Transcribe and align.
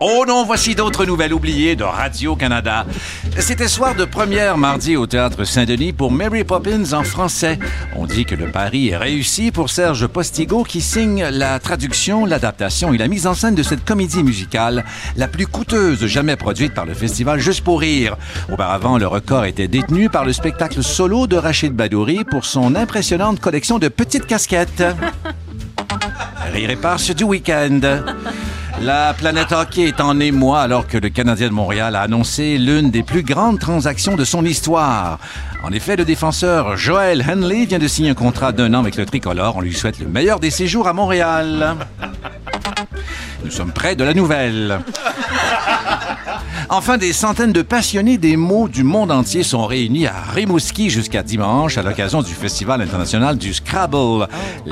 Oh 0.00 0.24
non, 0.26 0.44
voici 0.44 0.74
d'autres 0.74 1.06
nouvelles 1.06 1.32
oubliées 1.32 1.76
de 1.76 1.84
Radio-Canada. 1.84 2.84
C'était 3.38 3.68
soir 3.68 3.94
de 3.94 4.04
première 4.04 4.58
mardi 4.58 4.96
au 4.96 5.06
Théâtre 5.06 5.44
Saint-Denis 5.44 5.92
pour 5.92 6.10
Mary 6.10 6.42
Poppins 6.42 6.92
en 6.92 7.04
français. 7.04 7.60
On 7.94 8.04
dit 8.04 8.24
que 8.24 8.34
le 8.34 8.50
pari 8.50 8.88
est 8.88 8.96
réussi 8.96 9.52
pour 9.52 9.70
Serge 9.70 10.06
Postigo 10.08 10.64
qui 10.64 10.80
signe 10.80 11.24
la 11.30 11.60
traduction, 11.60 12.26
l'adaptation 12.26 12.92
et 12.92 12.98
la 12.98 13.06
mise 13.06 13.28
en 13.28 13.34
scène 13.34 13.54
de 13.54 13.62
cette 13.62 13.84
comédie 13.84 14.24
musicale, 14.24 14.84
la 15.16 15.28
plus 15.28 15.46
coûteuse 15.46 16.04
jamais 16.06 16.36
produite 16.36 16.74
par 16.74 16.86
le 16.86 16.94
festival 16.94 17.38
Juste 17.38 17.62
pour 17.62 17.80
rire. 17.80 18.16
Auparavant, 18.52 18.98
le 18.98 19.06
record 19.06 19.44
était 19.44 19.68
détenu 19.68 20.10
par 20.10 20.24
le 20.24 20.32
spectacle 20.32 20.82
solo 20.82 21.28
de 21.28 21.36
Rachid 21.36 21.72
Badouri 21.72 22.24
pour 22.24 22.44
son 22.44 22.74
impressionnante 22.74 23.40
collection 23.40 23.78
de 23.78 23.88
petites 23.88 24.26
casquettes. 24.26 24.84
Rire 26.52 26.70
éparse 26.70 27.10
du 27.10 27.24
week-end. 27.24 27.80
La 28.80 29.14
planète 29.14 29.52
hockey 29.52 29.82
est 29.88 30.00
en 30.00 30.18
émoi 30.18 30.60
alors 30.60 30.86
que 30.86 30.98
le 30.98 31.08
Canadien 31.08 31.48
de 31.48 31.52
Montréal 31.52 31.94
a 31.94 32.02
annoncé 32.02 32.58
l'une 32.58 32.90
des 32.90 33.02
plus 33.02 33.22
grandes 33.22 33.58
transactions 33.58 34.16
de 34.16 34.24
son 34.24 34.44
histoire. 34.44 35.18
En 35.62 35.70
effet, 35.70 35.96
le 35.96 36.04
défenseur 36.04 36.76
Joel 36.76 37.24
Henley 37.26 37.66
vient 37.66 37.78
de 37.78 37.86
signer 37.86 38.10
un 38.10 38.14
contrat 38.14 38.52
d'un 38.52 38.74
an 38.74 38.80
avec 38.80 38.96
le 38.96 39.06
tricolore. 39.06 39.56
On 39.56 39.60
lui 39.60 39.72
souhaite 39.72 40.00
le 40.00 40.06
meilleur 40.06 40.40
des 40.40 40.50
séjours 40.50 40.88
à 40.88 40.92
Montréal. 40.92 41.76
Nous 43.44 43.50
sommes 43.50 43.72
près 43.72 43.96
de 43.96 44.04
la 44.04 44.14
nouvelle. 44.14 44.80
Enfin, 46.70 46.96
des 46.96 47.12
centaines 47.12 47.52
de 47.52 47.62
passionnés 47.62 48.16
des 48.16 48.36
mots 48.36 48.68
du 48.68 48.84
monde 48.84 49.10
entier 49.12 49.42
sont 49.42 49.66
réunis 49.66 50.06
à 50.06 50.14
Rimouski 50.34 50.88
jusqu'à 50.88 51.22
dimanche 51.22 51.76
à 51.76 51.82
l'occasion 51.82 52.22
du 52.22 52.32
Festival 52.32 52.80
international 52.80 53.36
du 53.36 53.52
Scrabble. 53.52 54.28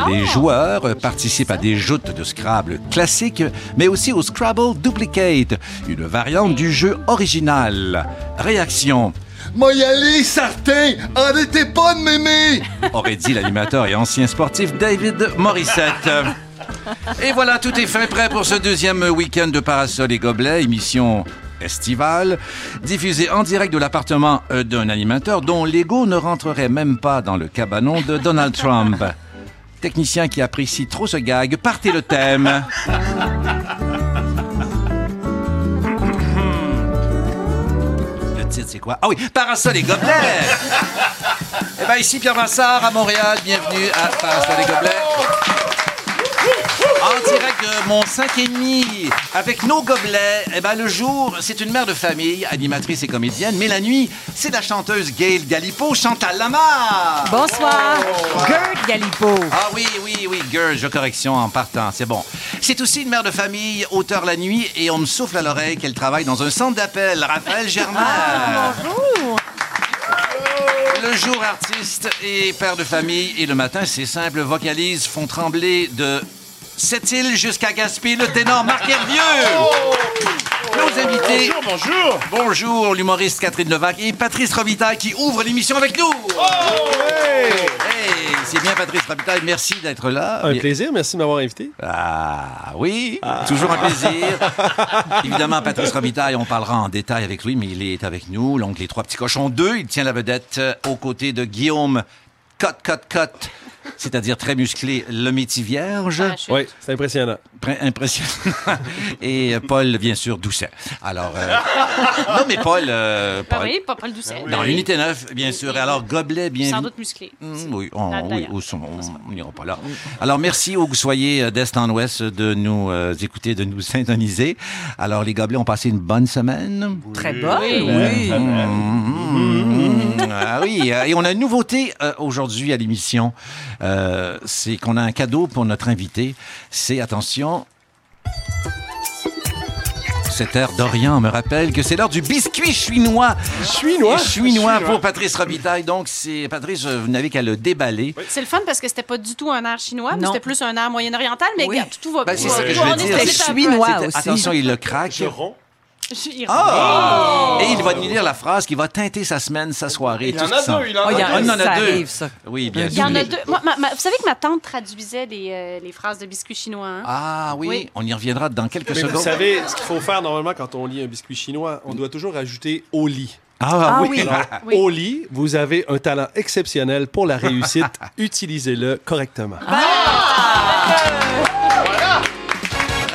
Les 0.09 0.25
joueurs 0.27 0.97
participent 0.97 1.51
à 1.51 1.59
des 1.59 1.77
joutes 1.77 2.17
de 2.17 2.25
Scrabble 2.25 2.81
classiques, 2.91 3.45
mais 3.77 3.89
aussi 3.89 4.13
au 4.13 4.23
Scrabble 4.23 4.79
Duplicate, 4.83 5.61
une 5.87 6.05
variante 6.05 6.55
du 6.55 6.73
jeu 6.73 6.99
original. 7.07 8.09
Réaction. 8.39 9.13
Moi 9.55 9.75
y 9.75 9.83
aller, 9.83 10.25
certain! 10.25 10.95
Arrêtez 11.15 11.67
pas 11.67 11.95
de 11.95 12.01
m'aimer! 12.01 12.63
aurait 12.93 13.17
dit 13.17 13.35
l'animateur 13.35 13.87
et 13.87 13.95
ancien 13.95 14.27
sportif 14.27 14.73
David 14.79 15.29
Morissette. 15.37 16.09
Et 17.23 17.33
voilà, 17.33 17.59
tout 17.59 17.79
est 17.79 17.87
fait, 17.87 18.07
prêt 18.07 18.29
pour 18.29 18.45
ce 18.45 18.55
deuxième 18.55 19.03
week-end 19.03 19.49
de 19.49 19.61
Parasol 19.61 20.13
et 20.13 20.19
Gobelets, 20.19 20.63
émission 20.63 21.25
estivale, 21.61 22.39
diffusée 22.83 23.31
en 23.31 23.43
direct 23.45 23.73
de 23.73 23.79
l'appartement 23.79 24.43
euh, 24.51 24.65
d'un 24.65 24.89
animateur 24.89 25.41
dont 25.41 25.65
l'ego 25.65 26.07
ne 26.07 26.17
rentrerait 26.17 26.69
même 26.69 26.99
pas 26.99 27.23
dans 27.23 27.37
le 27.37 27.47
cabanon 27.47 28.01
de 28.01 28.19
Donald 28.19 28.55
Trump. 28.57 29.03
Technicien 29.81 30.29
qui 30.29 30.43
apprécie 30.43 30.87
trop 30.87 31.07
ce 31.07 31.17
gag, 31.17 31.57
partez 31.57 31.93
le 31.93 32.03
thème. 32.03 32.65
Le 38.37 38.49
titre, 38.49 38.69
c'est 38.69 38.79
quoi? 38.79 38.99
Ah 39.01 39.09
oui, 39.09 39.17
Parasol 39.33 39.77
et 39.77 39.83
Gobelets! 39.83 40.41
Eh 41.81 41.85
bien, 41.85 41.97
ici 41.97 42.21
Pierre 42.21 42.37
à 42.39 42.91
Montréal. 42.93 43.39
Bienvenue 43.45 43.89
à 43.93 44.07
Parasol 44.09 44.55
et 44.63 44.67
Gobelets. 44.67 45.03
En 47.03 47.15
direct 47.29 47.61
de 47.61 47.89
mon 47.89 48.03
5,5 48.03 49.11
avec 49.35 49.65
nos 49.65 49.83
gobelets. 49.83 50.45
Eh 50.55 50.61
ben, 50.61 50.77
le 50.77 50.87
jour, 50.87 51.37
c'est 51.41 51.61
une 51.61 51.73
mère 51.73 51.85
de 51.85 51.95
famille, 51.95 52.47
animatrice 52.49 53.03
et 53.03 53.09
comédienne, 53.09 53.57
mais 53.59 53.67
la 53.67 53.81
nuit, 53.81 54.09
c'est 54.33 54.51
la 54.51 54.63
chanteuse 54.63 55.13
Gail 55.13 55.45
Galipo, 55.47 55.97
Chantal 55.97 56.39
Lamar. 56.39 57.25
Bonsoir, 57.29 57.99
Gert 58.47 58.87
Galipo. 58.87 59.35
Ah 59.51 59.71
oui, 59.75 59.85
oui, 60.05 60.29
oui, 60.31 60.43
girl, 60.53 60.79
je 60.79 60.87
correction 60.87 61.35
en 61.35 61.49
partant, 61.49 61.91
c'est 61.93 62.07
bon. 62.07 62.25
C'est 62.61 62.81
aussi 62.81 63.03
une 63.03 63.09
mère 63.09 63.25
de 63.25 63.33
famille, 63.33 63.85
auteur 63.91 64.25
la 64.25 64.37
nuit, 64.37 64.71
et 64.77 64.89
on 64.91 64.99
me 64.99 65.07
souffle 65.07 65.39
à 65.39 65.43
l'oreille 65.43 65.79
qu'elle 65.79 65.95
travaille 65.95 66.25
dans 66.25 66.45
un 66.45 66.51
centre 66.51 66.77
d'appel, 66.77 67.25
Raphaël 67.25 67.69
Germain. 67.69 68.07
Bonjour. 68.85 69.41
Le 71.03 71.17
jour, 71.17 71.43
artiste 71.43 72.09
et 72.23 72.53
père 72.53 72.77
de 72.77 72.85
famille, 72.85 73.35
et 73.39 73.47
le 73.47 73.57
matin, 73.57 73.81
c'est 73.87 74.07
simple, 74.07 74.41
vocalise, 74.43 75.05
font 75.05 75.27
trembler 75.27 75.89
de 75.89 76.23
Sept-Îles 76.83 77.37
jusqu'à 77.37 77.73
Gaspé, 77.73 78.17
le 78.17 78.27
ténor 78.27 78.65
Marc 78.65 78.89
Hervieux. 78.89 79.21
Nos 80.77 81.01
invités. 81.01 81.53
Bonjour, 81.63 81.63
bonjour. 81.65 82.21
Bonjour, 82.33 82.95
l'humoriste 82.97 83.39
Catherine 83.39 83.71
Levac 83.71 84.01
et 84.01 84.13
Patrice 84.13 84.53
Robitaille 84.53 84.99
qui 84.99 85.15
ouvre 85.15 85.45
l'émission 85.45 85.77
avec 85.77 85.97
nous. 85.97 86.11
Hey, 86.11 87.53
c'est 88.45 88.61
bien 88.61 88.73
Patrice 88.73 89.03
Robitaille, 89.07 89.43
merci 89.45 89.77
d'être 89.81 90.11
là. 90.11 90.45
Un 90.45 90.59
plaisir, 90.59 90.91
merci 90.93 91.13
de 91.13 91.19
m'avoir 91.19 91.39
invité. 91.39 91.71
Ah 91.81 92.73
oui, 92.75 93.21
toujours 93.47 93.71
un 93.71 93.79
plaisir. 93.79 94.27
Évidemment, 95.25 95.63
Patrice 95.63 95.93
Robitaille, 95.93 96.35
on 96.35 96.45
parlera 96.45 96.79
en 96.79 96.89
détail 96.89 97.23
avec 97.23 97.45
lui, 97.45 97.55
mais 97.55 97.67
il 97.67 97.83
est 97.85 98.03
avec 98.03 98.29
nous. 98.29 98.59
Donc, 98.59 98.81
les 98.81 98.89
trois 98.89 99.05
petits 99.05 99.17
cochons 99.17 99.51
2, 99.51 99.79
il 99.79 99.87
tient 99.87 100.03
la 100.03 100.13
vedette 100.13 100.57
euh, 100.59 100.75
aux 100.89 100.97
côtés 100.97 101.33
de 101.33 101.45
Guillaume 101.45 102.03
Cote, 102.63 102.79
Cote, 102.85 103.03
Cote, 103.09 103.51
c'est-à-dire 103.97 104.37
très 104.37 104.55
musclé, 104.55 105.05
le 105.11 105.31
métier 105.31 105.63
vierge. 105.63 106.23
Oui, 106.49 106.67
c'est 106.81 106.93
impressionnant. 106.93 107.37
Impressionnant. 107.81 108.29
Et 109.23 109.55
euh, 109.55 109.61
Paul, 109.61 109.97
bien 109.99 110.15
sûr, 110.15 110.39
Doucet. 110.39 110.71
Alors, 111.01 111.33
euh, 111.37 111.57
non, 112.39 112.45
mais 112.49 112.57
Paul, 112.63 112.85
euh, 112.89 113.43
Ah 113.49 113.57
Paul 113.57 113.65
oui, 113.69 113.81
pas, 113.87 113.97
le 114.05 114.13
doucet. 114.13 114.35
dans 114.51 114.63
l'unité 114.63 114.97
9, 114.97 115.35
bien 115.35 115.53
sûr. 115.53 115.77
Alors, 115.77 116.03
gobelet, 116.05 116.51
bien 116.51 116.71
Sans 116.71 116.79
vu- 116.79 116.85
doute 116.85 116.99
musclé. 116.99 117.31
Mm, 117.41 117.55
oui, 117.75 117.89
on 117.93 118.29
oui, 118.35 118.47
au 118.51 118.61
son, 118.61 118.79
on 118.79 119.01
on 119.29 119.33
n'ira 119.33 119.53
pas 119.53 119.65
là. 119.65 119.79
Alors, 120.21 120.39
merci 120.39 120.77
où 120.77 120.85
que 120.85 120.91
vous 120.91 120.95
soyez 120.97 121.43
euh, 121.45 121.51
d'Est 121.51 121.77
en 121.77 121.89
Ouest 121.91 122.23
de 122.23 122.55
nous 122.55 122.91
euh, 122.91 123.15
écouter, 123.15 123.55
de 123.55 123.65
nous 123.65 123.81
syntoniser. 123.93 124.57
Alors, 124.99 125.23
les 125.23 125.35
gobelets 125.35 125.57
ont 125.59 125.65
passé 125.65 125.89
une 125.89 126.01
bonne 126.01 126.27
semaine. 126.27 126.99
Très 127.15 127.33
bonne. 127.33 127.61
Oui. 127.63 128.31
Mmh, 128.31 130.29
ah 130.31 130.61
oui, 130.63 130.91
et 131.07 131.15
on 131.15 131.25
a 131.25 131.33
une 131.33 131.39
nouveauté 131.39 131.93
euh, 132.03 132.13
aujourd'hui 132.19 132.73
à 132.73 132.77
l'émission. 132.77 133.33
Euh, 133.81 134.39
c'est 134.45 134.77
qu'on 134.77 134.97
a 134.97 135.03
un 135.03 135.13
cadeau 135.13 135.47
pour 135.47 135.65
notre 135.65 135.89
invité. 135.89 136.35
C'est, 136.71 137.01
attention, 137.01 137.67
cette 140.31 140.57
heure 140.57 140.73
d'Orient 140.79 141.21
me 141.21 141.29
rappelle 141.29 141.73
que 141.73 141.83
c'est 141.83 141.95
l'heure 141.95 142.09
du 142.09 142.23
biscuit 142.23 142.73
chinois. 142.73 143.37
Chinois? 143.65 144.17
Chinois 144.19 144.81
pour 144.81 145.01
Patrice 145.01 145.35
Robitaille. 145.37 145.85
Donc, 145.85 146.09
c'est 146.09 146.49
Patrice, 146.49 146.87
vous 146.87 147.09
n'avez 147.09 147.29
qu'à 147.29 147.43
le 147.43 147.57
déballer. 147.57 148.15
C'est 148.29 148.41
le 148.41 148.47
fun 148.47 148.61
parce 148.65 148.81
que 148.81 148.89
c'était 148.89 149.03
pas 149.03 149.19
du 149.19 149.35
tout 149.35 149.51
un 149.51 149.63
air 149.65 149.79
chinois, 149.79 150.13
mais 150.19 150.27
c'était 150.27 150.41
plus 150.41 150.63
un 150.63 150.75
air 150.77 150.91
moyen-oriental, 150.91 151.49
mais 151.59 151.65
Oui. 151.65 151.77
regarde, 151.77 151.91
tout 152.01 152.13
va 152.13 152.25
Ben, 152.25 152.35
bien. 152.35 152.49
c'est 152.49 152.65
que 152.65 152.73
je 152.75 152.81
veux 152.81 152.97
dire. 152.97 153.19
C'était 153.19 153.53
peu. 153.53 153.61
chinois. 153.61 153.99
Aussi. 154.07 154.17
Attention, 154.17 154.53
il 154.53 154.67
le 154.67 154.77
craque. 154.77 155.13
Je 155.13 155.25
romps. 155.27 155.57
Il 156.11 156.45
Ah! 156.49 157.59
Et 157.63 157.73
il 157.73 157.83
va 157.83 157.95
nous 157.95 158.03
lire 158.03 158.23
la 158.23 158.35
phrase 158.35 158.67
qui 158.67 158.75
va 158.75 158.87
teinter 158.89 159.25
sa 159.25 159.39
semaine, 159.41 159.73
sa 159.73 159.89
soirée. 159.89 160.29
Il 160.31 160.37
tout 160.37 160.43
en 160.45 160.47
a 160.47 160.81
deux, 160.83 160.89
il 160.91 160.99
en 160.99 161.03
Oh, 161.07 161.11
il 161.11 161.19
y 161.19 161.23
a 161.23 161.27
en 161.31 161.35
Ah, 161.37 161.41
il 161.41 161.51
en 161.51 161.55
a 161.55 161.59
ça 161.59 161.65
deux. 161.77 161.83
arrive, 161.83 162.09
ça. 162.09 162.29
Oui, 162.47 162.71
bien 162.71 162.87
Il 162.87 162.93
y 162.99 163.03
en 163.03 163.09
sûr. 163.09 163.17
a 163.17 163.25
deux. 163.25 163.37
Moi, 163.47 163.61
ma- 163.65 163.77
ma- 163.77 163.91
vous 163.91 163.97
savez 164.01 164.17
que 164.19 164.27
ma 164.29 164.35
tante 164.35 164.61
traduisait 164.63 165.25
les, 165.27 165.49
euh, 165.53 165.81
les 165.83 165.93
phrases 165.93 166.19
de 166.19 166.27
biscuits 166.27 166.55
chinois. 166.55 166.87
hein? 166.87 167.03
Ah 167.07 167.55
oui, 167.57 167.67
Oui. 167.69 167.91
on 167.95 168.05
y 168.05 168.13
reviendra 168.13 168.49
dans 168.51 168.69
quelques 168.69 168.91
Mais 168.91 168.97
secondes. 168.97 169.13
vous 169.17 169.23
savez, 169.23 169.63
ce 169.67 169.75
qu'il 169.75 169.85
faut 169.87 170.01
faire 170.01 170.21
normalement 170.21 170.53
quand 170.55 170.75
on 170.75 170.85
lit 170.87 171.03
un 171.03 171.07
biscuit 171.07 171.35
chinois, 171.37 171.81
on 171.87 171.95
doit 171.95 172.09
toujours 172.11 172.37
ajouter 172.37 172.85
au 172.93 173.07
lit. 173.07 173.39
Ah, 173.61 173.69
Ah 173.71 173.99
oui. 174.03 174.09
oui. 174.11 174.21
Alors, 174.23 174.41
Oui. 174.67 174.75
au 174.77 174.89
lit, 174.91 175.23
vous 175.31 175.55
avez 175.55 175.85
un 175.89 175.97
talent 175.99 176.27
exceptionnel 176.35 177.07
pour 177.07 177.27
la 177.27 177.37
réussite. 177.39 177.85
Utilisez-le 178.19 179.01
correctement. 179.05 179.57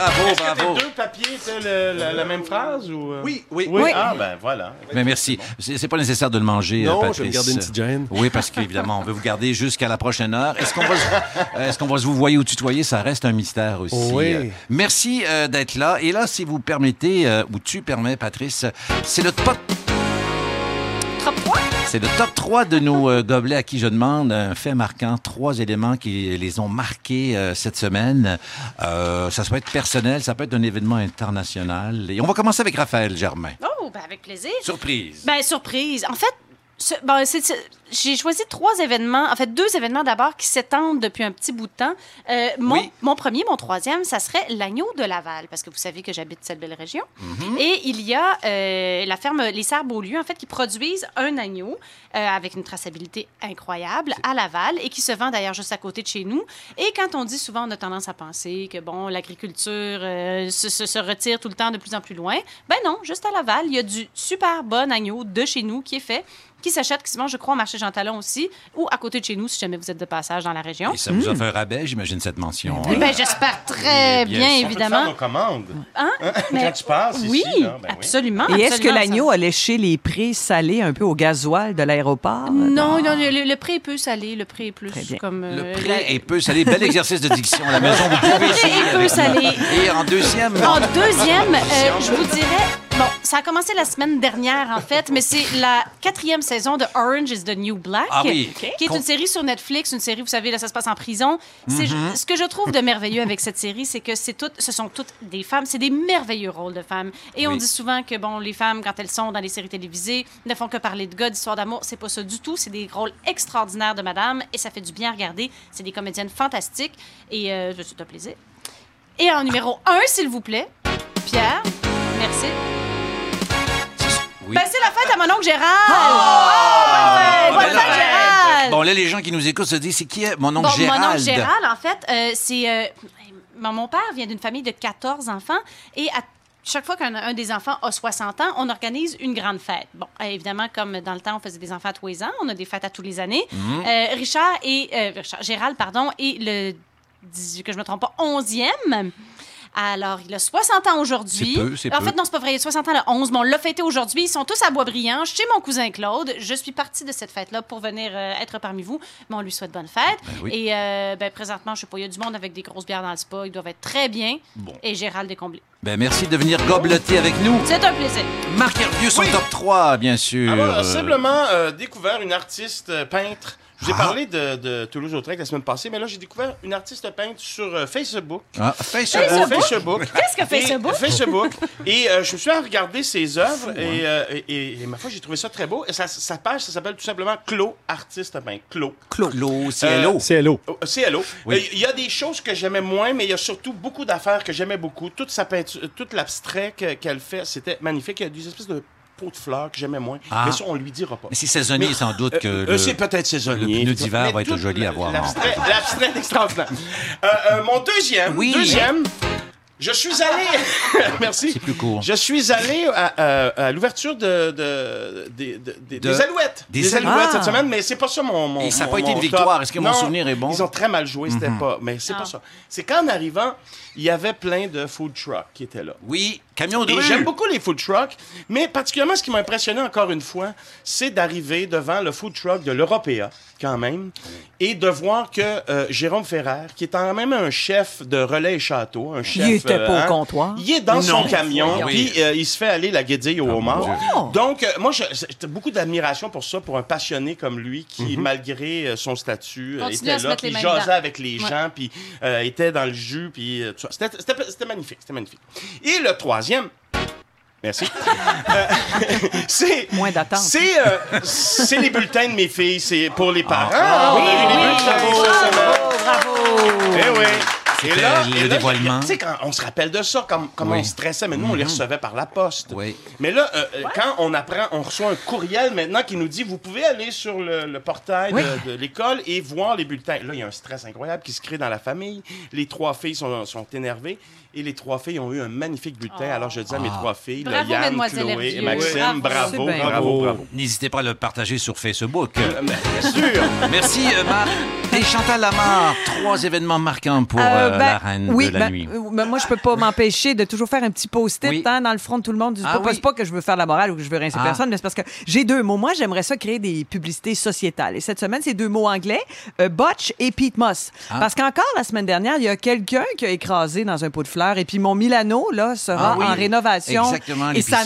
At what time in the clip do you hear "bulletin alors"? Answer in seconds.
285.99-286.49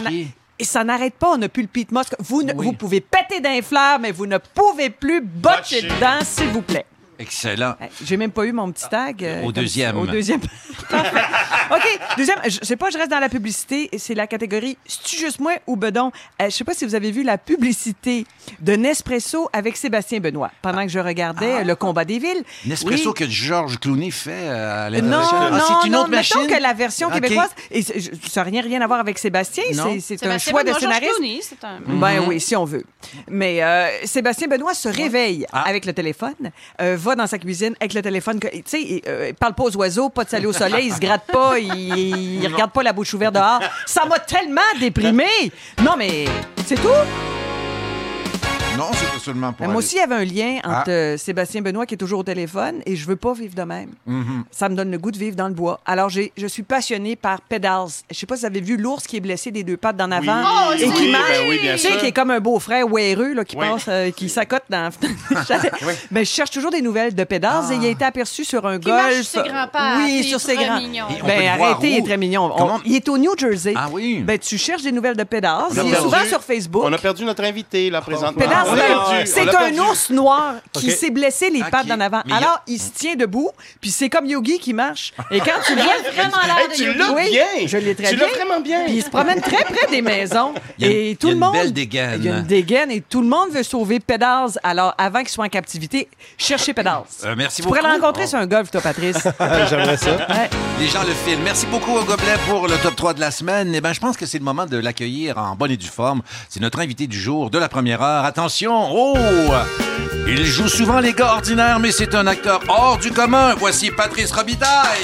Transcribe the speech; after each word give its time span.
et 0.60 0.64
ça 0.64 0.84
n'arrête 0.84 1.16
pas, 1.16 1.32
on 1.34 1.38
n'a 1.38 1.50
plus 1.50 1.64
le 1.64 1.68
Pete 1.68 1.92
Moss. 1.92 2.06
Vous, 2.20 2.44
ne- 2.44 2.54
Oui. 2.54 2.68
vous 2.68 2.74
pouvez 2.74 3.02
péter 3.02 3.40
d'un 3.42 3.64
fleurs, 3.64 3.98
mais 4.00 4.12
vous 4.12 4.28
ne 4.28 4.38
pouvez 4.38 4.92
plus 4.92 5.20
botcher 5.20 5.82
Botcher. 5.82 5.96
dedans, 5.96 6.20
s'il 6.24 6.50
vous 6.50 6.62
plaît. 6.62 6.86
Excellent. 7.22 7.76
Hey, 7.80 7.90
J'ai 8.04 8.18
même 8.18 8.32
pas 8.32 8.46
eu 8.46 8.52
mon 8.52 8.72
petit 8.72 8.88
tag. 8.90 9.24
euh, 9.24 9.42
Au 9.42 9.44
comme 9.46 9.52
deuxième. 9.54 9.98
Au 9.98 10.06
deuxième. 10.08 10.40
OK. 10.92 12.00
Deuxième, 12.18 12.40
je 12.46 12.60
sais 12.64 12.76
pas, 12.76 12.90
je 12.90 12.98
reste 12.98 13.12
dans 13.12 13.20
la 13.20 13.30
publicité. 13.30 13.90
C'est 13.98 14.14
la 14.16 14.28
catégorie 14.28 14.78
C'est-tu 14.86 15.18
juste 15.18 15.40
moi 15.40 15.54
ou 15.68 15.76
Bedon? 15.76 16.12
Euh, 16.42 16.46
je 16.46 16.50
sais 16.50 16.64
pas 16.64 16.74
si 16.74 16.86
vous 16.86 16.96
avez 16.96 17.12
vu 17.12 17.24
la 17.24 17.38
publicité 17.38 18.26
de 18.60 18.74
Nespresso 18.76 19.50
avec 19.54 19.78
Sébastien 19.78 20.20
Benoît 20.20 20.52
pendant 20.62 20.82
que 20.84 20.90
je 20.92 21.00
regardais 21.00 21.62
euh, 21.62 21.64
le 21.64 21.76
combat 21.76 22.04
des 22.06 22.20
villes. 22.20 22.44
Nespresso 22.66 23.10
Oui. 23.10 23.14
que 23.16 23.30
Georges 23.30 23.80
Clooney 23.80 24.12
fait 24.12 24.32
euh, 24.32 24.88
à 24.88 24.90
Non, 24.90 24.96
l'international. 24.98 25.52
non, 25.54 25.58
Ah, 25.62 25.78
c'est 25.82 25.88
une 25.88 25.94
non, 25.94 26.00
autre 26.00 26.10
mettons 26.10 26.40
machine? 26.40 26.48
que 26.58 26.62
la 26.62 26.74
version 26.74 27.10
québécoise, 27.10 27.50
et 27.70 27.82
ça 27.84 27.92
n'a 28.38 28.44
rien, 28.44 28.62
rien 28.62 28.82
à 28.82 28.88
voir 28.88 29.00
avec 29.00 29.18
Sébastien, 29.18 29.64
Non. 29.74 29.96
c'est- 30.02 30.26
un 30.26 30.38
choix 30.38 30.62
de 30.64 30.68
Benoît, 30.68 30.80
scénariste. 30.80 31.16
Clooney, 31.16 31.40
c'est 31.42 31.64
un... 31.64 31.80
Ben 31.88 32.22
oui, 32.28 32.40
si 32.40 32.56
on 32.56 32.66
veut. 32.66 32.84
Mais 33.30 33.62
euh, 33.64 33.88
Sébastien 34.06 34.48
Benoît 34.48 34.74
se 34.74 34.90
réveille 34.90 35.46
Ah. 35.52 35.64
avec 35.68 35.86
le 35.86 35.94
téléphone, 35.94 36.34
euh, 36.82 36.96
dans 37.16 37.28
sa 37.28 37.38
cuisine 37.38 37.76
avec 37.80 37.94
le 37.94 38.02
téléphone. 38.02 38.40
Tu 38.40 38.62
sais, 38.66 38.82
il, 38.82 39.02
euh, 39.08 39.28
il 39.30 39.36
parle 39.36 39.54
pas 39.54 39.64
aux 39.64 39.76
oiseaux, 39.78 40.10
pas 40.10 40.24
de 40.24 40.30
salut 40.30 40.48
au 40.48 40.54
soleil, 40.54 40.88
il 40.88 40.94
se 40.94 41.00
gratte 41.00 41.26
pas, 41.32 41.60
il, 41.60 42.44
il 42.44 42.48
regarde 42.48 42.72
pas 42.72 42.84
la 42.84 42.94
bouche 42.94 43.14
ouverte 43.14 43.34
dehors. 43.36 43.60
Ça 43.86 44.06
m'a 44.06 44.20
tellement 44.20 44.62
déprimé. 44.80 45.26
Non, 45.84 45.96
mais 45.98 46.26
c'est 46.66 46.76
tout. 46.76 46.90
Non, 48.78 48.86
c'est 48.94 49.06
pas 49.12 49.20
seulement 49.20 49.54
pour 49.54 49.62
Mais 49.62 49.74
moi 49.74 49.82
aller- 49.82 49.86
aussi, 49.86 49.96
il 49.96 50.00
y 50.00 50.02
avait 50.02 50.16
un 50.16 50.26
lien 50.26 50.58
entre 50.64 50.84
Ah. 50.88 50.90
euh, 50.90 51.18
Sébastien 51.18 51.62
Benoît 51.62 51.86
qui 51.86 51.94
est 51.96 51.98
toujours 51.98 52.20
au 52.20 52.24
téléphone 52.24 52.82
et 52.86 52.96
je 52.96 53.06
veux 53.06 53.16
pas 53.16 53.34
vivre 53.34 53.54
de 53.54 53.62
même. 53.64 53.90
Mm-hmm. 54.10 54.44
Ça 54.50 54.70
me 54.70 54.76
donne 54.76 54.92
le 54.92 54.98
goût 54.98 55.12
de 55.12 55.18
vivre 55.18 55.36
dans 55.36 55.48
le 55.48 55.54
bois. 55.54 55.80
Alors, 55.86 56.10
je 56.10 56.48
suis 56.48 56.64
passionnée 56.64 57.16
par 57.16 57.42
Pedals. 57.42 57.90
Je 58.10 58.18
sais 58.18 58.26
pas 58.26 58.36
si 58.36 58.42
vous 58.42 58.46
avez 58.48 58.62
vu 58.62 58.78
l'ours 58.78 59.06
qui 59.06 59.18
est 59.18 59.20
blessé 59.22 59.52
des 59.52 59.64
deux 59.64 59.78
pattes 59.78 59.98
d'en 59.98 60.10
avant 60.12 60.42
Oh, 60.44 60.74
et 60.74 60.86
oui, 60.86 60.94
qui 60.94 61.06
ben 61.06 61.12
marche. 61.12 61.40
oui, 61.50 61.60
bien 61.62 61.74
tu 61.74 61.80
sais, 61.80 61.88
sûr. 61.90 61.98
qui 62.00 62.06
est 62.08 62.12
comme 62.12 62.32
un 62.32 62.40
beau-frère 62.40 62.88
wéreux 62.88 63.34
là, 63.34 63.44
qui 63.46 63.56
Oui. 63.58 63.66
passe, 63.70 63.86
euh, 63.88 64.12
qui 64.12 64.30
s'accote 64.30 64.64
dans. 64.70 64.90
Ben, 66.12 66.26
je 66.26 66.30
cherche 66.30 66.52
toujours 66.52 66.72
des 66.72 66.82
nouvelles 66.82 67.14
de 67.14 67.24
Pedals 67.24 67.72
et 67.72 67.76
il 67.76 67.86
a 67.86 67.90
été 67.90 68.06
aperçu 68.06 68.44
sur 68.46 68.66
un 68.66 68.80
Qui 68.80 68.90
golf. 68.90 69.22
sur 69.22 69.42
ses 69.44 69.50
grands 69.50 69.68
Oui, 69.98 70.24
sur 70.24 70.38
il 70.38 70.42
ses 70.42 70.52
est 70.52 70.56
très 70.56 70.66
grands. 70.66 70.80
Ben, 71.26 71.48
arrêtez, 71.48 71.90
il 71.92 71.98
est 71.98 72.04
très 72.06 72.18
mignon. 72.18 72.52
On- 72.58 72.80
il 72.86 72.96
est 72.96 73.10
au 73.10 73.18
New 73.18 73.38
Jersey. 73.38 73.74
Ah 73.76 73.88
oui. 73.92 74.20
Ben, 74.26 74.38
tu 74.40 74.58
cherches 74.58 74.84
des 74.84 74.92
nouvelles 74.92 75.18
de 75.18 75.24
Pedals. 75.24 75.66
Il 75.74 75.94
est 75.94 75.96
souvent 75.98 76.24
sur 76.28 76.42
Facebook. 76.42 76.84
On 76.86 76.94
a 76.94 76.98
perdu 76.98 77.26
notre 77.26 77.44
invité, 77.44 77.90
là, 77.90 78.02
présentement. 78.02 78.42
C'est- 79.26 79.42
un 79.56 79.78
ours 79.80 80.10
noir 80.10 80.56
qui 80.74 80.92
s'est 80.92 81.10
blessé 81.12 81.50
les 81.50 81.64
pattes 81.64 81.88
d'en 81.88 82.00
avant. 82.00 82.22
Alors, 82.32 82.62
il 82.68 82.80
se 82.80 82.92
tient 82.92 83.16
debout, 83.16 83.50
puis 83.80 83.90
c'est 83.92 84.10
comme 84.10 84.26
Yogi 84.26 84.60
qui 84.60 84.74
marche. 84.74 85.14
Et 85.30 85.40
quand 85.40 85.60
tu 85.66 85.76
le 85.76 85.82
Il 85.82 85.84
vois, 85.84 85.94
vraiment 86.14 86.38
l'air 86.46 86.68
de 86.70 86.74
tu 86.74 86.84
Yogi. 86.86 86.98
l'as 86.98 87.12
Oui, 87.12 87.30
bien. 87.30 87.68
je 87.68 87.78
l'ai 87.78 87.96
très 87.96 88.10
tu 88.10 88.16
bien. 88.16 88.26
l'as 88.28 88.34
vraiment 88.34 88.60
bien. 88.62 88.84
puis 88.86 88.94
il 88.96 89.04
se 89.04 89.10
promène 89.10 89.42
très 89.42 89.64
près 89.64 89.88
des 89.90 90.02
maisons. 90.02 90.54
Il 90.80 90.86
y 90.86 90.90
a- 90.90 90.92
et 90.92 91.10
il 91.12 91.18
tout 91.18 91.28
y 91.28 91.30
a 91.30 91.34
le 91.34 91.36
une 91.36 91.40
monde. 91.46 91.54
belle 91.54 91.74
dégaine. 91.74 92.16
Il 92.20 92.26
y 92.26 92.30
a 92.30 92.38
une 92.38 92.44
dégaine 92.46 92.92
et 92.92 93.02
tout 93.02 93.22
le 93.22 93.28
monde 93.28 93.50
veut 93.52 93.64
sauver 93.64 94.00
Pedals. 94.00 94.52
Alors, 94.64 94.94
avant 94.98 95.20
qu'il 95.20 95.30
soit 95.30 95.46
en 95.46 95.50
captivité, 95.50 96.08
cherchez 96.38 96.74
Pedals. 96.74 97.04
Euh, 97.26 97.36
merci 97.38 97.58
tu 97.58 97.62
beaucoup. 97.64 97.76
pourrais 97.78 97.88
le 97.88 98.02
rencontrer 98.02 98.28
sur 98.28 98.40
un 98.40 98.48
golf, 98.48 98.72
toi, 98.72 98.82
Patrice. 98.82 99.18
J'aimerais 99.70 99.98
ça. 99.98 100.12
Ouais. 100.12 100.50
Les 100.80 100.88
gens 100.88 101.04
le 101.04 101.14
filment. 101.14 101.44
Merci 101.44 101.66
beaucoup 101.68 101.92
au 101.96 102.04
Gobelet 102.04 102.38
pour 102.48 102.68
le 102.68 102.78
top 102.78 102.96
3 102.96 103.14
de 103.14 103.20
la 103.20 103.32
semaine. 103.32 103.74
Eh 103.76 103.82
ben, 103.82 103.94
je 103.94 104.00
pense 104.00 104.18
que 104.18 104.26
c'est 104.26 104.38
le 104.40 104.44
moment 104.44 104.66
de 104.66 104.78
l'accueillir 104.78 105.38
en 105.38 105.56
bonne 105.56 105.72
et 105.72 105.78
due 105.78 105.88
forme. 105.88 106.22
C'est 106.50 106.60
notre 106.62 106.80
invité 106.80 107.08
du 107.08 107.20
jour 107.20 107.50
de 107.50 107.58
la 107.60 107.70
première 107.70 108.02
heure. 108.02 108.26
Attention! 108.26 108.51
Oh! 108.70 109.16
Il 110.28 110.46
joue 110.46 110.68
souvent 110.68 111.00
les 111.00 111.14
gars 111.14 111.34
ordinaires, 111.34 111.80
mais 111.80 111.92
c'est 111.92 112.14
un 112.16 112.28
acteur 112.28 112.62
hors 112.68 112.98
du 112.98 113.12
commun. 113.12 113.56
Voici 113.58 113.92
Patrice 113.92 114.32
Robitaille. 114.32 115.02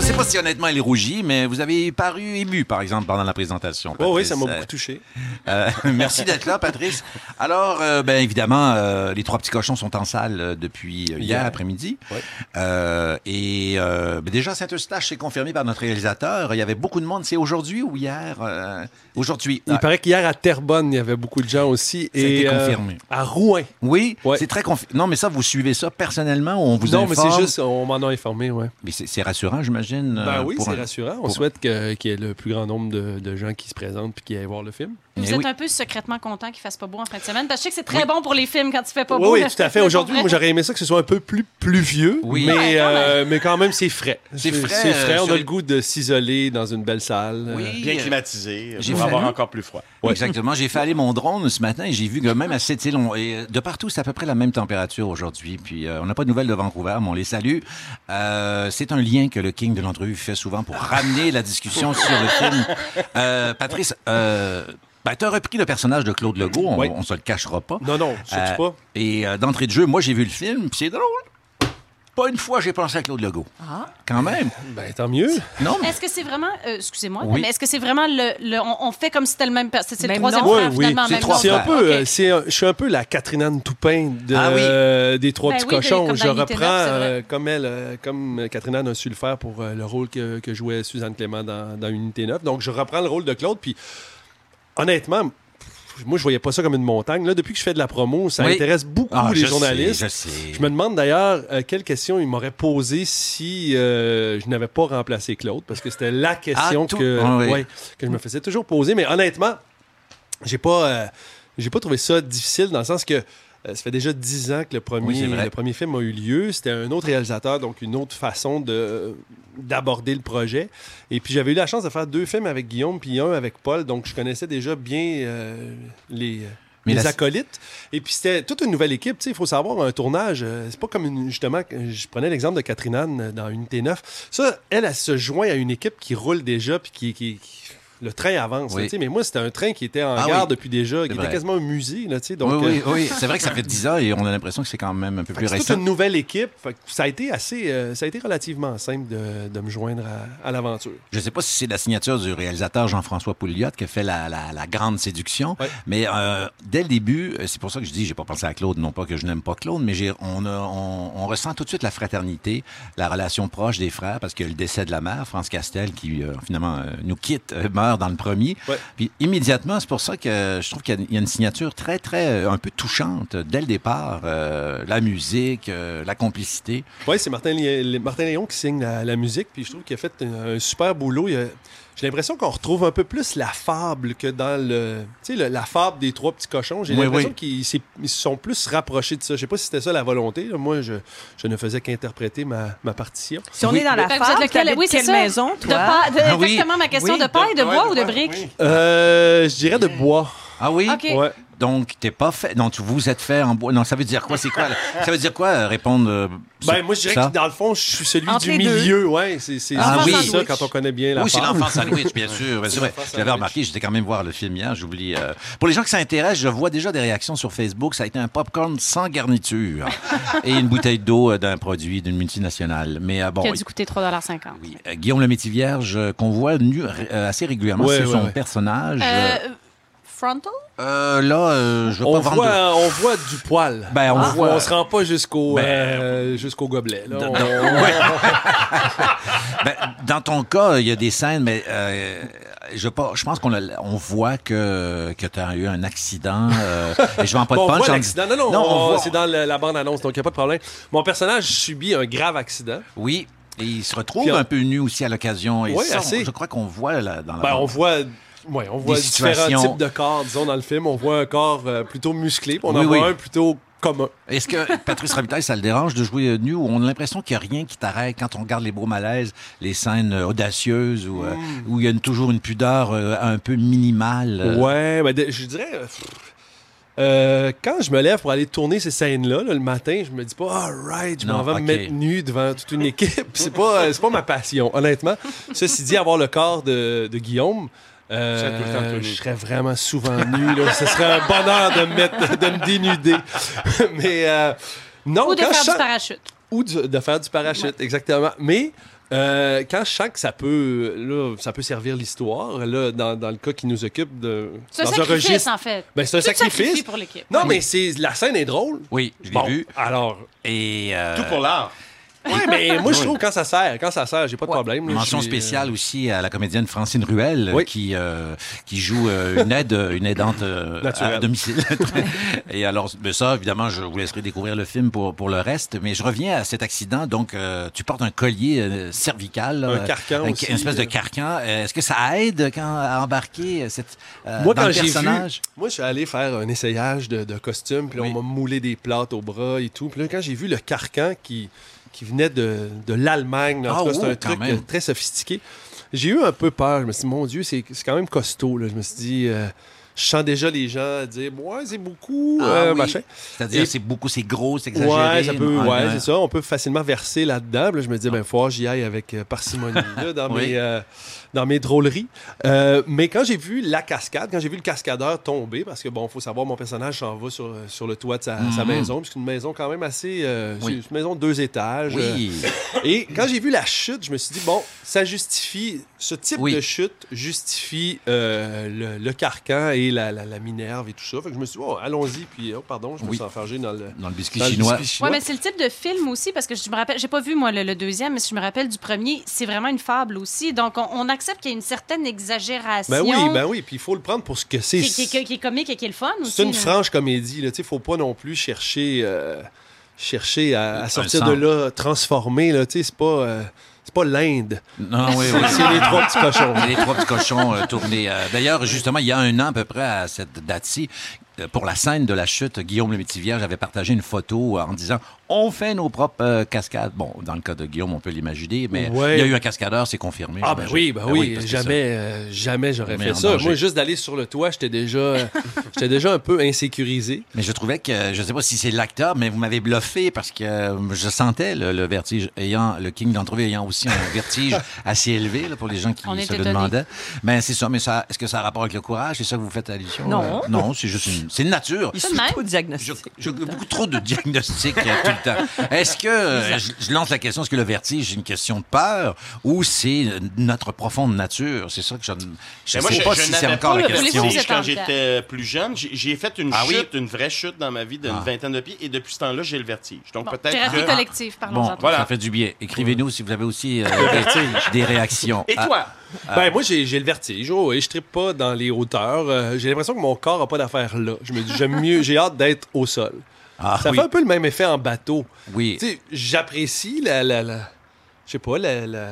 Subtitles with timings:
[0.00, 3.06] Je sais pas si honnêtement il est rougi, mais vous avez paru ému, par exemple,
[3.06, 3.94] pendant la présentation.
[3.98, 4.28] Oh oui, Patrice.
[4.28, 5.00] ça m'a Euh, beaucoup touché.
[5.48, 7.02] euh, merci d'être là, Patrice.
[7.38, 11.18] Alors, euh, ben évidemment, euh, les trois petits cochons sont en salle euh, depuis euh,
[11.18, 11.44] hier, Hier.
[11.46, 11.98] après-midi.
[12.12, 12.22] Ouais.
[12.56, 16.54] Euh, et euh, ben, déjà, Saint-Eustache, c'est confirmé par notre réalisateur.
[16.54, 17.24] Il y avait beaucoup de monde.
[17.24, 18.36] C'est aujourd'hui ou hier?
[18.40, 18.86] Euh,
[19.16, 19.62] aujourd'hui?
[19.66, 22.08] Il Ah, paraît qu'hier à Terrebonne, il y avait beaucoup de gens aussi.
[22.14, 22.98] Et euh, confirmé.
[23.10, 23.62] à Rouen.
[23.82, 24.36] oui, Ouais.
[24.38, 24.96] c'est très confirmé.
[24.96, 27.32] Non, mais ça, vous suivez ça personnellement ou on vous non, mais informe?
[27.32, 28.66] c'est juste, on m'en a informé, ouais.
[28.84, 29.87] Mais c'est c'est rassurant, j'imagine.
[29.96, 31.16] Ben euh, oui, pour c'est rassurant.
[31.18, 31.70] On pour- souhaite qu'il
[32.04, 34.44] y ait le plus grand nombre de, de gens qui se présentent puis qui aillent
[34.44, 34.94] voir le film.
[35.18, 35.46] Vous Mais êtes oui.
[35.46, 37.46] un peu secrètement content qu'il fasse pas beau en fin de semaine.
[37.48, 39.16] Parce que je sais que c'est très bon pour les films quand il fait pas
[39.16, 39.32] Oui, beau.
[39.34, 39.80] oui, tout à fait.
[39.80, 42.20] Aujourd'hui, moi, j'aurais aimé ça que ce soit un peu plus pluvieux.
[42.22, 42.44] Oui.
[42.46, 44.20] Mais, Ouais, quand euh, mais quand même, c'est frais.
[44.36, 45.18] C'est frais, C'est frais.
[45.18, 47.54] euh, On a les- le goût de s'isoler dans une belle salle.
[47.56, 47.64] Oui.
[47.66, 49.82] Euh, Bien climatisé, j'ai pour avoir encore plus froid.
[50.02, 50.54] Oui, Exactement.
[50.54, 52.96] J'ai fait aller mon drone ce matin et j'ai vu que même à cette île,
[52.96, 55.58] on- et euh, de partout, c'est à peu près la même température aujourd'hui.
[55.62, 57.58] Puis euh, on n'a pas de nouvelles de Vancouver, mais on les salue.
[58.10, 61.92] Euh, c'est un lien que le King de l'entrevue fait souvent pour ramener la discussion
[61.94, 62.66] sur le film.
[63.16, 64.64] Euh, Patrice, euh,
[65.10, 66.90] ben, tu as repris le personnage de Claude Legault, on, Oui.
[66.94, 67.78] on se le cachera pas.
[67.86, 68.74] Non, non, surtout Euh, pas.
[68.94, 71.02] Et euh, d'entrée de jeu, moi j'ai vu le film, puis c'est drôle.
[72.14, 73.46] Pas une fois j'ai pensé à Claude Legault.
[73.62, 73.86] Ah.
[74.04, 74.50] Quand même.
[74.74, 75.30] Ben, tant mieux.
[75.60, 76.48] Non, mais Est-ce que c'est vraiment.
[76.66, 77.40] euh, Excusez-moi, Oui.
[77.40, 78.32] mais est-ce que c'est vraiment le.
[78.50, 79.70] le- on, on fait comme si c'était le même.
[79.86, 80.52] C'est le troisième nom.
[80.54, 80.86] frère, Oui, oui.
[80.88, 81.04] finalement.
[81.06, 81.40] C'est même trois nom.
[81.42, 84.60] C'est un peu, c'est je suis un peu la Catherine Anne Toupin de, Ah oui.
[84.60, 86.08] euh, des trois Ben petits cochons.
[86.08, 89.60] comme Je reprends euh, comme elle, euh, comme Catherine Anne a su le faire pour
[89.62, 92.42] euh, le rôle que, que jouait Suzanne Clément dans, dans Unité 9.
[92.42, 93.58] Donc je reprends le rôle de Claude.
[93.60, 93.76] Puis
[94.78, 95.30] honnêtement,
[96.06, 97.26] moi je voyais pas ça comme une montagne.
[97.26, 98.54] Là, depuis que je fais de la promo, ça Oui.
[98.54, 100.08] intéresse beaucoup Ah, les je journalistes.
[100.08, 100.52] sais, je sais.
[100.54, 104.86] Je me demande d'ailleurs euh, quelle question il m'aurait posé si euh, je n'avais pas
[104.86, 107.46] remplacé Claude, parce que c'était la question que, Ah oui.
[107.48, 107.66] ouais,
[107.98, 108.94] que je me faisais toujours poser.
[108.94, 109.54] Mais honnêtement,
[110.44, 111.06] j'ai pas, euh,
[111.58, 113.22] j'ai pas trouvé ça difficile dans le sens que
[113.66, 116.52] ça fait déjà dix ans que le premier, le premier film a eu lieu.
[116.52, 119.14] C'était un autre réalisateur, donc une autre façon de
[119.56, 120.68] d'aborder le projet.
[121.10, 123.58] Et puis j'avais eu la chance de faire deux films avec Guillaume, puis un avec
[123.58, 125.74] Paul, donc je connaissais déjà bien euh,
[126.08, 126.42] les
[126.86, 127.58] Mais les la- acolytes.
[127.92, 129.16] Et puis c'était toute une nouvelle équipe.
[129.26, 132.60] Il faut savoir, un tournage, euh, c'est pas comme une, justement, je prenais l'exemple de
[132.62, 134.28] Catherine Anne euh, dans Unité 9.
[134.30, 137.12] Ça, elle, elle se joint à une équipe qui roule déjà, puis qui.
[137.14, 137.67] qui- qui-
[138.02, 138.72] le train avance.
[138.74, 138.88] Oui.
[138.90, 140.48] là, mais moi, c'était un train qui était en Ah gare oui.
[140.48, 142.06] depuis déjà, qui C'est était quasiment un musée.
[142.08, 143.10] Là, donc, oui, oui, euh, oui.
[143.18, 145.18] C'est vrai que ça fait 10 ans et on a l'impression que c'est quand même
[145.18, 145.74] un peu plus c'est récent.
[145.74, 146.50] une nouvelle équipe.
[146.86, 150.02] Ça a été assez, euh, ça a été relativement simple de, de me joindre
[150.44, 150.92] à, à l'aventure.
[151.12, 154.02] Je ne sais pas si c'est la signature du réalisateur Jean-François Pouliot qui a fait
[154.02, 155.68] la, la- la grande séduction, Ouais.
[155.86, 158.46] mais euh, dès le début, euh, c'est pour ça que je dis, j'ai pas pensé
[158.46, 161.54] à Claude, non pas que je n'aime pas Claude, mais on, a- on, on ressent
[161.54, 162.62] tout de suite la fraternité,
[162.96, 166.22] la relation proche des frères, parce que le décès de la mère, France Castel, qui
[166.46, 168.56] finalement nous quitte, euh, meurt dans le premier.
[168.68, 168.78] Ouais.
[168.96, 172.26] Puis immédiatement, c'est pour ça que je trouve qu'il y a- une signature très, très,
[172.44, 174.20] euh, un peu touchante dès le départ.
[174.24, 176.84] euh, la musique, euh, la complicité.
[177.06, 177.54] Oui, c'est Martin,
[178.02, 180.58] Martin Léon qui signe la, la musique, puis je trouve qu'il a fait un, un
[180.58, 181.28] super boulot.
[181.28, 181.46] Il a-
[182.00, 185.00] j'ai l'impression qu'on retrouve un peu plus la fable que dans le.
[185.24, 186.84] Tu sais, la fable des trois petits cochons.
[186.84, 187.34] J'ai Oui, l'impression oui.
[187.34, 187.80] qu'ils se
[188.20, 189.34] sont plus rapprochés de ça.
[189.34, 190.44] Je sais pas si c'était ça la volonté.
[190.44, 190.56] là.
[190.56, 190.94] Moi, je,
[191.36, 193.42] je ne faisais qu'interpréter ma, ma partition.
[193.50, 194.76] Si on est dans la Ben, vous fable, êtes lequel?
[194.88, 195.12] quelle ça.
[195.12, 195.74] maison, De toi?
[195.76, 196.52] pa- de- Ah oui.
[196.52, 197.14] Exactement ma question.
[197.14, 198.30] Oui, de paille, de ouais, bois ou de briques?
[198.32, 198.48] oui.
[198.60, 200.30] Euh, je dirais de bois.
[200.60, 200.88] Ah oui?
[201.14, 201.32] Ouais.
[201.58, 202.54] Donc, t'es pas fait.
[202.54, 203.72] Non, tu vous êtes fait en bois.
[203.72, 204.36] Non, ça veut dire quoi?
[204.36, 204.68] C'est quoi?
[205.04, 206.08] Ça veut dire quoi, euh, répondre.
[206.08, 206.28] euh,
[206.66, 207.26] Ben, moi, je dirais ça?
[207.26, 208.56] que dans le fond, je suis celui Entre du deux.
[208.58, 209.06] milieu.
[209.08, 210.26] Ouais, c'est c'est Ah c'est oui.
[210.26, 212.62] ça quand on connaît bien la Oui, c'est l'enfant sandwich, bien sûr.
[213.16, 215.14] J'avais remarqué, j'étais quand même voir le film hier, j'oublie.
[215.14, 217.94] euh, Pour les gens qui s'intéressent, je vois déjà des réactions sur Facebook.
[217.94, 219.86] Ça a été un popcorn sans garniture
[220.44, 222.98] et une bouteille d'eau d'un produit d'une multinationale.
[223.00, 223.42] Mais euh, bon.
[223.42, 226.82] Qui a dû coûter 3,50 Oui, euh, Guillaume le Métis Vierge, euh, qu'on voit nu
[226.84, 228.30] euh, assez régulièrement, Ouais, c'est ouais, son ouais.
[228.30, 229.00] personnage.
[230.18, 230.52] Frontal?
[230.80, 232.36] Euh, là, euh, je vais On pas vendre.
[232.42, 233.88] voit, on voit du poil.
[233.92, 237.04] Ben, on voit- on se rend pas jusqu'au Ben, euh, jusqu'au gobelet.
[237.08, 237.18] là.
[237.20, 237.32] On-.
[239.64, 239.74] Ben,
[240.06, 242.22] dans ton cas, il y a des scènes, mais euh,
[242.74, 246.48] je, pas- je pense qu'on on voit que, que tu as eu un accident.
[246.52, 247.78] euh, et je vends pas de Bon, on punch.
[247.78, 248.26] voit en- l'accident.
[248.28, 250.24] Non, non, Non, on- on voit- c'est dans le- la bande-annonce, donc il n'y a
[250.24, 250.58] pas de problème.
[250.92, 252.80] Mon personnage subit un grave accident.
[252.96, 253.26] Oui.
[253.60, 255.62] Et il se retrouve on- un peu nu aussi à l'occasion.
[255.62, 256.24] On- assez.
[256.24, 257.96] je crois qu'on voit là, dans la Ben, on voit,
[258.50, 259.62] ouais, on voit Des différents situations.
[259.72, 260.86] types de corps, disons, dans le film.
[260.86, 263.04] On voit un corps euh, plutôt musclé, on Oui, en voit oui.
[263.10, 264.08] un plutôt commun.
[264.28, 267.22] Est-ce que Patrice Robitaille, ça le dérange de jouer euh, nu ou on a l'impression
[267.22, 270.26] qu'il n'y a rien qui t'arrête quand on regarde les beaux malaises, les scènes euh,
[270.26, 271.62] audacieuses ou, euh, Mm.
[271.68, 274.56] où il y a une- toujours une pudeur un peu minimale?
[274.58, 275.68] Ouais, ben, je dirais.
[276.98, 280.24] euh, quand je me lève pour aller tourner ces scènes-là, là, le matin, je me
[280.24, 283.28] dis pas, alright, je m'en vais me mettre nu devant toute une équipe.
[283.34, 285.14] c'est pas, pas ma passion, honnêtement.
[285.52, 287.68] Ceci dit, avoir le corps de, de Guillaume.
[288.10, 290.54] Euh, je serais vraiment souvent nu.
[290.54, 290.72] Là.
[290.72, 293.16] Ce serait un bonheur de me, mettre, de me dénuder.
[293.94, 294.52] Mais euh,
[295.06, 296.20] non, Ou de quand faire je du parachute.
[296.50, 298.30] ou du- de faire du parachute, exactement.
[298.38, 298.72] Mais
[299.12, 303.30] euh, quand je sens que ça peut, là, ça peut servir l'histoire, là, dans, dans
[303.30, 305.84] le cas qui nous occupe, de, C'est un sacrifice, registre- en fait.
[305.96, 306.82] Ben, c'est un sacrifice.
[306.82, 307.24] pour l'équipe.
[307.30, 308.80] Non, mais c'est la scène est drôle.
[308.90, 309.66] Oui, je l'ai Bon, vu.
[309.76, 310.18] alors.
[310.44, 311.72] Et euh, Tout pour l'art.
[312.28, 314.88] Ouais, mais moi, je trouve quand ça sert, quand ça sert, j'ai pas de problème.
[314.88, 314.94] là.
[314.94, 317.64] Mention suis, spéciale aussi à la comédienne Francine Ruel Oui.
[317.64, 318.34] qui euh,
[318.66, 321.56] qui joue euh, une aide une aidante euh, à domicile.
[322.50, 325.78] Et alors mais ça évidemment je vous laisserai découvrir le film pour pour le reste
[325.82, 329.68] mais je reviens à cet accident donc euh, tu portes un collier euh, cervical Un
[329.70, 330.86] euh, carcan aussi, une espèce de euh.
[330.86, 334.68] carcan Euh, est-ce que ça aide quand à embarquer euh, cette euh, Moi, dans quand
[334.68, 335.40] le vu, personnage?
[335.56, 338.12] moi, je suis allé faire un essayage de, de costume, puis là, Oui.
[338.14, 339.88] on m'a moulé des plates au bras et tout.
[339.88, 341.48] Puis là, quand j'ai vu le carcan qui,
[341.98, 344.62] qui venait de, de l'Allemagne, en Ah, tout cas, c'est un truc même.
[344.62, 345.40] très sophistiqué,
[345.92, 346.82] j'ai eu un peu peur.
[346.82, 348.56] Je me suis dit, mon Dieu, c'est quand même costaud.
[348.58, 348.68] là.
[348.68, 349.46] Je me suis dit, euh,
[349.96, 352.78] je sens déjà les gens dire, ouais, c'est beaucoup, Ah euh, oui.
[352.78, 353.00] machin.
[353.36, 356.16] c'est-à-dire c'est beaucoup c'est gros c'est exagéré Ouais, ça peut, Ah, ouais, c'est ça.
[356.18, 357.72] On peut facilement verser là-dedans.
[357.72, 360.48] Là, je me dis, ben, faut que j'y aille avec euh, parcimonie là, dans, Oui.
[360.50, 360.80] mes, euh,
[361.34, 362.06] dans mes drôleries.
[362.46, 365.88] Euh, mais quand j'ai vu la cascade, quand j'ai vu le cascadeur tomber, parce que,
[365.88, 368.68] bon, faut savoir, mon personnage s'en va sur, sur le toit de sa, sa Mhm.
[368.68, 370.22] maison, puis c'est une maison quand même assez.
[370.24, 370.74] euh, Oui.
[370.74, 371.94] une maison de deux étages.
[371.96, 372.32] euh, oui
[372.84, 376.38] et quand j'ai vu la chute, je me suis dit, bon, ça justifie, ce type
[376.40, 376.54] Oui.
[376.54, 381.18] de chute justifie euh, le, le carcan et la, la, la minerve et tout ça.
[381.22, 383.16] Fait que je me suis dit, oh, allons-y, puis, oh, pardon, je me Oui.
[383.16, 385.10] suis enfargé dans le, dans le biscuit dans le chinois biscuit chinois.
[385.10, 387.34] mais c'est le type de film aussi, parce que je me rappelle, j'ai pas vu,
[387.34, 390.16] moi, le, le deuxième, mais si je me rappelle du premier, c'est vraiment une fable
[390.18, 390.52] aussi.
[390.52, 392.90] Donc, on, on accepte qu'il y a une certaine exagération.
[392.94, 394.80] Ben oui, ben oui, puis il faut le prendre pour ce que c'est.
[394.80, 396.30] Qui, qui- est comique et qui est le fun aussi.
[396.32, 396.58] C'est une là.
[396.58, 397.50] franche comédie, là.
[397.50, 399.42] Tu sais, faut pas non plus chercher, euh,
[399.96, 402.64] chercher à, à sortir de là transformé, là.
[402.66, 403.42] Tu sais, c'est pas, euh,
[403.84, 404.60] c'est pas l'Inde.
[404.78, 405.40] non oui, oui.
[405.48, 406.54] C'est les trois petits cochons.
[406.68, 408.08] Les trois petits cochons euh, tournés.
[408.10, 410.88] euh, D'ailleurs, justement, il y a un an à peu près à cette date-ci,
[411.52, 414.98] pour la scène de la chute, Guillaume le Métivier, j'avais partagé une photo en disant
[415.28, 416.92] on fait nos propres euh, cascades.
[416.94, 419.16] Bon, dans le cas de Guillaume, on peut l'imaginer, mais Ouais.
[419.16, 420.40] il y a eu un cascadeur, c'est confirmé.
[420.44, 423.32] Ah ben oui, ben oui, parce que jamais, euh, jamais j'aurais fait ça.
[423.32, 423.44] danger.
[423.44, 425.24] Moi, juste d'aller sur le toit, j'étais déjà, euh,
[425.74, 427.22] j'étais déjà un peu insécurisé.
[427.34, 430.30] Mais je trouvais que, je sais pas si c'est l'acteur, mais vous m'avez bluffé parce
[430.30, 434.56] que euh, je sentais le, le vertige, ayant le King d'entrevue ayant aussi un vertige
[434.84, 436.84] assez élevé là, pour les gens qui On se le demandaient.
[437.22, 439.16] Ben c'est ça, mais ça, est-ce que ça a rapport avec le courage?
[439.18, 440.42] C'est ça que vous faites allusion Non.
[440.44, 441.90] Euh, non, c'est juste une, c'est une nature.
[441.94, 442.26] Il de même.
[442.32, 442.96] tout Je, diagnostic.
[443.18, 444.76] je- beaucoup trop de diagnostics
[445.26, 445.74] euh, tout le temps.
[445.74, 448.58] Est-ce que, euh, je, je lance la question, est-ce que le vertige est une question
[448.60, 451.70] de peur ou c'est euh, notre profonde nature?
[451.70, 453.88] C'est ça que je ne moi, sais je, pas je si c'est encore pas la
[453.88, 454.28] le question.
[454.48, 455.74] Quand j'étais plus jeune.
[455.76, 456.74] J'ai fait une Ah oui?
[456.76, 458.22] chute, une vraie chute dans ma vie d'une Ah.
[458.24, 459.98] vingtaine de pieds et depuis ce temps-là, j'ai le vertige.
[460.12, 460.86] Donc Bon, peut-être thérapie que...
[460.86, 461.68] collective, parlons-en.
[461.70, 461.76] Bon.
[461.80, 461.98] Voilà.
[461.98, 462.50] ça fait du bien.
[462.60, 463.86] Écrivez-nous si vous avez aussi euh,
[464.72, 465.44] des, des réactions.
[465.48, 465.86] Et Ah, toi?
[466.34, 467.50] Ben moi, j'ai, le vertige.
[467.50, 469.28] Oh, et je trippe pas dans les hauteurs.
[469.28, 471.14] Euh, j'ai l'impression que mon corps a pas d'affaire là.
[471.22, 473.12] Je me dis, j'aime mieux, j'ai hâte d'être au sol.
[473.58, 473.96] Ah, Ça oui.
[473.96, 475.24] fait un peu le même effet en bateau.
[475.54, 475.76] Oui.
[475.80, 477.70] Tu sais, j'apprécie la, la, la-
[478.26, 479.08] Je sais pas, la, la,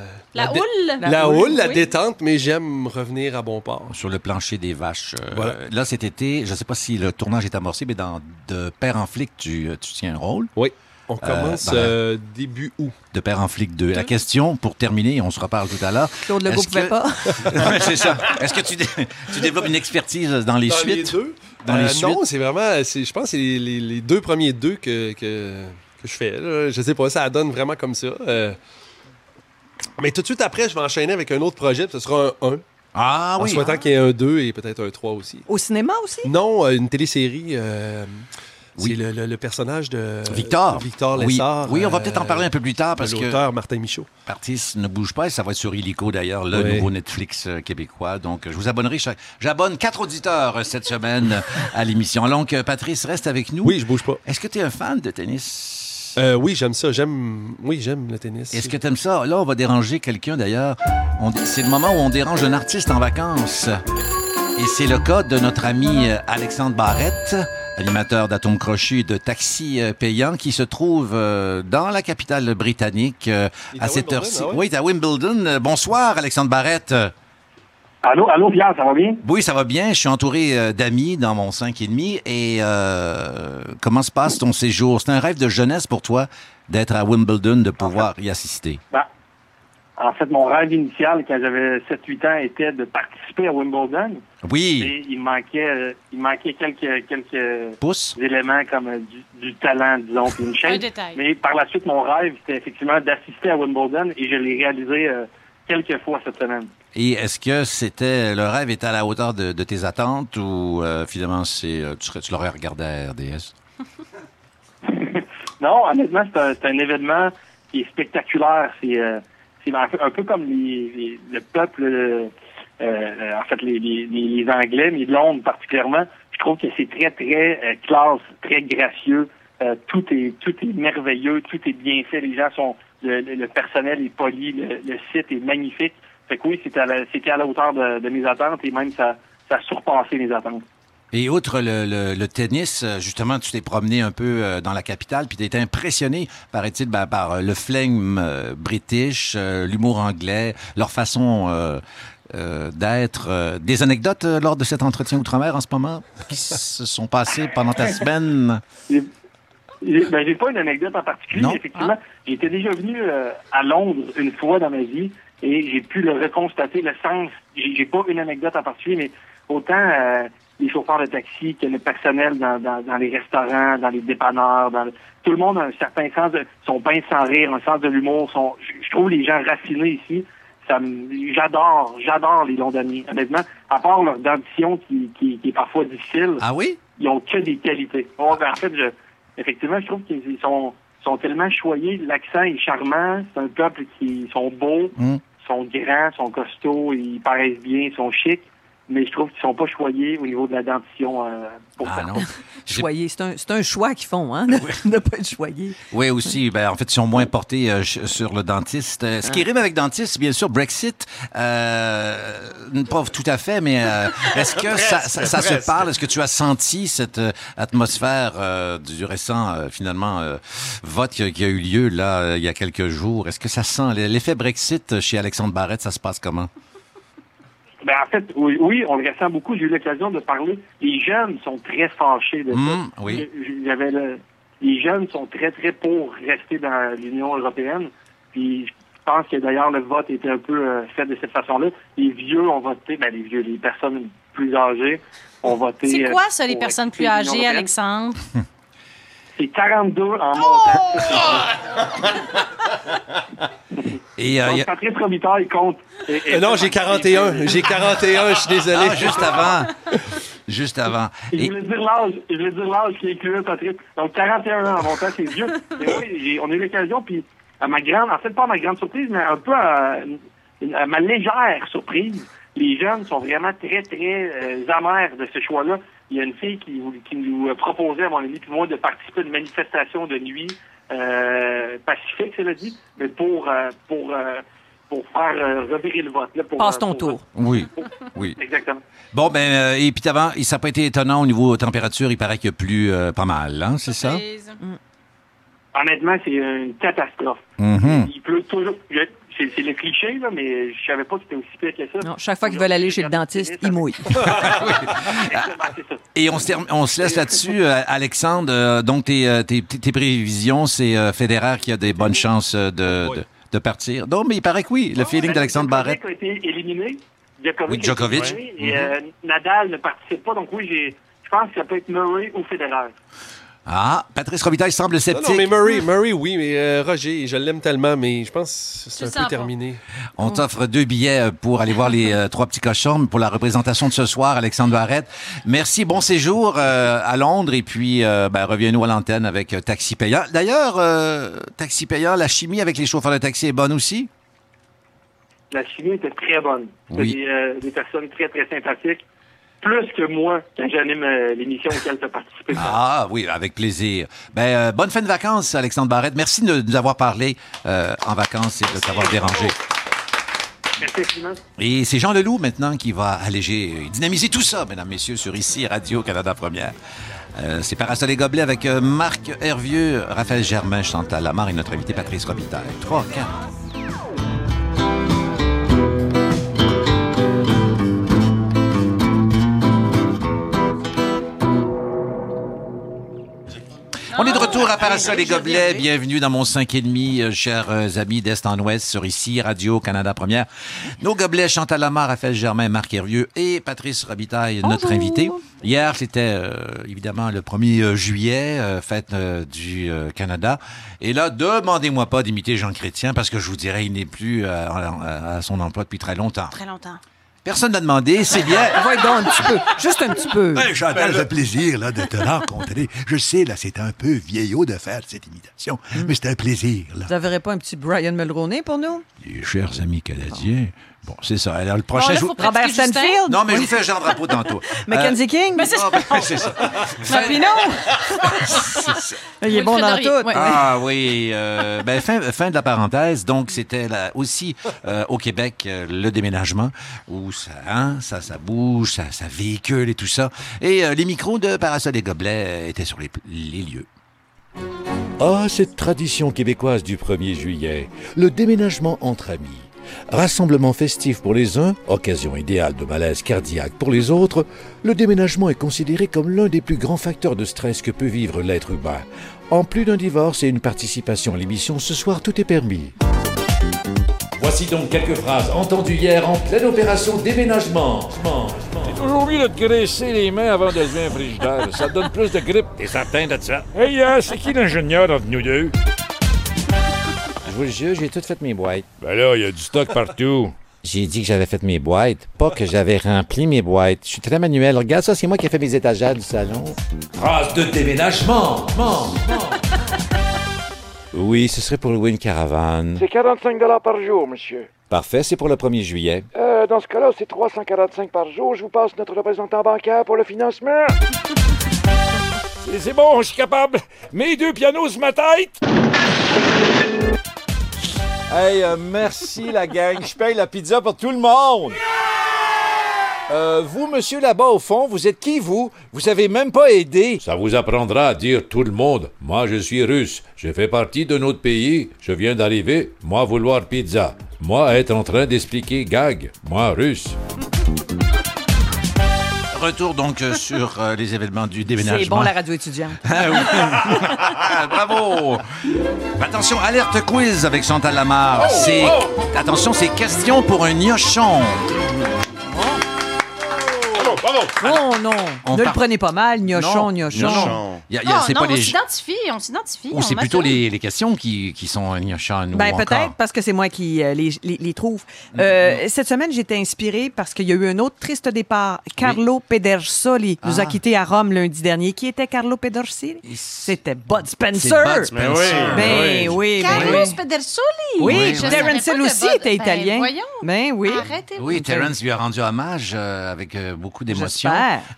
[0.53, 0.61] houle.
[0.87, 1.75] La, La houle, houle, la oui.
[1.75, 3.89] détente, mais j'aime revenir à bon port.
[3.93, 5.15] Sur le plancher des vaches.
[5.21, 5.55] Euh, Voilà.
[5.71, 8.71] Là, cet été, je ne sais pas si le tournage est amorcé, mais dans De
[8.79, 10.47] Père en flic, tu, tu tiens un rôle.
[10.57, 10.71] Oui.
[11.09, 12.91] On commence la- euh, début août.
[13.15, 13.93] De Père en flic 2.
[13.93, 16.11] La question, pour terminer, on se reparle tout à l'heure.
[16.23, 17.79] Claude Legault Est-ce pouvait que- pas.
[17.81, 18.19] C'est ça.
[18.41, 18.89] Est-ce que tu, dé-
[19.33, 20.97] tu développes une expertise dans les Dans suites?
[20.97, 21.35] les deux?
[21.67, 22.03] Dans les Euh, suites?
[22.03, 25.65] Non, c'est vraiment, je pense que c'est les, les- les deux premiers deux que, que,
[26.03, 26.33] que je fais.
[26.33, 26.71] là.
[26.71, 28.09] Je sais pas, ça donne vraiment comme ça.
[28.27, 28.53] Euh,
[30.01, 32.49] mais tout de suite après, je vais enchaîner avec un autre projet, ce sera un
[32.53, 32.59] 1.
[32.95, 33.51] Ah en oui.
[33.51, 35.41] souhaitant qu'il y ait un 2 et peut-être un 3 aussi.
[35.49, 36.21] Au cinéma aussi?
[36.27, 37.49] Non, euh, une télésérie.
[37.51, 38.05] euh,
[38.79, 38.91] Oui.
[38.91, 40.79] C'est le, le- le personnage de Victor.
[40.79, 41.17] Victor.
[41.19, 41.67] Lessard.
[41.71, 43.79] Oui, on va euh, peut-être en parler un peu plus tard parce que l'auteur Martin
[43.79, 44.07] Michaud.
[44.27, 46.75] Artiste ne bouge pas et ça va être sur Illico d'ailleurs, le Oui.
[46.75, 48.19] nouveau Netflix euh, québécois.
[48.19, 48.99] Donc, je vous abonnerai.
[48.99, 51.41] chaque- J'abonne quatre auditeurs euh, cette semaine euh,
[51.75, 52.29] à l'émission.
[52.29, 53.65] Donc, euh, Patrice, reste avec nous.
[53.65, 54.17] Oui, je bouge pas.
[54.27, 56.15] Est-ce que tu es un fan de tennis?
[56.19, 56.93] Euh, oui, j'aime ça.
[56.93, 57.55] J'aime.
[57.63, 58.55] Oui, j'aime le tennis.
[58.55, 59.27] Est-ce que tu aimes ça?
[59.27, 60.77] Là, on va déranger quelqu'un d'ailleurs.
[61.21, 63.69] On C'est le moment où on dérange un artiste en vacances.
[64.59, 67.37] Et c'est le cas de notre ami euh, Alexandre Barrette,
[67.77, 72.55] animateur d'Atome Crochu et de Taxi euh, Payant, qui se trouve euh, dans la capitale
[72.55, 73.49] britannique euh,
[73.81, 74.43] à cette Wimbledon, heure-ci.
[74.43, 74.69] ah ouais?
[74.71, 75.59] Oui, à Wimbledon.
[75.61, 76.95] Bonsoir, Alexandre Barrette.
[78.03, 79.17] Allô, allô, Pierre, ça va bien?
[79.29, 79.89] Oui, ça va bien.
[79.89, 82.21] Je suis entouré d'amis dans mon 5,5.
[82.25, 85.01] Et euh, comment se passe ton séjour?
[85.01, 86.29] C'est un rêve de jeunesse pour toi
[86.69, 88.79] d'être à Wimbledon, de pouvoir y assister.
[88.93, 89.03] Ben,
[89.99, 94.17] en fait, mon rêve initial, quand j'avais 7-8 ans, était de participer à Wimbledon.
[94.51, 98.15] Oui, Et il manquait, euh, il manquait quelques, quelques pouce.
[98.21, 100.79] éléments comme euh, du, du talent, disons, puis une Un chaîne.
[100.79, 101.15] détail.
[101.17, 105.09] Mais par la suite, mon rêve, c'était effectivement d'assister à Wimbledon et je l'ai réalisé
[105.09, 105.25] euh,
[105.67, 106.67] quelques fois cette semaine.
[106.95, 110.81] Et est-ce que c'était le rêve était à la hauteur de, de tes attentes ou
[110.83, 113.55] euh, finalement c'est euh, tu, serais- tu l'aurais regardé à RDS?
[115.61, 117.31] Non, honnêtement, c'est un, c'est un événement
[117.71, 118.71] qui est spectaculaire.
[118.81, 119.21] C'est euh,
[119.67, 122.27] c'est un, peu- comme les, les- le peuple, euh,
[122.81, 126.05] euh, en fait, les, les, Anglais, mais Londres particulièrement.
[126.33, 129.29] Je trouve que c'est très, très euh, classe, très gracieux.
[129.63, 132.21] Euh, tout est tout est merveilleux, tout est bien fait.
[132.21, 135.95] Les gens sont le, le- le personnel est poli, le, le site est magnifique.
[136.29, 138.71] Fait que oui, c'était à la, c'était à la hauteur de, de mes attentes et
[138.71, 139.17] même ça,
[139.49, 140.63] ça a surpassé mes attentes.
[141.13, 144.73] Et outre le, le- le tennis, euh, justement, tu t'es promené un peu euh, dans
[144.73, 149.67] la capitale, puis tu été impressionné, paraît-il, ben, par euh, le flegme euh, british, euh,
[149.67, 151.81] l'humour anglais, leur façon euh,
[152.35, 153.27] euh, d'être.
[153.31, 157.07] euh, des anecdotes euh, lors de cet entretien outre-mer en ce moment qui se sont
[157.07, 158.61] passées pendant ta semaine?
[158.91, 159.05] J'ai-
[160.11, 161.43] Ben, j'ai pas une anecdote en particulier.
[161.43, 161.55] Non?
[161.55, 166.01] Effectivement, j'étais déjà venu euh, à Londres une fois dans ma vie et j'ai pu
[166.01, 167.31] le reconstater, le sens.
[167.55, 169.11] J'ai j'ai pas une anecdote en particulier, mais
[169.49, 173.89] autant euh, les chauffeurs de taxi que le personnel dans, dans, dans les restaurants, dans
[173.91, 174.93] les dépanneurs, dans le-
[175.23, 177.89] tout le monde a un certain sens de son pain sans rire, un sens de
[177.89, 178.31] l'humour.
[178.33, 180.25] Son, je, trouve les gens raffinés ici.
[180.69, 183.03] Ça me- j'adore, j'adore les Londoniens.
[183.11, 183.41] Honnêtement,
[183.71, 186.79] à part leur dentition qui, qui, qui est parfois difficile Ah oui?
[186.99, 188.07] ils ont que des qualités.
[188.17, 188.91] Bon, ben, en fait, je,
[189.37, 191.99] effectivement, je trouve qu'ils sont, sont tellement choyés.
[191.99, 193.23] L'accent est charmant.
[193.35, 195.17] C'est un peuple qui sont beaux, Mm.
[195.47, 198.41] sont grands, sont costauds, ils paraissent bien, ils sont chics.
[198.89, 201.27] Mais je trouve qu'ils sont pas choyés au niveau de la dentition.
[201.27, 202.13] euh, pour Ah certains.
[202.15, 202.21] non.
[202.67, 203.09] Choyer.
[203.09, 204.55] C'est un, c'est un choix qu'ils font, hein, de
[204.89, 205.73] ne pas être choyé.
[205.93, 206.51] Oui, aussi.
[206.51, 209.03] Ben, en fait, ils sont moins portés euh, sur le dentiste.
[209.05, 211.05] Euh, ce qui rime avec dentiste, c'est bien sûr Brexit.
[211.35, 215.91] Euh, pas tout à fait, mais euh, est-ce que ça, ça- ça se parle?
[215.91, 220.37] Est-ce que tu as senti cette euh, atmosphère euh, du récent, euh, finalement, euh,
[220.83, 223.29] vote qui a, qui a eu lieu là euh, il y a quelques jours?
[223.29, 225.83] Est-ce que ça sent l'effet Brexit chez Alexandre Barrette?
[225.83, 226.49] Ça se passe comment?
[227.87, 229.55] Ben, en fait, oui, oui, on le ressent beaucoup.
[229.55, 230.59] J'ai eu l'occasion de parler.
[230.81, 232.59] Les jeunes sont très fâchés de ça.
[232.59, 233.29] Mm, oui.
[233.35, 234.19] Je- J'avais le-
[234.61, 237.89] les jeunes sont très, très pour rester dans l'Union européenne.
[238.33, 238.73] Puis je
[239.05, 241.69] pense que d'ailleurs le vote était un peu euh, fait de cette façon-là.
[241.97, 245.01] Les vieux ont voté, ben les vieux, les personnes plus âgées
[245.45, 245.87] ont voté.
[245.87, 247.47] C'est euh, quoi ça, les personnes plus âgées.
[247.47, 248.17] Alexandre?
[249.39, 250.37] C'est 42 en montant.
[254.19, 255.79] Et, euh, il Donc, Patrice Robitaille compte.
[256.09, 257.47] et- et- Euh, non, j'ai 41.
[257.47, 258.87] J'ai 41, je suis désolé.
[258.91, 259.67] Ah, juste avant.
[260.49, 261.09] Juste avant.
[261.33, 263.77] Je Et- voulais dire l'âge, je voulais dire l'âge qui incluait Patrick.
[263.97, 265.47] Donc 41 ans en montant, c'est vieux.
[265.81, 267.23] Mais oui, on a eu l'occasion, puis
[267.61, 269.99] à ma grande, en fait pas à ma grande surprise, mais un peu à,
[270.75, 275.79] à ma légère surprise, les jeunes sont vraiment très, très euh, amers de ce choix-là.
[276.11, 278.77] Il y a une fille qui, qui nous proposait à mon ami puis moi de
[278.77, 280.47] participer à une manifestation de nuit
[280.93, 284.41] euh, pacifique, cela dit, mais pour euh, pour euh,
[284.89, 286.31] pour faire euh, revirer le vote.
[286.37, 287.21] Là, pour, Passe ton pour- tour.
[287.35, 287.67] oui,
[288.17, 288.37] oui.
[288.41, 288.81] Exactement.
[289.13, 292.09] Bon, ben, euh, et puis avant, ça n'a pas été étonnant au niveau température.
[292.13, 294.11] Il paraît qu'il y a plu euh, pas mal, hein, c'est ça?
[294.13, 294.55] Surprise.
[295.75, 297.39] honnêtement, c'est une catastrophe.
[297.59, 298.07] Mhm.
[298.15, 298.77] Il pleut toujours.
[299.39, 302.09] C'est le cliché, là, mais je savais pas que c'était aussi pire que ça.
[302.09, 303.93] Non, chaque fois qu'ils veulent aller chez le dentiste, ils mouillent.
[305.77, 305.97] C'est ça.
[306.15, 308.53] Et on se, term- on se laisse là-dessus, euh, Alexandre.
[308.53, 312.55] Euh, donc, tes, euh, tes, tes prévisions, c'est euh, Federer qui a des bonnes chances
[312.55, 314.07] de, de, de partir.
[314.07, 316.01] Non, mais il paraît que oui, le feeling d'Alexandre Barrett.
[316.05, 316.97] A été éliminé.
[317.45, 317.71] Djokovic.
[317.71, 318.33] Oui, Djokovic.
[318.33, 320.35] éliminé, Et euh, Nadal ne participe pas.
[320.35, 320.95] Donc oui, j'ai.
[321.25, 322.89] Je pense que ça peut être Murray ou Federer.
[323.69, 325.29] Ah, Patrice Robitaille semble sceptique.
[325.29, 328.91] non, mais Murray, Murray, oui, mais euh, Roger, je l'aime tellement, mais je pense que
[328.91, 329.27] c'est un peu pas.
[329.29, 329.75] terminé.
[330.17, 333.29] On t'offre deux billets euh, pour aller voir les euh, trois petits cochons pour la
[333.29, 335.09] représentation de ce soir, Alexandre Barrette.
[335.47, 339.61] Merci, bon séjour euh, à Londres et puis euh, ben, reviens-nous à l'antenne avec euh,
[339.61, 340.23] Taxi Payant.
[340.33, 344.09] D'ailleurs, euh, Taxi Payant, la chimie avec les chauffeurs de taxi est bonne aussi?
[345.53, 346.67] La chimie était très bonne.
[346.89, 347.15] C'était Oui.
[347.15, 349.05] des, euh, des personnes très, très sympathiques.
[349.61, 352.55] Plus que moi, quand j'anime euh, l'émission auquel tu as participé.
[352.57, 354.07] Ah oui, avec plaisir.
[354.35, 356.15] Ben, euh, bonne fin de vacances, Alexandre Barrette.
[356.15, 359.47] Merci de nous avoir parlé euh, en vacances et de t'avoir dérangé.
[360.81, 361.35] Merci infiniment.
[361.59, 365.35] Et c'est Jean Leloup maintenant qui va alléger et dynamiser tout ça, mesdames, messieurs, sur
[365.35, 366.73] ici Radio-Canada Première.
[367.61, 372.25] C'est Parasol et Gobelet avec Marc Hervieux, Raphaël Germain, Chantal Lamar et notre invité Patrice
[372.25, 372.63] Robitaille.
[372.81, 373.27] 3, 4.
[384.19, 385.75] On est de retour à Parasol et Gobelets.
[385.75, 390.47] Bienvenue dans mon 5,5, euh, chers euh, amis d'Est en Ouest, sur ici, Radio-Canada Première.
[391.03, 395.31] Nos gobelets, Chantal Lamar, Raphaël Germain, Marc Hervieux et Patrice Robitaille, notre invité.
[395.63, 396.51] Hier, c'était euh,
[396.89, 400.59] évidemment le 1er euh, juillet, euh, fête euh, du euh, Canada.
[401.03, 404.47] Et là, demandez-moi pas d'imiter Jean Chrétien parce que je vous dirais, il n'est plus
[404.47, 406.49] euh, à, à son emploi depuis très longtemps.
[406.51, 406.97] Très longtemps.
[407.47, 408.61] Personne n'a demandé, c'est bien.
[408.85, 409.59] Va donc un petit peu.
[409.79, 410.57] Juste un petit peu.
[410.59, 412.89] Hey, Chantal, fait plaisir là, de te rencontrer.
[413.07, 415.79] Je sais, là, c'est un peu vieillot de faire cette imitation,
[416.09, 416.87] mais c'est un plaisir.
[416.97, 417.05] Là.
[417.07, 419.05] Vous n'averez pas un petit Brian Mulroney pour nous?
[419.25, 420.67] Les chers amis canadiens.
[421.07, 421.55] Bon, c'est ça.
[421.55, 422.35] Alors, le prochain Bon, là, jour.
[422.37, 422.69] faut Robert.
[422.69, 423.31] Stanfield?
[423.31, 424.61] Non, mais je vous fais Jean Drapeau tantôt.
[424.89, 425.55] Mackenzie King?
[425.57, 426.53] Ah, ben, c'est ça.
[427.03, 427.47] Fin- Pinot?
[429.43, 430.29] Il est bon dans tout.
[430.35, 433.25] Ah oui, euh, ben, fin, fin de la parenthèse.
[433.25, 436.71] Donc, c'était là aussi euh, au Québec euh, le déménagement
[437.09, 440.31] où ça, hein, ça, ça bouge, ça, ça véhicule et tout ça.
[440.61, 443.87] Et euh, les micros de Parasol et Gobelets euh, étaient sur les, les lieux.
[445.21, 449.61] Ah, cette tradition québécoise du 1er juillet, le déménagement entre amis.
[450.11, 454.47] Rassemblement festif pour les uns, occasion idéale de malaise cardiaque pour les autres,
[454.83, 458.43] le déménagement est considéré comme l'un des plus grands facteurs de stress que peut vivre
[458.43, 459.01] l'être humain.
[459.51, 462.93] En plus d'un divorce et une participation à l'émission, ce soir tout est permis.
[464.41, 468.09] Voici donc quelques phrases entendues hier en pleine opération déménagement.
[468.97, 471.69] Toujours mieux de te graisser les mains avant de lever un frigidaire.
[471.73, 472.67] Ça te donne plus de grippe.
[472.77, 473.65] T'es certain de ça?
[473.77, 475.71] Hey, euh, c'est qui l'ingénieur entre nous deux?
[477.57, 478.85] Je vous le jure, j'ai tout fait mes boîtes.
[479.01, 480.53] Ben là, il y a du stock partout.
[480.85, 484.01] J'ai dit que j'avais fait mes boîtes, pas que j'avais rempli mes boîtes.
[484.05, 484.77] Je suis très manuel.
[484.77, 486.63] Regarde ça, c'est moi qui ai fait mes étagères du salon.
[487.15, 488.67] Phrase de déménagement.
[491.15, 492.99] Oui, ce serait pour louer une caravane.
[493.01, 494.67] C'est 45 par jour, monsieur.
[494.91, 496.25] Parfait, c'est pour le 1er juillet.
[496.37, 498.55] Euh, dans ce cas-là, c'est 345 par jour.
[498.55, 500.87] Je vous passe notre représentant bancaire pour le financement.
[502.67, 503.79] C'est- C'est bon, je suis capable.
[504.13, 505.59] Mes deux pianos sur ma tête.
[508.33, 509.99] Hey, euh, merci la gang.
[510.05, 511.73] Je paye la pizza pour tout le monde.
[513.31, 515.71] Euh, vous, monsieur là-bas au fond, vous êtes qui, vous?
[515.93, 517.19] Vous savez même pas aider.
[517.21, 519.11] Ça vous apprendra à dire tout le monde.
[519.21, 520.25] Moi, je suis russe.
[520.35, 521.91] Je fais partie de notre pays.
[522.01, 522.93] Je viens d'arriver.
[523.05, 524.17] Moi, vouloir pizza.
[524.41, 526.31] Moi, être en train d'expliquer gag.
[526.51, 527.09] Moi, russe.
[529.61, 531.99] Retour donc euh, sur euh, les événements du déménagement.
[532.03, 532.93] C'est bon, la radio étudiante.
[533.09, 533.39] Ah oui.
[534.71, 535.39] Bravo!
[536.21, 538.51] Attention, alerte quiz avec Chantal Lamar.
[538.51, 538.85] c'est
[539.37, 540.75] attention, c'est question pour un
[544.33, 544.75] gnochon.
[544.93, 545.11] Oh non!
[545.47, 547.19] On ne part- le prenez pas mal, gnochon, Non, gnochon.
[547.29, 547.81] gnochon.
[547.91, 549.91] Y a- y a- Non, c'est non, pas on les s'identifie, on s'identifie.
[549.93, 550.53] ou c'est plutôt m'assume.
[550.55, 553.69] les, les questions qui, qui sont gnochons ou Ben encore- peut-être parce que c'est moi
[553.69, 555.03] qui euh, les, les- les trouve.
[555.39, 558.81] Euh, Cette semaine, j'étais inspirée parce qu'il y a eu un autre triste départ.
[558.97, 560.67] Carlo Pedersoli nous a Ah.
[560.67, 561.93] quittés à Rome lundi dernier.
[561.93, 563.17] Qui était Carlo Pedersoli?
[563.23, 564.85] Il- C'était Bud C'est Spencer.
[564.97, 565.75] Bud Spencer.
[565.77, 567.15] Ben oui, ben Carlos oui.
[567.17, 568.01] Pedersoli?
[568.01, 569.97] Oui, Je Terence Hill que aussi était Ben, italien.
[569.99, 570.23] voyons.
[570.43, 570.91] Ben oui.
[570.99, 571.37] Arrêtez.
[571.41, 574.05] Oui, Terence lui a rendu hommage euh, avec euh, beaucoup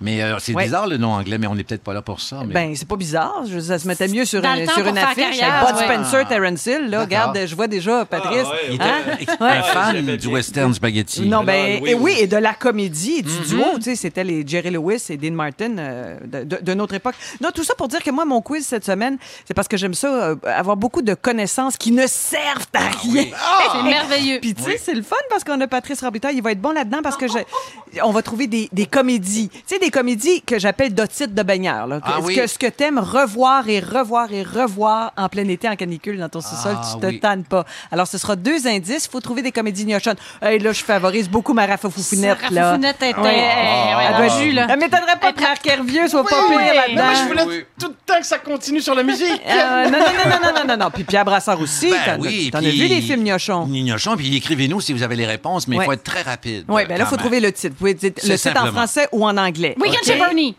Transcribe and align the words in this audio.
mais 0.01 0.23
euh, 0.23 0.39
c'est 0.39 0.55
bizarre 0.55 0.87
le 0.87 0.97
nom 0.97 1.13
anglais, 1.13 1.39
mais 1.39 1.47
on 1.47 1.55
n'est 1.55 1.65
peut-être 1.65 1.83
pas 1.83 1.95
là 1.95 2.03
pour 2.03 2.21
ça. 2.21 2.43
Mais... 2.47 2.55
Ben, 2.55 2.77
c'est 2.77 2.89
pas 2.89 2.97
bizarre. 2.97 3.43
Ça 3.61 3.79
se 3.79 3.87
mettait 3.87 4.09
mieux 4.09 4.25
sur, 4.25 4.45
une, 4.45 4.69
sur 4.69 4.87
une 4.87 4.99
affiche. 4.99 5.39
Carrière, 5.39 5.67
Bud 5.67 5.77
Spencer. 5.77 6.23
Ah. 6.25 6.29
Terence 6.29 6.67
Hill, 6.67 6.91
là, 6.91 7.01
regarde, 7.01 7.39
je 7.47 7.55
vois 7.55 7.67
déjà 7.67 8.05
Patrice. 8.05 8.47
Hein? 8.47 8.57
Il 8.69 8.75
était 8.75 9.35
un 9.41 9.63
fan 9.63 10.17
du 10.17 10.27
western 10.27 10.75
spaghetti. 10.75 11.27
Non, 11.27 11.45
ben, 11.45 11.85
et 11.85 11.95
oui, 11.95 12.17
et 12.19 12.27
de 12.27 12.37
la 12.37 12.55
comédie, 12.55 13.23
du 13.23 13.31
mm-hmm. 13.31 13.49
duo, 13.49 13.65
tu 13.77 13.83
sais, 13.83 13.97
c'était 13.97 14.25
les 14.25 14.47
Jerry 14.47 14.71
Lewis 14.71 15.07
et 15.11 15.17
Dean 15.17 15.33
Martin 15.33 15.79
euh, 15.79 16.19
de, 16.25 16.45
de, 16.45 16.59
de, 16.63 16.75
notre 16.75 16.95
époque. 16.95 17.15
Non, 17.41 17.51
tout 17.55 17.65
ça 17.65 17.75
pour 17.75 17.89
dire 17.89 18.03
que 18.03 18.11
moi, 18.11 18.25
mon 18.25 18.41
quiz 18.41 18.67
cette 18.67 18.85
semaine, 18.85 19.19
c'est 19.47 19.55
parce 19.55 19.69
que 19.69 19.77
j'aime 19.77 19.95
ça, 19.95 20.09
euh, 20.09 20.37
avoir 20.45 20.77
beaucoup 20.77 21.03
de 21.03 21.15
connaissances 21.15 21.77
qui 21.77 21.93
ne 21.93 22.07
servent 22.07 22.67
à 22.75 22.81
ah 22.81 22.91
rien. 23.03 23.27
Ah! 23.35 23.59
C'est 23.73 23.83
merveilleux. 23.83 24.41
Puis 24.41 24.55
tu 24.55 24.63
sais, 24.63 24.79
c'est 24.79 24.95
le 24.95 25.03
fun 25.03 25.17
parce 25.31 25.45
qu'on 25.45 25.61
a 25.61 25.67
Patrice 25.67 26.03
Robitaille, 26.03 26.37
il 26.37 26.43
va 26.43 26.53
être 26.53 26.61
bon 26.61 26.73
là-dedans 26.73 27.01
parce 27.03 27.17
que 27.17 27.29
je, 27.29 27.39
on 28.03 28.11
va 28.11 28.23
trouver 28.23 28.47
des, 28.47 28.69
des 28.73 28.87
comédies. 28.87 29.49
Tu 29.51 29.63
sais, 29.67 29.79
des 29.79 29.91
comédies 29.91 30.43
que 30.43 30.59
j'appelle 30.59 30.95
d'otites 30.95 31.35
de 31.35 31.43
baigneur. 31.43 31.87
Là. 31.87 32.01
Ah, 32.03 32.19
ce, 32.27 32.35
que, 32.35 32.47
ce 32.47 32.59
que 32.59 32.67
t'aimes 32.67 32.99
revoir 32.99 33.69
et 33.69 33.81
revoir 33.81 34.33
et 34.33 34.43
revoir 34.43 35.13
en 35.17 35.29
plein 35.29 35.47
été, 35.49 35.69
en 35.69 35.77
canicule, 35.77 36.19
dans 36.19 36.29
ton 36.29 36.41
sous-sol, 36.41 36.77
ah, 36.77 36.91
tu 36.93 37.01
te 37.01 37.21
tannes 37.21 37.45
pas. 37.45 37.65
Alors, 37.91 38.07
ce 38.07 38.19
sera 38.19 38.37
deux 38.37 38.67
indices. 38.67 39.07
Il 39.07 39.11
faut 39.11 39.21
trouver 39.21 39.43
des 39.43 39.53
comédies 39.53 39.85
gnochonnes. 39.85 40.17
Hey, 40.43 40.59
là, 40.59 40.73
je 40.73 40.83
favorise 40.83 41.29
beaucoup 41.29 41.53
ma 41.53 41.67
Rafa 41.67 41.91
Foufounette. 41.91 42.51
Là. 42.51 42.71
Foufounette 42.71 42.97
était... 42.97 43.15
Ah. 43.17 44.15
ah. 44.19 44.67
Elle 44.69 44.79
m'étonnerait 44.79 45.19
pas 45.21 45.33
que 45.33 45.41
Marc 45.41 45.67
Hervieux 45.67 46.09
soit 46.09 46.25
pas 46.25 46.49
pire 46.49 46.75
là-dedans. 46.75 47.15
Je 47.15 47.29
voulais 47.29 47.67
tout 47.79 47.89
le 47.89 47.95
temps 48.07 48.21
que 48.21 48.27
ça 48.27 48.39
continue 48.39 48.81
sur 48.81 48.95
la 48.95 49.03
musique. 49.03 49.43
Euh, 49.47 49.85
non, 49.91 49.99
non, 49.99 49.99
non, 49.99 50.53
non, 50.55 50.69
non, 50.69 50.85
non, 50.85 50.91
Puis 50.91 51.05
Pierre 51.05 51.25
Brassard 51.25 51.61
aussi. 51.61 51.91
Ben, 51.91 52.51
t'en 52.51 52.59
as 52.59 52.71
vu 52.71 52.89
des 52.89 53.01
films 53.01 53.25
gnochons? 53.25 53.67
Gnochons, 53.67 54.17
puis 54.17 54.37
écrivez-nous 54.37 54.81
si 54.81 54.93
vous 54.93 55.03
avez 55.03 55.17
les 55.17 55.27
réponses, 55.27 55.69
mais 55.69 55.77
il 55.77 55.83
faut 55.83 55.93
être 55.93 56.05
très 56.05 56.23
rapide. 56.23 56.65
Oui, 56.69 56.85
bien 56.87 56.99
là, 56.99 57.05
il 57.05 57.09
faut 57.09 57.17
trouver 57.17 57.41
le 57.41 57.53
titre 57.53 57.77
pouvez 57.79 57.97
le 58.03 58.37
site 58.37 58.57
en 58.57 58.67
français 58.67 59.09
ou 59.13 59.25
en 59.25 59.37
anglais. 59.37 59.75
Weekend 59.79 60.03
okay. 60.03 60.13
chez 60.13 60.19
Bernie. 60.19 60.57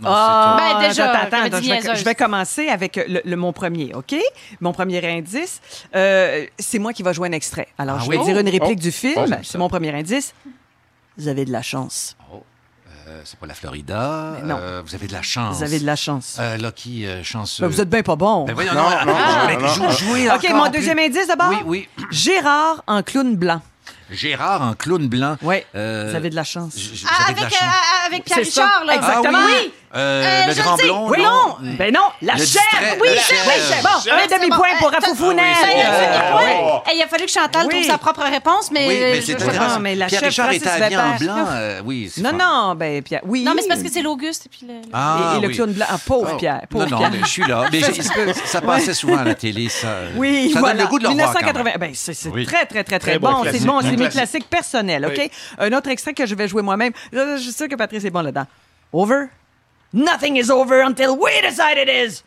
Oh, 0.00 0.04
ben, 0.04 0.88
déjà, 0.88 1.10
attends, 1.12 1.60
je, 1.60 1.68
vais, 1.68 1.96
je 1.96 2.04
vais 2.04 2.14
commencer 2.14 2.68
avec 2.68 3.00
le, 3.08 3.36
mon 3.36 3.52
premier, 3.52 3.92
OK? 3.94 4.14
Mon 4.60 4.72
premier 4.72 5.04
indice. 5.04 5.60
Euh, 5.94 6.46
c'est 6.58 6.78
moi 6.78 6.92
qui 6.92 7.02
vais 7.02 7.12
jouer 7.12 7.28
un 7.28 7.32
extrait. 7.32 7.66
Alors, 7.78 7.96
ah 8.00 8.04
je 8.04 8.10
vais 8.10 8.18
dire 8.18 8.38
une 8.38 8.48
réplique 8.48 8.78
oh. 8.78 8.82
du 8.82 8.92
film. 8.92 9.14
Oh, 9.16 9.34
c'est 9.42 9.58
mon 9.58 9.68
premier 9.68 9.92
indice. 9.92 10.34
Vous 11.16 11.26
avez 11.26 11.44
de 11.44 11.50
la 11.50 11.62
chance. 11.62 12.16
Oh, 12.32 12.44
euh, 13.08 13.22
c'est 13.24 13.40
pas 13.40 13.46
la 13.46 13.54
Florida. 13.54 14.36
Non. 14.44 14.58
Euh, 14.60 14.82
vous 14.86 14.94
avez 14.94 15.08
de 15.08 15.12
la 15.12 15.22
chance. 15.22 15.56
Vous 15.56 15.64
avez 15.64 15.80
de 15.80 15.86
la 15.86 15.96
chance. 15.96 16.38
Lucky, 16.60 17.04
chanceux. 17.24 17.64
Ben, 17.64 17.68
vous 17.68 17.80
êtes 17.80 17.90
bien 17.90 18.02
pas 18.02 18.14
bon. 18.14 18.44
Ben, 18.44 18.54
voyons, 18.54 18.74
non, 18.74 18.82
non, 18.82 18.90
non, 18.90 19.06
non, 19.06 19.14
non, 19.14 19.66
non, 19.66 20.26
non, 20.26 20.34
OK, 20.36 20.50
mon 20.50 20.70
deuxième 20.70 21.00
indice 21.00 21.26
d'abord. 21.26 21.50
Oui, 21.64 21.88
oui. 21.98 22.06
Gérard 22.12 22.84
en 22.86 23.02
clown 23.02 23.34
blanc. 23.34 23.62
Gérard 24.10 24.62
en 24.62 24.74
clown 24.74 25.08
blanc. 25.08 25.36
Oui. 25.42 25.56
Euh, 25.74 26.08
vous 26.08 26.16
avez 26.16 26.30
de 26.30 26.34
la 26.34 26.44
chance. 26.44 26.76
Ah, 27.06 27.30
avec, 27.30 27.44
euh, 27.44 28.18
Pierre 28.24 28.38
Richard. 28.38 28.82
Exactement. 28.90 29.38
Ah 29.87 29.87
euh, 29.94 30.22
euh, 30.22 30.46
le 30.48 30.54
grand 30.54 31.08
Oui, 31.08 31.18
non? 31.22 31.56
Ben 31.78 31.92
non, 31.94 32.00
la 32.20 32.36
chèvre. 32.36 32.98
Oui, 33.00 33.08
la 33.14 33.22
chèvre. 33.22 33.42
Ah, 33.86 33.98
oui. 34.04 34.10
Bon, 34.10 34.12
un 34.12 34.38
demi-point 34.38 34.68
pour 34.78 34.88
Euh, 34.88 34.96
Rafoufounet. 35.00 35.52
t'as- 35.62 36.92
Il 36.94 37.02
a 37.02 37.06
fallu 37.06 37.24
que 37.24 37.30
Chantal 37.30 37.68
trouve 37.68 37.84
sa 37.84 37.96
propre 37.98 38.22
réponse, 38.22 38.70
mais. 38.70 38.86
Oui, 38.86 38.98
mais. 39.00 39.58
Non, 39.58 39.78
mais 39.80 39.94
la 39.94 40.06
Pierre 40.06 40.30
chef 40.30 40.46
Richard 40.46 40.82
en 40.82 41.16
blanc. 41.16 41.44
Euh, 41.48 41.80
non, 42.18 42.32
non, 42.32 42.74
ben, 42.74 43.02
Pierre. 43.02 43.20
Oui. 43.24 43.44
Non, 43.44 43.52
mais 43.54 43.62
c'est 43.62 43.68
parce 43.68 43.82
que 43.82 43.90
c'est 43.90 44.02
l'Auguste. 44.02 44.46
et 44.46 44.48
puis 44.48 44.66
le- 44.66 44.74
Ah, 44.92 45.34
Et, 45.36 45.40
le 45.40 45.48
oui. 45.48 45.54
clown 45.54 45.72
blanc. 45.72 45.86
Ah, 45.88 45.96
pauvre 46.04 46.30
oh. 46.34 46.36
Pierre. 46.36 46.62
Non, 46.74 46.86
non, 46.86 47.10
mais 47.10 47.18
je 47.20 47.26
suis 47.26 47.44
là. 47.44 47.64
Mais 47.72 47.80
ça 48.44 48.60
passait 48.60 48.94
souvent 48.94 49.18
à 49.18 49.24
la 49.24 49.34
télé, 49.34 49.68
ça. 49.68 49.88
Oui, 50.16 50.50
ça 50.52 50.74
le 50.74 50.86
goût 50.86 50.98
de 50.98 51.04
le 51.04 51.10
1980. 51.10 51.72
Ben, 51.78 51.90
c'est 51.94 52.14
très, 52.44 52.66
très, 52.66 52.84
très, 52.84 52.98
très, 52.98 53.18
bon. 53.18 53.42
C'est 53.50 53.64
bon, 53.64 53.80
c'est 53.80 53.96
mes 53.96 54.08
classiques 54.08 54.48
personnels, 54.48 55.06
OK? 55.06 55.30
Un 55.58 55.72
autre 55.72 55.88
extrait 55.90 56.12
que 56.12 56.26
je 56.26 56.34
vais 56.34 56.46
jouer 56.48 56.62
moi-même. 56.62 56.92
Je 57.12 57.38
suis 57.38 57.52
sûre 57.52 57.68
que 57.68 57.74
Patrice 57.76 58.04
est 58.04 58.10
bon 58.10 58.20
là-dedans. 58.22 58.46
Over, 58.92 59.24
Nothing 59.92 60.36
is 60.36 60.50
over 60.50 60.80
until 60.80 61.16
we 61.16 61.40
decide 61.40 61.78
it 61.78 61.88
is. 61.88 62.22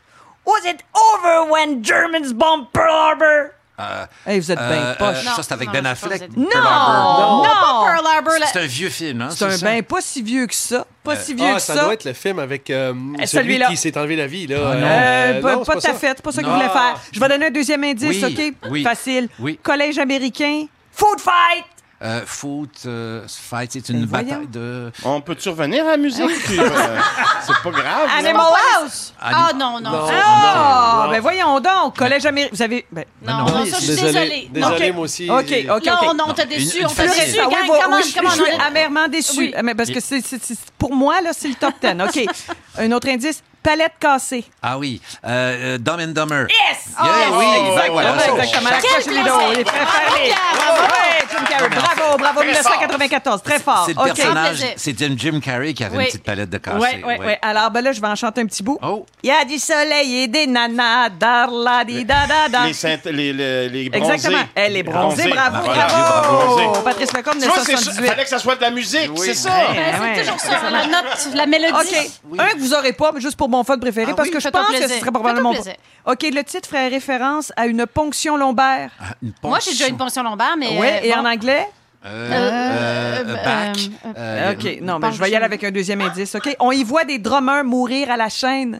Was 0.45 0.65
it 0.65 0.81
over 0.95 1.51
when 1.51 1.83
Germans 1.83 2.33
bombed 2.33 2.73
Pearl 2.73 2.91
Harbor? 2.91 3.53
Euh, 3.79 4.05
hey, 4.25 4.39
vous 4.39 4.51
êtes 4.51 4.59
euh, 4.59 4.95
poche. 4.95 5.25
Euh, 5.25 5.35
ça, 5.35 5.43
c'est 5.43 5.53
avec 5.53 5.67
non, 5.67 5.73
Ben 5.73 5.85
Affleck. 5.85 6.21
Non, 6.35 6.47
non, 6.53 7.43
non. 7.43 7.85
Pearl 7.85 8.05
Harbor. 8.05 8.33
C'est 8.51 8.59
un 8.59 8.65
vieux 8.65 8.89
film. 8.89 9.21
Hein, 9.21 9.29
c'est 9.31 9.45
un 9.45 9.57
ben 9.57 9.83
pas 9.83 10.01
si 10.01 10.21
vieux 10.21 10.45
que 10.45 10.53
ça. 10.53 10.85
Pas 11.03 11.15
si 11.15 11.33
vieux 11.33 11.45
ah, 11.49 11.55
que 11.55 11.61
ça. 11.61 11.75
Ça 11.75 11.83
doit 11.83 11.93
être 11.93 12.05
le 12.05 12.13
film 12.13 12.39
avec 12.39 12.69
euh, 12.69 12.93
euh, 12.93 13.25
celui 13.25 13.59
qui 13.59 13.77
s'est 13.77 13.97
enlevé 13.97 14.15
la 14.15 14.27
vie. 14.27 14.47
Là. 14.47 14.57
Ah, 14.59 14.75
non. 14.75 14.87
Euh, 14.87 15.55
non. 15.55 15.63
pas 15.63 15.73
tout 15.73 15.87
à 15.87 15.93
fait. 15.93 16.13
C'est 16.15 16.21
pas 16.21 16.31
ça 16.31 16.41
que 16.41 16.47
je 16.47 16.53
voulais 16.53 16.69
faire. 16.69 16.99
Je 17.11 17.19
vais 17.19 17.27
donner 17.27 17.45
un 17.47 17.51
deuxième 17.51 17.83
indice, 17.83 18.23
oui, 18.23 18.53
OK? 18.63 18.69
Oui, 18.71 18.83
Facile. 18.83 19.29
Oui. 19.39 19.59
Collège 19.61 19.97
américain. 19.97 20.65
Food 20.91 21.19
fight! 21.19 21.65
Euh, 22.03 22.21
foot, 22.25 22.69
euh, 22.87 23.21
fight, 23.27 23.71
c'est 23.73 23.89
une 23.89 24.05
bataille 24.05 24.47
de. 24.47 24.91
On 25.03 25.21
peut 25.21 25.35
survenir 25.37 25.85
à 25.85 25.91
la 25.91 25.97
musique? 25.97 26.21
Euh, 26.23 26.97
c'est 27.45 27.61
pas 27.61 27.69
grave. 27.69 28.09
Animal 28.17 28.47
House! 28.81 29.13
Ah 29.21 29.51
non, 29.55 29.79
non. 29.79 29.91
Non, 29.91 30.07
Ah, 30.11 31.03
non. 31.05 31.11
ben 31.11 31.19
voyons 31.21 31.59
donc, 31.59 31.95
collège 31.97 32.25
américain. 32.25 32.55
Vous 32.55 32.61
avez. 32.63 32.87
Ben, 32.91 33.05
non, 33.21 33.45
ben 33.45 33.51
non, 33.51 33.59
non, 33.59 33.65
ça, 33.67 33.77
je 33.79 33.85
suis 33.85 33.95
désolée. 34.01 34.49
Désolé, 34.51 34.89
Non. 34.89 34.95
moi 34.95 35.03
aussi. 35.03 35.29
OK, 35.29 35.53
OK, 35.69 35.75
OK. 35.77 35.85
Non, 35.85 36.13
non, 36.15 36.33
t'as 36.33 36.45
déçu, 36.45 36.83
on 36.83 36.89
t'a 36.89 37.05
déçu, 37.05 37.39
ah 37.39 37.47
oui, 37.47 37.53
gang, 37.67 37.77
comment, 38.15 38.31
oui, 38.33 38.49
amèrement 38.65 39.07
déçu. 39.07 39.37
Oui. 39.37 39.53
Ah, 39.55 39.61
mais 39.61 39.75
parce 39.75 39.91
que 39.91 39.99
c'est, 39.99 40.21
c'est- 40.25 40.57
pour 40.79 40.95
moi, 40.95 41.21
là, 41.21 41.33
c'est 41.33 41.49
le 41.49 41.55
top 41.55 41.75
10. 41.81 41.89
OK. 42.03 42.25
Un 42.79 42.91
autre 42.93 43.09
indice, 43.09 43.43
Palette 43.63 43.93
cassée. 43.99 44.43
Ah 44.61 44.77
oui. 44.77 45.01
Euh, 45.23 45.75
euh, 45.75 45.77
Dumb 45.77 45.99
and 45.99 46.13
Dumber. 46.13 46.47
Yes! 46.49 46.93
Yeah, 46.99 47.29
oh, 47.31 47.35
oui, 47.37 47.45
exactement. 47.69 48.69
Accrochez 48.69 49.09
les 49.09 49.23
dos. 49.23 49.55
Les 49.55 49.63
préférés. 49.63 50.33
Bravo, 50.55 50.81
ouais, 50.81 51.27
Jim 51.29 51.69
Bravo, 51.69 52.17
bravo. 52.17 52.41
1994. 52.41 53.43
Très 53.43 53.59
fort. 53.59 53.83
C'est 53.85 53.93
le 53.93 53.99
okay. 54.01 54.13
personnage. 54.13 54.65
C'est 54.77 55.19
Jim 55.19 55.39
Carrey 55.39 55.73
qui 55.73 55.83
avait 55.83 55.97
une 55.97 56.05
petite 56.05 56.23
palette 56.23 56.49
de 56.49 56.57
cassée. 56.57 56.77
Oui, 56.79 57.03
oui, 57.05 57.15
oui. 57.19 57.33
Alors, 57.41 57.69
ben 57.69 57.81
là, 57.81 57.91
je 57.91 58.01
vais 58.01 58.07
en 58.07 58.15
chanter 58.15 58.41
un 58.41 58.45
petit 58.45 58.63
bout. 58.63 58.79
Oh. 58.81 59.05
Il 59.21 59.27
y 59.27 59.31
a 59.31 59.45
du 59.45 59.59
soleil 59.59 60.23
et 60.23 60.27
des 60.27 60.47
nanas. 60.47 61.09
Darla, 61.09 61.83
di, 61.83 62.03
da, 62.03 62.25
da, 62.27 62.49
da. 62.49 62.65
Les, 62.65 63.11
les, 63.11 63.33
les, 63.33 63.69
les 63.69 63.89
bronzés. 63.89 64.13
Exactement. 64.13 64.43
Eh, 64.55 64.59
Elle 64.59 64.77
est 64.77 64.83
bronzée. 64.83 65.29
Bravo, 65.29 65.67
bravo. 65.67 66.81
Patrice 66.83 67.13
Lecombe, 67.13 67.35
1978. 67.35 68.01
Il 68.01 68.07
fallait 68.07 68.23
que 68.23 68.29
ça 68.29 68.39
soit 68.39 68.55
de 68.55 68.61
la 68.61 68.71
musique. 68.71 69.11
C'est 69.17 69.35
ça. 69.35 69.51
Eh, 69.71 69.75
ben, 69.75 70.15
c'est 70.15 70.21
toujours 70.21 70.39
ça. 70.39 70.69
La 70.71 70.87
note, 70.87 71.35
la 71.35 71.45
mélodie. 71.45 71.73
OK. 71.73 72.39
Un 72.39 72.47
que 72.49 72.59
vous 72.59 72.73
aurez 72.73 72.93
pas, 72.93 73.11
mais 73.13 73.21
juste 73.21 73.37
pour 73.37 73.49
mon 73.51 73.63
fun 73.63 73.77
préféré 73.77 74.11
ah 74.11 74.15
parce 74.15 74.29
que 74.29 74.39
je 74.39 74.49
pense 74.49 74.67
que 74.67 74.81
ce 74.81 74.99
serait 74.99 75.11
probablement. 75.11 75.51
OK, 75.51 76.21
le 76.23 76.43
titre 76.43 76.67
ferait 76.67 76.87
référence 76.87 77.53
à 77.55 77.67
une 77.67 77.85
ponction 77.85 78.37
lombaire. 78.37 78.91
Ah, 78.99 79.13
Moi, 79.43 79.59
j'ai 79.59 79.71
déjà 79.71 79.87
une 79.87 79.97
ponction 79.97 80.23
lombaire, 80.23 80.55
mais. 80.57 80.79
Oui, 80.79 80.87
et 81.03 81.13
euh, 81.13 81.17
en 81.17 81.25
anglais? 81.25 81.67
Euh, 82.03 82.31
euh, 82.31 83.23
euh, 83.23 83.35
euh 83.37 84.53
back. 84.55 84.57
OK, 84.57 84.81
non, 84.81 84.97
mais 84.97 85.11
je 85.11 85.19
vais 85.19 85.29
y 85.29 85.35
aller 85.35 85.45
avec 85.45 85.63
un 85.63 85.71
deuxième 85.71 86.01
indice. 86.01 86.33
OK, 86.33 86.55
on 86.59 86.71
y 86.71 86.83
voit 86.83 87.03
des 87.03 87.19
drummers 87.19 87.63
mourir 87.63 88.09
à 88.09 88.17
la 88.17 88.29
chaîne. 88.29 88.79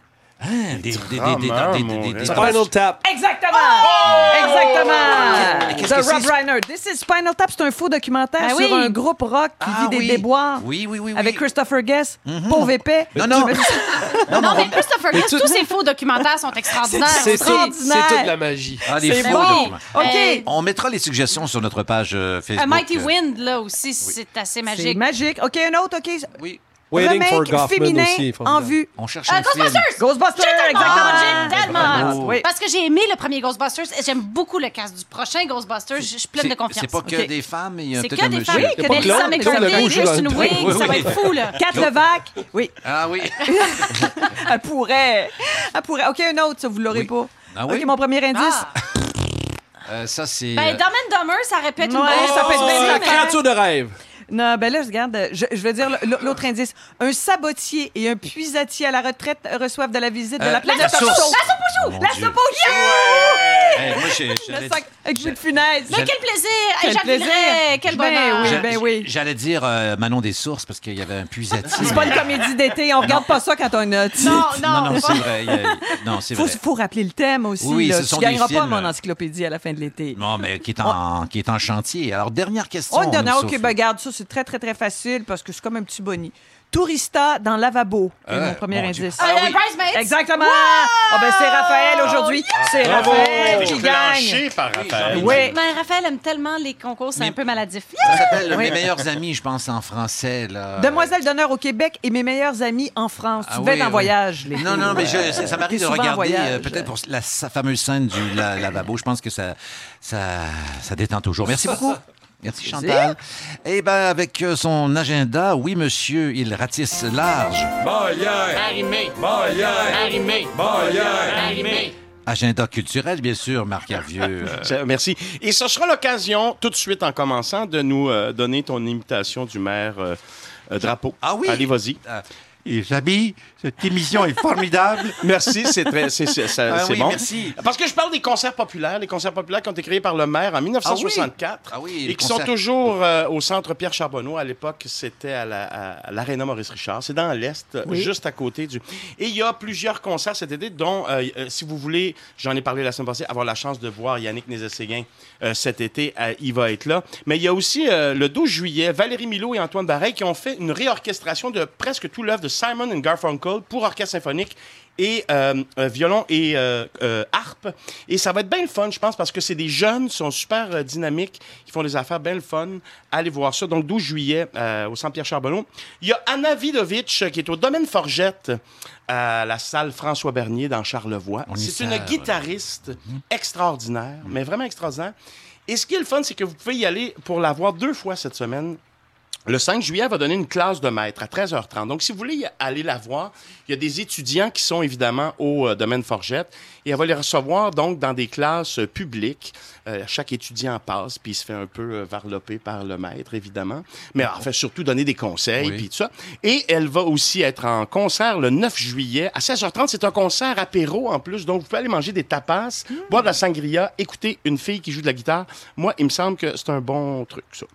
Des, 0.82 0.94
Spinal 0.94 2.70
Tap. 2.70 3.04
Exactement! 3.12 3.58
Oh! 3.84 4.44
Exactement! 4.44 5.88
The 5.88 6.12
Rob 6.12 6.26
Reiner. 6.26 6.62
This 6.62 6.86
is 6.88 6.98
Spinal 7.00 7.36
Tap, 7.36 7.52
c'est 7.52 7.62
un 7.62 7.72
faux 7.72 7.90
documentaire 7.90 8.42
ah 8.52 8.56
sur 8.56 8.76
un 8.76 8.90
groupe 8.90 9.22
rock 9.22 9.52
qui 9.60 9.68
ah 9.68 9.88
vit 9.90 9.98
des 9.98 10.08
déboires. 10.08 10.62
Oui, 10.64 10.88
oui, 10.90 11.00
oui. 11.00 11.14
Avec 11.16 11.36
Christopher 11.36 11.82
Guest, 11.84 12.20
mm 12.26 12.32
-hmm. 12.32 12.50
pauvre. 12.50 12.72
Non, 13.16 13.28
non. 13.28 13.40
non, 14.32 14.42
non, 14.42 14.56
mais 14.56 14.70
Christopher 14.70 15.12
Guest, 15.12 15.30
tous 15.30 15.48
ces 15.48 15.66
faux 15.66 15.84
documentaires 15.84 16.40
sont 16.40 16.54
extraordinaires. 16.54 17.22
C'est 17.24 17.38
toute 17.38 18.26
la 18.26 18.38
magie. 18.38 18.78
Faux 18.78 20.00
OK. 20.00 20.44
On 20.46 20.62
mettra 20.62 20.90
les 20.90 21.00
suggestions 21.00 21.48
sur 21.48 21.62
notre 21.62 21.84
page 21.84 22.14
euh, 22.14 22.32
euh, 22.32 22.42
Facebook. 22.42 22.64
A 22.64 22.68
Mighty 22.68 22.98
Wind, 22.98 23.38
là 23.38 23.60
aussi, 23.62 23.94
c'est 23.94 24.28
assez 24.36 24.62
magique. 24.62 24.98
Magique. 24.98 25.40
OK, 25.44 25.58
un 25.58 25.80
autre, 25.80 25.98
OK. 25.98 26.10
Oui. 26.42 26.60
Waiting 26.92 27.24
for 27.24 27.44
Goffman 27.46 28.02
aussi. 28.02 28.34
En 28.40 28.60
vue. 28.60 28.90
On 28.98 29.08
cherche 29.08 29.28
ah, 29.32 29.38
un 29.38 29.44
film. 29.44 29.66
Ghostbusters! 29.66 30.00
Ghostbusters, 30.00 30.70
exactement. 30.70 30.84
Ah, 30.84 31.48
j'aime 31.50 31.62
tellement. 31.62 31.80
Ah, 31.80 32.36
Parce 32.44 32.60
que 32.60 32.70
j'ai 32.70 32.86
aimé 32.86 33.02
le 33.10 33.16
premier 33.16 33.40
Ghostbusters 33.40 33.86
et 33.98 34.04
j'aime 34.04 34.20
beaucoup 34.22 34.60
le 34.60 34.70
cast 34.70 34.98
du 34.98 35.06
prochain 35.06 35.46
Ghostbusters. 35.46 36.02
Je 36.02 36.18
suis 36.18 36.28
pleine 36.28 36.50
de 36.50 36.56
confiance. 36.56 36.80
C'est 36.82 36.92
pas 36.92 37.02
que 37.02 37.28
des 37.28 37.42
femmes, 37.42 37.80
il 37.80 37.92
y 37.92 37.98
a 37.98 38.02
peut-être 38.02 38.24
un 38.24 38.30
monsieur. 38.30 38.54
Oui, 38.56 38.66
que 38.76 39.02
des 39.02 39.10
femmes, 39.10 39.34
exactement. 39.34 40.80
Ça 40.80 40.88
va 40.88 40.98
être 40.98 41.12
fou, 41.12 41.32
là. 41.32 41.52
Kat 41.58 41.80
Levac. 41.80 42.34
Oui. 42.54 42.70
Ah 42.84 43.08
oui. 43.10 43.22
Elle 44.52 44.60
pourrait. 44.60 45.30
Elle 45.74 45.82
pourrait. 45.82 46.08
OK, 46.08 46.20
un 46.20 46.44
autre, 46.44 46.60
ça, 46.60 46.68
vous 46.68 46.80
l'aurez 46.80 47.06
pas. 47.06 47.28
Ah 47.56 47.66
oui? 47.68 47.78
OK, 47.78 47.86
mon 47.86 47.96
premier 47.96 48.24
indice. 48.24 48.66
Euh, 49.90 50.08
ça, 50.08 50.26
c'est. 50.26 50.56
Ben, 50.56 50.70
euh, 50.70 50.72
Dumb 50.74 50.88
and 50.88 51.20
Dumber, 51.20 51.36
ça 51.44 51.58
répète 51.58 51.92
une 51.92 51.98
bonne 51.98 52.08
ça 52.34 52.46
fait 52.46 52.96
une 52.96 53.00
créature 53.00 53.44
de 53.44 53.50
rêve. 53.50 53.90
Non, 54.32 54.56
ben 54.58 54.72
là, 54.72 54.82
je 54.82 54.88
regarde, 54.88 55.16
euh, 55.16 55.28
je, 55.34 55.46
je 55.52 55.62
veux 55.62 55.74
dire 55.74 55.90
l'autre 56.22 56.46
indice. 56.46 56.74
Un 57.00 57.12
sabotier 57.12 57.92
et 57.96 58.10
un 58.10 58.16
puisatier 58.16 58.86
à 58.86 58.92
la 58.92 59.02
retraite 59.02 59.40
reçoivent 59.60 59.92
de 59.92 60.00
la 60.00 60.10
visite 60.10 60.40
de 60.40 60.46
euh, 60.46 60.52
la 60.52 60.62
planète 60.62 60.84
La 60.84 60.90
source. 60.90 61.02
La 61.02 61.16
source 61.16 61.34
La 62.02 62.10
source 62.10 62.34
Hey, 63.78 63.94
moi, 63.96 64.10
j'ai- 64.18 64.36
j'allais- 64.48 64.68
Le 64.68 64.70
sac 64.70 64.86
avec 65.04 65.18
jus 65.20 65.32
de. 65.32 65.38
Mais 65.54 65.82
quel 65.90 66.06
plaisir! 66.06 66.50
Quel 66.82 66.96
plaisir! 66.98 67.28
Quel 67.82 67.96
ben 67.98 68.14
bonheur! 68.14 68.62
ben 68.62 68.78
oui. 68.78 69.04
J'allais 69.06 69.34
dire 69.34 69.62
euh, 69.64 69.96
Manon 69.98 70.22
des 70.22 70.34
Sources 70.34 70.66
parce 70.66 70.80
qu'il 70.80 70.98
y 70.98 71.02
avait 71.02 71.16
un 71.16 71.26
puisatier. 71.26 71.70
C'est 71.88 71.94
pas 71.94 72.06
une 72.06 72.14
comédie 72.14 72.56
d'été, 72.56 72.94
on 72.94 73.02
regarde 73.02 73.26
pas 73.26 73.40
ça 73.40 73.56
quand 73.56 73.70
on 73.74 73.92
a... 73.92 74.08
Non, 74.08 74.44
non, 74.62 74.92
non, 74.92 75.00
c'est 75.00 75.14
vrai. 75.14 75.46
Non, 76.06 76.22
c'est 76.22 76.36
Faut, 76.36 76.46
vrai. 76.46 76.58
faut 76.62 76.74
rappeler 76.74 77.04
le 77.04 77.12
thème 77.12 77.46
aussi. 77.46 77.66
Oui, 77.66 77.92
ce 77.92 78.04
sont 78.04 78.18
tu 78.18 78.26
des 78.26 78.32
gagneras 78.34 78.48
pas 78.48 78.66
mon 78.66 78.86
encyclopédie 78.86 79.46
à 79.46 79.50
la 79.50 79.60
fin 79.60 79.74
de 79.74 79.80
l'été. 79.80 80.16
Non, 80.18 80.38
mais 80.38 80.60
qui 80.60 80.72
est 80.72 81.50
en, 81.50 81.60
chantier. 81.60 82.14
Alors, 82.14 82.32
dernière 82.32 82.70
question. 82.70 83.00
Oh, 83.02 83.10
dernière. 83.10 83.40
OK, 83.40 83.58
ben 83.60 83.74
garde 83.74 84.00
ça, 84.00 84.12
très, 84.26 84.44
très, 84.44 84.60
très 84.60 84.74
facile 84.74 85.24
parce 85.26 85.44
que 85.44 85.52
c'est 85.52 85.62
comme 85.62 85.78
un 85.78 85.84
petit 85.84 86.02
boni. 86.02 86.32
Tourista 86.72 87.38
dans 87.38 87.58
lavabo. 87.58 88.12
est 88.26 88.32
Ah, 88.34 88.40
mon 88.40 88.54
premier 88.54 88.82
mon 88.82 88.92
Dieu. 88.92 89.04
indice. 89.04 89.18
Ah, 89.20 89.34
Bridesmaids. 89.34 90.00
Exactement. 90.00 90.46
Ah 91.12 91.18
ben 91.20 91.30
c'est 91.38 91.50
Raphaël 91.50 92.00
aujourd'hui. 92.08 92.46
C'est 92.72 92.84
Bravo! 92.86 93.12
Raphaël 93.12 93.64
qui 93.66 93.80
gagne. 93.80 94.50
Par 94.56 94.72
Raphaël. 94.74 95.18
Oui. 95.22 95.36
Mais 95.54 95.72
Raphaël 95.78 96.06
aime 96.06 96.20
tellement 96.20 96.56
les 96.64 96.74
concours, 96.74 97.12
c'est 97.12 97.26
un 97.26 97.34
peu 97.34 97.44
maladif. 97.44 97.84
Ça 98.08 98.18
s'appelle 98.18 98.52
Oui. 98.58 98.64
Mes 98.64 98.72
meilleurs 98.72 99.06
amis, 99.10 99.34
je 99.34 99.42
pense, 99.42 99.68
en 99.68 99.82
français. 99.82 100.48
Là. 100.48 100.80
Demoiselle 100.80 101.26
d'honneur 101.26 101.52
au 101.52 101.58
Québec 101.58 102.00
et 102.04 102.10
mes 102.10 102.24
meilleurs 102.24 102.62
amis 102.62 102.90
en 102.96 103.10
France. 103.10 103.44
Ah 103.50 103.56
tu 103.56 103.60
devais 103.64 103.72
oui, 103.74 103.78
être 103.80 103.84
en 103.84 103.88
oui. 103.88 103.92
voyage. 103.92 104.46
les 104.48 104.56
Non, 104.56 104.72
filles. 104.72 104.80
non, 104.80 104.94
mais 104.94 105.06
je- 105.08 105.32
ça, 105.34 105.48
ça 105.48 105.58
m'arrive 105.58 105.78
de 105.78 105.84
souvent 105.84 105.98
en 105.98 106.00
regarder, 106.00 106.16
voyage. 106.16 106.52
euh, 106.54 106.60
peut-être 106.60 106.86
pour 106.86 106.96
la 107.10 107.22
sa 107.22 107.50
fameuse 107.50 107.82
scène 107.82 108.08
du 108.08 108.30
la- 108.34 108.56
lavabo. 108.58 108.96
Je 108.96 109.04
pense 109.04 109.20
que 109.20 109.30
ça, 109.30 109.56
ça, 110.00 110.20
ça 110.82 110.96
détend 110.96 111.20
toujours. 111.20 111.50
Merci 111.50 111.68
beaucoup. 111.68 111.94
Merci 112.44 112.70
Chantal. 112.70 113.16
Eh 113.66 113.82
bien, 113.82 113.94
avec 113.94 114.42
euh, 114.42 114.56
son 114.56 114.96
agenda, 114.96 115.56
oui, 115.56 115.76
monsieur, 115.76 116.36
il 116.36 116.54
ratisse 116.54 117.04
large. 117.04 117.64
Molière! 117.86 118.58
Arrimé. 118.68 119.12
Molière! 119.18 120.04
Arrimé. 120.04 120.48
Molière! 120.58 121.38
Arrimé. 121.46 121.94
Agenda 122.26 122.68
culturel, 122.68 123.22
bien 123.22 123.34
sûr, 123.34 123.66
Marc 123.66 123.90
Hervieux. 123.92 124.46
euh, 124.72 124.86
Merci. 124.86 125.16
Et 125.42 125.52
ce 125.52 125.68
sera 125.68 125.88
l'occasion, 125.88 126.56
tout 126.60 126.70
de 126.70 126.76
suite 126.76 127.04
en 127.04 127.12
commençant, 127.12 127.66
de 127.66 127.82
nous 127.82 128.10
euh, 128.10 128.32
donner 128.32 128.64
ton 128.64 128.86
imitation 128.86 129.46
du 129.46 129.60
maire 129.60 129.96
euh, 129.98 130.16
euh, 130.72 130.80
Drapeau. 130.80 131.16
Ah 131.22 131.36
oui? 131.36 131.48
Allez, 131.50 131.66
vas-y. 131.66 131.98
Et 132.66 132.84
Jabi, 132.84 133.34
cette 133.62 133.86
émission 133.86 134.26
est 134.26 134.40
formidable. 134.40 135.14
Merci, 135.24 135.66
c'est 135.66 135.84
très, 135.84 136.10
c'est, 136.10 136.26
c'est- 136.26 136.48
Ah 136.60 136.86
oui, 136.90 136.98
bon. 136.98 137.10
merci. 137.10 137.54
Parce 137.64 137.78
que 137.78 137.88
je 137.88 137.94
parle 137.94 138.12
des 138.12 138.22
concerts 138.22 138.54
populaires, 138.56 138.98
les 138.98 139.08
concerts 139.08 139.34
populaires 139.34 139.62
qui 139.62 139.70
ont 139.70 139.74
été 139.74 139.84
créés 139.84 140.02
par 140.02 140.16
le 140.16 140.26
maire 140.26 140.56
en 140.56 140.62
1964 140.62 141.72
Ah 141.72 141.80
oui, 141.80 142.08
et 142.10 142.16
qui 142.16 142.26
sont 142.26 142.40
toujours 142.40 143.04
euh, 143.04 143.28
au 143.28 143.40
centre 143.40 143.74
Pierre 143.76 143.94
Charbonneau. 143.94 144.38
À 144.38 144.44
l'époque, 144.44 144.84
c'était 144.88 145.34
à, 145.34 145.46
la, 145.46 145.64
à, 145.66 146.46
Maurice 146.46 146.70
Richard. 146.70 147.04
C'est 147.04 147.14
dans 147.14 147.32
l'Est, 147.34 147.78
juste 147.92 148.26
à 148.26 148.32
côté 148.32 148.66
du... 148.66 148.78
Et 149.20 149.28
il 149.28 149.36
y 149.36 149.42
a 149.42 149.54
plusieurs 149.54 150.02
concerts 150.02 150.36
cet 150.36 150.52
été, 150.52 150.70
dont, 150.70 151.06
euh, 151.08 151.24
euh, 151.38 151.46
si 151.50 151.66
vous 151.66 151.78
voulez, 151.78 152.16
j'en 152.38 152.56
ai 152.56 152.62
parlé 152.62 152.84
la 152.84 152.92
semaine 152.92 153.06
passée, 153.08 153.26
avoir 153.30 153.46
la 153.46 153.56
chance 153.56 153.80
de 153.80 153.90
voir 153.90 154.18
Yannick 154.18 154.48
Nézet-Séguin 154.48 155.04
euh, 155.44 155.54
cet 155.54 155.82
été, 155.82 156.14
il 156.40 156.54
va 156.54 156.72
être 156.72 156.86
là. 156.86 157.04
Mais 157.26 157.38
il 157.38 157.44
y 157.44 157.48
a 157.48 157.54
aussi, 157.54 157.86
le 157.88 158.28
12 158.28 158.50
juillet, 158.50 158.92
Valérie 158.92 159.28
Milo 159.28 159.54
et 159.54 159.60
Antoine 159.60 159.86
Barret 159.86 160.14
qui 160.14 160.24
ont 160.24 160.34
fait 160.34 160.56
une 160.60 160.72
réorchestration 160.72 161.52
de 161.52 161.66
presque 161.66 162.10
tout 162.10 162.24
l'œuvre 162.24 162.42
de 162.42 162.48
Simon 162.48 162.92
and 162.92 163.00
Garfunkel 163.00 163.51
pour 163.60 163.84
orchestre 163.84 164.14
symphonique 164.14 164.56
et 164.98 165.26
euh, 165.32 165.64
euh, 165.80 165.88
violon 165.88 166.26
et 166.30 166.56
euh, 166.56 166.86
euh, 167.02 167.24
harpe. 167.32 167.70
Et 168.08 168.18
ça 168.18 168.32
va 168.32 168.42
être 168.42 168.50
bien 168.50 168.62
le 168.62 168.68
fun, 168.68 168.92
je 168.92 169.00
pense, 169.00 169.16
parce 169.16 169.32
que 169.32 169.42
c'est 169.42 169.56
des 169.56 169.70
jeunes, 169.70 170.10
qui 170.10 170.16
sont 170.16 170.32
super 170.32 170.84
dynamiques, 170.84 171.40
qui 171.66 171.72
font 171.72 171.84
des 171.84 171.96
affaires 171.96 172.20
bien 172.20 172.36
le 172.36 172.42
fun. 172.42 172.68
Allez 173.12 173.30
voir 173.30 173.54
ça. 173.56 173.68
Donc, 173.68 173.86
12 173.86 174.02
juillet, 174.02 174.48
au 174.90 174.96
Centre 174.96 175.14
Pierre-Charbonneau. 175.14 175.66
Il 176.02 176.10
y 176.10 176.12
a 176.12 176.22
Anna 176.28 176.56
Vidovic, 176.56 177.26
qui 177.32 177.40
est 177.40 177.50
au 177.50 177.56
Domaine 177.56 177.86
Forgette, 177.86 178.52
à 179.08 179.46
la 179.46 179.58
salle 179.58 179.92
François 179.92 180.32
Bernier 180.32 180.70
dans 180.70 180.84
Charlevoix. 180.84 181.46
C'est 181.56 181.84
une 181.84 181.98
guitariste 181.98 182.92
extraordinaire, 183.30 184.20
mais 184.28 184.44
vraiment 184.44 184.66
extraordinaire. 184.66 185.14
Et 185.68 185.78
ce 185.78 185.86
qui 185.86 185.96
est 185.96 186.00
le 186.00 186.06
fun, 186.06 186.22
c'est 186.24 186.34
que 186.34 186.44
vous 186.44 186.54
pouvez 186.54 186.76
y 186.76 186.86
aller 186.86 187.16
pour 187.24 187.40
la 187.40 187.54
voir 187.54 187.74
deux 187.74 187.94
fois 187.94 188.16
cette 188.16 188.36
semaine. 188.36 188.78
Le 189.48 189.58
5 189.58 189.82
juillet, 189.82 190.04
elle 190.04 190.10
va 190.12 190.20
donner 190.20 190.36
une 190.36 190.46
classe 190.46 190.82
de 190.82 190.90
maître 190.90 191.24
à 191.24 191.26
13h30. 191.26 191.88
Donc, 191.88 192.04
si 192.04 192.12
vous 192.12 192.18
voulez 192.20 192.46
aller 192.60 192.84
la 192.84 193.00
voir, 193.00 193.32
il 193.68 193.72
y 193.72 193.74
a 193.74 193.78
des 193.78 194.00
étudiants 194.00 194.52
qui 194.52 194.62
sont 194.62 194.84
évidemment 194.84 195.34
au 195.40 195.68
euh, 195.68 195.76
domaine 195.76 196.04
Forgette 196.04 196.54
et 196.86 196.92
elle 196.92 196.96
va 196.96 197.06
les 197.08 197.14
recevoir 197.16 197.72
donc 197.72 197.98
dans 197.98 198.14
des 198.14 198.28
classes 198.28 198.78
euh, 198.78 198.86
publiques. 198.86 199.54
Euh, 199.88 200.04
chaque 200.06 200.32
étudiant 200.32 200.80
passe 200.80 201.18
puis 201.18 201.32
il 201.32 201.36
se 201.36 201.44
fait 201.44 201.54
un 201.54 201.66
peu 201.66 202.02
varloper 202.02 202.60
par 202.60 202.84
le 202.84 203.00
maître, 203.00 203.34
évidemment. 203.34 203.84
Mais 204.14 204.26
en 204.28 204.40
fait, 204.40 204.52
surtout 204.52 204.84
donner 204.84 205.04
des 205.04 205.16
conseils 205.16 205.72
Oui. 205.72 205.78
puis 205.78 205.90
tout 205.90 205.96
ça. 205.96 206.12
Et 206.44 206.64
elle 206.68 206.88
va 206.88 207.02
aussi 207.02 207.42
être 207.42 207.66
en 207.66 207.88
concert 207.88 208.40
le 208.40 208.52
9 208.52 208.78
juillet 208.78 209.32
à 209.34 209.40
16h30. 209.40 209.88
C'est 209.88 210.04
un 210.04 210.12
concert 210.12 210.60
apéro 210.60 211.10
en 211.12 211.20
plus. 211.20 211.48
Donc, 211.48 211.62
vous 211.62 211.68
pouvez 211.68 211.80
aller 211.80 211.88
manger 211.88 212.12
des 212.12 212.24
tapas, 212.24 212.84
boire 213.10 213.24
de 213.24 213.28
la 213.28 213.34
sangria, 213.34 213.92
écouter 213.98 214.38
une 214.46 214.60
fille 214.60 214.82
qui 214.82 214.92
joue 214.92 215.02
de 215.02 215.08
la 215.08 215.14
guitare. 215.14 215.48
Moi, 215.76 215.96
il 215.98 216.06
me 216.06 216.12
semble 216.12 216.38
que 216.38 216.56
c'est 216.56 216.70
un 216.70 216.82
bon 216.82 217.26
truc, 217.26 217.46
ça. 217.54 217.66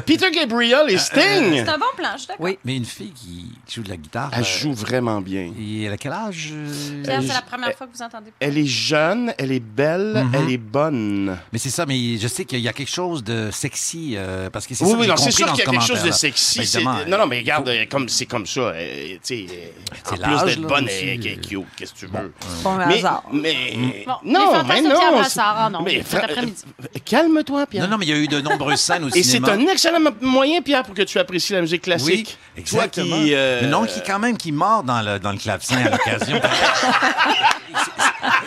Peter 0.00 0.30
Gabriel 0.32 0.55
et 0.62 0.98
Sting. 0.98 1.52
C'est 1.64 1.68
un 1.68 1.78
bon 1.78 1.84
plan, 1.96 2.08
je 2.14 2.18
suis 2.18 2.26
d'accord. 2.28 2.44
Oui. 2.44 2.58
Mais 2.64 2.76
une 2.76 2.84
fille 2.84 3.12
qui 3.12 3.46
joue 3.72 3.82
de 3.82 3.88
la 3.88 3.96
guitare. 3.96 4.30
Elle 4.32 4.40
euh, 4.42 4.44
joue 4.44 4.72
vraiment 4.72 5.20
bien. 5.20 5.50
Et 5.58 5.82
elle 5.84 5.92
a 5.92 5.96
quel 5.96 6.12
âge? 6.12 6.50
euh? 6.52 7.02
Pierre, 7.02 7.20
c'est 7.22 7.30
Euh, 7.30 7.34
la 7.34 7.42
première 7.42 7.74
fois 7.76 7.86
que 7.86 7.92
vous 7.96 8.02
entendez. 8.02 8.32
Elle 8.40 8.58
est 8.58 8.66
jeune, 8.66 9.32
elle 9.38 9.52
est 9.52 9.60
belle, 9.60 10.24
Mhm. 10.26 10.34
elle 10.34 10.50
est 10.50 10.56
bonne. 10.58 11.38
Mais 11.52 11.58
c'est 11.58 11.70
ça, 11.70 11.86
mais 11.86 12.18
je 12.18 12.28
sais 12.28 12.44
qu'il 12.44 12.60
y 12.60 12.68
a 12.68 12.72
quelque 12.72 12.90
chose 12.92 13.22
de 13.24 13.50
sexy, 13.50 14.14
euh, 14.16 14.50
parce 14.50 14.66
que 14.66 14.74
c'est 14.74 14.84
Oui, 14.84 14.90
ça 14.92 14.96
oui, 14.98 15.06
non, 15.06 15.16
c'est 15.16 15.30
sûr 15.30 15.46
qu'il 15.52 15.64
y 15.64 15.68
a 15.68 15.70
quelque 15.70 15.84
chose 15.84 16.02
de 16.02 16.10
sexy. 16.10 16.58
Ben, 16.60 16.66
c'est- 16.66 16.82
non, 17.08 17.18
non, 17.18 17.26
mais 17.26 17.38
regarde, 17.38 17.68
euh, 17.68 17.84
comme, 17.90 18.08
c'est 18.08 18.26
comme 18.26 18.46
ça. 18.46 18.60
euh, 18.60 19.08
tu 19.14 19.18
sais, 19.22 19.46
euh, 19.50 19.68
en 19.90 20.16
C'est 20.16 20.22
plus 20.22 20.44
d'être 20.44 20.60
bonne, 20.68 20.84
aussi. 20.86 20.94
elle 21.08 21.26
est 21.26 21.40
cute, 21.40 21.64
qu'est-ce 21.76 21.92
que 21.94 21.98
tu 22.00 22.06
veux? 22.06 22.32
Bon 22.62 22.76
mais, 22.76 22.98
hasard. 22.98 23.22
mais, 23.32 23.52
les 23.52 24.04
non, 24.06 24.16
mais 24.66 24.80
non. 24.82 25.84
Euh, 25.86 26.98
Calme-toi, 27.04 27.66
Pierre. 27.66 27.84
Non, 27.84 27.90
non, 27.92 27.98
mais 27.98 28.06
il 28.06 28.08
y 28.10 28.12
a 28.12 28.16
eu 28.16 28.28
de 28.28 28.40
nombreuses 28.40 28.80
scènes 28.80 29.04
au 29.04 29.08
Et 29.08 29.22
c'est 29.22 29.22
cinéma. 29.22 29.52
un 29.52 29.60
excellent 29.66 30.00
mo- 30.00 30.10
moyen, 30.46 30.62
Pierre, 30.62 30.82
pour 30.84 30.94
que 30.94 31.02
tu 31.02 31.18
apprécies 31.18 31.52
la 31.52 31.60
musique 31.60 31.82
classique. 31.82 32.38
Oui, 32.56 32.62
Toi 32.64 32.84
exactement. 32.84 33.16
qui, 33.16 33.34
euh, 33.34 33.62
non, 33.62 33.84
qui 33.86 34.00
quand 34.02 34.18
même 34.18 34.36
qui 34.36 34.52
mord 34.52 34.82
dans 34.82 35.02
le, 35.02 35.18
dans 35.18 35.32
le 35.32 35.38
clavecin 35.38 35.76
à 35.84 35.90
l'occasion. 35.90 36.40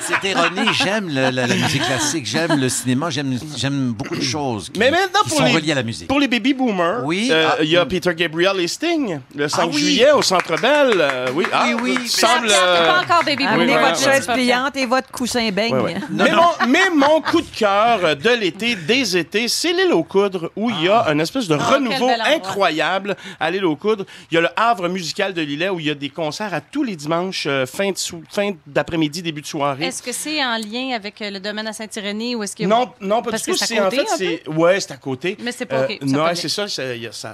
C'est- 0.10 0.16
c'est 0.22 0.30
erroné. 0.30 0.62
J'aime 0.74 1.08
le- 1.10 1.30
la, 1.30 1.48
la 1.48 1.56
musique 1.56 1.84
classique, 1.84 2.26
j'aime 2.26 2.60
le 2.60 2.70
cinéma, 2.70 3.10
j'aime 3.10 3.38
j'aime 3.56 3.92
beaucoup 3.94 4.16
de 4.16 4.22
choses 4.22 4.70
qui, 4.70 4.80
Mais 4.80 4.92
maintenant, 4.92 5.20
qui 5.24 5.30
pour 5.30 5.38
sont 5.40 5.46
les, 5.46 5.54
reliées 5.54 5.72
à 5.72 5.76
la 5.76 5.84
musique. 5.84 6.08
pour 6.08 6.20
les 6.20 6.28
baby 6.28 6.54
boomers, 6.54 7.04
Oui, 7.06 7.30
euh, 7.32 7.50
ah, 7.52 7.58
il 7.62 7.70
y 7.70 7.78
a. 7.78 7.86
Peter 7.86 8.14
Gabriel 8.16 8.60
et 8.60 8.68
Sting, 8.68 9.20
le 9.36 9.48
5 9.48 9.70
oui. 9.74 9.80
juillet 9.80 10.12
au 10.12 10.22
Centre 10.22 10.60
Bell. 10.62 10.94
euh, 11.00 11.28
oui, 11.34 11.46
ah, 11.52 11.66
oui, 11.82 11.98
mais 12.02 12.08
sembles, 12.08 12.48
Pierre, 12.48 12.60
t'es 12.60 12.66
euh, 12.84 12.88
pas 12.88 13.02
encore 13.02 13.24
baby 13.26 13.46
Amenez 13.46 13.74
ouais, 13.76 13.82
votre 13.82 14.00
chaise 14.00 14.28
pliante 14.28 14.76
et 14.78 14.86
votre 14.86 15.10
coussin 15.12 15.50
beigne. 15.52 15.74
Ouais, 15.76 15.82
ouais. 15.82 15.96
mais, 16.10 16.32
Mon, 16.32 16.68
mais 16.68 16.90
mon 16.94 17.22
coup 17.22 17.42
de 17.42 17.48
cœur 17.56 18.16
de 18.16 18.30
l'été, 18.40 18.76
des 18.76 19.18
étés, 19.18 19.48
c'est 19.48 19.74
l'île 19.74 19.94
aux 19.94 20.04
coudres, 20.04 20.52
où 20.56 20.70
il 20.70 20.84
y 20.84 20.90
a 20.90 21.08
un 21.08 21.18
espèce 21.20 21.48
de 21.48 21.56
Ah, 21.60 21.66
quel 21.68 21.76
renouveau 21.78 22.08
bel 22.08 22.22
endroit. 22.22 22.36
incroyable 22.36 23.16
à 23.40 23.50
l'île 23.52 23.66
aux 23.66 23.76
coudres. 23.76 24.06
Il 24.32 24.36
y 24.36 24.38
a 24.38 24.42
le 24.42 24.50
Havre 24.56 24.88
musical 24.90 25.34
de 25.34 25.42
Lillet, 25.42 25.70
où 25.70 25.80
il 25.80 25.86
y 25.88 25.90
a 25.90 25.96
des 25.96 26.10
concerts 26.10 26.54
à 26.54 26.62
tous 26.62 26.84
les 26.84 26.96
dimanches, 26.96 27.46
euh, 27.48 27.66
fin 27.66 27.92
de 27.92 27.98
sou- 27.98 28.24
fin 28.30 28.52
d'après-midi, 28.68 29.22
début 29.22 29.42
de 29.42 29.48
soirée. 29.48 29.86
Est-ce 29.86 29.99
que 30.02 30.12
c'est 30.12 30.44
en 30.44 30.58
lien 30.58 30.96
avec 30.96 31.22
euh, 31.22 31.30
le 31.30 31.40
domaine 31.40 31.68
à 31.68 31.74
Saint-Irénée 31.74 32.36
ou 32.36 32.44
est-ce 32.44 32.56
que 32.56 32.64
Non, 32.64 32.92
non, 33.02 33.22
pas 33.22 33.32
Parce 33.32 33.44
du 33.44 33.52
que 33.52 33.58
tout. 33.58 33.66
c'est 33.66 33.80
en 33.80 33.90
fait, 33.90 34.02
un 34.02 34.18
c'est 34.18 34.48
ouais, 34.50 34.80
c'est 34.80 34.92
à 34.92 34.98
côté. 34.98 35.38
Mais 35.42 35.52
c'est 35.52 35.66
pas 35.66 35.84
OK, 35.86 36.00
pas 36.00 36.06
non, 36.06 36.26
c'est 36.36 36.50
ça, 36.50 36.68
ça 36.68 36.84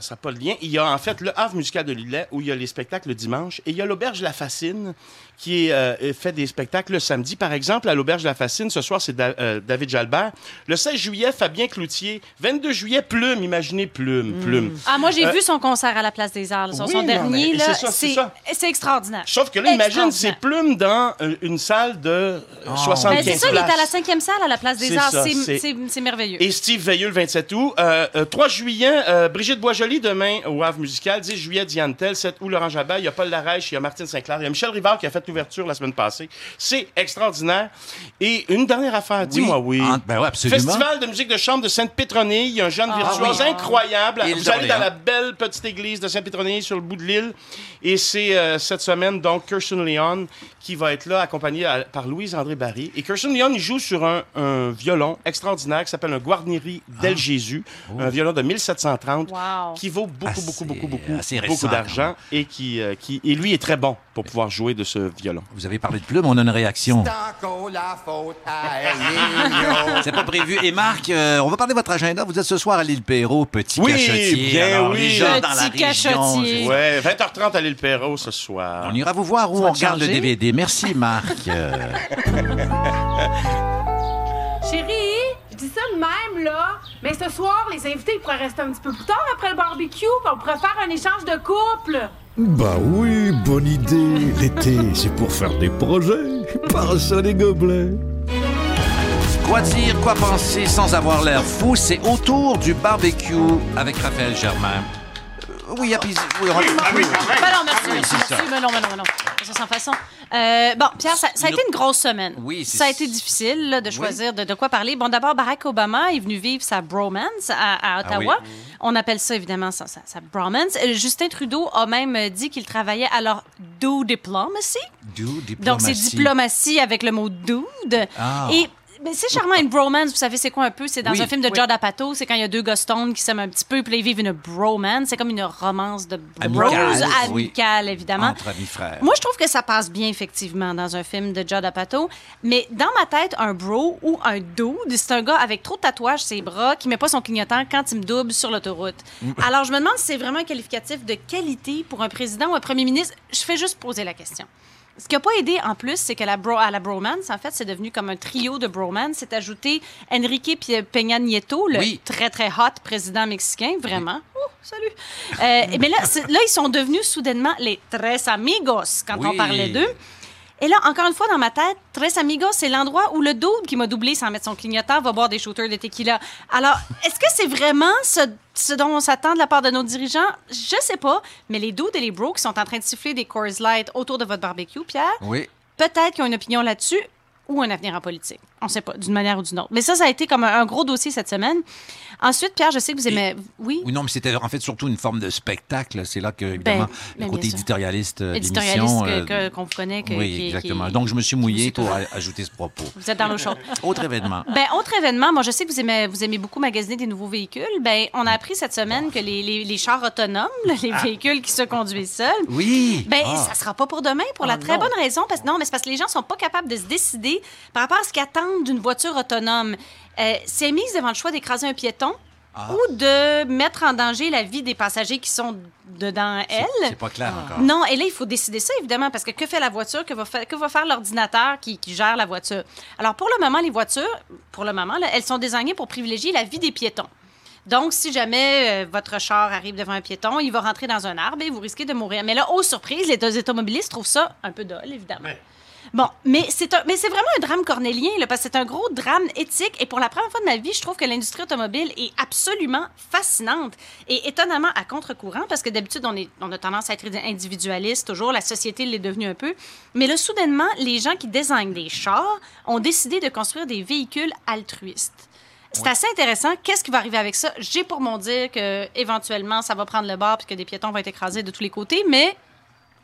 n'a 0.10 0.16
pas 0.18 0.32
de 0.32 0.40
lien. 0.40 0.54
Il 0.62 0.70
y 0.72 0.78
a 0.78 0.86
en 0.90 0.98
fait 0.98 1.22
le 1.22 1.38
Havre 1.40 1.56
musical 1.56 1.84
de 1.86 1.94
Lillet 1.94 2.28
où 2.32 2.42
il 2.42 2.48
y 2.48 2.52
a 2.52 2.56
les 2.56 2.68
spectacles 2.68 3.10
le 3.10 3.16
dimanche 3.16 3.62
et 3.66 3.72
il 3.72 3.76
y 3.76 3.82
a 3.82 3.86
l'auberge 3.86 4.22
La 4.22 4.34
Fascine 4.34 4.94
qui 5.38 5.68
est, 5.68 5.72
euh, 5.72 6.14
fait 6.14 6.32
des 6.32 6.48
spectacles 6.48 6.94
le 6.94 7.00
samedi. 7.00 7.36
Par 7.36 7.52
exemple, 7.54 7.90
à 7.90 7.96
l'auberge 7.96 8.24
La 8.24 8.34
Fascine, 8.34 8.70
ce 8.70 8.82
soir, 8.82 9.02
c'est 9.02 9.16
Da- 9.16 9.34
euh, 9.40 9.60
David 9.66 9.90
Jalbert. 9.90 10.32
Le 10.68 10.76
16 10.76 10.96
juillet, 10.96 11.32
Fabien 11.32 11.68
Cloutier. 11.68 12.22
22 12.40 12.72
juillet, 12.72 13.02
Plume. 13.02 13.44
Imaginez 13.44 13.88
Plume, 13.88 14.34
Plume. 14.44 14.78
Ah, 14.86 14.98
moi, 14.98 15.12
j'ai 15.12 15.26
Euh, 15.26 15.32
vu 15.32 15.42
son 15.42 15.60
concert 15.60 15.98
à 15.98 16.02
la 16.02 16.12
Place 16.12 16.32
des 16.32 16.52
Arts. 16.52 16.74
Son, 16.74 16.86
oui, 16.86 16.92
son 16.94 16.98
non, 17.02 17.08
dernier, 17.08 17.58
c'est 17.58 17.74
ça, 17.74 17.92
c'est 17.92 18.08
c'est 18.08 18.14
ça. 18.14 18.34
c'est 18.54 18.70
extraordinaire. 18.70 19.24
Sauf 19.26 19.50
que 19.50 19.60
là, 19.60 19.72
imagine, 19.72 20.12
c'est. 20.12 20.36
Plume 20.40 20.76
dans 20.76 21.14
euh, 21.22 21.36
une 21.42 21.58
salle 21.58 22.00
de 22.02 22.10
euh, 22.10 22.40
75 22.76 23.16
Ben, 23.16 23.24
c'est 23.34 23.38
ça, 23.40 23.48
il 23.52 23.56
est 23.56 23.60
à 23.60 23.78
la 23.78 23.86
cinquième 23.86 24.20
salle 24.20 24.36
à 24.44 24.48
la 24.48 24.58
Place 24.58 24.78
des 24.78 24.96
Arts. 24.98 25.12
C'est- 25.12 26.02
merveilleux. 26.02 26.42
Et 26.42 26.52
Steve 26.52 26.82
Veilleux 26.82 27.08
le 27.08 27.14
27 27.14 27.52
août. 27.54 27.74
Euh, 27.80 28.08
euh, 28.16 28.26
3 28.26 28.48
juillet, 28.48 28.92
euh, 29.08 29.28
Brigitte 29.30 29.60
Boisjoli 29.60 30.00
demain 30.00 30.40
au 30.46 30.62
Havre 30.64 30.80
Musical. 30.80 31.20
10 31.22 31.36
juillet, 31.36 31.66
Diane 31.66 31.96
Tell. 31.96 32.16
7 32.16 32.36
août, 32.42 32.50
Laurent 32.50 32.70
Jabal. 32.70 33.02
Il 33.02 33.06
y 33.06 33.08
a 33.08 33.12
Paul 33.12 33.30
Larèche, 33.30 33.72
il 33.72 33.76
y 33.76 33.78
a 33.78 33.80
Martine 33.80 34.06
Sinclair. 34.06 34.38
Il 34.40 34.44
y 34.44 34.46
a 34.46 34.50
Michel 34.50 34.70
Rivard 34.70 34.98
qui 35.00 35.06
a 35.08 35.10
fait 35.10 35.25
l'ouverture 35.28 35.66
la 35.66 35.74
semaine 35.74 35.94
passée. 35.94 36.30
C'est 36.58 36.88
extraordinaire. 36.96 37.70
Et 38.20 38.46
une 38.54 38.66
dernière 38.66 38.96
affaire, 38.96 39.26
dis-moi 39.28 39.60
oui. 39.60 39.82
Ah, 39.84 40.00
ben 40.06 40.20
ouais, 40.20 40.28
absolument. 40.28 40.60
Festival 40.62 41.00
de 41.00 41.06
musique 41.08 41.28
de 41.28 41.38
chambre 41.38 41.64
de 41.64 41.68
Sainte-Pétronille. 41.68 42.48
Il 42.50 42.56
y 42.56 42.62
a 42.62 42.66
un 42.66 42.70
jeune 42.70 42.90
Ah 42.94 42.98
virtuose 42.98 43.40
oui. 43.42 43.48
incroyable. 43.50 44.22
Île 44.26 44.36
Vous 44.36 44.50
allez 44.50 44.68
dans 44.68 44.76
d'Orléans. 44.76 44.80
la 44.80 44.90
belle 44.90 45.36
petite 45.36 45.66
église 45.66 46.00
de 46.00 46.08
Sainte-Pétronille 46.08 46.62
sur 46.64 46.76
le 46.76 46.82
bout 46.82 46.96
de 46.96 47.04
l'île. 47.04 47.34
Et 47.82 47.98
c'est 47.98 48.36
euh, 48.36 48.58
cette 48.58 48.82
semaine, 48.82 49.22
donc, 49.22 49.46
Kirsten 49.46 49.84
Leon 49.86 50.28
qui 50.60 50.74
va 50.76 50.94
être 50.94 51.06
là, 51.06 51.22
accompagné 51.22 51.66
à- 51.66 51.84
par 51.84 52.08
Louise-André 52.08 52.56
Barry. 52.56 52.92
Et 52.96 53.04
Kirsten 53.04 53.38
Leon, 53.38 53.52
il 53.54 53.60
joue 53.60 53.78
sur 53.78 54.04
un, 54.04 54.24
un 54.36 54.72
violon 54.72 55.20
extraordinaire 55.24 55.84
qui 55.84 55.92
s'appelle 55.92 56.14
un 56.14 56.18
Guarneri 56.18 56.82
del 57.02 57.16
Jésus, 57.16 57.64
un 58.00 58.10
violon 58.10 58.34
de 58.34 58.42
1730 58.42 59.30
Wow. 59.32 59.74
qui 59.76 59.90
vaut 59.90 60.08
beaucoup, 60.08 60.32
Assez- 60.32 60.46
beaucoup, 60.46 60.66
beaucoup, 60.66 60.88
beaucoup, 60.88 61.14
assez 61.20 61.40
beaucoup 61.42 61.68
d'argent 61.68 62.16
et 62.32 62.46
qui, 62.46 62.82
euh, 62.82 62.96
qui 63.00 63.22
et 63.24 63.36
lui 63.36 63.54
est 63.54 63.62
très 63.62 63.78
bon 63.78 63.96
pour 64.16 64.24
pouvoir 64.24 64.50
jouer 64.50 64.74
de 64.74 64.84
ce 64.86 65.12
violon. 65.22 65.44
Vous 65.54 65.66
avez 65.68 65.78
parlé 65.78 66.00
de 66.00 66.06
plume, 66.06 66.26
on 66.26 66.38
a 66.38 66.42
une 66.42 66.50
réaction. 66.50 67.04
C'est 70.04 70.12
pas 70.14 70.24
prévu. 70.24 70.58
Et 70.64 70.72
Marc, 70.72 71.10
euh, 71.10 71.40
on 71.40 71.50
va 71.50 71.58
parler 71.58 71.74
de 71.74 71.78
votre 71.78 71.92
agenda. 71.92 72.24
Vous 72.24 72.40
êtes 72.40 72.46
ce 72.46 72.58
soir 72.58 72.80
à 72.80 72.84
l'île 72.84 73.02
Perrault, 73.04 73.46
petit 73.46 73.82
Oui, 73.82 73.92
cachotier. 73.92 74.36
bien 74.52 74.68
Alors, 74.78 74.92
oui. 74.92 75.00
Les 75.00 75.10
gens 75.10 75.40
dans 75.42 75.50
la 75.50 75.70
Petit 75.70 75.84
région. 75.84 76.12
cachotier. 76.12 76.68
Ouais, 76.68 77.02
20h30 77.02 77.56
à 77.58 77.62
l'île 77.62 77.76
Perrault 77.76 78.16
ce 78.18 78.32
soir. 78.32 78.88
On 78.90 78.96
ira 78.96 79.12
vous 79.12 79.24
voir 79.26 79.52
où 79.52 79.66
on 79.66 79.72
regarde 79.72 80.00
le? 80.00 80.08
DVD. 80.08 80.54
Merci, 80.54 80.94
Marc. 80.96 81.36
Chérie, 84.72 85.05
je 85.58 85.66
dis 85.66 85.72
ça 85.74 85.82
de 85.94 86.00
même, 86.00 86.44
là, 86.44 86.80
mais 87.02 87.14
ce 87.14 87.30
soir, 87.30 87.68
les 87.72 87.86
invités 87.88 88.14
ils 88.16 88.20
pourraient 88.20 88.36
rester 88.36 88.62
un 88.62 88.72
petit 88.72 88.82
peu 88.82 88.92
plus 88.92 89.06
tard 89.06 89.24
après 89.34 89.52
le 89.52 89.56
barbecue, 89.56 89.88
puis 89.90 90.08
on 90.34 90.38
pourrait 90.38 90.58
faire 90.58 90.76
un 90.86 90.90
échange 90.90 91.24
de 91.26 91.38
couple. 91.38 92.10
Bah 92.38 92.76
oui, 92.82 93.32
bonne 93.46 93.68
idée. 93.68 94.34
L'été, 94.40 94.78
c'est 94.94 95.14
pour 95.16 95.32
faire 95.32 95.58
des 95.58 95.70
projets. 95.70 96.46
Pas 96.74 97.00
ça 97.00 97.22
les 97.22 97.34
gobelets. 97.34 97.92
Quoi 99.48 99.62
dire, 99.62 99.96
quoi 100.02 100.16
penser 100.16 100.66
sans 100.66 100.94
avoir 100.96 101.24
l'air 101.24 101.44
fou, 101.44 101.76
c'est 101.76 102.00
autour 102.06 102.58
du 102.58 102.74
barbecue 102.74 103.36
avec 103.78 103.96
Raphaël 103.98 104.36
Germain. 104.36 104.84
Oui, 105.78 105.94
Happy- 105.94 106.16
oui, 106.42 106.50
on- 106.50 106.60
Ben 106.60 107.52
non, 107.52 107.64
merci, 107.66 107.82
Oui, 107.88 107.94
merci, 107.94 108.10
c'est 108.10 108.18
merci. 108.18 108.34
ça. 108.36 108.42
Mais 108.50 108.60
non, 108.62 108.68
mais 108.72 108.82
non, 108.82 108.88
mais 108.92 108.98
non. 108.98 109.04
Ça 109.44 109.54
sans 109.54 109.68
façon. 109.68 109.92
Euh, 110.34 110.76
bon, 110.76 110.86
Pierre, 110.98 111.16
ça, 111.16 111.28
ça 111.36 111.48
a 111.48 111.50
été 111.52 111.62
une 111.68 111.72
grosse 111.74 112.00
semaine. 112.00 112.34
Oui, 112.40 112.66
c'est- 112.66 112.78
Ça 112.78 112.86
a 112.86 112.90
été 112.90 113.06
difficile 113.08 113.70
là, 113.70 113.82
de 113.82 113.92
choisir 113.92 114.34
de, 114.34 114.44
de 114.44 114.54
quoi 114.56 114.70
parler. 114.70 114.96
Bon, 114.96 115.08
d'abord, 115.08 115.36
Barack 115.36 115.66
Obama 115.66 116.12
est 116.14 116.20
venu 116.20 116.38
vivre 116.38 116.64
sa 116.64 116.82
bromance 116.82 117.50
à, 117.50 117.98
à 117.98 118.00
Ottawa. 118.00 118.38
Ah 118.40 118.44
oui. 118.44 118.50
On 118.80 118.96
appelle 118.96 119.20
ça 119.20 119.36
évidemment 119.36 119.72
sa, 119.72 119.86
sa, 119.88 120.02
sa 120.06 120.20
bromance. 120.22 120.76
Euh, 120.84 120.94
Justin 120.94 121.28
Trudeau 121.28 121.70
a 121.74 121.86
même 121.86 122.16
euh, 122.16 122.30
dit 122.30 122.50
qu'il 122.50 122.66
travaillait 122.66 123.10
à 123.16 123.22
leur 123.22 123.44
do 123.80 124.04
diplomacy. 124.04 124.80
Do 125.16 125.26
Donc, 125.60 125.82
c'est 125.82 125.92
diplomatie. 125.94 126.10
diplomatie 126.16 126.80
avec 126.80 127.04
le 127.04 127.12
mot 127.12 127.30
dude. 127.30 128.08
Ah. 128.20 128.48
Et 128.52 128.68
ben, 129.06 129.14
c'est 129.14 129.30
charmant, 129.32 129.54
une 129.56 129.70
bromance, 129.70 130.10
vous 130.10 130.16
savez, 130.16 130.36
c'est 130.36 130.50
quoi 130.50 130.66
un 130.66 130.72
peu? 130.72 130.88
C'est 130.88 131.04
dans 131.04 131.12
Oui. 131.12 131.22
un 131.22 131.28
film 131.28 131.40
de 131.42 131.50
Oui. 131.50 131.60
Apatow, 131.60 132.16
c'est 132.16 132.26
quand 132.26 132.34
il 132.34 132.42
y 132.42 132.44
a 132.44 132.48
deux 132.48 132.64
Ghostones 132.64 133.14
qui 133.14 133.22
s'aiment 133.22 133.40
un 133.40 133.48
petit 133.48 133.64
peu, 133.64 133.84
puis 133.84 134.00
ils 134.00 134.04
vivent 134.04 134.20
une 134.20 134.32
bromance. 134.32 135.10
C'est 135.10 135.18
comme 135.18 135.30
une 135.30 135.44
romance 135.44 136.08
de 136.08 136.20
Amicale, 136.42 136.98
bros, 136.98 137.06
oui. 137.34 137.44
amicale, 137.44 137.90
évidemment. 137.90 138.28
Entre 138.30 138.48
amis 138.48 138.66
frères. 138.66 138.98
Moi, 139.02 139.14
je 139.16 139.22
trouve 139.22 139.38
que 139.38 139.48
ça 139.48 139.62
passe 139.62 139.92
bien, 139.92 140.08
effectivement, 140.08 140.74
dans 140.74 140.96
un 140.96 141.04
film 141.04 141.34
de 141.34 141.42
Judd 141.48 141.64
Apatow. 141.64 142.10
Mais 142.44 142.68
dans 142.72 142.90
ma 143.00 143.06
tête, 143.06 143.36
un 143.38 143.54
bro 143.54 144.00
ou 144.02 144.20
un 144.24 144.40
dude, 144.40 144.96
c'est 144.98 145.12
un 145.14 145.22
gars 145.22 145.38
avec 145.38 145.62
trop 145.62 145.76
de 145.76 145.82
tatouages 145.82 146.24
ses 146.24 146.42
bras 146.42 146.76
qui 146.76 146.88
met 146.88 146.98
pas 146.98 147.08
son 147.10 147.22
clignotant 147.22 147.64
quand 147.70 147.92
il 147.92 148.00
me 148.00 148.04
double 148.04 148.34
sur 148.34 148.50
l'autoroute. 148.50 148.96
Alors, 149.46 149.64
je 149.66 149.72
me 149.72 149.78
demande 149.78 149.98
si 149.98 150.06
c'est 150.06 150.18
vraiment 150.18 150.40
un 150.40 150.44
qualificatif 150.44 151.06
de 151.06 151.14
qualité 151.14 151.86
pour 151.88 152.02
un 152.02 152.10
président 152.10 152.48
ou 152.48 152.56
un 152.56 152.60
premier 152.60 152.86
ministre. 152.86 153.14
Je 153.32 153.42
fais 153.42 153.58
juste 153.58 153.80
poser 153.80 154.04
la 154.04 154.16
question. 154.16 154.46
Ce 154.98 155.08
qui 155.10 155.16
n'a 155.16 155.20
pas 155.20 155.32
aidé 155.38 155.60
en 155.64 155.76
plus, 155.76 155.98
c'est 155.98 156.16
que 156.16 156.24
la 156.24 156.38
bro 156.38 156.58
à 156.58 156.72
la 156.72 156.80
bromance, 156.80 157.30
en 157.30 157.38
fait, 157.38 157.50
c'est 157.52 157.66
devenu 157.66 157.92
comme 157.92 158.10
un 158.10 158.16
trio 158.16 158.60
de 158.60 158.68
bromance. 158.68 159.18
C'est 159.18 159.34
ajouté 159.34 159.82
Enrique 160.10 160.58
Peña 160.92 161.20
Nieto, 161.20 161.68
le 161.68 161.80
Oui. 161.80 162.00
très, 162.06 162.30
très 162.30 162.48
hot 162.48 162.80
président 162.84 163.28
mexicain, 163.28 163.74
vraiment. 163.82 164.22
Oh, 164.36 164.50
salut. 164.62 164.84
Euh, 165.34 165.78
mais 165.80 165.90
là, 165.90 165.98
là, 166.30 166.40
ils 166.46 166.50
sont 166.50 166.70
devenus 166.70 167.06
soudainement 167.08 167.54
les 167.60 167.80
tres 167.90 168.28
amigos 168.30 169.04
quand 169.06 169.18
on 169.26 169.36
parlait 169.36 169.70
d'eux. 169.70 169.90
Et 170.62 170.68
là, 170.70 170.78
encore 170.86 171.06
une 171.08 171.14
fois, 171.14 171.28
dans 171.28 171.38
ma 171.38 171.52
tête, 171.52 171.76
Tres 171.92 172.18
Amigos, 172.18 172.48
c'est 172.54 172.70
l'endroit 172.70 173.14
où 173.14 173.22
le 173.22 173.34
dude 173.34 173.68
qui 173.68 173.76
m'a 173.76 173.88
doublé 173.88 174.16
sans 174.16 174.32
mettre 174.32 174.46
son 174.46 174.56
clignotant 174.56 175.02
va 175.02 175.12
boire 175.12 175.28
des 175.28 175.38
shooters 175.38 175.68
de 175.70 175.76
tequila. 175.76 176.20
Alors, 176.50 176.78
est-ce 177.06 177.16
que 177.20 177.26
c'est 177.36 177.48
vraiment 177.48 177.92
ce, 178.04 178.22
ce 178.54 178.74
dont 178.74 178.88
on 178.88 179.00
s'attend 179.02 179.34
de 179.34 179.38
la 179.38 179.48
part 179.48 179.62
de 179.62 179.70
nos 179.70 179.84
dirigeants? 179.84 180.20
Je 180.50 180.76
sais 180.82 180.96
pas. 180.98 181.22
Mais 181.50 181.60
les 181.60 181.74
dudes 181.74 181.94
et 181.94 182.00
les 182.00 182.12
bros 182.12 182.32
qui 182.32 182.42
sont 182.42 182.58
en 182.58 182.64
train 182.64 182.78
de 182.78 182.84
siffler 182.84 183.14
des 183.14 183.26
Coors 183.26 183.48
Light 183.60 183.92
autour 183.96 184.18
de 184.18 184.24
votre 184.24 184.42
barbecue, 184.42 184.84
Pierre, 184.86 185.04
Oui. 185.22 185.50
peut-être 185.76 186.12
qu'ils 186.14 186.24
ont 186.24 186.28
une 186.28 186.36
opinion 186.36 186.62
là-dessus 186.62 187.02
ou 187.50 187.62
un 187.62 187.70
avenir 187.70 187.94
en 187.94 188.02
politique. 188.02 188.40
On 188.62 188.68
sait 188.70 188.82
pas, 188.82 188.94
d'une 188.94 189.14
manière 189.14 189.38
ou 189.38 189.42
d'une 189.44 189.60
autre. 189.60 189.68
Mais 189.72 189.82
ça, 189.82 189.94
ça 189.96 190.06
a 190.06 190.08
été 190.08 190.26
comme 190.26 190.44
un, 190.46 190.62
un 190.62 190.66
gros 190.66 190.84
dossier 190.86 191.12
cette 191.12 191.30
semaine. 191.30 191.58
Ensuite, 192.22 192.54
Pierre, 192.56 192.72
je 192.72 192.80
sais 192.80 192.94
que 192.94 192.98
vous 193.00 193.08
aimez... 193.08 193.36
Oui? 193.60 193.82
Oui, 193.86 193.92
non, 193.92 194.04
mais 194.04 194.10
c'était 194.10 194.36
en 194.36 194.48
fait 194.50 194.62
surtout 194.62 194.88
une 194.88 194.98
forme 194.98 195.20
de 195.20 195.30
spectacle. 195.30 196.06
C'est 196.06 196.20
là 196.20 196.32
que, 196.32 196.46
évidemment, 196.46 196.88
ben, 197.18 197.26
le 197.26 197.32
côté 197.32 197.48
éditorialiste 197.48 198.22
euh, 198.22 198.34
Éditorialiste 198.34 198.78
d'émission, 198.78 199.26
que- 199.26 199.34
euh, 199.34 199.50
qu'on 199.50 199.66
connaît. 199.66 200.04
que- 200.04 200.14
oui, 200.14 200.36
qui- 200.36 200.46
exactement. 200.48 200.88
qui- 200.88 200.92
Donc, 200.94 201.08
je 201.08 201.16
me 201.16 201.22
suis 201.22 201.36
mouillé 201.36 201.72
pour 201.72 201.90
ajouter 202.14 202.44
ce 202.46 202.52
propos. 202.52 202.84
Vous 202.96 203.10
êtes 203.10 203.18
dans 203.18 203.28
l'eau 203.28 203.38
chaude. 203.38 203.58
Autre 203.84 204.04
événement. 204.04 204.44
Ben, 204.54 204.66
autre 204.78 204.92
événement, 204.98 205.32
moi, 205.34 205.42
je 205.44 205.52
sais 205.52 205.66
que 205.66 205.72
vous 205.72 205.80
aimez, 205.80 206.08
vous 206.08 206.24
aimez 206.24 206.38
beaucoup 206.38 206.60
magasiner 206.60 206.96
des 206.96 207.08
nouveaux 207.08 207.28
véhicules. 207.28 207.66
Ben, 207.82 208.06
on 208.14 208.26
a 208.26 208.32
appris 208.32 208.56
cette 208.56 208.74
semaine 208.74 209.12
que 209.12 209.20
les, 209.20 209.44
les- 209.44 209.64
les 209.66 209.78
chars 209.78 210.02
autonomes, 210.04 210.48
les 210.82 210.92
Ah. 210.94 211.02
véhicules 211.04 211.42
qui 211.42 211.52
se 211.52 211.64
conduisent 211.64 212.12
seuls, 212.12 212.30
Oui. 212.50 213.06
ben, 213.10 213.22
Ah. 213.26 213.46
ça 213.50 213.54
sera 213.56 213.74
pas 213.74 213.88
pour 213.88 214.02
demain, 214.02 214.24
pour 214.36 214.46
la 214.46 214.58
très 214.58 214.78
bonne 214.78 214.92
raison. 214.98 215.22
Parce, 215.28 215.44
non, 215.44 215.58
mais 215.58 215.66
c'est 215.66 215.72
parce 215.72 215.84
que 215.84 215.90
les 215.90 215.98
gens 215.98 216.08
sont 216.08 216.24
pas 216.24 216.36
capables 216.36 216.68
de 216.68 216.76
se 216.76 216.84
décider 216.84 217.42
par 217.74 217.84
rapport 217.84 217.98
à 218.00 218.04
ce 218.04 218.12
qu'ils 218.14 218.22
attendent 218.24 218.64
d'une 218.66 218.80
voiture 218.80 219.16
autonome. 219.16 219.76
Euh, 220.20 220.36
c'est 220.46 220.72
mise 220.72 220.94
devant 220.96 221.10
le 221.10 221.14
choix 221.14 221.32
d'écraser 221.32 221.68
un 221.68 221.74
piéton 221.74 222.14
Ah. 222.58 222.70
ou 222.72 222.94
de 222.94 223.44
mettre 223.44 223.84
en 223.84 223.92
danger 223.92 224.30
la 224.30 224.44
vie 224.44 224.64
des 224.64 224.76
passagers 224.76 225.20
qui 225.20 225.30
sont 225.30 225.58
dedans 225.88 226.42
elle. 226.48 226.66
C'est 226.88 226.96
pas 226.96 227.10
clair 227.10 227.34
encore. 227.44 227.60
Non, 227.60 227.84
et 227.84 227.98
là, 227.98 228.06
il 228.06 228.12
faut 228.12 228.26
décider 228.26 228.62
ça, 228.62 228.72
évidemment, 228.80 229.12
parce 229.12 229.26
que 229.26 229.32
que 229.32 229.46
fait 229.46 229.60
la 229.60 229.70
voiture, 229.70 230.06
que 230.06 230.14
va, 230.14 230.24
fa- 230.24 230.46
que 230.46 230.56
va 230.56 230.70
faire 230.70 230.86
l'ordinateur 230.86 231.60
qui, 231.60 231.78
qui 231.78 231.94
gère 231.94 232.16
la 232.16 232.26
voiture? 232.26 232.64
Alors, 232.98 233.14
pour 233.16 233.28
le 233.38 233.44
moment, 233.44 233.60
les 233.60 233.70
voitures, 233.72 234.08
pour 234.54 234.64
le 234.64 234.72
moment, 234.72 234.98
là, 234.98 235.08
elles 235.14 235.24
sont 235.26 235.38
désignées 235.38 235.74
pour 235.74 235.90
privilégier 235.90 236.32
la 236.32 236.44
vie 236.46 236.60
des 236.60 236.72
piétons. 236.72 237.08
Donc, 237.66 237.92
si 237.92 238.14
jamais 238.14 238.86
euh, 238.86 238.86
votre 238.90 239.20
char 239.20 239.52
arrive 239.52 239.76
devant 239.76 239.92
un 239.92 240.02
piéton, 240.02 240.40
il 240.40 240.50
va 240.52 240.62
rentrer 240.62 240.88
dans 240.88 241.06
un 241.08 241.18
arbre 241.18 241.42
et 241.44 241.50
vous 241.50 241.60
risquez 241.60 241.84
de 241.84 241.94
mourir. 241.94 242.24
Mais 242.24 242.36
là, 242.36 242.50
aux 242.52 242.64
surprises, 242.64 243.10
les 243.10 243.18
deux 243.18 243.38
automobilistes 243.38 243.92
trouvent 243.92 244.08
ça 244.08 244.34
un 244.44 244.54
peu 244.54 244.64
dole, 244.64 244.94
évidemment. 244.94 245.28
Bon, 245.94 246.08
mais 246.26 246.46
c'est 246.50 246.74
un- 246.74 246.84
mais 246.88 246.98
c'est 246.98 247.10
vraiment 247.10 247.28
un 247.38 247.40
drame 247.42 247.64
cornélien, 247.64 248.10
là, 248.20 248.28
parce 248.28 248.42
que 248.42 248.50
c'est 248.52 248.58
un 248.58 248.66
gros 248.66 248.88
drame 248.92 249.24
éthique. 249.36 249.76
Et 249.80 249.86
pour 249.86 250.00
la 250.00 250.10
première 250.10 250.30
fois 250.32 250.40
de 250.42 250.46
ma 250.46 250.58
vie, 250.58 250.74
je 250.74 250.82
trouve 250.82 250.96
que 250.98 251.06
l'industrie 251.06 251.44
automobile 251.44 251.92
est 251.98 252.12
absolument 252.18 252.86
fascinante 253.12 253.74
et 254.08 254.28
étonnamment 254.28 254.70
à 254.76 254.84
contre-courant, 254.84 255.44
parce 255.48 255.62
que 255.62 255.70
d'habitude, 255.70 256.06
on, 256.06 256.16
est, 256.16 256.30
on 256.42 256.52
a 256.52 256.58
tendance 256.58 256.90
à 256.90 256.94
être 256.94 257.06
individualiste 257.24 258.08
toujours. 258.08 258.32
La 258.32 258.42
société 258.42 258.86
l'est 258.86 259.00
devenue 259.00 259.28
un 259.28 259.36
peu. 259.36 259.54
Mais 259.94 260.08
là, 260.08 260.18
soudainement, 260.18 260.68
les 260.80 261.00
gens 261.00 261.16
qui 261.16 261.28
désignent 261.28 261.74
des 261.74 261.90
chars 261.90 262.40
ont 262.66 262.80
décidé 262.80 263.20
de 263.20 263.30
construire 263.30 263.66
des 263.66 263.84
véhicules 263.84 264.32
altruistes. 264.48 265.30
C'est 265.72 265.88
assez 265.88 266.08
intéressant. 266.12 266.54
Qu'est-ce 266.64 266.84
qui 266.86 266.90
va 266.92 267.00
arriver 267.00 267.18
avec 267.18 267.36
ça? 267.36 267.54
J'ai 267.58 267.84
pour 267.84 268.00
mon 268.00 268.18
dire 268.18 268.50
que 268.50 268.88
éventuellement, 268.96 269.62
ça 269.62 269.76
va 269.76 269.86
prendre 269.86 270.08
le 270.08 270.16
bord 270.16 270.38
puis 270.38 270.48
que 270.48 270.54
des 270.54 270.64
piétons 270.64 270.90
vont 270.92 270.98
être 270.98 271.08
écrasés 271.08 271.44
de 271.44 271.52
tous 271.52 271.62
les 271.64 271.70
côtés, 271.70 272.04
mais 272.08 272.36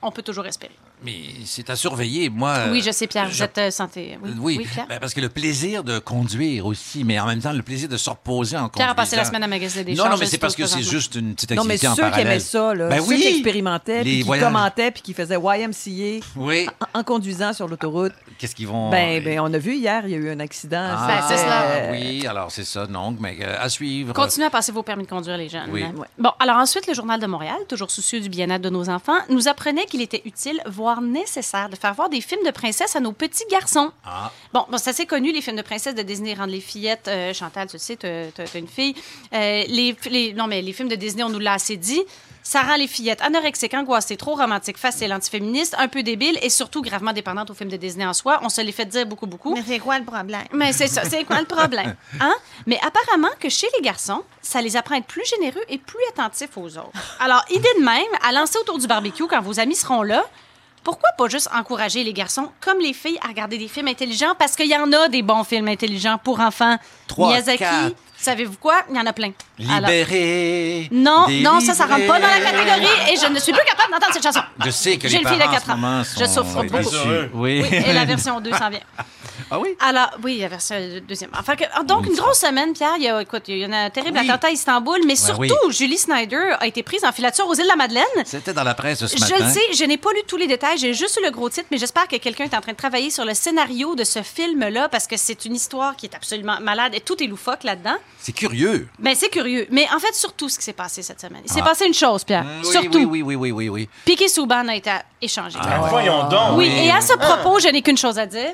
on 0.02 0.10
peut 0.10 0.22
toujours 0.22 0.46
espérer. 0.46 0.76
Mais 1.04 1.14
c'est 1.46 1.70
à 1.70 1.76
surveiller. 1.76 2.30
Moi. 2.30 2.56
oui, 2.70 2.82
je 2.86 2.92
sais, 2.92 3.08
Pierre, 3.08 3.28
vous 3.28 3.34
je- 3.36 3.44
êtes 3.44 3.58
euh, 3.58 3.72
santé. 3.72 4.20
Oui, 4.24 4.58
Oui, 4.60 4.68
Pierre? 4.72 4.86
ben, 4.88 5.00
parce 5.00 5.14
que 5.14 5.22
le 5.22 5.30
plaisir 5.30 5.84
de 5.84 5.98
conduire 6.00 6.66
aussi, 6.68 7.04
mais 7.04 7.20
en 7.20 7.26
même 7.26 7.40
temps, 7.42 7.52
le 7.54 7.64
plaisir 7.64 7.90
de 7.90 7.98
se 7.98 8.10
reposer 8.10 8.56
en 8.58 8.70
Pierre 8.70 8.90
a 8.90 8.94
conduisant. 8.94 8.96
passé 8.96 9.16
la 9.16 9.26
semaine 9.26 9.44
à 9.44 9.48
magasiner 9.48 9.84
des 9.84 9.96
Non, 9.96 10.10
non, 10.10 10.18
mais 10.18 10.26
c'est 10.28 10.38
parce 10.38 10.56
que 10.56 10.66
c'est 10.68 10.84
juste 10.84 11.16
une 11.16 11.34
petite 11.34 11.52
Non, 11.52 11.64
mais 11.64 11.74
activité 11.74 11.88
en 12.04 12.08
ceux 12.08 12.12
qui 12.14 12.20
aimaient 12.22 12.40
ça, 12.40 12.74
là, 12.76 12.88
Ben 12.90 13.02
ceux 13.02 13.08
oui. 13.10 13.20
qui 13.22 13.28
expérimentaient, 13.28 14.02
puis 14.02 14.18
qui 14.18 14.22
voyages. 14.24 14.46
commentaient, 14.46 14.92
puis 14.92 15.02
qui 15.02 15.14
faisaient 15.14 15.38
YMCA 15.42 16.26
Oui. 16.36 16.68
en, 16.94 17.00
en 17.00 17.04
conduisant 17.04 17.54
sur 17.54 17.68
l'autoroute. 17.68 18.14
Qu'est-ce 18.38 18.54
qu'ils 18.56 18.68
vont. 18.68 18.90
Ben, 18.92 19.24
ben, 19.24 19.40
on 19.40 19.52
a 19.54 19.58
vu 19.58 19.76
hier, 19.76 20.04
il 20.06 20.12
y 20.12 20.16
a 20.16 20.18
eu 20.18 20.30
un 20.30 20.40
accident. 20.40 20.84
Ah, 20.98 21.08
Ben, 21.08 21.26
c'est 21.28 21.38
cela. 21.38 21.92
Oui, 21.92 22.28
alors 22.28 22.52
c'est 22.52 22.64
ça, 22.66 22.86
donc, 22.86 23.18
mais 23.20 23.38
euh, 23.42 23.56
à 23.60 23.70
suivre. 23.70 24.14
Continuez 24.14 24.48
à 24.48 24.50
passer 24.50 24.72
vos 24.72 24.84
permis 24.84 25.04
de 25.04 25.10
conduire, 25.10 25.38
les 25.38 25.50
jeunes. 25.50 25.70
Oui. 25.72 25.84
Bon, 26.20 26.32
alors 26.40 26.58
ensuite, 26.58 26.86
le 26.88 26.94
Journal 26.94 27.20
de 27.20 27.26
Montréal, 27.28 27.58
toujours 27.68 27.90
soucieux 27.92 28.20
du 28.20 28.30
bien-être 28.30 28.62
de 28.62 28.70
nos 28.70 28.90
enfants, 28.90 29.18
nous 29.30 29.48
apprenait 29.48 29.86
qu'il 29.86 30.02
était 30.02 30.22
utile, 30.26 30.60
voire 30.66 30.91
nécessaire, 31.00 31.70
de 31.70 31.78
faire 31.78 31.94
voir 31.94 32.10
des 32.10 32.20
films 32.20 32.44
de 32.46 32.52
princesse 32.52 32.96
à 32.96 33.00
nos 33.00 33.14
petits 33.14 33.46
garçons. 33.50 33.92
Ah. 34.04 34.30
Bon, 34.52 34.66
bon 34.70 34.78
c'est 34.78 34.90
assez 34.90 35.06
connu, 35.06 35.32
les 35.32 35.42
films 35.42 35.56
de 35.58 35.62
princesse 35.62 35.96
de 35.96 36.02
Disney 36.02 36.34
rendent 36.34 36.50
les 36.50 36.60
fillettes. 36.60 37.08
Euh, 37.08 37.34
Chantal, 37.34 37.68
tu 37.70 37.76
le 37.78 37.80
sais, 37.80 37.96
t'as 37.96 38.32
t'as- 38.32 38.44
t'as 38.46 38.60
une 38.60 38.68
fille. 38.68 38.96
Euh, 39.34 39.64
les, 39.68 39.96
les- 40.10 40.34
non, 40.34 40.48
mais 40.48 40.62
les 40.62 40.74
films 40.74 40.90
de 40.90 40.96
Disney, 40.96 41.24
on 41.24 41.30
nous 41.30 41.40
l'a 41.40 41.54
assez 41.54 41.78
dit. 41.78 42.02
Ça 42.44 42.64
rend 42.64 42.76
les 42.76 42.88
fillettes 42.88 43.22
anorexiques, 43.22 43.76
angoissées, 43.76 44.18
trop 44.18 44.34
romantiques, 44.34 44.80
faciles, 44.80 45.14
antiféministes, 45.14 45.76
un 45.78 45.88
peu 45.88 46.02
débiles 46.02 46.40
et 46.42 46.50
surtout 46.50 46.82
gravement 46.82 47.14
dépendantes 47.14 47.52
aux 47.52 47.54
films 47.54 47.70
de 47.70 47.78
Disney 47.78 48.04
en 48.04 48.14
soi. 48.14 48.40
On 48.42 48.50
se 48.50 48.62
les 48.62 48.72
fait 48.72 48.86
dire 48.86 49.06
beaucoup, 49.06 49.28
beaucoup. 49.28 49.54
Mais 49.54 49.62
c'est 49.66 49.78
quoi 49.78 50.00
le 50.00 50.06
problème? 50.06 50.42
Mais 50.52 50.74
c'est 50.74 50.88
ça, 50.88 51.04
c'est 51.06 51.24
quoi 51.24 51.40
le 51.40 51.46
problème? 51.46 51.96
Hein? 52.20 52.34
Mais 52.66 52.80
apparemment 52.84 53.30
que 53.40 53.48
chez 53.48 53.68
les 53.78 53.84
garçons, 53.84 54.24
ça 54.42 54.60
les 54.60 54.76
apprend 54.76 54.96
à 54.96 54.98
être 54.98 55.06
plus 55.06 55.24
généreux 55.26 55.62
et 55.70 55.78
plus 55.78 56.00
attentifs 56.10 56.58
aux 56.58 56.78
autres. 56.80 56.90
Alors, 57.20 57.44
idée 57.52 57.70
de 57.80 57.84
même, 57.86 58.02
à 58.28 58.32
lancer 58.32 58.58
autour 58.58 58.80
du 58.80 58.88
barbecue 58.88 59.28
quand 59.28 59.42
vos 59.42 59.60
amis 59.60 59.76
seront 59.76 60.02
là, 60.02 60.24
pourquoi 60.84 61.10
pas 61.18 61.28
juste 61.28 61.50
encourager 61.54 62.04
les 62.04 62.14
garçons, 62.14 62.50
comme 62.60 62.80
les 62.80 62.94
filles, 62.94 63.20
à 63.22 63.28
regarder 63.28 63.58
des 63.58 63.68
films 63.68 63.88
intelligents? 63.88 64.34
Parce 64.38 64.56
qu'il 64.56 64.68
y 64.68 64.76
en 64.76 64.92
a 64.92 65.08
des 65.08 65.22
bons 65.22 65.44
films 65.44 65.68
intelligents 65.68 66.18
pour 66.18 66.40
enfants. 66.40 66.78
Trois, 67.08 67.30
Miyazaki, 67.30 67.64
savez-vous 68.18 68.58
quoi? 68.58 68.82
Il 68.90 68.96
y 68.96 69.00
en 69.00 69.06
a 69.06 69.14
plein. 69.14 69.32
Alors- 69.70 69.90
Libéré. 69.90 70.90
non, 70.92 71.28
non, 71.30 71.60
ça, 71.60 71.74
ça 71.74 71.86
rentre 71.86 72.08
pas 72.08 72.20
dans 72.20 72.28
la 72.28 72.40
catégorie 72.42 73.12
et 73.12 73.16
je 73.18 73.28
ne 73.32 73.40
suis 73.40 73.52
plus 73.52 73.66
capable 73.66 73.92
d'entendre 73.92 74.14
cette 74.14 74.24
chanson. 74.24 74.42
Je 74.64 74.70
sais 74.72 74.98
que 74.98 75.08
J'ai 75.08 75.18
les 75.18 75.24
une 75.24 75.28
fille 75.30 75.38
de 75.38 75.44
parents 75.44 75.52
en 75.52 75.56
4 75.56 75.66
ce 75.66 75.72
ans. 75.72 75.78
moment 75.78 76.04
Je 76.04 76.26
souffre 76.26 76.64
beaucoup. 76.64 76.96
Oui. 77.36 77.62
Oui, 77.62 77.66
et 77.72 77.94
la 77.94 78.06
version 78.06 78.40
2 78.40 78.52
s'en 78.52 78.70
vient. 78.70 78.80
Ah 79.50 79.60
oui? 79.60 79.70
Alors, 79.80 80.12
oui, 80.24 80.38
la 80.40 80.48
version 80.48 80.76
deuxième. 81.08 81.32
Enfin, 81.38 81.56
que- 81.56 81.64
ah, 81.74 81.84
donc, 81.84 82.06
une 82.06 82.16
grosse 82.16 82.40
semaine, 82.40 82.72
Pierre. 82.74 82.94
Il 82.98 83.04
y 83.04 83.10
a, 83.10 83.22
écoute, 83.22 83.44
il 83.48 83.58
y 83.58 83.66
a 83.66 83.68
un 83.86 83.90
terrible 83.90 84.18
Oui. 84.22 84.30
attentat 84.30 84.48
à 84.48 84.52
Istanbul, 84.52 85.00
mais 85.06 85.14
Ouais, 85.14 85.16
surtout, 85.16 85.42
oui. 85.68 85.74
Julie 85.74 85.98
Snyder 85.98 86.56
a 86.60 86.68
été 86.68 86.84
prise 86.84 87.04
en 87.04 87.12
filature 87.12 87.46
aux 87.48 87.54
îles 87.56 87.64
de 87.64 87.68
la 87.68 87.76
Madeleine. 87.76 88.06
C'était 88.24 88.54
dans 88.54 88.64
la 88.64 88.76
presse 88.76 89.06
ce 89.06 89.08
Je 89.18 89.20
matin. 89.20 89.36
le 89.46 89.52
sais, 89.52 89.60
je 89.78 89.84
n'ai 89.84 89.98
pas 89.98 90.12
lu 90.14 90.20
tous 90.28 90.38
les 90.38 90.48
détails, 90.48 90.78
j'ai 90.78 90.94
juste 90.94 91.18
lu 91.18 91.26
le 91.26 91.32
gros 91.32 91.50
titre, 91.50 91.68
mais 91.72 91.78
j'espère 91.78 92.08
que 92.08 92.16
quelqu'un 92.18 92.46
est 92.46 92.56
en 92.56 92.62
train 92.62 92.72
de 92.72 92.78
travailler 92.78 93.10
sur 93.10 93.26
le 93.26 93.34
scénario 93.34 93.96
de 93.96 94.04
ce 94.06 94.22
film-là 94.22 94.88
parce 94.90 95.08
que 95.08 95.18
c'est 95.18 95.44
une 95.44 95.56
histoire 95.56 95.96
qui 95.98 96.06
est 96.06 96.16
absolument 96.16 96.58
malade 96.62 96.94
et 96.96 97.02
tout 97.02 97.22
est 97.22 97.28
loufoque 97.28 97.64
là-dedans. 97.64 97.96
C'est 98.20 98.34
curieux. 98.34 98.88
Ben, 99.00 99.16
c'est 99.16 99.30
curieux. 99.30 99.51
Mais 99.70 99.88
en 99.96 100.00
fait, 100.00 100.14
surtout 100.14 100.50
ce 100.50 100.58
qui 100.58 100.64
s'est 100.66 100.74
passé 100.74 101.02
cette 101.02 101.22
semaine. 101.22 101.42
Il 101.46 101.52
s'est 101.52 101.62
Ah. 101.62 101.66
passé 101.70 101.86
une 101.86 101.94
chose, 101.94 102.24
Pierre. 102.24 102.44
Mm, 102.44 102.60
oui, 102.64 102.72
surtout. 102.72 102.98
Oui, 103.00 103.06
oui, 103.06 103.22
oui, 103.24 103.36
oui, 103.36 103.52
oui, 103.52 103.70
oui. 103.70 103.90
Piqué 104.06 104.28
Souban 104.28 104.68
a 104.68 104.76
été 104.76 104.92
échangé. 105.22 105.58
Ben, 105.64 105.80
voyons 105.90 106.28
donc. 106.30 106.58
Oui, 106.58 106.68
et 106.68 106.92
à 106.92 107.02
ce 107.02 107.14
propos, 107.18 107.60
je 107.60 107.68
n'ai 107.70 107.82
qu'une 107.82 107.98
chose 107.98 108.18
à 108.20 108.26
dire. 108.26 108.52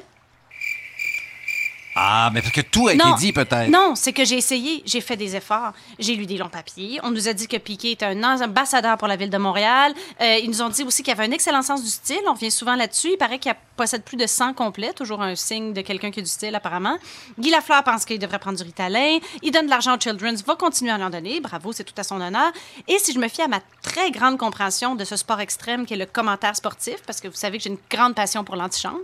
Ah, 2.00 2.30
mais 2.32 2.42
parce 2.42 2.54
que 2.54 2.62
tout 2.62 2.88
a 2.90 2.94
été 2.94 3.04
Non. 3.04 3.16
dit, 3.16 3.34
peut-être. 3.34 3.70
Non, 3.72 3.96
c'est 3.96 4.14
que 4.14 4.24
j'ai 4.24 4.38
essayé, 4.38 4.84
j'ai 4.86 5.02
fait 5.02 5.16
des 5.18 5.36
efforts. 5.36 5.74
J'ai 5.98 6.14
lu 6.16 6.28
des 6.28 6.38
longs 6.38 6.48
papiers. 6.48 7.00
On 7.02 7.10
nous 7.10 7.28
a 7.28 7.34
dit 7.34 7.48
que 7.48 7.58
Piqué 7.58 7.92
était 7.92 8.06
un 8.06 8.24
ambassadeur 8.24 8.98
pour 8.98 9.08
la 9.08 9.16
ville 9.16 9.32
de 9.32 9.38
Montréal. 9.40 9.94
Euh, 10.22 10.38
ils 10.44 10.48
nous 10.50 10.62
ont 10.62 10.70
dit 10.70 10.84
aussi 10.84 11.02
qu'il 11.02 11.12
avait 11.12 11.26
un 11.26 11.32
excellent 11.32 11.64
sens 11.64 11.84
du 11.84 11.90
style. 11.90 12.20
On 12.28 12.34
revient 12.34 12.52
souvent 12.52 12.76
là-dessus. 12.76 13.10
Il 13.14 13.18
paraît 13.18 13.40
qu'il 13.40 13.52
possède 13.76 14.04
plus 14.04 14.16
de 14.18 14.28
100 14.28 14.54
complets, 14.54 14.94
toujours 14.94 15.22
un 15.24 15.36
signe 15.36 15.74
de 15.74 15.82
quelqu'un 15.82 16.12
qui 16.12 16.20
a 16.20 16.24
du 16.24 16.30
style, 16.30 16.54
apparemment. 16.54 16.98
Guy 17.40 17.50
Lafleur 17.50 17.84
pense 17.84 18.06
qu'il 18.06 18.20
devrait 18.20 18.40
prendre 18.40 18.58
du 18.58 18.64
Ritalin. 18.64 19.18
Il 19.42 19.52
donne 19.52 19.66
de 19.66 19.70
l'argent 19.72 19.96
aux 19.96 20.00
Children's, 20.00 20.44
va 20.46 20.56
continuer 20.56 20.92
à 20.92 20.98
l'en 21.00 21.10
donner. 21.10 21.40
Bravo, 21.42 21.72
c'est 21.74 21.84
tout 21.84 21.94
à 21.98 22.04
son 22.04 22.22
honneur. 22.22 22.52
Et 22.88 23.00
si 23.00 23.12
je 23.12 23.18
me 23.20 23.28
fie 23.28 23.42
à 23.42 23.48
ma 23.48 23.60
très 23.82 24.12
grande 24.12 24.38
compréhension 24.38 24.94
de 24.96 25.04
ce 25.04 25.16
sport 25.16 25.40
extrême 25.40 25.86
qui 25.88 25.96
est 25.96 25.98
le 25.98 26.06
commentaire 26.06 26.56
sportif, 26.56 26.98
parce 27.08 27.22
que 27.22 27.28
vous 27.28 27.36
savez 27.36 27.58
que 27.58 27.64
j'ai 27.64 27.70
une 27.72 27.78
grande 27.90 28.14
passion 28.14 28.44
pour 28.44 28.56
l'antichambre, 28.56 29.00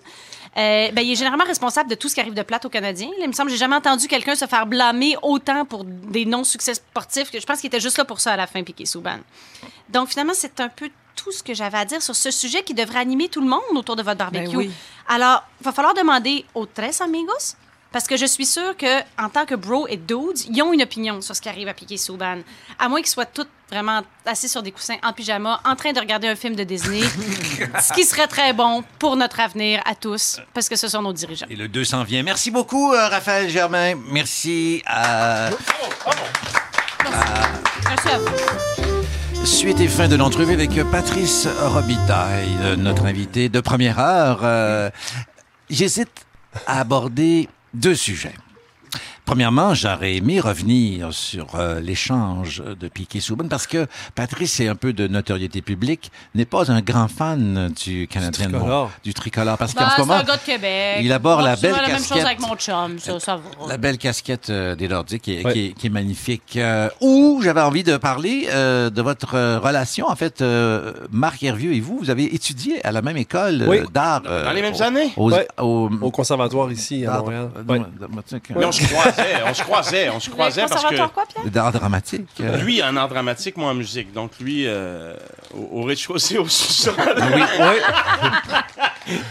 euh, 0.57 0.91
ben, 0.91 1.01
il 1.01 1.11
est 1.11 1.15
généralement 1.15 1.45
responsable 1.45 1.89
de 1.89 1.95
tout 1.95 2.09
ce 2.09 2.13
qui 2.15 2.21
arrive 2.21 2.35
de 2.35 2.43
plate 2.43 2.63
aux 2.65 2.69
Là, 2.83 3.15
il 3.21 3.27
me 3.27 3.33
semble 3.33 3.47
que 3.49 3.53
j'ai 3.53 3.59
jamais 3.59 3.75
entendu 3.75 4.07
quelqu'un 4.07 4.35
se 4.35 4.45
faire 4.45 4.65
blâmer 4.65 5.15
autant 5.21 5.65
pour 5.65 5.83
des 5.85 6.25
non-succès 6.25 6.75
sportifs 6.75 7.31
que 7.31 7.39
je 7.39 7.45
pense 7.45 7.59
qu'il 7.59 7.67
était 7.67 7.79
juste 7.79 7.97
là 7.97 8.05
pour 8.05 8.19
ça 8.19 8.33
à 8.33 8.37
la 8.37 8.47
fin, 8.47 8.63
Piqué 8.63 8.85
Souban. 8.85 9.17
Donc 9.89 10.09
finalement, 10.09 10.33
c'est 10.35 10.59
un 10.59 10.69
peu 10.69 10.89
tout 11.15 11.31
ce 11.31 11.43
que 11.43 11.53
j'avais 11.53 11.77
à 11.77 11.85
dire 11.85 12.01
sur 12.01 12.15
ce 12.15 12.31
sujet 12.31 12.63
qui 12.63 12.73
devrait 12.73 12.99
animer 12.99 13.29
tout 13.29 13.41
le 13.41 13.47
monde 13.47 13.61
autour 13.75 13.95
de 13.95 14.03
votre 14.03 14.17
barbecue. 14.17 14.47
Ben 14.47 14.55
oui. 14.57 14.71
Alors, 15.07 15.43
il 15.61 15.63
va 15.63 15.71
falloir 15.71 15.93
demander 15.93 16.45
aux 16.55 16.65
tres 16.65 17.01
amigos. 17.01 17.55
Parce 17.93 18.07
que 18.07 18.17
je 18.17 18.25
suis 18.25 18.47
sûre 18.47 18.75
que 18.75 19.01
en 19.21 19.29
tant 19.29 19.45
que 19.45 19.53
bro 19.53 19.87
et 19.87 19.97
dudes, 19.97 20.39
ils 20.49 20.61
ont 20.63 20.73
une 20.73 20.81
opinion 20.81 21.21
sur 21.21 21.35
ce 21.35 21.41
qui 21.41 21.47
arrive 21.47 21.67
à 21.67 21.75
Piqué 21.75 21.95
Souban. 21.95 22.39
À 22.79 22.89
moins 22.89 22.99
qu'ils 23.01 23.11
soient 23.11 23.27
tous 23.27 23.45
vraiment 23.69 24.01
assis 24.25 24.49
sur 24.49 24.63
des 24.63 24.71
coussins 24.71 24.97
en 25.03 25.13
pyjama, 25.13 25.61
en 25.63 25.75
train 25.75 25.93
de 25.93 25.99
regarder 25.99 26.27
un 26.27 26.35
film 26.35 26.55
de 26.55 26.63
Disney. 26.63 27.01
ce 27.81 27.93
qui 27.93 28.03
serait 28.03 28.25
très 28.25 28.51
bon 28.51 28.83
pour 28.97 29.15
notre 29.15 29.39
avenir 29.39 29.79
à 29.85 29.93
tous, 29.93 30.39
parce 30.55 30.67
que 30.69 30.75
ce 30.75 30.87
sont 30.87 31.03
nos 31.03 31.13
dirigeants. 31.13 31.45
Et 31.51 31.55
le 31.55 31.67
200 31.67 32.03
vient. 32.03 32.23
Merci 32.23 32.49
beaucoup, 32.49 32.91
euh, 32.91 33.07
Raphaël 33.07 33.47
Germain. 33.47 33.93
Merci 34.09 34.81
à... 34.87 35.51
Merci 37.89 38.09
à 38.09 38.17
vous. 38.17 39.45
Suite 39.45 39.79
et 39.79 39.87
fin 39.87 40.07
de 40.07 40.15
l'entrevue 40.15 40.53
avec 40.53 40.83
Patrice 40.89 41.47
Robitaille, 41.61 42.57
euh, 42.61 42.75
notre 42.75 43.05
invité 43.05 43.49
de 43.49 43.59
première 43.59 43.99
heure. 43.99 44.39
Euh, 44.41 44.89
J'hésite 45.69 46.25
à 46.65 46.79
aborder 46.79 47.49
deux 47.73 47.95
sujets. 47.95 48.35
Premièrement, 49.25 49.73
j'aurais 49.73 50.15
aimé 50.15 50.41
revenir 50.41 51.13
sur 51.13 51.47
euh, 51.55 51.79
l'échange 51.79 52.61
de 52.77 52.87
Piquet 52.89 53.21
Souban 53.21 53.47
parce 53.47 53.67
que 53.67 53.87
Patrice 54.15 54.59
est 54.59 54.67
un 54.67 54.75
peu 54.75 54.91
de 54.91 55.07
notoriété 55.07 55.61
publique, 55.61 56.11
n'est 56.35 56.43
pas 56.45 56.69
un 56.69 56.81
grand 56.81 57.07
fan 57.07 57.71
du 57.83 58.07
Canadien 58.09 58.49
du 59.03 59.13
tricolore 59.13 59.57
parce 59.57 59.73
qu'en 59.73 59.85
Ben, 59.85 59.91
ce 59.95 60.01
moment, 60.01 60.13
un 60.15 60.23
gars 60.23 60.35
de 60.35 60.41
Québec. 60.41 60.97
il 61.01 61.11
aborde 61.13 61.43
la 61.45 61.55
belle 61.55 61.71
la 61.71 61.81
même 61.83 61.91
casquette. 61.91 62.17
chose 62.17 62.25
avec 62.25 62.39
mon 62.41 62.55
chum, 62.57 62.99
ça, 62.99 63.17
ça 63.21 63.35
va. 63.37 63.67
La 63.69 63.77
belle 63.77 63.97
casquette 63.97 64.49
euh, 64.49 64.75
des 64.75 64.89
Nordiques 64.89 65.21
qui 65.21 65.35
est, 65.35 65.45
Ouais. 65.45 65.53
qui 65.53 65.59
est- 65.67 65.71
qui 65.73 65.87
est 65.87 65.89
magnifique. 65.89 66.57
Euh, 66.57 66.89
où 66.99 67.39
j'avais 67.41 67.61
envie 67.61 67.83
de 67.83 67.95
parler 67.95 68.47
euh, 68.51 68.89
de 68.89 69.01
votre 69.01 69.35
relation. 69.59 70.07
En 70.07 70.15
fait, 70.17 70.41
euh, 70.41 70.93
Marc 71.11 71.41
Hervieux 71.43 71.73
et 71.73 71.79
vous, 71.79 71.97
vous 71.97 72.09
avez 72.09 72.35
étudié 72.35 72.85
à 72.85 72.91
la 72.91 73.01
même 73.01 73.15
école 73.17 73.63
Oui. 73.69 73.79
d'art. 73.93 74.23
euh, 74.27 74.43
Dans 74.43 74.51
les 74.51 74.61
mêmes 74.61 74.73
au- 74.75 74.81
années? 74.83 75.13
aux- 75.15 75.31
Ouais. 75.31 75.47
au- 75.59 75.89
Au 76.01 76.11
conservatoire 76.11 76.69
ici, 76.73 77.05
à 77.05 77.19
Montréal. 77.19 77.49
Ouais. 77.69 77.79
non, 77.79 77.87
on 78.67 78.71
se 78.71 78.83
croisait, 79.13 79.35
on 79.49 79.53
se 79.53 79.61
croisait, 79.63 80.09
on 80.09 80.19
se 80.19 80.29
croisait 80.29 80.65
parce 80.67 80.83
que 80.83 80.95
quoi, 81.07 81.23
Pierre? 81.27 81.45
D'art 81.51 81.71
dramatique. 81.71 82.27
euh. 82.41 82.57
lui 82.57 82.81
en 82.83 82.95
art 82.97 83.07
dramatique, 83.09 83.57
moi 83.57 83.71
en 83.71 83.73
musique. 83.75 84.11
Donc 84.13 84.31
lui 84.39 84.63
euh, 84.67 85.15
au, 85.53 85.79
au 85.79 85.83
rez-de-chaussée, 85.83 86.37
au 86.37 86.47
sous-sol. 86.47 86.93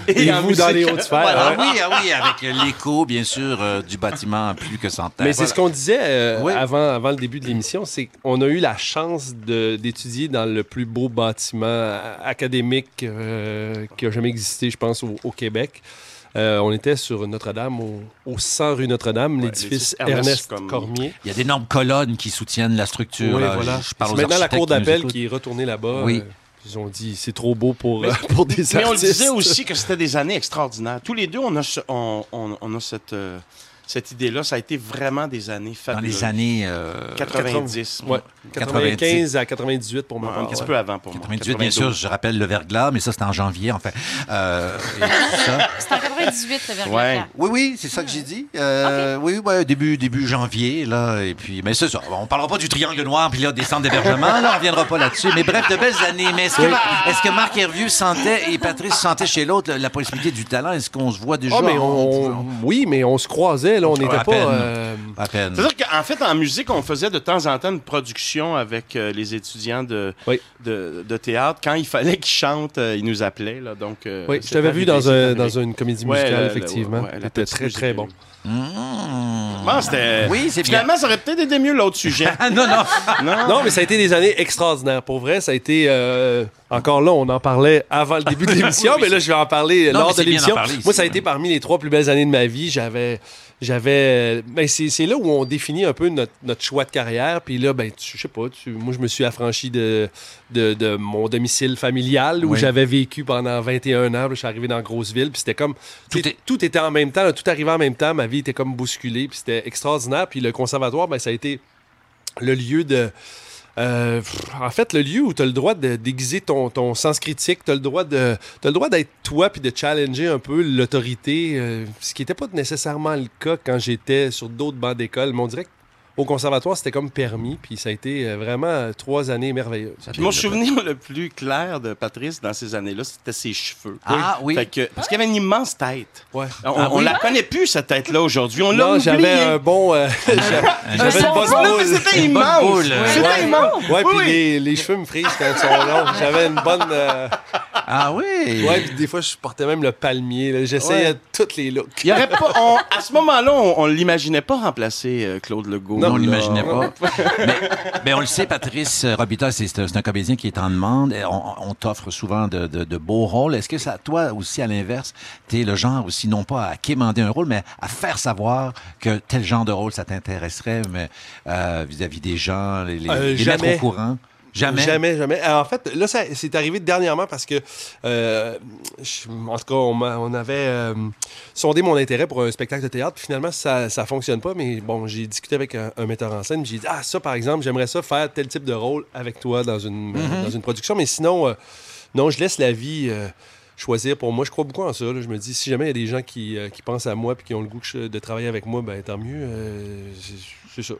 Et, 0.07 0.31
en 0.33 0.43
vous 0.43 0.49
musique. 0.49 0.65
dans 0.65 0.69
les 0.71 0.85
hautes 0.85 1.03
sphères. 1.03 1.25
Ah 1.35 1.55
oui, 1.59 1.81
ah 1.83 1.89
oui, 2.03 2.13
avec 2.13 2.43
l'écho, 2.65 3.07
bien 3.07 3.25
sûr, 3.25 3.59
euh, 3.61 3.81
du 3.83 3.97
bâtiment 3.97 4.55
plus 4.55 4.77
que 4.79 4.89
centenaire. 4.91 5.27
Mais 5.27 5.33
c'est 5.33 5.47
ce 5.47 5.55
qu'on 5.55 5.71
disait 5.71 5.99
euh, 6.01 6.41
Oui. 6.43 6.53
avant, 6.53 6.91
avant 6.95 7.11
le 7.11 7.17
début 7.17 7.41
de 7.41 7.47
l'émission, 7.47 7.85
c'est 7.87 8.09
qu'on 8.23 8.41
a 8.43 8.47
eu 8.47 8.59
la 8.59 8.77
chance 8.77 9.35
de- 9.35 9.77
d'étudier 9.77 10.29
dans 10.29 10.45
le 10.45 10.63
plus 10.63 10.85
beau 10.85 11.09
bâtiment 11.09 11.65
euh, 11.67 12.15
académique 12.23 13.03
euh, 13.03 13.87
qui 13.97 14.07
a 14.07 14.11
jamais 14.11 14.29
existé, 14.29 14.69
je 14.71 14.77
pense, 14.77 15.03
au, 15.03 15.17
au 15.25 15.31
Québec. 15.31 15.83
Euh, 16.35 16.59
on 16.61 16.73
était 16.73 16.97
sur 16.97 17.27
Notre-Dame, 17.29 17.79
au, 17.81 18.01
au 18.25 18.39
100 18.39 18.77
rue 18.77 18.89
Notre-Dame, 18.89 19.37
Ouais, 19.39 19.47
l'édifice 19.47 19.95
Ernest 19.99 20.17
Ernest 20.19 20.47
Cormier. 20.49 20.69
Cormier. 20.69 21.15
Il 21.25 21.29
y 21.29 21.31
a 21.31 21.35
d'énormes 21.35 21.67
colonnes 21.67 22.17
qui 22.17 22.31
soutiennent 22.31 22.75
la 22.77 22.87
structure. 22.87 23.35
Oui, 23.37 23.43
là. 23.43 23.55
voilà. 23.55 23.81
Je, 23.83 23.91
je 23.91 23.95
parle 23.95 24.11
C'est 24.17 24.25
aux 24.25 24.29
maintenant 24.29 24.39
la 24.41 24.49
cour 24.49 24.67
d'appel 24.67 25.05
qui 25.07 25.25
est 25.25 25.29
retournée 25.29 25.67
là-bas. 25.67 26.03
Oui. 26.05 26.21
Euh, 26.25 26.31
ils 26.65 26.79
ont 26.79 26.87
dit 26.87 27.17
c'est 27.17 27.33
trop 27.33 27.55
beau 27.55 27.73
pour, 27.75 28.05
euh, 28.05 28.13
pour 28.31 28.47
des 28.47 28.63
Mais 28.75 28.85
on 28.85 28.93
le 28.93 28.95
artistes. 28.95 29.13
disait 29.13 29.29
aussi 29.29 29.65
que 29.65 29.75
c'était 29.75 29.97
des 29.97 30.17
années 30.17 30.37
extraordinaires. 30.37 31.01
Tous 31.05 31.13
les 31.13 31.27
deux, 31.27 31.41
on 31.41 31.55
a, 31.57 31.63
ce- 31.63 31.81
on, 31.89 32.25
on- 32.33 32.57
on 32.61 32.75
a 32.77 32.81
cette, 32.81 33.13
euh, 33.13 33.39
cette 33.93 34.11
idée-là. 34.11 34.43
Ça 34.43 34.57
a 34.57 34.59
été 34.59 34.79
vraiment 34.79 35.29
des 35.29 35.51
années 35.51 35.77
Dans 35.87 35.93
fabuleuses. 35.93 36.15
les 36.21 36.25
années 36.25 36.63
euh, 36.67 37.15
90. 37.17 38.03
Ouais. 38.07 38.21
95 38.55 39.37
à 39.37 39.45
98 39.45 40.03
pour 40.09 40.19
part. 40.21 40.39
un 40.39 40.47
petit 40.47 40.61
ouais. 40.61 40.67
peu 40.67 40.77
avant 40.77 40.99
pour 40.99 41.13
moi. 41.13 41.21
98, 41.21 41.59
bien 41.59 41.71
sûr, 41.71 41.83
92. 41.83 42.01
je 42.01 42.09
rappelle 42.09 42.39
le 42.39 42.47
verglas, 42.47 42.91
mais 42.91 43.01
ça, 43.01 43.13
c'était 43.13 43.25
en 43.25 43.33
janvier, 43.33 43.71
enfin. 43.71 43.91
Euh. 44.31 44.79
C'est 45.79 45.95
en 45.95 45.99
98, 45.99 46.61
le 46.69 46.75
verglas. 46.75 46.95
Ouais. 46.95 47.23
Oui, 47.37 47.49
oui, 47.53 47.75
c'est 47.79 47.89
ça 47.89 48.03
que 48.03 48.11
j'ai 48.11 48.23
dit. 48.23 48.47
Euh, 48.57 49.17
Oui, 49.21 49.41
début, 49.67 49.99
début 49.99 50.27
janvier, 50.27 50.87
là, 50.87 51.21
et 51.23 51.35
puis, 51.35 51.61
mais 51.63 51.75
c'est 51.75 51.89
ça. 51.89 52.01
On 52.11 52.27
parlera 52.27 52.49
pas 52.49 52.59
du 52.59 52.69
triangle 52.69 53.03
noir, 53.03 53.31
puis 53.31 53.41
là, 53.41 53.53
des 53.53 53.65
centres 53.65 53.83
d'hébergement, 53.83 54.41
là, 54.41 54.53
on 54.55 54.57
reviendra 54.57 54.85
pas 54.87 54.99
là-dessus. 54.99 55.29
Mais 55.35 55.43
bref, 55.43 55.69
de 55.69 55.77
belles 55.77 55.95
années. 56.09 56.33
Mais 56.35 56.47
est-ce 56.47 56.57
que, 57.23 57.31
Marc 57.31 57.57
Hervieux 57.59 57.89
sentait 57.89 58.53
et 58.53 58.59
Patrice 58.59 58.95
sentait 58.95 59.27
chez 59.27 59.45
l'autre 59.45 59.71
la, 59.71 59.79
la 59.79 59.91
possibilité 59.91 60.31
du 60.31 60.45
talent? 60.45 60.73
Est-ce 60.73 60.89
qu'on 60.91 61.11
se 61.11 61.19
voit 61.21 61.37
déjà? 61.37 61.57
Ah, 61.59 61.63
mais 61.63 61.77
on- 61.79 62.47
oui, 62.63 62.87
mais 62.89 63.05
on 63.05 63.19
se 63.19 63.29
croisait, 63.29 63.81
là. 63.83 63.89
On 63.89 63.95
n'était 63.97 64.15
À 64.17 64.25
pas. 64.25 64.33
peine. 64.33 64.47
euh, 64.51 64.95
À 65.19 65.27
peine. 65.29 65.53
C'est-à-dire 65.55 65.77
qu'en 65.77 66.03
fait, 66.03 66.23
en 66.23 66.35
musique, 66.35 66.71
on 66.71 66.81
faisait 66.83 67.11
de 67.11 67.19
temps 67.19 67.45
en 67.47 67.59
temps 67.59 67.71
une 67.71 67.81
production 67.81 68.57
avec 68.57 68.97
euh, 68.97 69.13
les 69.13 69.35
étudiants 69.35 69.83
de, 69.83 70.15
Oui. 70.27 70.41
de, 70.65 71.05
de 71.07 71.17
théâtre. 71.19 71.61
Quand 71.63 71.75
il 71.75 71.87
fallait 71.87 72.17
qu'ils 72.17 72.33
chantent, 72.33 72.79
euh, 72.79 72.97
ils 72.97 73.05
nous 73.05 73.23
appelaient. 73.23 73.61
Là, 73.61 73.75
donc, 73.75 74.07
euh, 74.07 74.25
Oui, 74.29 74.39
je 74.43 74.47
c'est 74.49 74.55
t'avais 74.55 74.73
vu 74.73 74.85
dans, 74.87 75.11
un, 75.11 75.35
dans 75.35 75.49
une 75.49 75.75
comédie 75.75 76.07
musicale, 76.07 76.47
effectivement. 76.47 77.03
ouais, 77.03 77.11
C'était 77.23 77.45
très, 77.45 77.65
musique 77.65 77.77
très 77.79 77.89
de- 77.93 77.97
bon. 77.97 78.09
Mmh. 78.45 79.65
Bon, 79.65 79.81
c'était... 79.81 80.27
Oui, 80.29 80.49
c'est 80.51 80.63
bien. 80.63 80.81
Finalement, 80.81 80.97
ça 80.97 81.07
aurait 81.07 81.19
peut-être 81.19 81.39
été 81.41 81.59
mieux 81.61 81.73
l'autre 81.73 81.97
sujet. 81.97 82.27
Ah, 82.39 82.51
non, 82.51 82.67
non. 82.67 82.83
non? 83.25 83.49
Non, 83.49 83.61
mais 83.63 83.71
ça 83.71 83.81
a 83.81 83.85
été 83.85 83.97
des 83.97 84.13
années 84.13 84.35
extraordinaires. 84.41 85.03
Pour 85.03 85.21
vrai, 85.21 85.41
ça 85.41 85.53
a 85.53 85.55
été. 85.55 85.87
euh, 85.89 86.45
encore 86.71 87.01
là, 87.03 87.13
on 87.13 87.29
en 87.29 87.39
parlait 87.39 87.85
avant 87.91 88.17
le 88.17 88.25
début 88.25 88.47
de 88.47 88.53
l'émission, 88.55 88.95
Oui, 88.97 89.03
mais 89.03 89.09
là, 89.09 89.19
je 89.21 89.29
vais 89.29 89.35
en 89.35 89.47
parler 89.47 89.93
Non, 89.93 90.01
lors 90.01 90.15
de 90.15 90.23
l'émission. 90.23 90.57
Moi, 90.85 90.93
ça 90.93 91.03
a 91.03 91.05
été 91.05 91.21
parmi 91.21 91.51
les 91.51 91.61
trois 91.61 91.79
plus 91.79 91.91
belles 91.91 92.11
années 92.11 92.25
de 92.27 92.31
ma 92.31 92.47
vie. 92.47 92.71
J'avais. 92.71 93.21
J'avais. 93.63 94.43
Ben, 94.45 94.67
c'est 94.67 94.91
c'est 94.91 95.07
là 95.07 95.17
où 95.17 95.31
on 95.31 95.45
définit 95.45 95.85
un 95.85 95.93
peu 95.93 96.09
notre, 96.09 96.33
notre 96.43 96.63
choix 96.63 96.85
de 96.85 96.91
carrière. 96.91 97.41
Puis 97.41 97.59
là, 97.59 97.73
ben, 97.73 97.93
tu, 97.93 98.17
je 98.19 98.23
sais 98.23 98.29
pas, 98.29 98.49
tu- 98.49 98.71
moi, 98.71 98.93
je 98.93 98.99
me 98.99 99.07
suis 99.07 99.25
affranchi 99.25 99.71
de, 99.71 100.09
de, 100.51 100.75
de 100.75 100.97
mon 100.97 101.29
domicile 101.29 101.77
familial 101.77 102.45
où 102.45 102.51
Oui. 102.51 102.59
j'avais 102.59 102.85
vécu 102.85 103.23
pendant 103.25 103.61
21 103.61 104.13
ans. 104.15 104.27
Je 104.31 104.35
suis 104.35 104.47
arrivé 104.49 104.67
dans 104.67 104.77
la 104.77 104.83
grosse 104.83 105.13
ville. 105.13 105.31
Puis 105.31 105.39
c'était 105.39 105.55
comme. 105.55 105.75
Tout 106.11 106.27
est- 106.29 106.37
tout 106.45 106.65
était 106.65 106.81
en 106.81 106.91
même 106.91 107.13
temps. 107.13 107.31
tout 107.33 107.49
arrivait 107.49 107.71
en 107.71 107.79
même 107.79 107.95
temps. 107.95 108.13
Ma 108.15 108.27
vie 108.27 108.39
était 108.39 108.53
comme 108.53 108.75
bousculée. 108.75 109.29
Puis 109.29 109.39
c'était 109.39 109.63
extraordinaire. 109.65 110.27
Puis 110.27 110.41
le 110.41 110.51
conservatoire, 110.51 111.07
ben, 111.07 111.21
ça 111.21 111.31
a 111.31 111.33
été 111.33 111.61
le 112.41 112.55
lieu 112.55 112.83
de. 112.83 113.11
Euh, 113.79 114.21
en 114.61 114.71
fait, 114.71 114.93
le 114.93 115.01
lieu 115.01 115.23
où 115.23 115.33
tu 115.33 115.43
as 115.43 115.47
le 115.47 115.53
droit 115.53 115.75
de 115.75 115.97
déguiser 115.97 116.41
ton, 116.41 116.69
ton 116.69 116.95
sens 116.95 117.19
critique, 117.19 117.65
tu 117.65 117.71
as 117.71 117.75
le 117.75 117.81
droit 117.81 118.05
de 118.05 118.37
t'as 118.61 118.69
le 118.69 118.75
droit 118.75 118.91
d'être 118.91 119.09
toi 119.23 119.49
puis 119.49 119.61
de 119.61 119.73
challenger 119.75 120.27
un 120.27 120.39
peu 120.39 120.63
l'autorité, 120.63 121.55
euh, 121.57 121.87
ce 122.01 122.13
qui 122.13 122.23
n'était 122.23 122.35
pas 122.35 122.47
nécessairement 122.53 123.17
le 123.17 123.29
cas 123.41 123.57
quand 123.57 123.79
j'étais 123.79 124.31
sur 124.31 124.49
d'autres 124.49 124.77
bancs 124.77 124.97
d'école. 124.97 125.33
Mais 125.33 125.41
on 125.41 125.47
dirait 125.47 125.67
qu'au 126.17 126.25
conservatoire, 126.25 126.77
c'était 126.77 126.91
comme 126.91 127.11
permis, 127.11 127.59
puis 127.61 127.77
ça 127.77 127.89
a 127.89 127.93
été 127.93 128.29
euh, 128.29 128.37
vraiment 128.37 128.67
euh, 128.67 128.93
trois 128.93 129.31
années 129.31 129.53
merveilleuses. 129.53 129.93
Puis 130.13 130.21
mon 130.23 130.31
souvenir 130.31 130.83
le 130.85 130.95
plus 130.95 131.29
clair 131.31 131.81
de 131.81 131.95
Patrice 131.95 132.41
dans 132.41 132.53
ces 132.53 132.75
années-là, 132.75 133.05
c'était 133.05 133.33
ses 133.33 133.53
cheveux. 133.53 133.99
Ah, 134.05 134.39
oui. 134.43 134.55
Fait 134.55 134.67
que- 134.67 134.89
parce 134.95 135.09
qu'il 135.09 135.15
avait 135.17 135.25
une 135.27 135.35
immense 135.37 135.77
tête. 135.77 136.27
Ouais. 136.35 136.47
On, 136.65 136.73
Ah, 136.77 136.89
on 136.93 136.99
oui? 136.99 137.05
la 137.05 137.15
connaît 137.15 137.43
plus, 137.43 137.67
cette 137.67 137.87
tête-là, 137.87 138.21
aujourd'hui. 138.21 138.63
On 138.63 138.73
l'a 138.73 138.89
oublié. 138.89 139.01
j'avais 139.05 139.33
un 139.33 139.59
bon. 139.59 139.95
euh, 139.95 140.09
j'avais 140.97 141.19
une 141.21 141.27
bon 141.27 141.35
bonne 141.49 141.77
boule. 141.77 141.87
C'était 141.87 142.21
immense. 142.25 142.83
C'était 142.85 143.27
Ouais. 143.27 143.43
immense. 143.45 143.89
Ouais, 143.89 144.03
Oui, 144.05 144.11
puis 144.11 144.19
oui. 144.19 144.27
les, 144.27 144.61
les 144.61 144.77
cheveux 144.77 144.99
me 144.99 145.05
frisent 145.05 145.27
quand 145.39 145.45
ils 145.55 145.59
sont 145.59 145.69
longs. 145.87 146.13
J'avais 146.19 146.47
une 146.47 146.61
bonne. 146.63 146.85
euh, 146.91 147.29
Ah 147.75 148.13
oui. 148.13 148.65
Ouais, 148.67 148.81
puis 148.81 148.95
des 148.97 149.07
fois, 149.07 149.21
je 149.21 149.35
portais 149.41 149.67
même 149.67 149.83
le 149.83 149.93
palmier. 149.93 150.67
J'essayais 150.67 151.09
Ouais. 151.13 151.17
toutes 151.33 151.57
les 151.57 151.71
looks. 151.71 151.89
Il 152.05 152.09
y 152.11 152.13
aurait 152.13 152.29
pas, 152.29 152.39
on- 152.59 152.77
à 152.97 153.01
ce 153.01 153.13
moment-là, 153.13 153.53
on, 153.53 153.81
on 153.81 153.87
l'imaginait 153.87 154.41
pas 154.41 154.57
remplacer 154.57 155.25
euh, 155.25 155.41
Claude 155.41 155.67
Legault. 155.67 155.99
Non, 156.09 156.15
on 156.15 156.17
l'imaginait 156.17 156.63
pas. 156.63 156.91
mais, 157.39 157.55
mais 158.05 158.15
on 158.15 158.21
le 158.21 158.27
sait, 158.27 158.47
Patrice 158.47 159.05
Robitaille, 159.19 159.53
c'est 159.53 159.67
c'est 159.69 159.97
un 159.97 160.03
comédien 160.03 160.37
qui 160.37 160.47
est 160.49 160.59
en 160.59 160.71
demande. 160.71 161.13
Et 161.13 161.25
On, 161.25 161.71
on 161.71 161.75
t'offre 161.75 162.11
souvent 162.11 162.49
de, 162.49 162.67
de- 162.67 162.85
de 162.85 162.97
beaux 162.99 163.27
rôles. 163.27 163.55
Est-ce 163.55 163.69
que 163.69 163.79
ça, 163.79 163.99
toi 164.03 164.33
aussi, 164.33 164.61
à 164.63 164.67
l'inverse, 164.67 165.15
t'es 165.49 165.63
le 165.65 165.75
genre 165.77 166.05
aussi, 166.05 166.29
non 166.29 166.45
pas 166.45 166.67
à 166.67 166.77
quémander 166.77 167.23
un 167.23 167.31
rôle, 167.31 167.47
mais 167.47 167.63
à 167.81 167.89
faire 167.89 168.19
savoir 168.19 168.73
que 169.01 169.19
tel 169.29 169.43
genre 169.45 169.65
de 169.65 169.73
rôle, 169.73 169.93
ça 169.93 170.05
t'intéresserait, 170.05 170.83
mais 170.91 171.09
euh, 171.47 171.85
vis-à-vis 171.89 172.21
des 172.21 172.37
gens, 172.37 172.85
les, 172.85 172.99
les- 172.99 173.09
Euh, 173.11 173.35
les 173.35 173.45
mettre 173.45 173.63
jamais. 173.65 173.77
au 173.77 173.79
courant? 173.79 174.19
Jamais? 174.53 174.83
Jamais, 174.83 175.17
jamais. 175.17 175.41
Alors, 175.41 175.63
en 175.63 175.65
fait, 175.65 175.95
là, 175.95 176.07
c'est 176.07 176.55
arrivé 176.55 176.79
dernièrement 176.79 177.27
parce 177.27 177.47
que, 177.47 177.61
euh, 178.05 178.59
je- 179.03 179.29
en 179.31 179.57
tout 179.59 179.65
cas, 179.65 179.75
on, 179.75 180.35
avait 180.35 180.53
euh, 180.55 180.95
sondé 181.55 181.81
mon 181.81 181.97
intérêt 181.97 182.27
pour 182.27 182.43
un 182.43 182.51
spectacle 182.51 182.83
de 182.83 182.89
théâtre. 182.89 183.15
Puis 183.15 183.25
finalement, 183.27 183.51
ça 183.51 183.85
ne 183.87 184.05
fonctionne 184.07 184.41
pas. 184.41 184.53
Mais 184.55 184.81
bon, 184.81 185.07
j'ai 185.07 185.27
discuté 185.27 185.55
avec 185.55 185.75
un, 185.75 185.91
un 185.97 186.07
metteur 186.07 186.33
en 186.33 186.43
scène. 186.43 186.67
J'ai 186.67 186.79
dit, 186.79 186.87
ah, 186.87 187.03
ça, 187.03 187.19
par 187.19 187.33
exemple, 187.35 187.65
j'aimerais 187.65 187.87
ça 187.87 188.03
faire 188.03 188.31
tel 188.33 188.47
type 188.49 188.65
de 188.65 188.75
rôle 188.75 189.07
avec 189.15 189.41
toi 189.41 189.63
dans 189.65 189.79
une, 189.79 190.13
Mhm. 190.13 190.43
dans 190.45 190.51
une 190.51 190.63
production. 190.63 190.95
Mais 190.95 191.07
sinon, 191.07 191.49
euh, 191.49 191.55
non, 192.15 192.29
je 192.31 192.39
laisse 192.39 192.59
la 192.59 192.73
vie. 192.73 193.07
euh, 193.11 193.29
choisir 193.75 194.17
pour 194.17 194.33
moi. 194.33 194.45
Je 194.45 194.51
crois 194.51 194.63
beaucoup 194.65 194.83
en 194.85 194.93
ça. 194.93 195.07
là. 195.07 195.21
Je 195.23 195.27
me 195.27 195.39
dis, 195.39 195.55
si 195.55 195.71
jamais 195.71 195.87
il 195.87 195.89
y 195.89 195.91
a 195.91 195.95
des 195.95 196.07
gens 196.07 196.23
qui, 196.23 196.57
euh, 196.57 196.69
qui 196.69 196.83
pensent 196.83 197.07
à 197.07 197.15
moi 197.17 197.35
et 197.37 197.43
qui 197.43 197.53
ont 197.55 197.63
le 197.63 197.67
goût 197.69 197.81
de 197.95 198.19
travailler 198.21 198.47
avec 198.47 198.65
moi, 198.65 198.81
ben 198.83 199.03
tant 199.03 199.19
mieux. 199.19 199.35
Euh, 199.35 200.13
c'est 200.77 200.83
ça. 200.85 200.95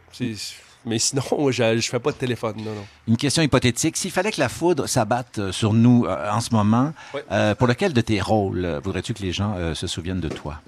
Mais 0.85 0.99
sinon, 0.99 1.23
je 1.51 1.75
ne 1.75 1.81
fais 1.81 1.99
pas 1.99 2.13
de 2.13 2.17
téléphone. 2.17 2.57
Non, 2.59 2.75
non. 2.75 2.85
Une 3.09 3.17
question 3.17 3.43
hypothétique. 3.43 3.97
S'il 3.97 4.11
fallait 4.11 4.33
que 4.33 4.41
la 4.41 4.49
foudre 4.49 4.87
s'abatte 4.87 5.39
euh, 5.39 5.53
sur 5.53 5.73
nous 5.73 6.05
euh, 6.07 6.31
en 6.31 6.41
ce 6.41 6.53
moment, 6.55 6.93
euh, 7.31 7.55
pour 7.55 7.67
lequel 7.67 7.93
de 7.93 8.01
tes 8.01 8.21
rôles 8.21 8.81
voudrais-tu 8.83 9.15
que 9.15 9.23
les 9.23 9.33
gens 9.33 9.55
euh, 9.57 9.75
se 9.75 9.87
souviennent 9.87 10.21
de 10.21 10.29
toi? 10.29 10.61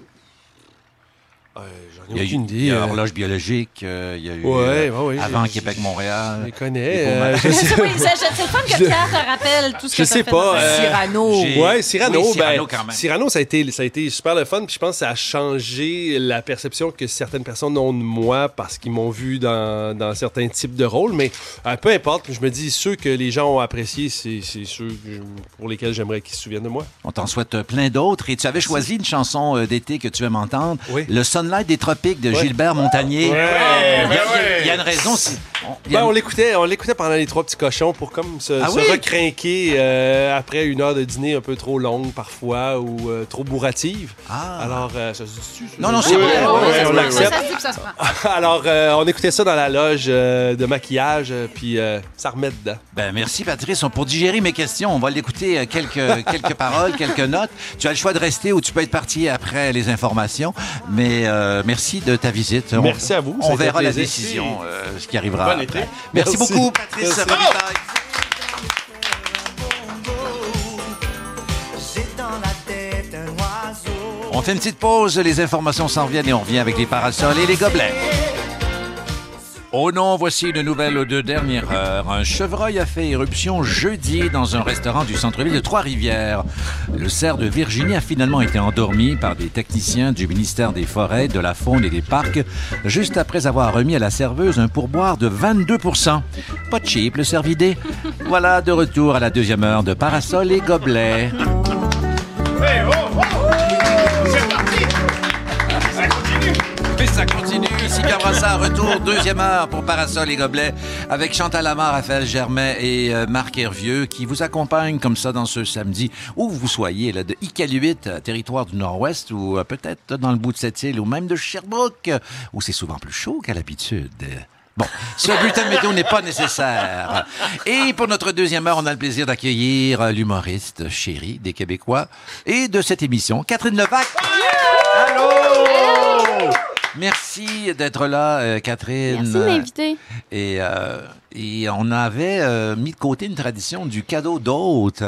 Euh, 1.57 1.61
J'en 1.95 2.03
Il 2.13 2.17
y 2.17 2.19
a 2.19 2.23
ai 2.23 2.25
eu 2.25 2.27
aucune 2.29 2.43
idée. 2.43 2.53
il 2.55 2.65
y 2.65 2.71
a 2.71 2.81
Horloge 2.83 3.13
biologique, 3.13 3.79
euh, 3.83 4.15
il 4.19 4.25
y 4.25 4.29
a 4.29 4.33
eu 4.33 4.43
Ouais, 4.43 4.51
euh, 4.53 4.89
ouais, 4.91 5.15
ouais, 5.15 5.19
avant 5.19 5.45
Québec-Montréal. 5.45 6.39
Je 6.41 6.45
les 6.47 6.51
connais. 6.51 7.05
Euh, 7.07 7.37
je 7.37 7.49
sais, 7.49 7.81
oui, 7.81 7.89
c'est 7.95 8.03
le 8.43 8.47
fun 8.47 8.59
que 8.67 8.75
Pierre 8.83 9.07
te 9.09 9.29
rappelle 9.29 9.73
tout 9.79 9.87
ce 9.87 9.95
je 9.95 10.03
que 10.03 10.07
t'as 10.07 10.13
sais 10.15 10.23
fait 10.23 10.31
pas. 10.31 10.57
euh, 10.57 10.77
Cyrano. 10.81 11.29
Ouais, 11.63 11.81
Cyrano, 11.81 12.21
Oui, 12.25 12.33
Cyrano, 12.33 12.65
ben, 12.65 12.67
quand 12.77 12.83
même. 12.85 12.95
Cyrano, 12.95 13.29
ça 13.29 13.39
a 13.39 13.41
été, 13.41 13.71
ça 13.71 13.83
a 13.83 13.85
été 13.85 14.09
super 14.09 14.35
le 14.35 14.43
fun. 14.43 14.65
Puis 14.65 14.73
je 14.73 14.79
pense 14.79 14.91
que 14.91 14.97
ça 14.97 15.09
a 15.11 15.15
changé 15.15 16.19
la 16.19 16.41
perception 16.41 16.91
que 16.91 17.07
certaines 17.07 17.43
personnes 17.45 17.77
ont 17.77 17.93
de 17.93 18.03
moi 18.03 18.49
parce 18.49 18.77
qu'ils 18.77 18.91
m'ont 18.91 19.09
vu 19.09 19.39
dans, 19.39 19.97
dans 19.97 20.13
certains 20.13 20.49
types 20.49 20.75
de 20.75 20.85
rôles. 20.85 21.13
Mais 21.13 21.31
euh, 21.65 21.77
peu 21.77 21.89
importe, 21.91 22.25
je 22.33 22.41
me 22.41 22.49
dis 22.49 22.69
ceux 22.69 22.95
que 22.95 23.07
les 23.09 23.31
gens 23.31 23.49
ont 23.55 23.59
appréciés, 23.59 24.09
c'est 24.09 24.41
ceux 24.65 24.89
pour 25.57 25.69
lesquels 25.69 25.93
j'aimerais 25.93 26.19
qu'ils 26.19 26.35
se 26.35 26.41
souviennent 26.43 26.63
de 26.63 26.69
moi. 26.69 26.85
On 27.05 27.11
t'en 27.13 27.27
souhaite 27.27 27.61
plein 27.63 27.89
d'autres. 27.89 28.29
Et 28.29 28.35
tu 28.35 28.45
avais 28.45 28.61
choisi 28.61 28.95
une 28.95 29.05
chanson 29.05 29.63
d'été 29.65 29.99
que 29.99 30.09
tu 30.09 30.23
aimes 30.25 30.35
entendre, 30.35 30.81
Oui. 30.89 31.05
Le 31.07 31.23
Sunlight 31.45 31.67
des 31.67 31.77
Tropiques 31.77 32.19
de 32.21 32.31
Ouais. 32.31 32.35
Gilbert 32.41 32.73
Montagnier. 32.75 33.29
Ouais. 33.29 33.37
Il 33.37 33.37
y 33.37 33.39
a- 33.39 34.03
il 34.05 34.09
y 34.09 34.17
a- 34.17 34.25
ouais. 34.25 34.57
il 34.61 34.67
y 34.67 34.69
a 34.71 34.75
une 34.75 34.81
raison. 34.81 35.15
c'est- 35.15 35.37
on- 35.67 35.75
il 35.85 35.91
y 35.91 35.95
a 35.95 35.99
Ben, 35.99 36.03
une- 36.05 36.09
on 36.09 36.11
l'écoutait, 36.11 36.55
on 36.55 36.63
l'écoutait 36.65 36.95
pendant 36.95 37.11
les 37.11 37.25
trois 37.27 37.43
petits 37.43 37.55
cochons 37.55 37.93
pour 37.93 38.11
comme 38.11 38.39
se, 38.39 38.53
Ah 38.63 38.67
se 38.69 38.75
oui? 38.77 38.83
recrinquer 38.91 39.73
euh, 39.77 40.37
après 40.37 40.65
une 40.65 40.81
heure 40.81 40.95
de 40.95 41.03
dîner 41.03 41.35
un 41.35 41.41
peu 41.41 41.55
trop 41.55 41.77
longue 41.79 42.11
parfois 42.13 42.79
ou 42.79 43.09
euh, 43.11 43.25
trop 43.25 43.43
bourrative. 43.43 44.13
Ah. 44.29 44.59
Alors, 44.63 44.91
euh, 44.95 45.13
ça 45.13 45.25
se 45.25 45.31
dit-tu? 45.31 45.63
ça? 45.67 45.73
Non, 45.79 45.91
non, 45.91 46.01
c'est 46.01 46.15
oui, 46.15 46.21
vrai. 46.23 46.45
Ouais, 46.45 46.85
on 46.85 46.89
peut. 46.89 46.95
l'accepte. 46.95 47.33
Ça 47.33 47.39
se 47.39 47.43
dit 47.45 47.51
puis 47.53 47.61
ça 47.61 47.73
se 47.73 47.79
prend. 47.79 48.29
Alors, 48.35 48.63
euh, 48.65 48.93
on 48.93 49.05
écoutait 49.05 49.31
ça 49.31 49.43
dans 49.43 49.55
la 49.55 49.69
loge 49.69 50.05
euh, 50.07 50.55
de 50.55 50.65
maquillage, 50.65 51.27
euh, 51.31 51.47
puis 51.53 51.77
euh, 51.79 51.99
ça 52.17 52.31
remet 52.31 52.49
dedans. 52.63 52.77
Ben, 52.93 53.11
merci, 53.13 53.43
Patrice. 53.43 53.83
On- 53.83 53.89
Pour 53.95 54.05
digérer 54.05 54.41
mes 54.41 54.51
questions, 54.51 54.93
on 54.93 54.99
va 54.99 55.09
l'écouter 55.09 55.59
euh, 55.59 55.65
quelques, 55.65 56.25
quelques 56.25 56.53
paroles, 56.55 56.93
quelques 56.93 57.19
notes. 57.19 57.49
Tu 57.79 57.87
as 57.87 57.91
le 57.91 57.95
choix 57.95 58.11
de 58.13 58.19
rester 58.19 58.51
ou 58.51 58.59
tu 58.61 58.73
peux 58.73 58.81
être 58.81 58.91
parti 58.91 59.29
après 59.29 59.71
les 59.71 59.87
informations. 59.89 60.53
Mais 60.89 61.25
euh, 61.25 61.34
merci 61.65 61.99
de 62.01 62.15
ta 62.15 62.31
visite. 62.31 62.73
On- 62.73 62.81
Merci 62.81 63.13
à 63.13 63.21
vous, 63.21 63.37
On 63.41 63.55
verra 63.55 63.81
la 63.81 63.91
décision, 63.91 64.59
euh, 64.63 64.83
ce 64.99 65.07
qui 65.07 65.17
arrivera 65.17 65.55
Bon 65.55 65.61
été. 65.61 65.79
Merci, 66.13 66.37
Merci. 66.37 66.53
beaucoup, 66.53 66.71
Patrice 66.71 67.17
Merci. 67.17 67.29
On 74.31 74.41
fait 74.41 74.51
une 74.51 74.57
petite 74.57 74.77
pause, 74.77 75.17
les 75.19 75.39
informations 75.39 75.87
s'en 75.87 76.05
viennent 76.05 76.27
et 76.27 76.33
on 76.33 76.39
revient 76.39 76.59
avec 76.59 76.77
les 76.77 76.85
parasols 76.85 77.37
et 77.39 77.45
les 77.45 77.55
gobelets. 77.55 77.93
Oh 79.77 79.91
non, 79.91 80.15
voici 80.15 80.47
une 80.47 80.61
nouvelle 80.61 81.03
de 81.03 81.19
dernière 81.19 81.69
heure. 81.69 82.09
Un 82.09 82.23
chevreuil 82.23 82.79
a 82.79 82.85
fait 82.85 83.09
éruption 83.09 83.61
jeudi 83.61 84.29
dans 84.29 84.55
un 84.55 84.61
restaurant 84.61 85.03
du 85.03 85.15
centre-ville 85.15 85.53
de 85.53 85.59
Trois-Rivières. 85.59 86.45
Le 86.97 87.09
cerf 87.09 87.35
de 87.35 87.45
Virginie 87.45 87.93
a 87.93 87.99
finalement 87.99 88.39
été 88.39 88.57
endormi 88.57 89.17
par 89.17 89.35
des 89.35 89.47
techniciens 89.47 90.13
du 90.13 90.29
ministère 90.29 90.71
des 90.71 90.85
Forêts, 90.85 91.27
de 91.27 91.41
la 91.41 91.53
Faune 91.53 91.83
et 91.83 91.89
des 91.89 92.01
Parcs, 92.01 92.39
juste 92.85 93.17
après 93.17 93.47
avoir 93.47 93.73
remis 93.73 93.97
à 93.97 93.99
la 93.99 94.11
serveuse 94.11 94.61
un 94.61 94.69
pourboire 94.69 95.17
de 95.17 95.29
22% 95.29 96.21
Pas 96.71 96.79
cheap, 96.81 97.17
le 97.17 97.25
cervidé. 97.25 97.77
Voilà, 98.27 98.61
de 98.61 98.71
retour 98.71 99.17
à 99.17 99.19
la 99.19 99.29
deuxième 99.29 99.65
heure 99.65 99.83
de 99.83 99.93
Parasol 99.93 100.53
et 100.53 100.61
Gobelets. 100.61 101.31
Hey, 102.61 102.81
oh, 102.87 102.94
Brassard, 108.25 108.59
retour, 108.59 108.99
deuxième 109.01 109.39
heure 109.39 109.69
pour 109.69 109.85
Parasol 109.85 110.31
et 110.31 110.35
Gobelets 110.35 110.73
avec 111.11 111.31
Chantal 111.35 111.63
Lamar, 111.63 111.93
Raphaël 111.93 112.25
Germain 112.25 112.73
et 112.79 113.13
euh, 113.13 113.27
Marc 113.27 113.55
Hervieux 113.55 114.07
qui 114.07 114.25
vous 114.25 114.41
accompagnent 114.41 114.97
comme 114.97 115.15
ça 115.15 115.31
dans 115.31 115.45
ce 115.45 115.63
samedi 115.63 116.09
où 116.35 116.49
vous 116.49 116.67
soyez, 116.67 117.11
là, 117.11 117.23
de 117.23 117.35
Iqaluit, 117.43 117.97
euh, 118.07 118.19
territoire 118.19 118.65
du 118.65 118.77
Nord-Ouest 118.77 119.29
ou 119.29 119.59
euh, 119.59 119.63
peut-être 119.63 120.17
dans 120.17 120.31
le 120.31 120.39
bout 120.39 120.53
de 120.53 120.57
cette 120.57 120.81
île 120.81 120.99
ou 120.99 121.05
même 121.05 121.27
de 121.27 121.35
Sherbrooke 121.35 122.09
où 122.51 122.61
c'est 122.61 122.71
souvent 122.71 122.97
plus 122.97 123.13
chaud 123.13 123.41
qu'à 123.43 123.53
l'habitude. 123.53 124.09
Bon, 124.75 124.87
ce 125.17 125.31
bulletin 125.39 125.69
météo 125.69 125.93
n'est 125.93 126.03
pas 126.03 126.23
nécessaire. 126.23 127.27
Et 127.67 127.93
pour 127.93 128.07
notre 128.07 128.31
deuxième 128.31 128.65
heure, 128.65 128.79
on 128.79 128.87
a 128.87 128.91
le 128.91 128.97
plaisir 128.97 129.27
d'accueillir 129.27 130.11
l'humoriste 130.11 130.89
chérie 130.89 131.37
des 131.37 131.53
Québécois 131.53 132.07
et 132.47 132.69
de 132.69 132.81
cette 132.81 133.03
émission, 133.03 133.43
Catherine 133.43 133.77
Levac. 133.77 134.07
Allô! 135.09 135.45
Merci 136.97 137.73
d'être 137.73 138.07
là, 138.07 138.39
euh, 138.39 138.59
Catherine. 138.59 139.15
Merci 139.21 139.33
de 139.33 139.39
m'inviter. 139.39 139.97
Et, 140.31 140.57
euh, 140.59 141.01
et 141.33 141.67
on 141.69 141.91
avait 141.91 142.39
euh, 142.39 142.75
mis 142.75 142.91
de 142.91 142.95
côté 142.97 143.25
une 143.25 143.35
tradition 143.35 143.85
du 143.85 144.03
cadeau 144.03 144.39
d'hôte 144.39 145.03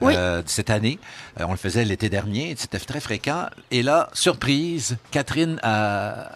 Oui. 0.00 0.14
euh, 0.16 0.42
cette 0.46 0.70
année. 0.70 0.98
Euh, 1.40 1.44
on 1.48 1.52
le 1.52 1.56
faisait 1.56 1.84
l'été 1.84 2.08
dernier, 2.08 2.54
c'était 2.58 2.78
très 2.78 3.00
fréquent. 3.00 3.46
Et 3.70 3.82
là, 3.82 4.08
surprise, 4.12 4.98
Catherine 5.10 5.58
a 5.62 6.30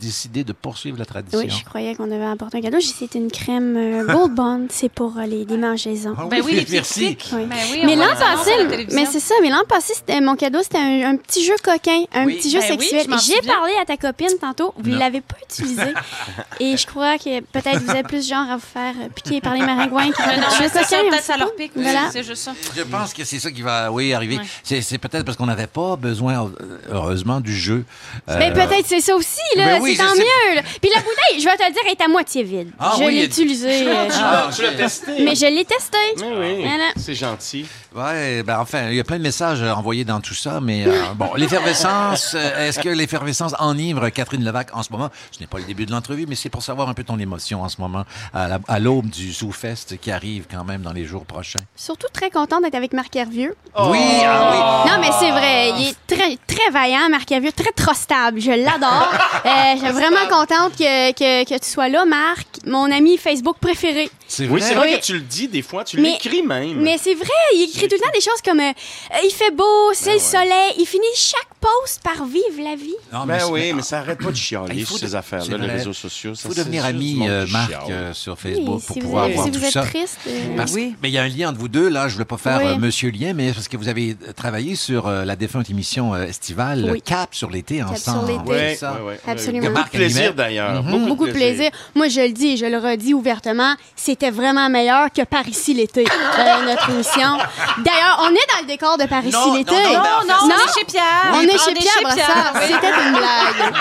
décidé 0.00 0.44
de 0.44 0.52
poursuivre 0.52 0.98
la 0.98 1.04
tradition. 1.04 1.38
Oui, 1.38 1.48
je 1.50 1.64
croyais 1.64 1.94
qu'on 1.94 2.06
devait 2.06 2.24
apporter 2.24 2.58
un 2.58 2.60
cadeau. 2.60 2.78
J'ai- 2.80 2.88
C'est 2.98 3.14
une 3.14 3.30
crème 3.30 3.76
euh, 3.76 4.04
Gold 4.12 4.34
Bond. 4.34 4.66
C'est 4.70 4.90
pour 4.90 5.16
euh, 5.18 5.24
les 5.24 5.44
démangeaisons. 5.44 6.14
Ah 6.18 6.24
Ben 6.30 6.42
oui, 6.44 6.52
les 6.54 6.66
merci. 6.70 7.16
Oui. 7.32 7.44
Ben 7.46 7.56
oui, 7.72 7.82
mais 7.84 7.96
l'an 7.96 8.06
passé, 8.18 8.50
mais 8.92 9.06
c'est 9.06 9.20
ça, 9.20 9.34
mais 9.42 9.48
l'an 9.50 9.62
passé, 9.68 9.94
c'était 9.94 10.20
mon 10.20 10.36
cadeau, 10.36 10.58
c'était 10.62 10.78
un, 10.78 11.10
un 11.12 11.16
petit 11.16 11.44
jeu 11.44 11.54
coquin, 11.62 12.04
un 12.14 12.26
Oui. 12.26 12.36
petit 12.36 12.50
jeu 12.50 12.60
Ben 12.60 12.76
oui, 12.78 12.86
sexuel. 12.86 13.06
J'ai 13.24 13.46
parlé 13.46 13.72
à 13.80 13.84
ta 13.84 13.96
copine 13.96 14.28
tantôt, 14.40 14.74
vous 14.76 14.88
Non. 14.90 14.94
ne 14.96 15.00
l'avez 15.00 15.20
pas 15.20 15.36
utilisé. 15.48 15.94
Et 16.60 16.76
je 16.76 16.86
crois 16.86 17.16
que 17.18 17.40
peut-être 17.40 17.82
vous 17.82 17.92
êtes 17.92 18.06
plus 18.08 18.28
genre 18.28 18.48
à 18.50 18.56
vous 18.56 18.62
faire 18.66 18.94
euh, 19.00 19.08
piquer 19.14 19.40
par 19.40 19.54
les 19.54 19.60
maringouins 19.64 20.10
que 20.10 20.22
Mais 20.26 20.36
non, 20.36 20.48
jeu 20.60 20.68
ça, 20.72 20.82
coquin. 20.82 20.98
on 21.06 21.10
peut-être 21.10 21.24
ça 21.24 21.36
leur 21.36 21.48
pas. 21.50 21.56
pique. 21.56 21.72
Voilà. 21.74 22.10
C'est 22.12 22.22
juste 22.22 22.42
ça. 22.42 22.52
Je 22.76 22.82
pense 22.82 23.14
que 23.14 23.24
c'est 23.24 23.38
ça 23.38 23.50
qui 23.50 23.62
va, 23.62 23.90
oui, 23.90 24.12
arriver. 24.12 24.36
Ouais. 24.38 24.44
C'est, 24.82 24.98
peut-être 24.98 25.24
parce 25.24 25.36
qu'on 25.36 25.46
n'avait 25.46 25.66
pas 25.66 25.96
besoin, 25.96 26.44
euh, 26.60 26.78
heureusement, 26.90 27.40
du 27.40 27.56
jeu. 27.56 27.84
Mais 28.28 28.52
peut-être 28.52 28.86
c'est 28.86 29.00
ça 29.00 29.14
aussi, 29.16 29.38
là. 29.56 29.69
Ben 29.74 29.82
oui, 29.82 29.96
c'est 29.96 30.02
tant 30.04 30.14
sais. 30.14 30.20
mieux. 30.20 30.54
là. 30.56 30.62
Puis 30.80 30.90
la 30.94 31.00
bouteille, 31.00 31.40
je 31.40 31.44
vais 31.44 31.56
te 31.56 31.62
le 31.64 31.72
dire, 31.72 31.82
elle 31.86 31.92
est 31.92 32.02
à 32.02 32.08
moitié 32.08 32.42
vide. 32.42 32.70
Ah 32.78 32.94
je 32.98 33.04
oui, 33.04 33.14
l'ai 33.16 33.24
utilisée. 33.24 33.86
euh, 33.88 34.08
je- 34.08 34.14
Ah, 34.22 34.50
Tu 34.54 34.62
l'as 34.62 34.72
testé? 34.72 35.12
Mais 35.22 35.34
je 35.34 35.46
l'ai 35.46 35.64
testé. 35.64 35.98
Mais 36.18 36.32
oui, 36.38 36.62
Voilà. 36.62 36.84
c'est 36.96 37.14
gentil. 37.14 37.66
Ouais, 37.94 38.42
ben 38.44 38.58
enfin, 38.60 38.88
il 38.90 38.96
y 38.96 39.00
a 39.00 39.04
plein 39.04 39.18
de 39.18 39.22
messages 39.22 39.62
euh, 39.62 39.72
envoyés 39.72 40.04
dans 40.04 40.20
tout 40.20 40.34
ça, 40.34 40.60
mais 40.60 40.84
euh, 40.86 40.92
bon, 41.16 41.30
l'effervescence, 41.34 42.34
est-ce 42.34 42.78
que 42.78 42.88
l'effervescence 42.88 43.54
enivre 43.58 44.08
Catherine 44.10 44.44
Levac 44.44 44.68
en 44.76 44.82
ce 44.82 44.92
moment? 44.92 45.10
Ce 45.32 45.40
n'est 45.40 45.46
pas 45.46 45.58
le 45.58 45.64
début 45.64 45.86
de 45.86 45.92
l'entrevue, 45.92 46.26
mais 46.28 46.34
c'est 46.36 46.48
pour 46.50 46.62
savoir 46.62 46.88
un 46.88 46.94
peu 46.94 47.04
ton 47.04 47.18
émotion 47.18 47.62
en 47.62 47.68
ce 47.68 47.80
moment, 47.80 48.04
à, 48.32 48.48
la- 48.48 48.58
à 48.68 48.78
l'aube 48.78 49.08
du 49.08 49.32
ZooFest 49.32 49.98
qui 50.00 50.10
arrive 50.12 50.44
quand 50.50 50.64
même 50.64 50.82
dans 50.82 50.92
les 50.92 51.04
jours 51.04 51.24
prochains. 51.26 51.60
Surtout 51.76 52.06
très 52.12 52.30
contente 52.30 52.62
d'être 52.62 52.74
avec 52.76 52.92
Marc 52.92 53.14
Hervieux. 53.16 53.54
Oui, 53.78 53.98
ah 54.24 54.84
Non, 54.86 54.94
mais 55.00 55.10
c'est 55.18 55.30
vrai. 55.30 55.70
Il 55.78 55.88
est 55.88 55.96
très, 56.06 56.36
très 56.46 56.70
vaillant, 56.70 57.08
Marc 57.10 57.30
Hervieux, 57.32 57.52
très 57.52 57.72
trustable. 57.72 58.40
Je 58.40 58.50
l'adore. 58.52 59.10
Euh, 59.46 59.48
je 59.76 59.84
suis 59.84 59.92
vraiment 59.92 60.26
contente 60.28 60.76
que, 60.76 61.12
que, 61.12 61.44
que 61.44 61.58
tu 61.58 61.68
sois 61.68 61.88
là, 61.88 62.04
Marc, 62.04 62.46
mon 62.66 62.90
ami 62.90 63.16
Facebook 63.16 63.56
préféré. 63.60 64.10
Oui. 64.30 64.36
C'est 64.36 64.42
Oui, 64.44 64.60
vrai. 64.60 64.68
c'est 64.68 64.74
vrai 64.74 64.88
Oui. 64.94 65.00
que 65.00 65.04
tu 65.04 65.12
le 65.14 65.20
dis 65.20 65.48
des 65.48 65.62
fois, 65.62 65.84
tu 65.84 66.00
Mais- 66.00 66.12
l'écris 66.12 66.42
même. 66.42 66.80
Mais 66.80 66.96
c'est 66.98 67.14
vrai, 67.14 67.28
il 67.54 67.64
écrit 67.64 67.88
tout 67.88 67.96
le 67.96 68.00
temps 68.00 68.10
des 68.14 68.20
choses 68.20 68.40
comme 68.44 68.60
euh, 68.60 68.70
Euh, 68.70 69.16
Il 69.24 69.30
fait 69.32 69.50
beau, 69.54 69.64
c'est 69.92 70.14
le 70.14 70.18
soleil. 70.20 70.74
Il 70.78 70.86
finit 70.86 71.02
chaque 71.14 71.48
post 71.60 72.00
par 72.02 72.24
vivre 72.24 72.62
la 72.62 72.74
vie. 72.76 72.94
Non, 73.12 73.26
mais 73.26 73.34
Ben 73.34 73.40
c'est- 73.40 73.50
oui, 73.52 73.72
mais 73.74 73.82
ça 73.82 73.98
arrête 73.98 74.18
pas 74.22 74.30
de 74.30 74.36
chialer 74.36 74.74
Il 74.76 74.86
faut 74.86 74.96
sur 74.96 75.06
ces 75.06 75.12
de- 75.12 75.16
affaires-là, 75.18 75.46
c'est 75.50 75.58
les 75.58 75.66
réseaux 75.72 75.92
sociaux. 75.92 76.32
Il 76.34 76.40
faut 76.40 76.52
c'est 76.52 76.58
devenir 76.58 76.84
ami, 76.84 77.28
euh, 77.28 77.46
Marc, 77.50 77.72
euh, 77.90 78.12
sur 78.14 78.38
Facebook 78.38 78.76
Oui, 78.76 78.82
pour 78.86 78.94
si 78.94 79.00
vous, 79.00 79.06
pouvoir 79.06 79.26
êtes, 79.26 79.34
voir 79.34 79.46
si 79.46 79.52
tout 79.52 79.58
vous 79.58 79.64
êtes 79.66 79.72
ça. 79.72 79.82
triste. 79.82 80.18
euh, 80.26 80.56
Parce- 80.56 80.72
Oui. 80.72 80.94
Mais 81.02 81.08
il 81.10 81.12
y 81.12 81.18
a 81.18 81.22
un 81.22 81.28
lien 81.28 81.50
entre 81.50 81.58
vous 81.58 81.68
deux, 81.68 81.88
là. 81.88 82.02
Je 82.08 82.12
ne 82.12 82.12
voulais 82.14 82.24
pas 82.24 82.38
faire 82.38 82.60
Oui. 82.62 82.68
euh, 82.72 82.76
Monsieur 82.78 83.10
Lien, 83.10 83.32
mais 83.34 83.52
parce 83.52 83.68
que 83.68 83.76
vous 83.76 83.88
avez 83.88 84.16
travaillé 84.36 84.74
sur 84.76 85.06
euh, 85.06 85.24
la 85.24 85.36
défunte 85.36 85.68
émission 85.70 86.14
euh, 86.14 86.24
estivale 86.26 86.88
Oui. 86.90 87.02
Cap 87.02 87.34
sur 87.34 87.50
l'été 87.50 87.78
Cap 87.78 87.96
sur 87.98 88.12
ensemble. 88.14 88.32
l'été. 88.48 88.76
C'est. 88.76 88.86
Absolument. 89.30 89.60
Beaucoup 89.66 89.68
de 89.74 89.78
Marc 89.80 89.92
plaisir 89.92 90.34
d'ailleurs. 90.34 90.82
Beaucoup 90.82 91.26
de 91.26 91.32
plaisir. 91.32 91.70
Moi, 91.94 92.08
je 92.08 92.20
le 92.20 92.30
dis 92.32 92.50
et 92.50 92.56
je 92.56 92.66
le 92.66 92.78
redis 92.78 93.12
ouvertement, 93.14 93.74
c'était 94.20 94.30
vraiment 94.32 94.68
meilleur 94.68 95.08
que 95.10 95.22
Par 95.22 95.46
ici 95.48 95.72
l'été, 95.74 96.04
euh, 96.04 96.62
notre 96.66 96.90
émission. 96.90 97.38
D'ailleurs, 97.78 98.20
on 98.22 98.28
est 98.30 98.46
dans 98.52 98.60
le 98.60 98.66
décor 98.66 98.98
de 98.98 99.04
Par 99.06 99.24
ici 99.24 99.32
Non, 99.36 99.54
l'été. 99.54 99.72
non, 99.72 99.80
non, 99.80 99.94
Non, 99.94 100.00
non, 100.28 100.34
on 100.44 100.48
est 100.50 100.78
chez 100.78 100.84
Pierre. 100.84 101.32
On 101.32 101.40
est 101.40 101.58
chez 101.58 101.72
Pierre 101.74 101.94
Brassard. 102.02 102.52
oui. 102.56 102.60
C'était 102.66 102.88
une 102.88 103.12
blague. 103.12 103.74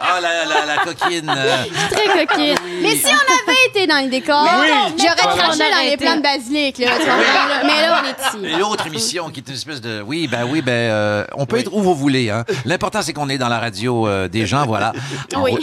Ah, 0.00 0.20
la, 0.20 0.44
la, 0.44 0.66
la 0.66 0.76
coquine. 0.84 1.32
euh, 1.34 1.64
Très 1.90 2.26
coquine. 2.26 2.56
Mais 2.82 2.96
si 2.96 3.06
on 3.06 3.50
avait 3.50 3.58
été 3.68 3.86
dans 3.86 4.02
le 4.04 4.10
décor. 4.10 4.46
Oui. 4.60 4.68
J'aurais 4.98 5.36
craché 5.38 5.58
dans 5.70 5.90
les 5.90 5.96
plants 5.96 6.16
de 6.16 6.22
basilic, 6.22 6.78
là. 6.78 6.86
Mais 7.64 7.82
là, 7.88 8.02
on 8.02 8.06
est 8.06 8.46
ici. 8.48 8.54
Et 8.54 8.58
l'autre 8.58 8.86
émission 8.86 9.30
qui 9.30 9.40
est 9.40 9.48
une 9.48 9.54
espèce 9.54 9.80
de. 9.80 10.02
Oui, 10.02 10.28
ben 10.30 10.44
oui, 10.50 10.60
ben 10.60 10.72
euh, 10.72 11.24
on 11.34 11.46
peut 11.46 11.58
être 11.58 11.72
où 11.72 11.80
vous 11.80 11.94
voulez. 11.94 12.28
Hein. 12.30 12.44
L'important, 12.66 13.00
c'est 13.02 13.12
qu'on 13.12 13.28
est 13.28 13.38
dans 13.38 13.48
la 13.48 13.58
radio 13.60 14.06
euh, 14.06 14.28
des 14.28 14.44
gens, 14.46 14.66
voilà. 14.66 14.92
Oui. 15.36 15.56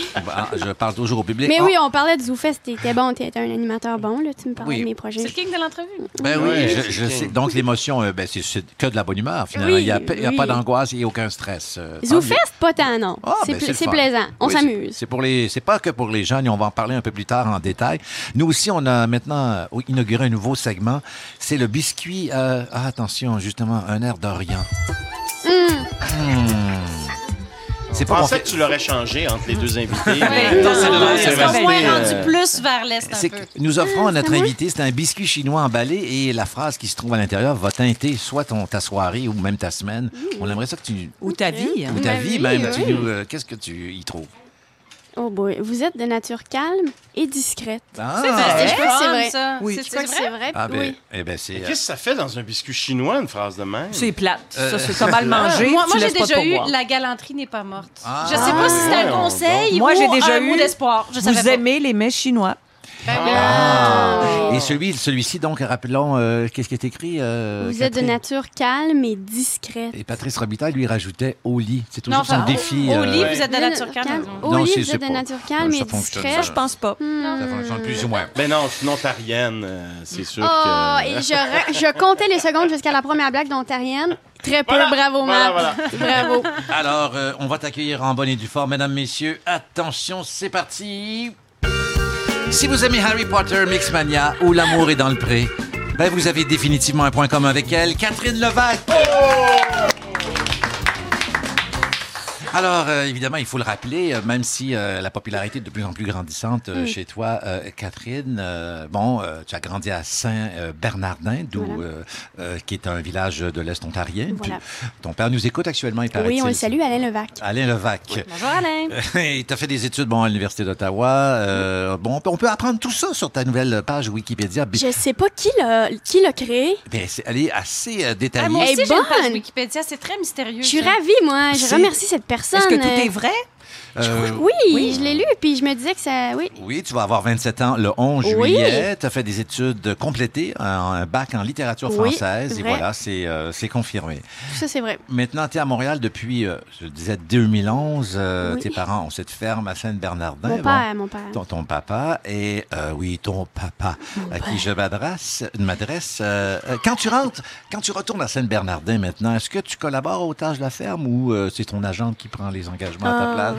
je 0.55 0.71
parle 0.71 0.93
toujours 0.95 1.19
au 1.19 1.23
public. 1.23 1.47
Mais 1.49 1.57
Ah, 1.59 1.63
oui, 1.63 1.75
on 1.81 1.89
parlait 1.91 2.17
de 2.17 2.23
ZooFest. 2.23 2.61
T'étais 2.63 2.93
bon, 2.93 3.13
t'étais 3.13 3.39
un 3.39 3.43
animateur 3.43 3.98
bon, 3.99 4.19
là. 4.19 4.31
Tu 4.41 4.49
me 4.49 4.53
parlais 4.55 4.75
Oui. 4.75 4.79
de 4.81 4.85
mes 4.85 4.95
projets. 4.95 5.19
C'est 5.19 5.27
le 5.27 5.33
king 5.33 5.47
de 5.53 5.59
l'entrevue. 5.59 5.87
Ben 6.23 6.39
oui, 6.41 6.69
je, 6.89 7.05
sais. 7.07 7.27
Donc, 7.27 7.53
l'émotion, 7.53 8.01
euh, 8.01 8.11
ben, 8.11 8.27
c'est- 8.27 8.41
c'est 8.43 8.63
que 8.77 8.87
de 8.87 8.95
la 8.95 9.03
bonne 9.03 9.17
humeur, 9.17 9.47
finalement. 9.47 9.73
Oui, 9.75 9.81
il 9.81 9.85
n'y 9.85 9.91
a, 9.91 9.99
il 10.15 10.23
y 10.23 10.25
a 10.25 10.29
oui. 10.29 10.35
pas 10.37 10.45
d'angoisse, 10.45 10.93
a 10.93 11.05
aucun 11.05 11.29
stress. 11.29 11.75
euh, 11.77 11.99
ZooFest, 12.05 12.53
pas 12.59 12.73
tant, 12.73 12.97
non. 12.99 13.17
Ah, 13.23 13.35
c'est 13.45 13.51
ben, 13.53 13.57
pla- 13.59 13.67
le 13.67 13.73
c'est 13.73 13.85
fun. 13.85 13.91
plaisant. 13.91 14.17
On 14.39 14.47
Oui, 14.47 14.53
c'est- 14.53 14.59
s'amuse. 14.59 14.95
C'est 14.95 15.05
pour 15.05 15.21
les, 15.21 15.49
c'est 15.49 15.61
pas 15.61 15.79
que 15.79 15.89
pour 15.89 16.09
les 16.09 16.23
jeunes. 16.23 16.45
et 16.45 16.49
On 16.49 16.57
va 16.57 16.65
en 16.67 16.71
parler 16.71 16.95
un 16.95 17.01
peu 17.01 17.11
plus 17.11 17.25
tard 17.25 17.47
en 17.47 17.59
détail. 17.59 17.99
Nous 18.35 18.45
aussi, 18.47 18.71
on 18.71 18.85
a 18.85 19.05
maintenant 19.07 19.51
euh, 19.73 19.81
inauguré 19.87 20.25
un 20.25 20.29
nouveau 20.29 20.55
segment. 20.55 21.01
C'est 21.39 21.57
le 21.57 21.67
biscuit. 21.67 22.29
euh, 22.33 22.63
ah, 22.71 22.87
attention, 22.87 23.39
justement, 23.39 23.81
un 23.87 24.01
air 24.01 24.17
d'Orient. 24.17 24.63
Hmm. 25.45 27.08
C'est 27.91 28.05
Je 28.05 28.09
pas 28.13 28.21
pensais 28.21 28.39
que 28.39 28.47
tu 28.47 28.55
l'aurais 28.57 28.79
changé 28.79 29.27
entre 29.27 29.43
les 29.47 29.55
deux 29.55 29.77
invités. 29.77 29.95
Oui, 30.07 30.19
mais- 30.19 30.61
non, 30.61 30.69
c'est 30.73 30.87
euh, 31.37 31.45
rendu 31.47 32.23
plus 32.23 32.61
vers 32.61 32.85
l'est 32.85 33.11
un 33.11 33.15
C'est 33.15 33.29
peu. 33.29 33.37
que 33.39 33.43
nous 33.59 33.77
offrons 33.79 34.07
à 34.07 34.11
notre 34.11 34.33
invité, 34.33 34.69
c'est 34.69 34.81
un 34.81 34.91
biscuit 34.91 35.27
chinois 35.27 35.61
emballé 35.63 35.95
et 35.97 36.33
la 36.33 36.45
phrase 36.45 36.77
qui 36.77 36.87
se 36.87 36.95
trouve 36.95 37.13
à 37.13 37.17
l'intérieur 37.17 37.55
va 37.55 37.71
teinter 37.71 38.15
soit 38.15 38.45
ton, 38.45 38.65
ta 38.67 38.79
soirée 38.79 39.27
ou 39.27 39.33
même 39.33 39.57
ta 39.57 39.69
semaine. 39.71 40.09
On 40.39 40.49
aimerait 40.49 40.67
ça 40.67 40.77
que 40.77 40.83
tu... 40.83 41.09
Ou 41.19 41.33
ta 41.33 41.51
vie. 41.51 41.85
hein. 41.85 41.91
Ou 41.95 41.99
ta 41.99 42.13
Ma 42.13 42.19
vie, 42.19 42.29
vie, 42.37 42.39
même. 42.39 42.61
euh, 43.05 43.25
Qu'est-ce 43.27 43.45
que 43.45 43.55
tu 43.55 43.91
y 43.93 44.03
trouves? 44.05 44.27
Oh 45.21 45.29
boy. 45.29 45.57
Vous 45.59 45.83
êtes 45.83 45.97
de 45.97 46.05
nature 46.05 46.43
calme 46.45 46.87
et 47.13 47.27
discrète. 47.27 47.83
Ah, 47.97 48.21
C'est 48.21 48.27
Je 48.29 48.33
vrai, 48.33 48.73
crois 48.73 48.85
que 48.85 49.03
c'est 49.03 49.07
vrai. 49.09 49.29
ça. 49.29 49.57
Oui. 49.61 49.75
C'est- 49.75 49.83
Je 49.83 49.89
crois 49.89 50.01
c'est 50.01 50.07
que 50.07 50.13
c'est 50.23 50.29
vrai? 50.29 50.51
Ah, 50.55 50.67
ben, 50.69 50.79
oui. 50.79 50.95
eh 51.11 51.23
ben, 51.23 51.37
c'est... 51.37 51.55
Euh, 51.55 51.59
Qu'est-ce 51.59 51.69
que 51.81 51.85
ça 51.87 51.97
fait 51.97 52.15
dans 52.15 52.39
un 52.39 52.41
biscuit 52.41 52.73
chinois, 52.73 53.19
une 53.19 53.27
phrase 53.27 53.57
de 53.57 53.65
même? 53.65 53.89
C'est 53.91 54.13
plate. 54.13 54.39
Euh, 54.57 54.71
Ça, 54.71 54.79
c'est 54.79 54.93
t'as 54.93 55.07
mal 55.11 55.25
mangé. 55.25 55.67
Moi, 55.67 55.85
moi 55.87 55.97
j'ai 55.99 56.07
pas 56.13 56.25
déjà 56.25 56.41
eu. 56.41 56.57
La 56.71 56.85
galanterie 56.85 57.33
n'est 57.33 57.47
pas 57.47 57.63
morte. 57.63 57.89
Ah. 58.05 58.25
je 58.31 58.35
sais 58.37 58.51
pas 58.51 58.69
si 58.69 58.75
c'est 58.89 58.95
un 58.95 59.11
conseil 59.11 59.77
Moi, 59.77 59.91
ou 59.91 59.97
j'ai 59.97 60.07
déjà 60.07 60.35
un 60.35 60.39
eu. 60.41 60.47
mot 60.51 60.55
d'espoir. 60.55 61.07
Je 61.13 61.19
savais 61.19 61.37
Vous 61.37 61.43
pas. 61.47 61.53
aimez 61.53 61.79
les 61.79 61.91
mets 61.93 62.11
chinois? 62.11 62.55
Ah. 63.07 64.49
Et 64.53 64.59
celui, 64.59 64.93
celui-ci, 64.93 65.39
donc, 65.39 65.59
rappelons, 65.59 66.17
euh, 66.17 66.47
qu'est-ce 66.53 66.67
qui 66.69 66.73
est 66.75 66.83
écrit? 66.83 67.17
euh, 67.19 67.65
Vous 67.71 67.83
êtes 67.83 67.93
de 67.93 67.99
Catherine? 67.99 68.07
nature 68.07 68.43
calme 68.55 69.03
et 69.05 69.15
discrète. 69.15 69.91
Et 69.93 70.03
Patrice 70.03 70.37
Robitaille, 70.37 70.73
lui, 70.73 70.87
rajoutait 70.87 71.37
au 71.43 71.59
lit. 71.59 71.83
C'est 71.89 72.01
toujours 72.01 72.17
Non, 72.17 72.21
enfin, 72.21 72.39
son 72.45 72.51
défi. 72.51 72.87
Au 72.89 72.93
euh, 72.93 73.05
lit, 73.05 73.21
ouais. 73.21 73.35
vous 73.35 73.41
êtes 73.41 73.51
de 73.51 73.57
nature 73.57 73.91
calme. 73.91 74.25
Au 74.41 74.51
Non, 74.51 74.63
lit, 74.63 74.71
c'est- 74.71 74.79
vous 74.81 74.85
c'est 74.87 74.95
êtes 74.95 75.01
de 75.01 75.07
pas- 75.07 75.13
nature 75.13 75.37
calme 75.47 75.71
ça 75.71 75.77
et 75.77 75.79
fonctionne, 75.87 76.23
discrète. 76.23 76.45
Je 76.45 76.51
pense 76.51 76.75
pas. 76.75 76.97
Ça 76.99 77.47
fonctionne 77.47 77.81
plus 77.83 78.03
ou 78.03 78.07
moins. 78.07 78.25
Ben 78.35 78.49
non, 78.49 78.67
sinon 78.69 78.95
Tarienne, 78.97 79.61
euh, 79.63 79.87
c'est 80.03 80.23
sûr 80.25 80.43
Oh, 80.45 80.63
que... 80.99 81.07
et 81.07 81.21
je, 81.21 81.33
ra- 81.33 81.71
je 81.71 81.97
comptais 81.99 82.27
les 82.27 82.39
secondes 82.39 82.69
jusqu'à 82.69 82.91
la 82.91 83.01
première 83.01 83.31
blague 83.31 83.47
d'Ontarienne. 83.49 84.17
Très 84.43 84.63
peu, 84.63 84.73
Voilà, 84.73 84.89
bravo, 84.89 85.25
voilà, 85.25 85.51
Matt. 85.77 85.95
Bravo. 85.99 86.43
Alors, 86.73 87.11
euh, 87.15 87.33
on 87.39 87.47
va 87.47 87.57
t'accueillir 87.57 88.01
en 88.03 88.13
bonne 88.13 88.29
et 88.29 88.37
due 88.37 88.47
forme, 88.47 88.69
mesdames, 88.71 88.93
messieurs. 88.93 89.37
Attention, 89.45 90.23
c'est 90.23 90.49
parti. 90.49 91.33
Si 92.51 92.67
vous 92.67 92.83
aimez 92.83 92.99
Harry 92.99 93.25
Potter, 93.25 93.65
Mixmania 93.67 94.35
ou 94.41 94.53
L'amour 94.53 94.89
est 94.89 94.95
dans 94.95 95.09
le 95.09 95.15
pré, 95.15 95.47
ben 95.97 96.09
vous 96.09 96.27
avez 96.27 96.45
définitivement 96.45 97.03
un 97.03 97.11
point 97.11 97.27
commun 97.27 97.49
avec 97.49 97.71
elle, 97.71 97.95
Catherine 97.95 98.39
Levac. 98.39 98.79
Alors, 102.53 102.85
euh, 102.89 103.05
évidemment, 103.05 103.37
il 103.37 103.45
faut 103.45 103.59
le 103.59 103.63
rappeler, 103.63 104.13
euh, 104.13 104.21
même 104.25 104.43
si 104.43 104.73
euh, 104.73 105.01
la 105.01 105.11
popularité 105.11 105.59
est 105.59 105.61
de 105.61 105.69
plus 105.69 105.83
en 105.83 105.93
plus 105.93 106.05
grandissante 106.05 106.67
euh, 106.69 106.83
Mm. 106.83 106.87
chez 106.87 107.05
toi, 107.05 107.39
euh, 107.43 107.59
Catherine, 107.75 108.37
euh, 108.39 108.87
bon, 108.89 109.21
euh, 109.21 109.41
tu 109.45 109.53
as 109.55 109.59
grandi 109.59 109.91
à 109.91 110.03
Saint-Bernardin, 110.03 111.43
d'où, 111.49 111.63
Voilà. 111.63 111.83
euh, 111.83 112.03
euh, 112.39 112.57
qui 112.65 112.73
est 112.73 112.87
un 112.87 113.01
village 113.01 113.39
de 113.39 113.61
l'Est 113.61 113.85
ontarien. 113.85 114.29
Voilà. 114.35 114.55
Tu- 114.57 114.87
ton 115.03 115.13
père 115.13 115.29
nous 115.29 115.45
écoute 115.45 115.67
actuellement, 115.67 116.01
il 116.01 116.09
paraît 116.09 116.27
Oui, 116.27 116.41
on 116.41 116.47
le 116.47 116.53
salue, 116.53 116.81
Alain 116.81 116.97
Levac. 117.07 117.29
Alain 117.41 117.67
Levac. 117.67 118.25
Bonjour, 118.27 118.47
Alain. 118.49 118.87
tu 119.47 119.53
as 119.53 119.57
fait 119.57 119.67
des 119.67 119.85
études 119.85 120.05
bon, 120.07 120.23
à 120.23 120.27
l'Université 120.27 120.63
d'Ottawa. 120.63 121.07
Euh, 121.09 121.97
bon, 121.97 122.15
on 122.15 122.21
peut- 122.21 122.29
on 122.31 122.37
peut 122.37 122.49
apprendre 122.49 122.79
tout 122.79 122.91
ça 122.91 123.13
sur 123.13 123.29
ta 123.31 123.43
nouvelle 123.43 123.83
page 123.85 124.09
Wikipédia. 124.09 124.65
Je 124.73 124.91
sais 124.91 125.13
pas 125.13 125.27
qui 125.35 125.49
l'a 125.59 125.89
qui 126.03 126.21
l'a 126.21 126.33
créé. 126.33 126.75
ben, 126.91 127.01
c'est- 127.07 127.23
elle 127.27 127.37
est 127.37 127.51
assez 127.51 128.03
euh, 128.03 128.09
Ah, 128.11 128.15
détaillée. 128.15 128.49
moi 128.49 128.63
Elle 128.65 128.71
aussi, 128.73 128.81
est 128.81 128.85
j'ai 128.85 128.93
une 128.95 129.03
page 129.05 129.21
bonne. 129.23 129.33
Wikipédia. 129.33 129.81
C'est 129.85 129.97
très 129.99 130.17
mystérieux. 130.17 130.61
Je 130.63 130.67
suis 130.67 130.81
ravie, 130.81 131.11
moi. 131.23 131.53
Je 131.53 131.75
remercie 131.75 132.05
cette 132.07 132.23
personne. 132.23 132.38
Est-ce 132.39 132.67
que 132.67 132.75
tout 132.75 132.87
Euh, 132.87 133.05
est 133.05 133.09
vrai? 133.09 133.31
Euh, 133.97 134.31
Oui, 134.39 134.93
je 134.95 135.01
l'ai 135.03 135.13
lu, 135.15 135.23
puis 135.41 135.55
je 135.55 135.63
me 135.63 135.73
disais 135.73 135.93
que 135.93 135.99
ça. 135.99 136.31
Oui. 136.37 136.49
Oui, 136.61 136.83
tu 136.83 136.93
vas 136.93 137.03
avoir 137.03 137.21
27 137.21 137.61
ans 137.61 137.75
le 137.77 137.91
11 137.97 138.25
Oui. 138.25 138.31
juillet. 138.53 138.95
Tu 138.99 139.05
as 139.05 139.09
fait 139.09 139.23
des 139.23 139.39
études 139.39 139.95
complétées, 139.95 140.53
un, 140.59 140.65
un 140.65 141.05
bac 141.05 141.33
en 141.33 141.41
littérature 141.41 141.89
Oui, 141.91 142.09
française. 142.11 142.59
Et 142.59 142.63
voilà, 142.63 142.93
c'est 142.93 143.25
euh, 143.27 143.51
c'est 143.51 143.67
confirmé. 143.67 144.17
Tout 144.17 144.55
ça, 144.59 144.67
c'est 144.67 144.81
vrai. 144.81 144.99
Maintenant, 145.09 145.47
tu 145.47 145.57
es 145.57 145.59
à 145.61 145.65
Montréal 145.65 145.99
depuis, 145.99 146.45
euh, 146.45 146.57
je 146.81 146.87
disais, 146.87 147.17
2011. 147.17 148.15
Euh, 148.15 148.53
Oui. 148.55 148.61
Tes 148.61 148.69
parents 148.69 149.05
ont 149.05 149.09
cette 149.09 149.29
ferme 149.31 149.67
à 149.67 149.75
Sainte-Bernardin. 149.75 150.49
Mon 150.49 150.57
Bon, 150.57 150.63
père, 150.63 150.95
mon 150.95 151.07
père. 151.07 151.19
Ton, 151.33 151.45
ton 151.45 151.63
papa 151.63 152.19
et 152.25 152.65
euh, 152.73 152.91
oui 152.95 153.19
ton 153.21 153.45
papa 153.53 153.95
à 154.31 154.39
qui 154.39 154.57
je 154.57 154.71
m'adresse 154.71 155.43
m'adresse 155.57 156.21
quand 156.83 156.95
tu 156.95 157.09
rentres 157.09 157.41
quand 157.71 157.81
tu 157.81 157.91
retournes 157.91 158.21
à 158.21 158.27
Saint-Bernardin 158.27 158.97
maintenant 158.97 159.35
est-ce 159.35 159.49
que 159.49 159.59
tu 159.59 159.77
collabores 159.77 160.27
aux 160.27 160.33
tâches 160.33 160.57
de 160.57 160.63
la 160.63 160.69
ferme 160.69 161.05
ou 161.07 161.33
euh, 161.33 161.49
c'est 161.53 161.65
ton 161.65 161.83
agent 161.83 162.13
qui 162.13 162.27
prend 162.27 162.49
les 162.49 162.67
engagements 162.69 163.07
à 163.15 163.25
ta 163.25 163.33
place? 163.33 163.58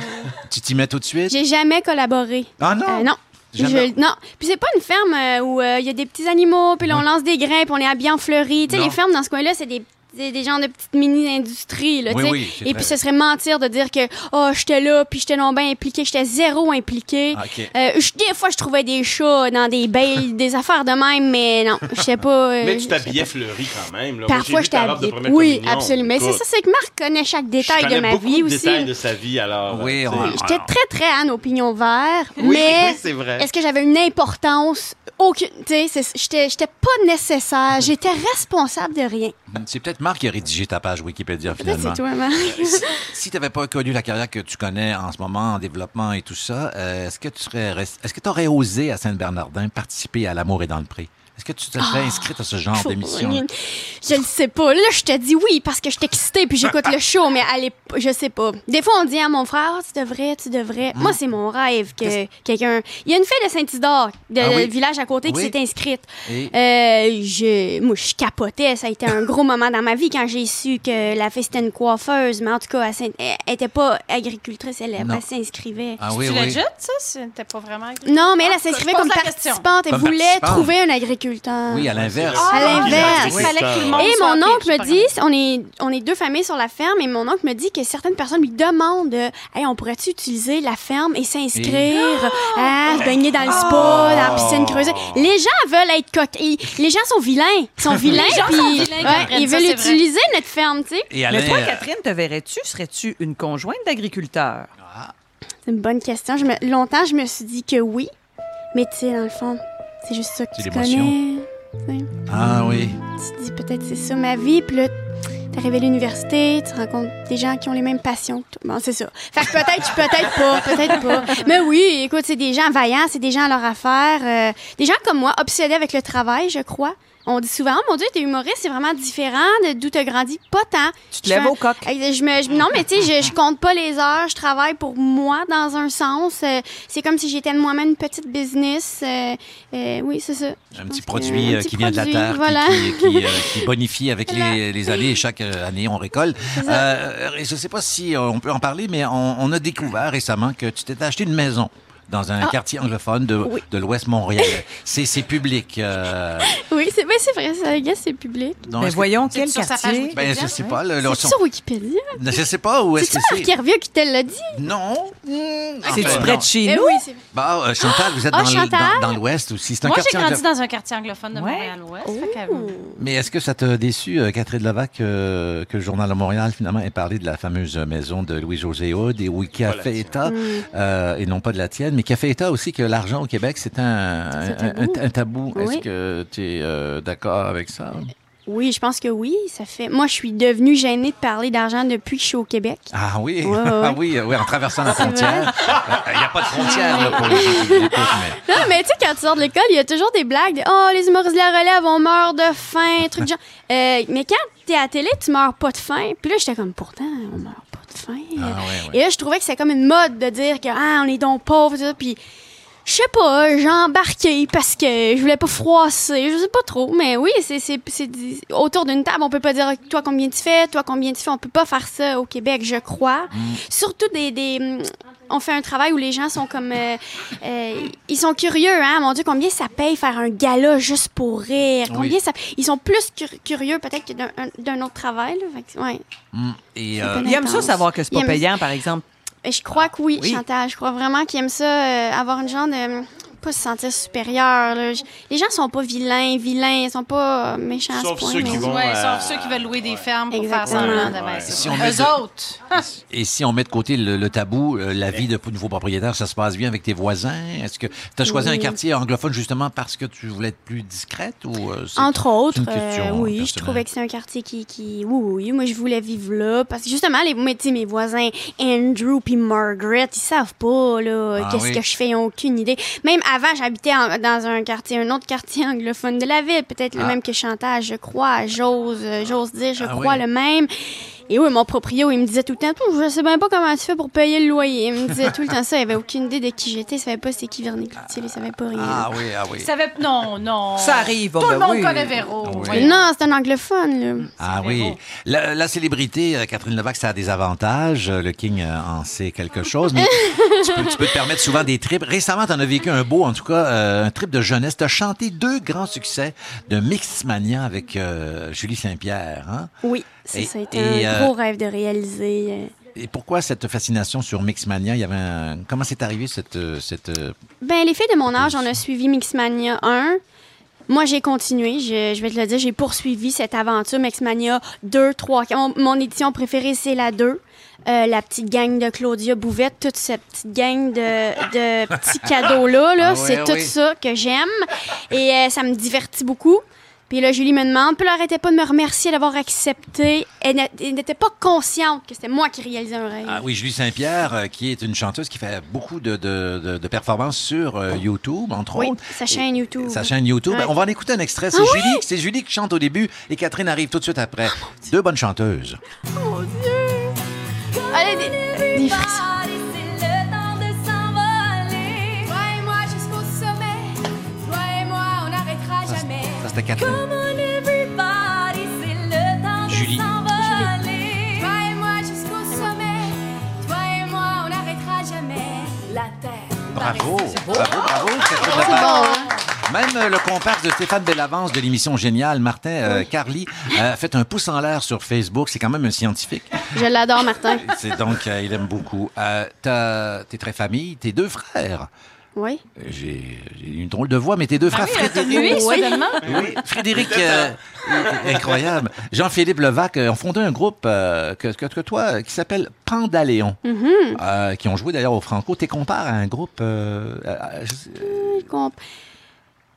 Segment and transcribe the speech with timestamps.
[0.51, 1.30] Tu t'y mets tout de suite?
[1.30, 2.46] J'ai jamais collaboré.
[2.61, 2.84] ah non?
[2.88, 3.14] Euh, non.
[3.53, 3.88] Jamais?
[3.88, 4.14] Je- non.
[4.38, 6.86] Puis c'est pas une ferme euh, où euh, il y a des petits animaux, puis
[6.88, 8.68] là, on lance des grains, puis on est habillé en fleuris.
[8.68, 9.82] Tu sais, les fermes dans ce coin-là, c'est des
[10.14, 12.02] des, des genres de petites mini-industries.
[12.02, 12.30] Là, Oui, tu sais.
[12.32, 14.00] oui, Et puis ce serait mentir de dire que
[14.32, 17.34] oh, j'étais là, puis j'étais non bien impliqué, j'étais zéro impliqué.
[17.36, 17.44] Ah.
[17.76, 21.64] Euh, des fois, je trouvais des chats dans des bales, des affaires de même, mais
[21.64, 22.50] non, je sais pas.
[22.52, 24.20] euh, Mais tu t'habillais fleuri quand même.
[24.20, 24.26] Là.
[24.26, 25.12] Parfois, je t'habillais.
[25.30, 25.72] Oui, communion.
[25.72, 26.08] absolument.
[26.08, 28.56] Mais c'est ça, c'est que Marc connaît chaque détail de ma vie de aussi.
[28.58, 29.78] détails de sa vie, alors.
[29.82, 30.04] Oui.
[30.40, 33.38] J'étais très, très Anne opinion vert, Oui, mais oui, c'est vrai.
[33.42, 34.94] est-ce que j'avais une importance?
[35.21, 35.49] Aucune.
[35.66, 36.03] Tu sais,
[36.49, 37.79] j'étais pas nécessaire.
[37.81, 39.31] J'étais responsable de rien.
[39.66, 42.33] c'est peut-être Marc qui a rédigé ta page Wikipédia finalement c'est toi, Marc.
[43.12, 46.12] si tu n'avais pas connu la carrière que tu connais en ce moment en développement
[46.14, 49.68] et tout ça, euh, est-ce que tu serais est-ce que tu aurais osé à Saint-Bernardin
[49.68, 51.11] participer à L'amour est dans le pré?
[51.41, 53.30] Est-ce que tu te serais inscrite à ce genre d'émission?
[54.07, 54.74] Je le sais pas.
[54.74, 57.41] Là, je te dis oui parce que je suis excitée puis j'écoute le show, mais
[57.55, 58.53] allez, je sais pas.
[58.68, 60.93] Des fois, on dit à mon frère, Ah, tu devrais, tu devrais.
[60.97, 62.82] Moi, c'est mon rêve que quelqu'un.
[63.07, 64.66] Il y a une fille de Saint-Isidore, de Ah oui?
[64.68, 66.03] village à côté, qui s'est inscrite.
[66.30, 68.76] Et- Euh, je, moi, je capotais.
[68.76, 71.45] Ça a été un gros moment dans ma vie quand j'ai su que la fille,
[71.45, 72.43] c'était une coiffeuse.
[72.43, 75.97] Mais en tout cas, elle, s'in- elle était pas agricultrice, elle, elle s'inscrivait.
[76.01, 76.41] Ah oui, tu oui.
[76.45, 76.93] legit, ça?
[77.01, 77.86] C'était pas vraiment...
[78.07, 79.53] Non, mais elle, Ah, elle s'inscrivait comme la question.
[79.55, 80.51] participante et Comme voulait participante.
[80.51, 81.30] trouver un agriculteur.
[81.76, 82.39] Oui, à l'inverse.
[82.53, 83.26] Ah, À l'inverse.
[83.26, 85.91] Il fallait que tout le monde Et soit mon oncle me dit, on est, on
[85.91, 88.51] est deux familles sur la ferme, et mon oncle me dit que certaines personnes lui
[88.51, 93.53] demandent euh, Hey, on pourrait-tu utiliser la ferme et s'inscrire à se baigner dans le
[93.53, 94.93] spa, dans la piscine creusée?
[95.16, 96.59] Les gens veulent être coquilles.
[96.78, 97.45] Les gens sont vilains.
[97.78, 100.83] Ils sont vilains, gens puis sont vilains, ouais, Catherine, ils ça, veulent utiliser notre ferme,
[100.85, 101.03] tu sais.
[101.11, 102.61] Et Mais toi, euh, Catherine, te verrais-tu?
[102.64, 104.66] Serais-tu une conjointe d'agriculteur?
[105.64, 106.37] C'est une bonne question.
[106.39, 108.09] Je me- longtemps, je me suis dit que oui.
[108.74, 109.59] Mais tu sais, dans le fond,
[110.09, 111.36] c'est juste ça que tu connais.
[112.32, 112.90] Ah oui.
[113.18, 114.88] Tu te dis peut-être c'est ça ma vie, puis là,
[115.53, 118.74] T'arrives à l'université, tu rencontres des gens qui ont les mêmes passions que toi.
[118.74, 119.07] Bon, c'est ça.
[119.32, 121.24] Fait que peut-être, peut-être pas, peut-être pas.
[121.48, 124.20] Mais oui, écoute, c'est des gens vaillants, c'est des gens à leur affaire.
[124.22, 126.94] euh, des gens comme moi, obsédés avec le travail, je crois.
[127.33, 130.39] On dit souvent, Oh, mon Dieu, t'es humoriste, c'est vraiment différent de d'où t'as grandi.
[130.51, 130.91] Pas tant.
[131.12, 131.76] Tu te lèves au coq.
[131.87, 134.74] Je, me, je- non, mais tu sais, je, je compte pas les heures, je travaille
[134.74, 136.41] pour moi dans un sens.
[136.43, 139.01] Euh, c'est comme si j'étais moi-même une petite business.
[139.03, 139.37] Euh,
[139.74, 140.47] euh, oui, c'est ça.
[140.78, 142.66] Un petit produit un petit qui vient de la terre, qui- voilà.
[142.68, 146.37] qui, qui, euh, qui bonifie avec les, les années et chaque année on récolte.
[146.68, 149.59] Euh, et je ne sais pas si on peut en parler, mais on, on a
[149.59, 151.70] découvert récemment que tu t'étais acheté une maison
[152.11, 152.48] dans un Ah.
[152.50, 153.38] quartier anglophone de,
[153.70, 154.44] de l'Ouest Montréal.
[154.84, 155.78] C'est c'est public.
[155.78, 156.38] euh,
[156.72, 158.54] Oui, c'est ben, c'est vrai, ça, gars, c'est public.
[158.68, 160.12] donc, est-ce que- quel sur sa page quartier?
[160.16, 160.82] Ben, je sais pas.
[160.84, 162.00] le- le- C'est sur Wikipédia.
[162.20, 163.52] Je sais pas où est-ce que Marc c'est?
[163.52, 164.34] Hervieux qui te l'a dit?
[164.58, 164.94] Non.
[165.24, 166.38] C'est-tu Enfin, près non.
[166.38, 166.82] de chez Eh nous?
[166.86, 168.42] oui, c'est Bah, euh, Chantal, vous êtes Ah,
[169.00, 169.74] dans, l'Ouest aussi.
[169.76, 172.06] C'est un Moi, j'ai grandi dans un quartier anglophone de Montréal-Ouest.
[172.08, 172.46] euh,
[173.00, 176.52] Mais est-ce que ça t'a déçu, euh, Catherine Levac, euh, que le Journal de Montréal,
[176.56, 179.96] finalement, ait parlé de la fameuse maison de Louis-José Hood et oui, qui a fait
[179.98, 180.30] état,
[180.74, 183.22] euh, et non pas de la tienne, mais qui a fait état aussi que l'argent
[183.22, 185.53] au Québec, c'est un, un, tabou.
[185.55, 185.61] un-.
[185.61, 187.92] Est-ce que tu es d'accord avec ça?
[188.46, 189.36] Oui, je pense que oui.
[189.48, 189.90] Ça fait.
[189.90, 192.78] Moi, je suis devenue gênée de parler d'argent depuis que je suis au Québec.
[192.90, 193.44] Ah oui?
[193.44, 193.70] Ouais, ouais, ouais.
[193.84, 195.53] Ah oui, euh, oui, en traversant la frontière.
[196.07, 197.90] Il n'y a pas de frontière là, pour les gens qui l'écoutent,
[198.48, 198.55] mais...
[198.55, 200.57] Non, mais tu sais, quand tu sors de l'école, il y a toujours des blagues
[200.57, 203.38] de Oh, les humoristes de la relève, on meurt de faim, truc genre.
[203.70, 204.34] Euh, mais quand
[204.64, 206.12] t'es à la télé, tu meurs pas de faim.
[206.20, 208.20] Puis là, j'étais comme Pourtant, on meurt de faim.
[208.38, 208.99] Ah, ouais, ouais.
[208.99, 211.18] Et là, je trouvais que c'est comme une mode de dire que ah, on est
[211.18, 211.43] donc
[211.76, 211.95] ça.
[211.95, 212.16] Puis.
[212.82, 216.93] Je sais pas, j'ai embarqué parce que je voulais pas froisser, je sais pas trop,
[216.93, 217.78] mais oui, c'est
[218.53, 221.30] autour d'une table, on peut pas dire toi combien tu fais, toi combien tu fais,
[221.30, 223.28] on peut pas faire ça au Québec, je crois.
[223.68, 224.78] Surtout des, des
[225.31, 226.97] on fait un travail où les gens sont comme euh,
[227.45, 227.74] euh,
[228.09, 231.87] ils sont curieux hein, mon dieu, combien ça paye faire un gala juste pour rire,
[231.91, 231.97] Oui.
[231.97, 235.61] combien ça ils sont plus cur- curieux peut-être que d'un un- d'un autre travail là.
[235.72, 236.01] Que, ouais.
[236.33, 236.51] Mm.
[236.76, 239.03] Et, C'est euh, pas Il aime ça savoir que c'est pas aime- payant, par exemple.
[239.45, 240.33] et je crois que oui, Oui.
[240.33, 240.68] Chantal.
[240.68, 243.03] Je crois vraiment qu'ils aiment ça, euh, avoir une genre de.
[243.41, 244.74] Pas se sentir supérieur.
[244.74, 244.93] là.
[245.30, 247.95] Les gens sont pas vilains, vilains, ils sont pas euh, méchants.
[247.95, 249.97] à ce Sauf point, ceux qui vont, Ouais, euh, sauf ceux qui veulent louer des
[249.97, 250.80] fermes pour Exactement.
[250.82, 251.41] faire semblant Ouais.
[251.41, 251.74] Si bon.
[251.74, 252.45] on met Eux de- autres.
[253.12, 256.14] Et si on met de côté le, le tabou, euh, la vie de nouveau propriétaire,
[256.14, 257.32] ça se passe bien avec tes voisins?
[257.62, 260.82] Est-ce que tu as choisi un quartier anglophone justement parce que tu voulais être plus
[260.82, 261.55] discrète ou
[261.97, 265.05] Entre autres, euh, oui, je trouvais que c'est un quartier qui, qui.
[265.07, 266.64] Oui, oui, moi, je voulais vivre là.
[266.64, 268.28] Parce que justement, les, mais, mes voisins,
[268.61, 271.72] Andrew puis Margaret, ils savent pas, là, Ah qu'est-ce oui.
[271.74, 272.76] que je fais, ils ont aucune idée.
[273.05, 277.03] Même avant, j'habitais dans un quartier, un autre quartier anglophone de la ville, peut-être le
[277.03, 277.07] Ah.
[277.07, 278.47] même que Chantal, je crois.
[278.47, 280.20] J'ose, j'ose dire, je Ah crois oui.
[280.20, 280.66] le même.
[281.33, 283.70] Et oui, mon proprio, il me disait tout le temps, je sais même pas comment
[283.76, 284.89] tu fais pour payer le loyer.
[284.89, 286.99] Il me disait tout le temps ça, il avait aucune idée de qui j'étais, il
[286.99, 288.78] savait pas c'est qui Vernet Cloutier, il savait pas rien.
[288.83, 289.59] Ah oui, ah oui.
[289.61, 290.76] il savait- Non, non.
[290.76, 291.83] Ça arrive, Tout ben le monde oui.
[291.83, 292.49] connaît Véro.
[292.49, 292.62] Oui.
[292.64, 292.89] Voyons.
[292.89, 294.24] Non, c'est un anglophone, là.
[294.41, 294.93] Ah oui.
[295.24, 298.11] La, la célébrité, euh, Catherine Levac, ça a des avantages.
[298.11, 299.93] Euh, Le King euh, en sait quelque chose.
[299.95, 300.05] Mais
[300.64, 302.03] tu, peux, tu peux te permettre souvent des trips.
[302.03, 304.76] Récemment, tu en as vécu un beau, en tout cas, euh, un trip de jeunesse.
[304.76, 306.35] Tu as chanté deux grands succès
[306.68, 309.47] de Mixmania avec euh, Julie Saint-Pierre.
[309.49, 309.68] Hein?
[309.85, 312.47] Oui, ça, Et- ça a été et, un euh, gros rêve de réaliser.
[312.51, 312.66] euh.
[312.97, 314.95] Et pourquoi cette fascination sur Mixmania?
[314.97, 315.59] Il y avait un...
[315.68, 316.57] Comment c'est arrivé cette...
[316.57, 320.16] euh, cette euh, Ben, les filles de mon âge, on a suivi Mixmania 1.
[320.89, 325.14] Moi, j'ai continué, je, je vais te le dire, j'ai poursuivi cette aventure Mixmania 2,
[325.14, 325.57] 3, 4.
[325.59, 327.41] Mon, mon édition préférée, c'est la 2.
[327.89, 332.95] Euh, la petite gang de Claudia Bouvette, toute cette petite gang de, de petits cadeaux-là,
[332.97, 334.49] là, Ah ouais, c'est tout ça que j'aime.
[335.12, 336.59] Et euh, ça me divertit beaucoup.
[337.11, 340.26] Puis là, Julie me demande, puis elle arrêtait pas de me remercier d'avoir accepté.
[340.40, 343.26] Elle n'était pas consciente que c'était moi qui réalisais un rêve.
[343.28, 346.78] Ah oui, Julie Saint-Pierre, euh, qui est une chanteuse qui fait beaucoup de, de, de-
[346.78, 349.02] de performances sur euh, YouTube, entre Oui, autres.
[349.12, 349.88] sa chaîne YouTube.
[349.88, 350.54] Sa chaîne YouTube.
[350.54, 350.64] Ouais.
[350.68, 351.50] On va en écouter un extrait.
[351.50, 351.76] C'est Ah?
[351.76, 354.48] Julie, c'est Julie qui chante au début et Catherine arrive tout de suite après.
[354.92, 355.76] Deux bonnes chanteuses.
[356.14, 357.82] Mon Dieu!
[357.92, 359.24] Allez, des, des frissons.
[375.08, 375.34] Jamais.
[375.94, 376.32] La terre.
[376.74, 378.08] Bravo, bravo, bravo.
[378.28, 379.02] C'est hein?
[379.72, 383.46] Même euh, le comparse de Stéphane Bellavance de l'émission Géniale, Martin euh, Carly,
[383.78, 385.48] a fait un pouce en l'air sur Facebook.
[385.48, 386.42] C'est quand même un scientifique.
[386.76, 387.58] Je l'adore, Martin.
[387.78, 389.11] C'est donc, euh, il aime beaucoup.
[389.16, 391.86] Euh, t'as- T'es très famille, tes deux frères.
[392.37, 392.61] Oui.
[392.89, 395.61] J'ai j'ai une drôle de voix, mais tes deux Ah frères oui, elle t'a Frédéric.
[395.61, 396.07] soudainement.
[396.28, 397.51] Oui, Frédéric, euh,
[398.33, 398.91] incroyable.
[399.12, 403.57] Jean-Philippe Levac euh, ont fondé un groupe euh, que, que, que toi qui s'appelle Pandaléon,
[403.64, 403.91] Mhm.
[404.20, 405.55] euh, qui ont joué d'ailleurs au Franco.
[405.57, 406.62] T'es comparé à un groupe.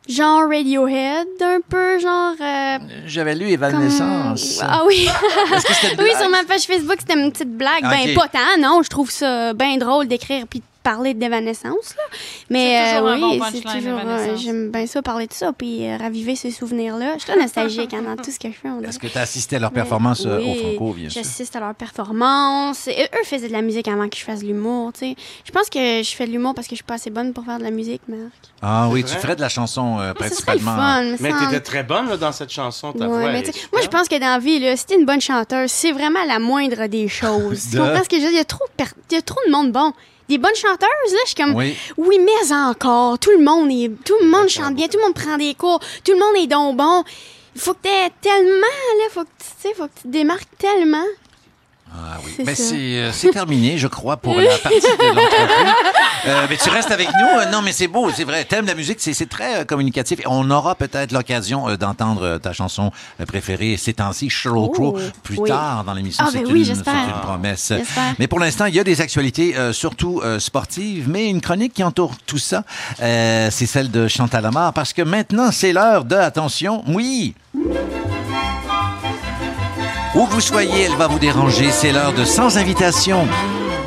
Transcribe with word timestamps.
Genre 0.08 0.42
Radiohead, 0.50 1.28
un 1.42 1.60
peu, 1.68 1.98
genre. 1.98 2.34
euh, 2.42 2.78
J'avais 3.06 3.36
lu 3.36 3.50
Evanescence. 3.50 4.58
comme- 4.60 4.68
Ah 4.70 4.84
oui. 4.86 5.08
Que 5.98 6.04
oui, 6.04 6.10
sur 6.20 6.30
ma 6.30 6.44
page 6.44 6.64
Facebook, 6.64 6.98
c'était 7.00 7.18
une 7.20 7.32
petite 7.32 7.56
blague. 7.58 7.86
Ok. 7.86 7.90
Ben, 7.90 8.14
pas 8.14 8.28
tant, 8.28 8.60
non. 8.62 8.84
Je 8.84 8.90
trouve 8.90 9.10
ça 9.10 9.54
bien 9.54 9.78
drôle 9.78 10.08
d'écrire 10.10 10.46
puis 10.50 10.60
de 10.60 10.66
parler 10.84 11.14
d'évanescence, 11.14 11.96
là. 11.98 12.04
Mais 12.50 12.98
euh, 12.98 13.02
bon 13.18 13.32
oui, 13.32 13.40
c'est 13.52 13.62
toujours. 13.62 13.98
euh, 13.98 14.02
Evanescence. 14.02 14.42
J'aime 14.44 14.70
bien 14.72 14.86
ça, 14.86 15.02
parler 15.02 15.28
de 15.28 15.34
ça, 15.34 15.54
puis 15.54 15.86
euh, 15.90 15.98
raviver 15.98 16.36
ces 16.36 16.52
souvenirs-là. 16.52 17.14
Je 17.16 17.20
suis 17.24 17.32
très 17.32 17.42
nostalgique 17.42 17.94
hein, 17.94 18.02
dans 18.06 18.22
tout 18.22 18.32
ce 18.32 18.38
que 18.40 18.50
je 18.50 18.54
fais. 18.54 18.68
Est-ce 18.88 19.00
que 19.00 19.08
tu 19.08 19.18
as 19.18 19.22
assisté 19.22 19.56
à 19.56 19.60
leur 19.60 19.72
performance 19.72 20.26
euh, 20.26 20.40
au 20.40 20.42
Oui, 20.52 20.58
Franco, 20.78 20.94
bien 20.94 21.10
sûr? 21.10 21.24
J'assiste 21.24 21.56
à 21.56 21.60
leur 21.62 21.74
performance. 21.76 22.88
Et 22.88 23.04
eux 23.04 23.24
faisaient 23.26 23.48
de 23.48 23.54
la 23.54 23.62
musique 23.62 23.88
avant 23.88 24.08
que 24.10 24.18
je 24.18 24.24
fasse 24.24 24.42
de 24.42 24.48
l'humour, 24.48 24.92
tu 24.94 25.00
sais. 25.00 25.16
Je 25.46 25.52
pense 25.52 25.70
que 25.70 26.04
je 26.04 26.16
fais 26.16 26.28
de 26.28 26.32
l'humour 26.32 26.54
parce 26.54 26.68
que 26.68 26.72
je 26.72 26.78
suis 26.78 26.84
pas 26.84 26.96
assez 26.96 27.10
bonne 27.10 27.34
pour 27.34 27.46
faire 27.46 27.58
de 27.60 27.64
la 27.64 27.72
musique, 27.72 28.02
Marc. 28.08 28.22
Ah 28.62 28.88
oui, 28.92 29.04
tu 29.04 29.14
ferais 29.16 29.36
de 29.36 29.42
la 29.42 29.50
chanson 29.50 30.00
euh, 30.00 30.10
le 30.10 30.14
principalement. 30.14 30.76
fun, 30.76 31.04
Mais 31.20 31.32
semble. 31.32 31.46
t'étais 31.46 31.60
très 31.62 31.84
bonne 31.84 32.08
là, 32.10 32.18
dans 32.18 32.32
cette 32.32 32.52
chanson. 32.52 32.92
Ta 32.94 33.08
Ouais, 33.08 33.20
voix 33.22 33.32
mais 33.32 33.40
est 33.42 33.68
moi, 33.72 33.82
je 33.82 33.88
pense 33.88 34.08
que 34.08 34.16
dans 34.20 34.28
la 34.28 34.40
vie, 34.40 34.60
là, 34.60 34.76
si 34.76 34.86
t'es 34.86 34.96
une 34.96 35.06
bonne 35.06 35.22
chanteuse, 35.22 35.72
c'est 35.72 35.92
vraiment 35.92 36.24
la 36.28 36.40
moindre 36.40 36.88
des 36.88 37.08
choses. 37.08 37.68
tu 37.72 37.76
De- 37.78 37.82
comprends 37.82 38.04
ce 38.04 38.10
que 38.10 38.18
je 38.18 38.22
veux 38.22 38.30
dire? 38.30 38.32
Il 38.34 38.38
y 38.38 38.40
a 38.40 38.46
trop 38.46 38.66
de, 38.66 38.84
per- 38.84 38.92
il 39.12 39.16
y 39.16 39.18
a 39.18 39.22
trop 39.22 39.40
de 39.48 39.52
monde 39.52 39.72
bon. 39.72 39.92
Des 40.30 40.38
bonnes 40.38 40.56
chanteuses, 40.56 41.12
là, 41.12 41.20
je 41.24 41.28
suis 41.28 41.36
comme, 41.36 41.56
Oui. 41.56 41.76
oui, 41.98 42.20
mais 42.20 42.54
encore, 42.54 43.20
tout 43.20 43.32
le 43.32 43.44
monde 43.44 43.70
est, 43.72 43.92
tout 44.06 44.16
le 44.22 44.28
monde 44.28 44.48
chante 44.48 44.76
bien, 44.76 44.88
tout 44.88 44.98
le 44.98 45.04
monde 45.04 45.14
prend 45.16 45.38
des 45.38 45.54
cours, 45.54 45.80
tout 46.04 46.14
le 46.14 46.20
monde 46.20 46.36
est 46.38 46.48
donc 46.48 46.78
bon. 46.78 47.04
Il 47.56 47.62
faut 47.62 47.74
que 47.74 47.80
t'aies 47.84 48.12
tellement, 48.22 48.50
là, 48.98 49.04
faut 49.12 49.24
que 49.24 49.30
tu 49.38 49.46
tu 49.62 49.70
sais, 49.70 49.74
faut 49.76 49.84
que 49.86 49.96
tu 49.96 50.04
te 50.04 50.08
démarques 50.08 50.58
tellement. 50.58 51.06
Ah 51.96 52.18
oui. 52.26 52.46
C'est 52.56 52.74
euh, 52.76 53.12
c'est 53.12 53.30
terminé, 53.30 53.78
je 53.78 53.88
crois, 53.88 54.18
pour 54.18 54.36
la 54.36 54.58
partie 54.64 54.80
de 54.82 55.16
l'entrevue. 55.16 55.72
Euh, 56.26 56.48
mais 56.50 56.58
tu 56.58 56.70
restes 56.70 56.90
avec 56.92 57.08
nous. 57.10 57.40
Euh, 57.40 57.52
non, 57.52 57.62
mais 57.62 57.72
c'est 57.72 57.88
beau, 57.88 58.10
c'est 58.16 58.24
vrai. 58.24 58.46
T'aimes 58.46 58.66
la 58.66 58.74
musique, 58.74 58.98
c'est 59.00 59.14
c'est 59.14 59.28
très 59.30 59.66
communicatif. 59.66 60.20
Et 60.22 60.24
on 60.28 60.50
aura 60.50 60.74
peut-être 60.76 61.12
l'occasion 61.12 61.76
d'entendre 61.76 62.40
ta 62.40 62.52
chanson 62.52 62.92
préférée 63.28 63.78
ces 63.78 63.94
temps-ci, 63.94 64.30
Sheryl 64.30 64.70
Crow, 64.72 64.96
Oh, 64.98 65.00
plus 65.24 65.38
oui. 65.38 65.50
tard 65.50 65.84
dans 65.84 65.94
l'émission. 65.94 66.24
Ah, 66.28 66.30
c'est 66.32 66.40
ben 66.40 66.52
oui, 66.52 66.60
une, 66.60 66.66
j'espère. 66.66 66.94
c'est 66.94 67.12
une 67.16 67.22
promesse. 67.22 67.74
Mais 68.20 68.28
pour 68.28 68.40
l'instant, 68.40 68.66
il 68.66 68.74
y 68.76 68.80
a 68.80 68.84
des 68.84 69.00
actualités, 69.02 69.56
euh, 69.56 69.72
surtout 69.72 70.22
euh, 70.24 70.40
sportives, 70.40 71.08
mais 71.10 71.30
une 71.30 71.42
chronique 71.42 71.74
qui 71.74 71.84
entoure 71.84 72.14
tout 72.26 72.38
ça, 72.40 72.64
c'est 72.98 73.66
celle 73.68 73.92
de 73.92 74.08
Chantal 74.08 74.44
Lamar, 74.44 74.74
parce 74.74 74.94
que 74.94 75.02
maintenant, 75.04 75.52
c'est 75.52 75.74
l'heure 75.74 76.06
de, 76.06 76.16
attention, 76.16 76.84
oui, 76.88 77.34
où 80.16 80.26
que 80.26 80.34
vous 80.34 80.42
soyez, 80.42 80.84
elle 80.84 80.96
va 80.96 81.08
vous 81.08 81.20
déranger. 81.20 81.72
C'est 81.72 81.92
l'heure 81.92 82.14
de 82.14 82.24
Sans 82.24 82.58
invitation 82.58 83.26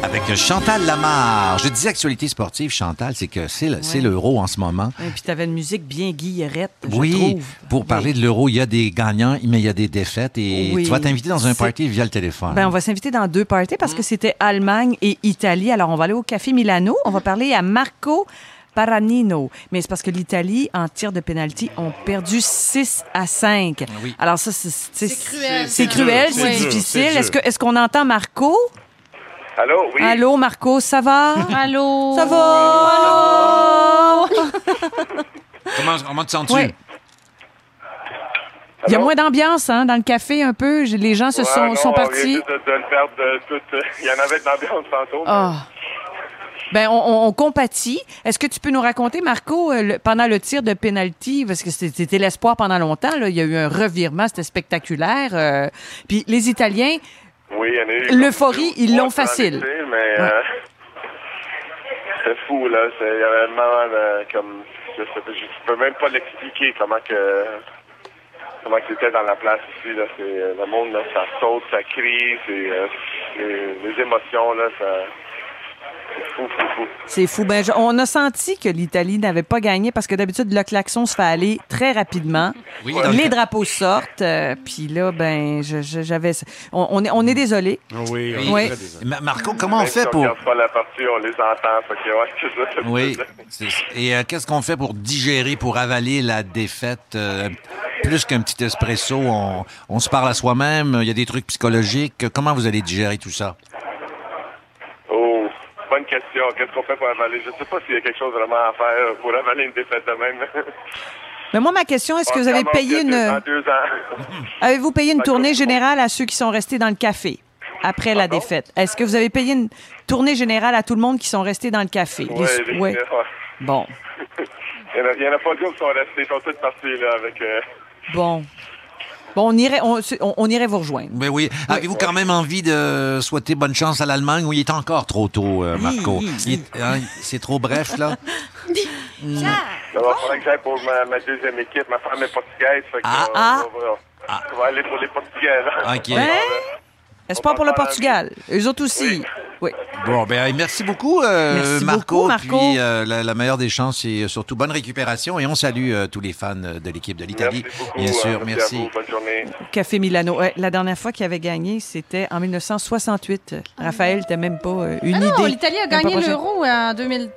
avec 0.03 0.35
Chantal 0.35 0.85
Lamar. 0.85 1.59
Je 1.59 1.69
dis 1.69 1.89
actualité 1.89 2.29
sportive, 2.29 2.71
Chantal, 2.71 3.15
c'est 3.17 3.27
que 3.29 3.49
c'est 3.49 3.69
le- 3.69 3.79
c'est 3.81 4.01
l'euro 4.01 4.39
en 4.41 4.47
ce 4.47 4.61
moment. 4.61 4.91
Et 5.05 5.09
puis, 5.11 5.23
tu 5.23 5.31
avais 5.31 5.45
une 5.45 5.53
musique 5.53 5.85
bien 5.85 6.11
guillerette, 6.11 6.73
Oui, 6.93 7.11
trouve. 7.13 7.45
pour 7.69 7.85
parler 7.87 8.13
de 8.13 8.21
l'euro, 8.21 8.49
il 8.49 8.55
y 8.57 8.61
a 8.61 8.67
des 8.67 8.91
gagnants, 8.91 9.39
mais 9.45 9.59
il 9.59 9.65
y 9.65 9.69
a 9.69 9.73
des 9.73 9.89
défaites. 9.89 10.37
Et 10.39 10.73
Oui. 10.75 10.85
tu 10.85 10.91
vas 10.91 11.01
t'inviter 11.01 11.29
dans 11.29 11.47
un 11.47 11.55
party 11.55 11.89
via 11.89 12.05
le 12.05 12.11
téléphone. 12.11 12.55
Ben, 12.55 12.67
on 12.67 12.71
va 12.71 12.81
s'inviter 12.81 13.11
dans 13.11 13.27
deux 13.29 13.45
parties 13.45 13.75
Mm. 13.75 13.79
parce 13.79 13.95
que 13.95 14.03
c'était 14.03 14.35
Allemagne 14.41 14.97
et 15.03 15.19
Italie. 15.23 15.71
Alors, 15.73 15.91
on 15.91 15.97
va 15.97 16.05
aller 16.05 16.13
au 16.13 16.23
Café 16.23 16.53
Milano. 16.53 16.97
On 17.05 17.11
va 17.11 17.21
parler 17.21 17.53
à 17.53 17.63
Marco 17.63 18.27
Paranino. 18.77 19.51
Mais 19.73 19.81
c'est 19.81 19.89
parce 19.89 20.03
que 20.03 20.11
l'Italie, 20.11 20.69
en 20.75 20.87
tir 20.89 21.11
de 21.11 21.21
pénalty, 21.21 21.71
ont 21.79 21.93
perdu 22.05 22.41
6 22.41 23.03
à 23.15 23.27
5. 23.27 23.85
Oui. 24.05 24.15
Alors, 24.19 24.39
ça, 24.39 24.53
c'est 24.53 24.69
c'est- 24.71 25.25
cruel, 25.29 25.69
C'est 25.69 25.87
cruel, 25.89 26.29
C'est 26.33 26.51
difficile. 26.69 27.17
Est-ce 27.17 27.31
que- 27.33 27.39
est-ce 27.39 27.59
qu'on 27.59 27.75
entend 27.75 28.05
Marco? 28.05 28.57
Allô, 29.59 29.87
oui. 29.95 30.03
Allô, 30.05 30.37
Marco, 30.37 30.81
ça 30.81 31.01
va? 31.01 31.35
Allô? 31.57 32.15
Ça 32.15 32.27
va? 32.27 34.27
Allô? 34.27 34.29
Comment, 35.77 35.97
comment 36.07 36.25
te 36.25 36.31
sens-tu? 36.31 36.55
Oui. 36.55 36.75
Il 38.89 38.93
y 38.93 38.95
a 38.95 38.99
moins 39.01 39.15
d'ambiance 39.15 39.69
hein, 39.69 39.85
dans 39.85 39.97
le 39.97 40.03
café 40.03 40.45
un 40.45 40.53
peu. 40.55 40.85
Les 40.85 41.15
gens 41.17 41.33
se 41.33 41.39
Ouais, 41.41 41.45
sont, 41.45 41.67
non, 41.69 41.75
sont 41.75 41.93
partis. 41.93 42.35
juste 42.35 42.47
de, 42.47 42.53
de 42.53 42.73
le 42.73 42.89
perdre 42.89 43.11
de 43.19 43.41
tout. 43.49 43.61
Il 44.01 44.07
y 44.07 44.11
en 44.11 44.23
avait 44.23 44.39
de 44.39 44.45
l'ambiance 44.45 44.85
tantôt. 44.91 45.25
mais- 45.25 45.27
Ah. 45.27 45.55
Ben, 46.73 46.89
on, 46.91 47.33
compatit. 47.33 48.01
Est-ce 48.25 48.39
que 48.39 48.47
tu 48.47 48.59
peux 48.61 48.71
nous 48.71 48.81
raconter, 48.81 49.21
Marco, 49.21 49.71
euh, 49.73 49.83
le- 49.83 49.99
pendant 49.99 50.27
le 50.27 50.41
tir 50.41 50.63
de 50.63 50.75
pénalty, 50.75 51.45
parce 51.47 51.63
que 51.63 51.71
c'était 51.71 52.19
l'espoir 52.19 52.57
pendant 52.57 52.79
longtemps, 52.79 53.17
là, 53.19 53.29
il 53.29 53.37
y 53.37 53.41
a 53.41 53.45
eu 53.45 53.57
un 53.57 53.69
revirement, 53.69 54.27
c'était 54.29 54.43
spectaculaire. 54.43 55.31
euh, 55.35 55.69
puis 56.09 56.25
les 56.27 56.49
Italiens, 56.49 56.97
Oui. 57.53 57.71
L'euphorie, 58.11 58.73
ils 58.77 58.97
l'ont 58.97 59.11
facile. 59.11 59.63
euh, 59.65 60.29
c'est 62.25 62.37
fou, 62.47 62.69
là. 62.69 62.89
Il 63.01 63.07
y 63.07 63.23
avait 63.23 63.47
de, 64.27 64.33
comme. 64.33 64.63
Je, 64.99 65.03
sais 65.05 65.21
pas, 65.21 65.31
je 65.33 65.67
peux 65.67 65.77
même 65.77 65.95
pas 65.95 66.09
l'expliquer 66.09 66.75
comment 66.79 66.97
que. 67.09 67.45
Comment 68.65 68.79
c'était 68.89 69.13
dans 69.13 69.23
la 69.23 69.37
place 69.37 69.61
ici, 69.79 69.95
là. 69.95 70.05
Le 70.19 70.67
monde, 70.67 70.93
là, 70.93 71.01
ça 71.15 71.25
saute, 71.39 71.63
ça 71.71 71.83
crie, 71.85 72.37
c'est, 72.47 72.71
les, 73.39 73.75
les 73.85 74.03
émotions, 74.03 74.55
là, 74.55 74.69
ça. 74.79 74.87
C'est 76.09 76.43
fou, 76.43 76.49
fou, 76.49 76.67
fou. 76.77 76.83
c'est 77.07 77.27
fou. 77.27 77.45
Ben, 77.45 77.65
on 77.77 77.99
a 77.99 78.07
senti 78.07 78.59
que 78.59 78.69
l'Italie 78.69 79.19
n'avait 79.19 79.43
pas 79.43 79.61
gagné 79.61 79.91
parce 79.93 80.07
que 80.07 80.15
d'habitude, 80.15 80.53
le 80.53 80.63
klaxon 80.63 81.07
se 81.07 81.15
fait 81.15 81.23
aller 81.23 81.59
très 81.69 81.93
rapidement. 81.93 82.53
Oui, 82.85 82.93
dans 82.95 83.11
le 83.11 83.17
les 83.17 83.29
drapeaux 83.29 83.65
sortent. 83.65 84.21
euh, 84.23 84.55
Puis 84.65 84.89
là, 84.89 85.13
ben, 85.13 85.63
je- 85.63 85.83
je- 85.83 86.03
j'avais. 86.03 86.33
On, 86.73 86.87
on 86.91 87.05
est, 87.05 87.11
on 87.11 87.27
est 87.27 87.35
désolé. 87.35 87.81
Oui, 88.11 88.35
on 88.37 88.41
est 88.43 88.51
Oui. 88.53 88.67
très 88.67 88.77
désolé. 88.77 89.05
Ma- 89.07 89.21
Marco, 89.21 89.55
comment 89.59 89.79
on 89.79 89.87
fait 89.87 90.01
si 90.03 90.07
on 90.09 90.11
pour... 90.11 90.21
regarde 90.23 90.45
pas 90.45 90.55
la 90.55 90.69
partie, 90.69 91.03
on 91.15 91.19
les 91.19 91.31
entend. 91.31 91.83
Fait 91.89 91.95
que, 92.05 92.11
ouais, 92.17 92.29
c'est 92.41 92.49
ça. 92.61 92.71
c'est 93.59 93.65
Oui. 93.65 93.77
Et 93.95 94.15
euh, 94.15 94.23
qu'est-ce 94.27 94.47
qu'on 94.47 94.63
fait 94.63 94.77
pour 94.77 94.93
digérer, 94.95 95.57
pour 95.57 95.79
avaler 95.79 96.23
la 96.23 96.43
défaite? 96.43 97.01
euh, 97.15 97.49
plus 98.03 98.25
qu'un 98.25 98.41
petit 98.43 98.63
espresso, 98.63 99.17
on, 99.17 99.65
on 99.89 99.99
se 100.01 100.09
parle 100.09 100.29
à 100.29 100.35
soi-même, 100.35 100.99
il 101.03 101.09
y 101.09 101.11
a 101.11 101.15
des 101.15 101.27
trucs 101.27 101.47
psychologiques. 101.47 102.27
Comment 102.33 102.53
vous 102.55 102.67
allez 102.67 102.83
digérer 102.83 103.17
tout 103.19 103.31
ça? 103.31 103.57
Oh, 105.11 105.46
bonne 105.91 106.05
question. 106.05 106.43
Qu'est-ce 106.57 106.73
qu'on 106.73 106.83
fait 106.83 106.97
pour 106.97 107.09
avaler? 107.09 107.41
Je 107.45 107.51
sais 107.51 107.65
pas 107.65 107.79
s'il 107.87 107.95
y 107.95 107.99
a 107.99 108.01
quelque 108.01 108.19
chose 108.19 108.33
vraiment 108.33 108.57
à 108.57 108.73
faire 108.73 109.15
pour 109.21 109.35
avaler 109.35 109.65
une 109.65 109.73
défaite 109.73 110.07
de 110.07 110.13
même. 110.13 110.39
Mais 111.53 111.61
moi, 111.61 111.73
ma 111.73 111.85
question, 111.85 112.19
est-ce 112.19 112.33
que 112.33 112.39
vous 112.41 112.49
avez 112.49 112.65
payé 112.65 113.03
une. 113.03 113.11
Dans 113.11 113.41
deux 113.45 113.61
ans. 113.61 114.17
Avez-vous 114.61 114.93
payé 114.93 115.13
une 115.13 115.23
tournée 115.23 115.55
générale 115.55 116.01
à 116.01 116.09
ceux 116.09 116.25
qui 116.25 116.35
sont 116.37 116.51
restés 116.51 116.79
dans 116.79 116.89
le 116.89 116.95
café 116.97 117.39
après 117.83 118.15
la 118.15 118.27
défaite? 118.29 118.73
Est-ce 118.77 118.97
que 118.97 119.05
vous 119.05 119.15
avez 119.15 119.31
payé 119.31 119.53
une 119.53 119.69
tournée 120.07 120.35
générale 120.35 120.75
à 120.75 120.83
tout 120.83 120.95
le 120.95 121.01
monde 121.01 121.19
qui 121.19 121.29
sont 121.29 121.43
restés 121.43 121.71
dans 121.71 121.81
le 121.83 121.89
café? 121.89 122.25
Les- 122.25 122.35
Ouais, 122.35 122.49
les- 122.67 122.79
ouais. 122.81 122.97
Bon. 123.61 123.87
Il 124.95 125.01
y 125.01 125.03
en 125.03 125.07
a, 125.09 125.13
il 125.13 125.23
y 125.25 125.29
en 125.29 125.33
a 125.33 125.39
pas 125.39 125.55
d'autres 125.57 125.73
qui 125.73 125.79
sont 125.79 125.87
restés. 125.89 126.11
Ils 126.23 126.27
sont 126.27 126.41
tous 126.41 126.55
partis, 126.55 126.97
là, 126.97 127.13
avec... 127.17 127.41
euh, 127.43 127.61
Bon. 128.15 128.43
Bon, 129.35 129.49
on 129.53 129.57
irait, 129.59 129.81
on, 129.83 129.99
on- 130.21 130.35
on 130.37 130.47
irait 130.49 130.67
vous 130.67 130.79
rejoindre. 130.79 131.11
Ben 131.13 131.29
oui. 131.29 131.51
Avez-vous 131.69 131.97
quand 131.97 132.13
même 132.13 132.31
envie 132.31 132.63
de 132.63 133.19
souhaiter 133.21 133.55
bonne 133.55 133.75
chance 133.75 134.01
à 134.01 134.07
l'Allemagne 134.07 134.45
ou 134.47 134.53
il 134.53 134.61
est 134.61 134.71
encore 134.71 135.05
trop 135.07 135.29
tôt, 135.29 135.63
euh, 135.65 135.77
Marco? 135.79 136.21
Oui, 136.21 136.63
hein, 136.81 137.01
C'est 137.21 137.39
trop 137.41 137.59
bref, 137.59 137.99
là? 137.99 138.17
Il 139.23 139.39
faudrait 139.93 140.39
que 140.39 140.45
j'aille 140.45 140.63
pour 140.63 140.79
ma, 140.85 141.05
ma 141.07 141.19
deuxième 141.21 141.59
équipe. 141.59 141.89
Ma 141.89 141.99
femme 141.99 142.23
est 142.23 142.33
portugaise. 142.33 142.85
Fait 142.93 142.99
que, 142.99 143.05
Ah, 143.05 143.25
euh, 143.25 143.33
ah. 143.35 143.63
on, 143.75 143.79
va, 143.79 144.41
on 144.55 144.59
va 144.59 144.65
aller 144.67 144.83
pour 144.83 144.99
les 144.99 145.09
Portugais, 145.09 145.63
là. 145.65 145.95
OK. 145.95 146.11
Hein? 146.11 146.29
Espoir 147.29 147.55
pour 147.55 147.65
le 147.65 147.73
Portugal? 147.75 148.31
Eux 148.53 148.67
autres 148.69 148.85
aussi. 148.85 149.23
Oui. 149.63 149.71
Bon, 150.05 150.25
ben 150.27 150.55
merci 150.55 150.85
beaucoup, 150.85 151.23
euh, 151.23 151.55
Merci 151.55 151.85
Marco. 151.85 152.01
beaucoup, 152.17 152.29
Marco. 152.29 152.59
Puis 152.59 152.79
euh, 152.79 153.07
la, 153.07 153.23
la 153.23 153.35
meilleure 153.35 153.57
des 153.57 153.71
chances 153.71 154.05
et 154.05 154.29
surtout 154.29 154.55
bonne 154.55 154.71
récupération. 154.71 155.41
Et 155.41 155.47
on 155.47 155.55
salue 155.55 155.93
euh, 155.93 156.07
tous 156.07 156.21
les 156.21 156.35
fans 156.35 156.55
de 156.55 156.91
l'équipe 156.91 157.17
de 157.17 157.25
l'Italie. 157.25 157.65
Bien 157.97 158.13
sûr, 158.13 158.41
euh, 158.41 158.45
merci. 158.45 158.77
à 158.77 158.79
vous. 158.81 158.91
Bonne 158.93 159.07
journée. 159.09 159.47
Café 159.73 159.99
Milano. 159.99 160.39
Ouais, 160.39 160.53
la 160.59 160.71
dernière 160.71 160.99
fois 160.99 161.11
qu'il 161.11 161.25
avait 161.25 161.41
gagné, 161.41 161.81
c'était 161.81 162.29
en 162.31 162.39
1968. 162.39 163.57
Raphaël, 163.79 164.25
t'as 164.29 164.37
même 164.37 164.59
pas 164.59 164.69
euh, 164.69 164.99
une 165.03 165.15
Ah 165.15 165.21
non, 165.21 165.39
idée. 165.39 165.49
l'Italie 165.49 165.79
a 165.83 165.87
gagné 165.87 166.21
l'euro 166.21 166.63
en 166.65 166.93
2000 166.95 167.31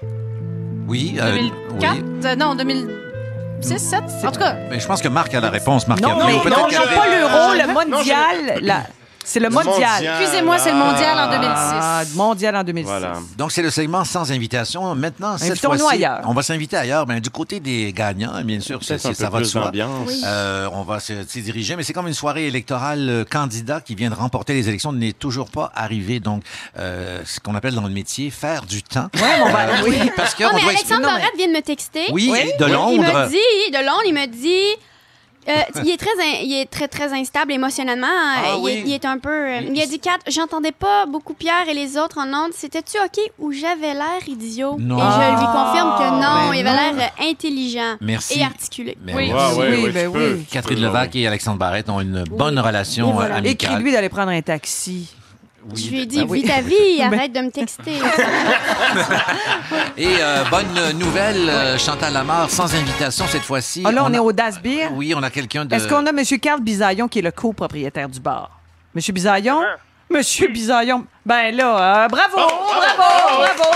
Oui, 0.89 1.15
euh, 1.21 1.31
2004. 1.79 1.93
oui. 1.95 2.03
Euh, 2.25 2.35
non, 2.35 2.53
2006, 2.55 3.77
7. 3.79 4.03
En 4.25 4.31
tout 4.33 4.39
cas, 4.41 4.55
Mais 4.69 4.79
je 4.81 4.85
pense 4.85 5.01
que 5.01 5.07
Marc 5.07 5.33
a 5.33 5.39
la 5.39 5.49
réponse. 5.49 5.87
Marc 5.87 6.01
Non, 6.01 6.09
Hervieux. 6.19 6.35
mais 6.43 6.49
non, 6.51 6.57
non, 6.57 6.67
pas 6.67 7.07
l'euro, 7.07 7.53
le 7.53 7.67
Non, 7.89 7.97
mondial. 7.97 8.59
la- 8.61 8.83
C'est 9.29 9.39
le 9.39 9.49
mondial. 9.49 9.73
mondial. 9.73 10.21
excusez-moi, 10.21 10.57
c'est 10.57 10.71
le 10.71 10.77
mondial 10.77 11.19
en 11.19 11.27
2006. 11.29 11.49
Ah, 11.53 12.01
mondial 12.15 12.55
en 12.55 12.63
2006. 12.63 12.87
Voilà. 12.89 13.13
Donc, 13.37 13.51
c'est 13.51 13.61
le 13.61 13.69
segment 13.69 14.03
sans 14.03 14.31
invitation. 14.31 14.95
Maintenant, 14.95 15.37
cette 15.37 15.59
fois-ci, 15.59 15.83
ailleurs. 15.91 16.21
on 16.25 16.33
va 16.33 16.41
s'inviter 16.41 16.77
ailleurs. 16.77 17.05
Ben, 17.05 17.19
du 17.19 17.29
côté 17.29 17.59
des 17.59 17.93
gagnants, 17.93 18.41
bien 18.43 18.59
sûr, 18.59 18.83
ça 18.83 18.95
peu 18.97 19.25
va 19.27 19.39
de 19.39 19.43
soi. 19.43 19.65
d'ambiance. 19.65 20.07
Oui. 20.07 20.21
Euh, 20.25 20.67
on 20.73 20.81
va 20.83 20.99
se- 20.99 21.23
s'y 21.27 21.41
diriger, 21.43 21.75
mais 21.75 21.83
c'est 21.83 21.93
comme 21.93 22.07
une 22.07 22.13
soirée 22.13 22.47
électorale. 22.47 23.05
Le 23.05 23.23
candidat 23.23 23.81
qui 23.81 23.93
vient 23.95 24.09
de 24.09 24.15
remporter 24.15 24.53
les 24.53 24.67
élections 24.67 24.91
n'est 24.93 25.13
toujours 25.13 25.51
pas 25.51 25.71
arrivé. 25.75 26.19
Donc, 26.19 26.41
euh, 26.77 27.21
ce 27.25 27.39
qu'on 27.39 27.53
appelle 27.53 27.75
dans 27.75 27.83
le 27.83 27.89
métier 27.93 28.31
faire 28.31 28.63
du 28.63 28.81
temps. 28.81 29.09
Ouais, 29.13 29.21
Euh, 29.21 29.83
oui. 29.87 30.11
Parce 30.15 30.33
que 30.33 30.43
Oh, 30.45 30.49
on 30.51 30.55
mais 30.55 30.61
doit 30.61 30.69
Alexandre 30.71 31.01
non, 31.01 31.07
mais- 31.09 31.19
Barrette 31.19 31.37
vient 31.37 31.47
de 31.47 31.53
me 31.53 31.61
texter. 31.61 32.05
Oui, 32.11 32.31
de 32.59 32.65
Il 32.65 32.73
Londres. 32.73 33.03
me 33.03 33.29
dit, 33.29 33.71
de 33.71 33.77
Londres, 33.85 34.01
il 34.07 34.13
me 34.13 34.25
dit 34.25 34.75
Euh, 35.47 35.53
il 35.83 35.89
est 35.89 35.97
très, 35.97 36.09
in- 36.21 36.41
il 36.43 36.53
est 36.53 36.65
très, 36.69 36.87
très 36.87 37.11
instable 37.13 37.51
émotionnellement. 37.53 38.07
Ah 38.11 38.55
il, 38.57 38.61
oui. 38.61 38.71
est, 38.71 38.81
il 38.85 38.93
est 38.93 39.05
un 39.05 39.17
peu. 39.17 39.29
euh, 39.29 39.61
il 39.73 39.81
a 39.81 39.85
dit 39.85 39.99
Kat, 39.99 40.17
j'entendais 40.27 40.71
pas 40.73 41.05
beaucoup 41.07 41.33
Pierre 41.33 41.67
et 41.69 41.73
les 41.73 41.97
autres 41.97 42.19
en 42.19 42.27
ondes. 42.27 42.51
C'était-tu 42.53 42.97
OK 43.03 43.19
ou 43.39 43.51
j'avais 43.51 43.93
l'air 43.93 44.19
idiot? 44.27 44.75
Non. 44.79 44.97
Et 44.97 45.01
je 45.01 45.39
lui 45.39 45.45
confirme 45.47 45.95
que 45.97 46.11
non, 46.21 46.49
Ben 46.51 46.53
il 46.55 46.67
avait 46.67 46.93
l'air 46.93 47.11
euh, 47.19 47.29
intelligent 47.31 47.95
Merci. 48.01 48.39
et 48.39 48.43
articulé. 48.43 48.97
Ben 49.01 49.15
Oui, 49.15 49.31
merci. 49.33 49.59
oui, 49.59 49.81
oui, 49.85 49.91
ben 49.91 50.07
oui. 50.07 50.45
Catherine 50.51 50.81
Levac 50.81 51.15
et 51.15 51.25
Alexandre 51.25 51.57
Barrette 51.57 51.89
ont 51.89 52.01
une 52.01 52.23
bonne 52.25 52.59
relation 52.59 53.09
Et 53.09 53.13
voilà. 53.13 53.35
euh, 53.35 53.37
amicale. 53.39 53.71
Écris-lui 53.71 53.91
d'aller 53.93 54.09
prendre 54.09 54.29
un 54.31 54.41
taxi. 54.41 55.09
Je 55.75 55.89
lui 55.89 56.01
ai 56.01 56.05
dit, 56.05 56.19
ben 56.23 56.27
oui. 56.29 56.41
vis 56.41 56.47
ta 56.47 56.61
vie, 56.61 57.01
arrête 57.03 57.31
de 57.33 57.39
me 57.41 57.51
texter. 57.51 57.93
Et 59.97 60.15
euh, 60.21 60.43
bonne 60.49 60.97
nouvelle, 60.97 61.49
euh, 61.49 61.77
Chantal 61.77 62.13
Lamar, 62.13 62.49
sans 62.49 62.73
invitation 62.75 63.25
cette 63.27 63.43
fois-ci. 63.43 63.83
Ah, 63.85 63.91
là, 63.91 64.03
on, 64.05 64.13
a- 64.13 64.17
est 64.17 64.19
au 64.19 64.31
Das 64.31 64.59
Beer. 64.61 64.87
Oui, 64.93 65.13
on 65.15 65.23
a 65.23 65.29
quelqu'un 65.29 65.65
de... 65.65 65.75
Est-ce 65.75 65.87
qu'on 65.87 66.05
a 66.05 66.09
M. 66.09 66.23
Carl 66.41 66.61
Bisaillon 66.61 67.07
qui 67.07 67.19
est 67.19 67.23
le 67.23 67.31
copropriétaire 67.31 68.09
du 68.09 68.19
bar? 68.19 68.51
M. 68.95 69.01
Bisaillon? 69.13 69.61
Monsieur 70.09 70.47
Bisaillon. 70.47 71.05
Ben 71.25 71.55
là, 71.55 72.05
euh, 72.05 72.07
bravo, 72.07 72.35
bravo, 72.37 73.37
bravo. 73.37 73.69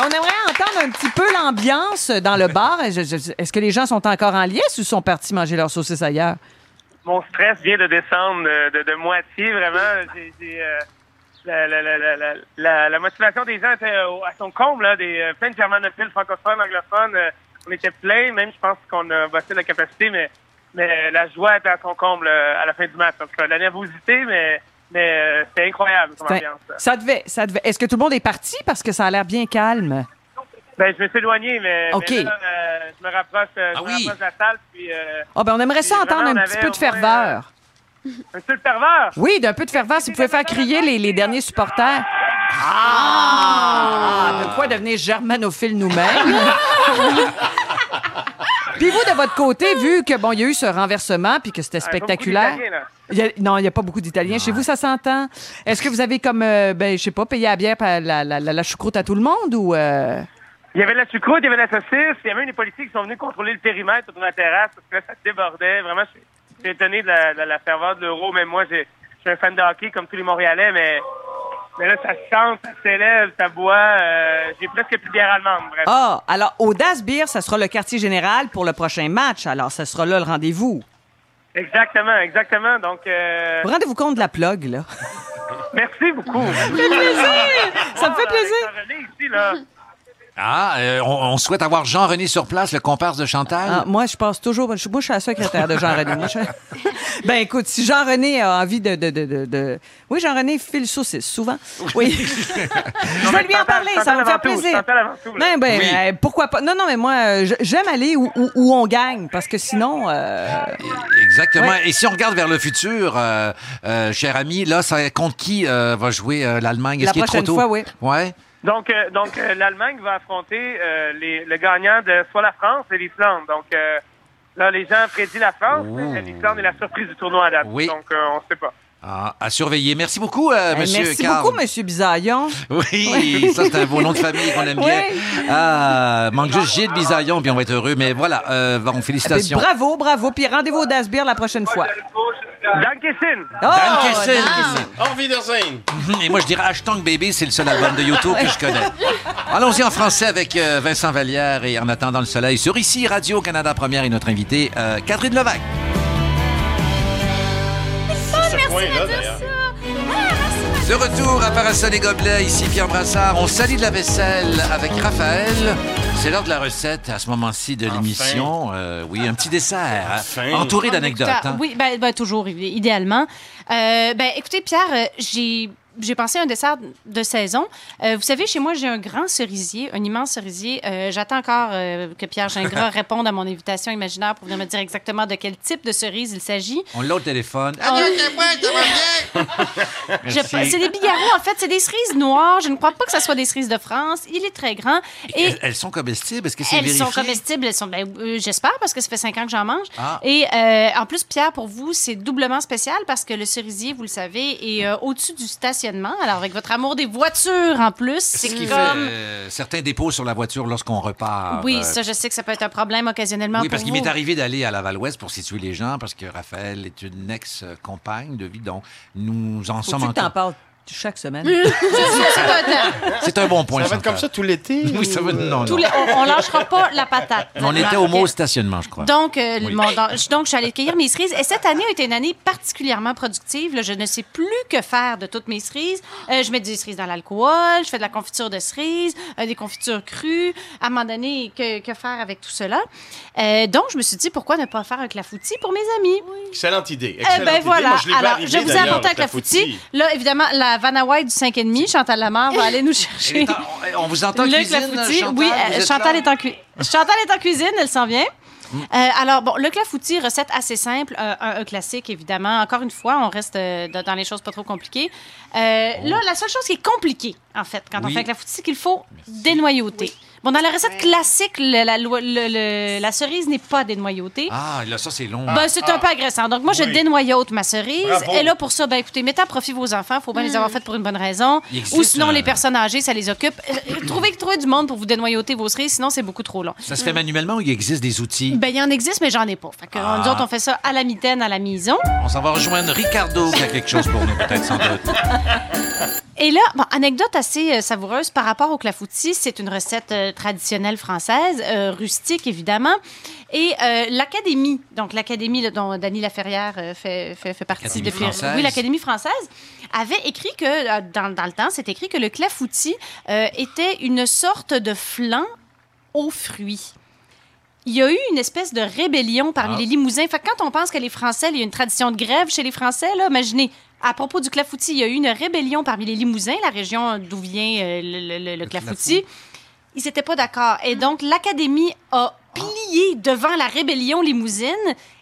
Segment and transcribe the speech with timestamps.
[0.00, 2.78] On aimerait entendre un petit peu l'ambiance dans le bar.
[2.84, 6.36] Est-ce que les gens sont encore en liesse ou sont partis manger leur saucisse ailleurs?
[7.04, 10.12] Mon stress vient de descendre euh, de, de moitié, vraiment.
[10.14, 10.78] J'ai, euh,
[12.56, 16.10] la, motivation des gens était euh, à son comble, là, des, euh, plein de germanophiles,
[16.10, 17.16] francophones, anglophones.
[17.16, 17.30] euh,
[17.66, 20.30] on était plein, même je pense qu'on a bossé la capacité, mais,
[20.74, 23.16] mais la joie était à son comble euh, à la fin du match.
[23.36, 24.60] Cas, la nervosité, mais,
[24.90, 26.60] mais euh, c'était incroyable comme ambiance.
[26.78, 27.60] Ça devait, ça devait.
[27.64, 30.04] Est-ce que tout le monde est parti parce que ça a l'air bien calme?
[30.78, 34.16] Ben, je me suis éloigné, mais, là, euh, je me rapproche, euh, je me rapproche
[34.16, 34.92] de la salle, puis...
[34.92, 37.52] euh, Ah ben on aimerait ça entendre vraiment, un petit peu de ferveur.
[38.34, 39.10] Un peu de ferveur?
[39.16, 42.04] Oui, d'un peu de ferveur, si vous pouvez faire crier les, les derniers supporters.
[42.62, 44.42] Ah!
[44.42, 46.36] De quoi devenir germanophile nous-mêmes?
[48.78, 51.50] Puis vous, de votre côté, vu que bon, il y a eu ce renversement puis
[51.50, 52.52] que c'était Ah, il y a pas beaucoup spectaculaire.
[52.52, 52.82] d'Italiens, là.
[53.10, 54.38] il y a- non, il n'y a pas beaucoup d'Italiens.
[54.38, 55.28] Chez vous, ça s'entend.
[55.66, 58.22] Est-ce que vous avez comme, euh, ben, je sais pas, payé la bière, pa- la,
[58.22, 59.74] la, la, la choucroute à tout le monde ou.
[59.74, 60.22] euh,
[60.76, 62.40] Il y avait de la choucroute, il y avait de la saucisse, il y avait
[62.40, 64.94] même des policiers qui sont venus contrôler le périmètre autour de la terrasse parce que
[64.94, 65.82] là, ça débordait.
[65.82, 66.20] Vraiment, je
[66.58, 68.32] suis- je suis étonné de la, de la ferveur de l'euro.
[68.32, 68.76] Même moi, je
[69.20, 70.98] suis un fan de hockey comme tous les Montréalais, mais,
[71.78, 73.74] mais là, ça chante, ça s'élève, ça boit.
[73.76, 75.84] euh, j'ai presque plus de bière allemande, bref.
[75.86, 79.46] Ah, alors, au Das Beer, ça sera le quartier général pour le prochain match.
[79.46, 80.82] Alors, ça sera là le rendez-vous.
[81.54, 82.78] Exactement, exactement.
[82.78, 84.84] Donc, euh, Vous rendez-vous compte de la plug, là?
[85.74, 86.44] merci beaucoup.
[86.46, 87.72] Ça me fait plaisir!
[87.96, 89.64] Ça me fait plaisir!
[90.40, 93.68] Ah, euh, on, on souhaite avoir Jean-René sur place, le comparse de Chantal?
[93.80, 94.76] Ah, moi, je passe toujours.
[94.76, 96.14] je- Moi, je suis la secrétaire de Jean-René.
[96.32, 96.38] Je-
[97.26, 98.94] Ben, écoute, si Jean-René a envie de.
[98.94, 101.58] de, de, de- de- Oui, Jean-René file saucisse, souvent.
[101.96, 102.12] Oui.
[102.16, 104.82] je vais lui en parler, ça va me faire plaisir.
[105.38, 105.86] Ben, ben, Oui.
[105.92, 106.60] euh, pourquoi pas?
[106.60, 110.04] Non, non, mais moi, euh, j'aime aller où, où- où on gagne, parce que sinon.
[110.08, 110.46] euh,
[111.24, 111.68] Exactement.
[111.68, 111.88] Ouais.
[111.88, 113.52] Et si on regarde vers le futur, euh,
[113.84, 117.00] euh, cher ami, là, ça compte qui euh, va jouer euh, l'Allemagne?
[117.00, 117.54] Est-ce La qu'il est trop tôt?
[117.54, 117.82] fois, oui.
[118.00, 118.34] Ouais.
[118.64, 122.86] Donc, euh, donc euh, l'Allemagne va affronter euh, les, le gagnant de soit la France
[122.92, 123.46] et l'Islande.
[123.46, 123.98] Donc, euh,
[124.56, 127.66] là, les gens prédisent la France, mais l'Islande est la surprise du tournoi à date.
[127.70, 127.86] Oui.
[127.86, 128.72] Donc, euh, on ne sait pas.
[129.00, 129.94] Ah, à surveiller.
[129.94, 131.42] Merci beaucoup, euh, ben, monsieur merci Carl.
[131.44, 132.48] beaucoup, Monsieur Bisaillon.
[132.70, 135.02] Oui, ça, c'est un beau nom de famille qu'on aime bien.
[135.48, 137.94] Ah, manque juste Gilles Bisaillon, puis on va être heureux.
[137.96, 139.56] Mais voilà, euh, bon, Ben, félicitations.
[139.58, 140.32] bravo, bravo.
[140.32, 141.86] Puis rendez-vous au Das Beer la prochaine fois.
[142.82, 143.46] Dankeschön.
[143.62, 144.42] Oh, Dankeschön.
[145.00, 145.80] Au Wiedersehen.
[146.08, 148.58] Mhm, Et moi, je dirais Hashtag Baby, c'est le seul album de YouTube que je
[148.58, 148.84] connais.
[149.54, 153.72] Allons-y en français avec euh, Vincent Vallière et En attendant le soleil sur ici, Radio-Canada
[153.74, 155.60] Première et notre invitée, euh, Catherine Levac.
[158.86, 159.40] D'ailleurs.
[160.88, 163.36] De retour à Parasol et Gobelets, ici Pierre Brassard.
[163.38, 165.76] On salit de la vaisselle avec Raphaël.
[166.16, 168.70] C'est l'heure de la recette à ce moment-ci de l'émission.
[168.72, 170.52] Euh, oui, un petit dessert, hein, Enfin.
[170.54, 171.28] entouré d'anecdotes.
[171.30, 171.56] Ah, hein.
[171.60, 173.26] Oui, ben, ben, toujours, idé- idéalement.
[173.70, 175.68] Euh, ben, écoutez, Pierre, euh, j'ai.
[176.00, 176.76] J'ai pensé à un dessert
[177.06, 177.66] de saison.
[178.02, 180.80] Euh, vous savez, chez moi, j'ai un grand cerisier, un immense cerisier.
[180.84, 184.64] Euh, J'attends encore euh, que Pierre Gingras réponde à mon invitation imaginaire pour venir me
[184.68, 186.82] dire exactement de quel type de cerise il s'agit.
[186.94, 187.74] On l'a au téléphone.
[187.80, 187.96] On-
[190.24, 190.70] Je- Merci.
[190.70, 191.54] C'est des bigarros, en fait.
[191.58, 192.60] C'est des cerises noires.
[192.60, 194.20] Je ne crois pas que ce soit des cerises de France.
[194.32, 195.00] Il est très grand.
[195.34, 196.46] Et Elles, elles sont comestibles?
[196.46, 197.04] Est-ce que c'est elles vérifié?
[197.04, 197.66] sont comestibles.
[197.66, 199.86] Elles sont, ben, euh, j'espère, parce que ça fait cinq ans que j'en mange.
[199.98, 200.20] Ah.
[200.22, 204.02] Et euh, en plus, Pierre, pour vous, c'est doublement spécial parce que le cerisier, vous
[204.02, 205.87] le savez, est euh, au-dessus du stationnement.
[206.22, 208.66] Alors, avec votre amour des voitures en plus, C'est comme...
[208.66, 211.64] fait euh, certains dépôts sur la voiture lorsqu'on repart.
[211.64, 213.92] Oui, euh, ça, je sais que ça peut être un problème occasionnellement Oui, parce qu'il
[213.92, 218.36] m'est arrivé d'aller à Laval-Ouest pour situer les gens, parce que Raphaël est une ex-compagne
[218.36, 218.82] de vie, donc
[219.14, 220.32] nous en sommes encore.
[220.32, 220.54] parles
[220.90, 221.46] chaque semaine?
[223.22, 223.82] C'est un bon point.
[223.82, 224.84] Ça va être comme ça tout l'été?
[224.94, 225.32] Oui, ça va.
[225.32, 225.76] Non, Tous non.
[225.78, 227.48] les- on, on lâchera pas la patate.
[227.60, 229.04] On était au mot stationnement, je crois.
[229.04, 229.74] Donc, euh, Oui.
[229.74, 231.32] mon- dans- je- donc, je suis allée cueillir mes cerises.
[231.38, 233.74] Et cette année a été une année particulièrement productive.
[233.74, 236.00] Là, je ne sais plus que faire de toutes mes cerises.
[236.30, 239.46] Euh, je mets des cerises dans l'alcool, je fais de la confiture de cerises, euh,
[239.46, 240.52] des confitures crues.
[240.80, 242.80] À un moment donné, que, que faire avec tout cela?
[243.38, 246.20] Euh, donc, je me suis dit, pourquoi ne pas faire un clafoutis pour mes amis?
[246.48, 247.16] Excellente idée.
[247.18, 247.62] Eh Excellente ben idée.
[247.64, 247.88] voilà.
[247.90, 249.78] Moi, je Alors, je vous ai apporté un le clafoutis.
[249.92, 253.46] Là, évidemment, la Vanaway du 5,5, Chantal Lamar va aller nous chercher.
[253.98, 255.18] On vous entend en le cuisine, clafoutis.
[255.20, 258.06] Chantal, oui, vous euh, êtes Chantal est, en cu- Chantal est en cuisine, elle s'en
[258.06, 258.24] vient.
[258.74, 262.60] Euh, alors, bon, le clafoutis, recette assez simple, euh, un, un classique, évidemment.
[262.60, 265.10] Encore une fois, on reste euh, dans les choses pas trop compliquées.
[265.54, 265.58] Euh,
[266.04, 268.12] Là, la seule chose qui est compliquée, en fait, quand on Oui.
[268.12, 270.12] fait un clafoutis, c'est qu'il faut dénoyauter.
[270.44, 274.48] Bon, dans la recette classique, le- la, loi- le- le- la cerise n'est pas dénoyautée.
[274.52, 275.44] Ah, là, ça, c'est long.
[275.46, 276.48] Ben, c'est un peu agressant.
[276.48, 276.92] Donc, moi, je Oui.
[276.92, 278.04] dénoyaute ma cerise.
[278.06, 278.32] Bravo.
[278.38, 280.16] Et là, pour ça, ben, écoutez, mettez à profit vos enfants.
[280.20, 281.60] Il faut bien les avoir faites pour une bonne raison.
[281.72, 283.54] Il existe Ou sinon, les personnes âgées, ça les occupe.
[283.70, 286.74] Euh, Trouvez, trouvez du monde pour vous dénoyauter vos cerises, sinon, c'est beaucoup trop long.
[286.78, 288.52] Ça se fait manuellement ou il existe des outils?
[288.56, 289.70] Ben, il y en existe, mais j'en ai pas.
[289.78, 290.20] Fait que, Ah.
[290.24, 291.96] nous autres, on fait ça à la mitaine, à la maison.
[292.24, 295.00] On s'en va rejoindre Ricardo qui a quelque chose pour nous, peut-être, sans doute.
[296.40, 300.27] Et là, bon, anecdote assez euh, savoureuse par rapport au clafoutis, c'est une recette euh,
[300.32, 302.94] traditionnelle française, euh, rustique évidemment.
[303.52, 308.24] Et euh, l'Académie, donc l'Académie dont Dany Laferrière euh, fait, fait, fait partie depuis.
[308.56, 309.32] Oui, l'Académie française
[309.92, 312.94] avait écrit que, euh, dans, dans le temps, c'est écrit que le clafoutis
[313.28, 315.44] euh, était une sorte de flan
[316.14, 316.92] aux fruits.
[317.86, 319.78] Il y a eu une espèce de rébellion parmi Ah.
[319.78, 320.26] les Limousins.
[320.28, 322.50] Fait que quand on pense que les Français, il y a une tradition de grève
[322.50, 323.70] chez les Français, là, imaginez,
[324.02, 327.18] à propos du clafoutis, il y a eu une rébellion parmi les Limousins, la région
[327.18, 329.24] d'où vient euh, le, le- le- le clafoutis.
[329.98, 330.76] Ils n'étaient pas d'accord.
[330.84, 334.74] Et donc, l'Académie a plié devant la rébellion limousine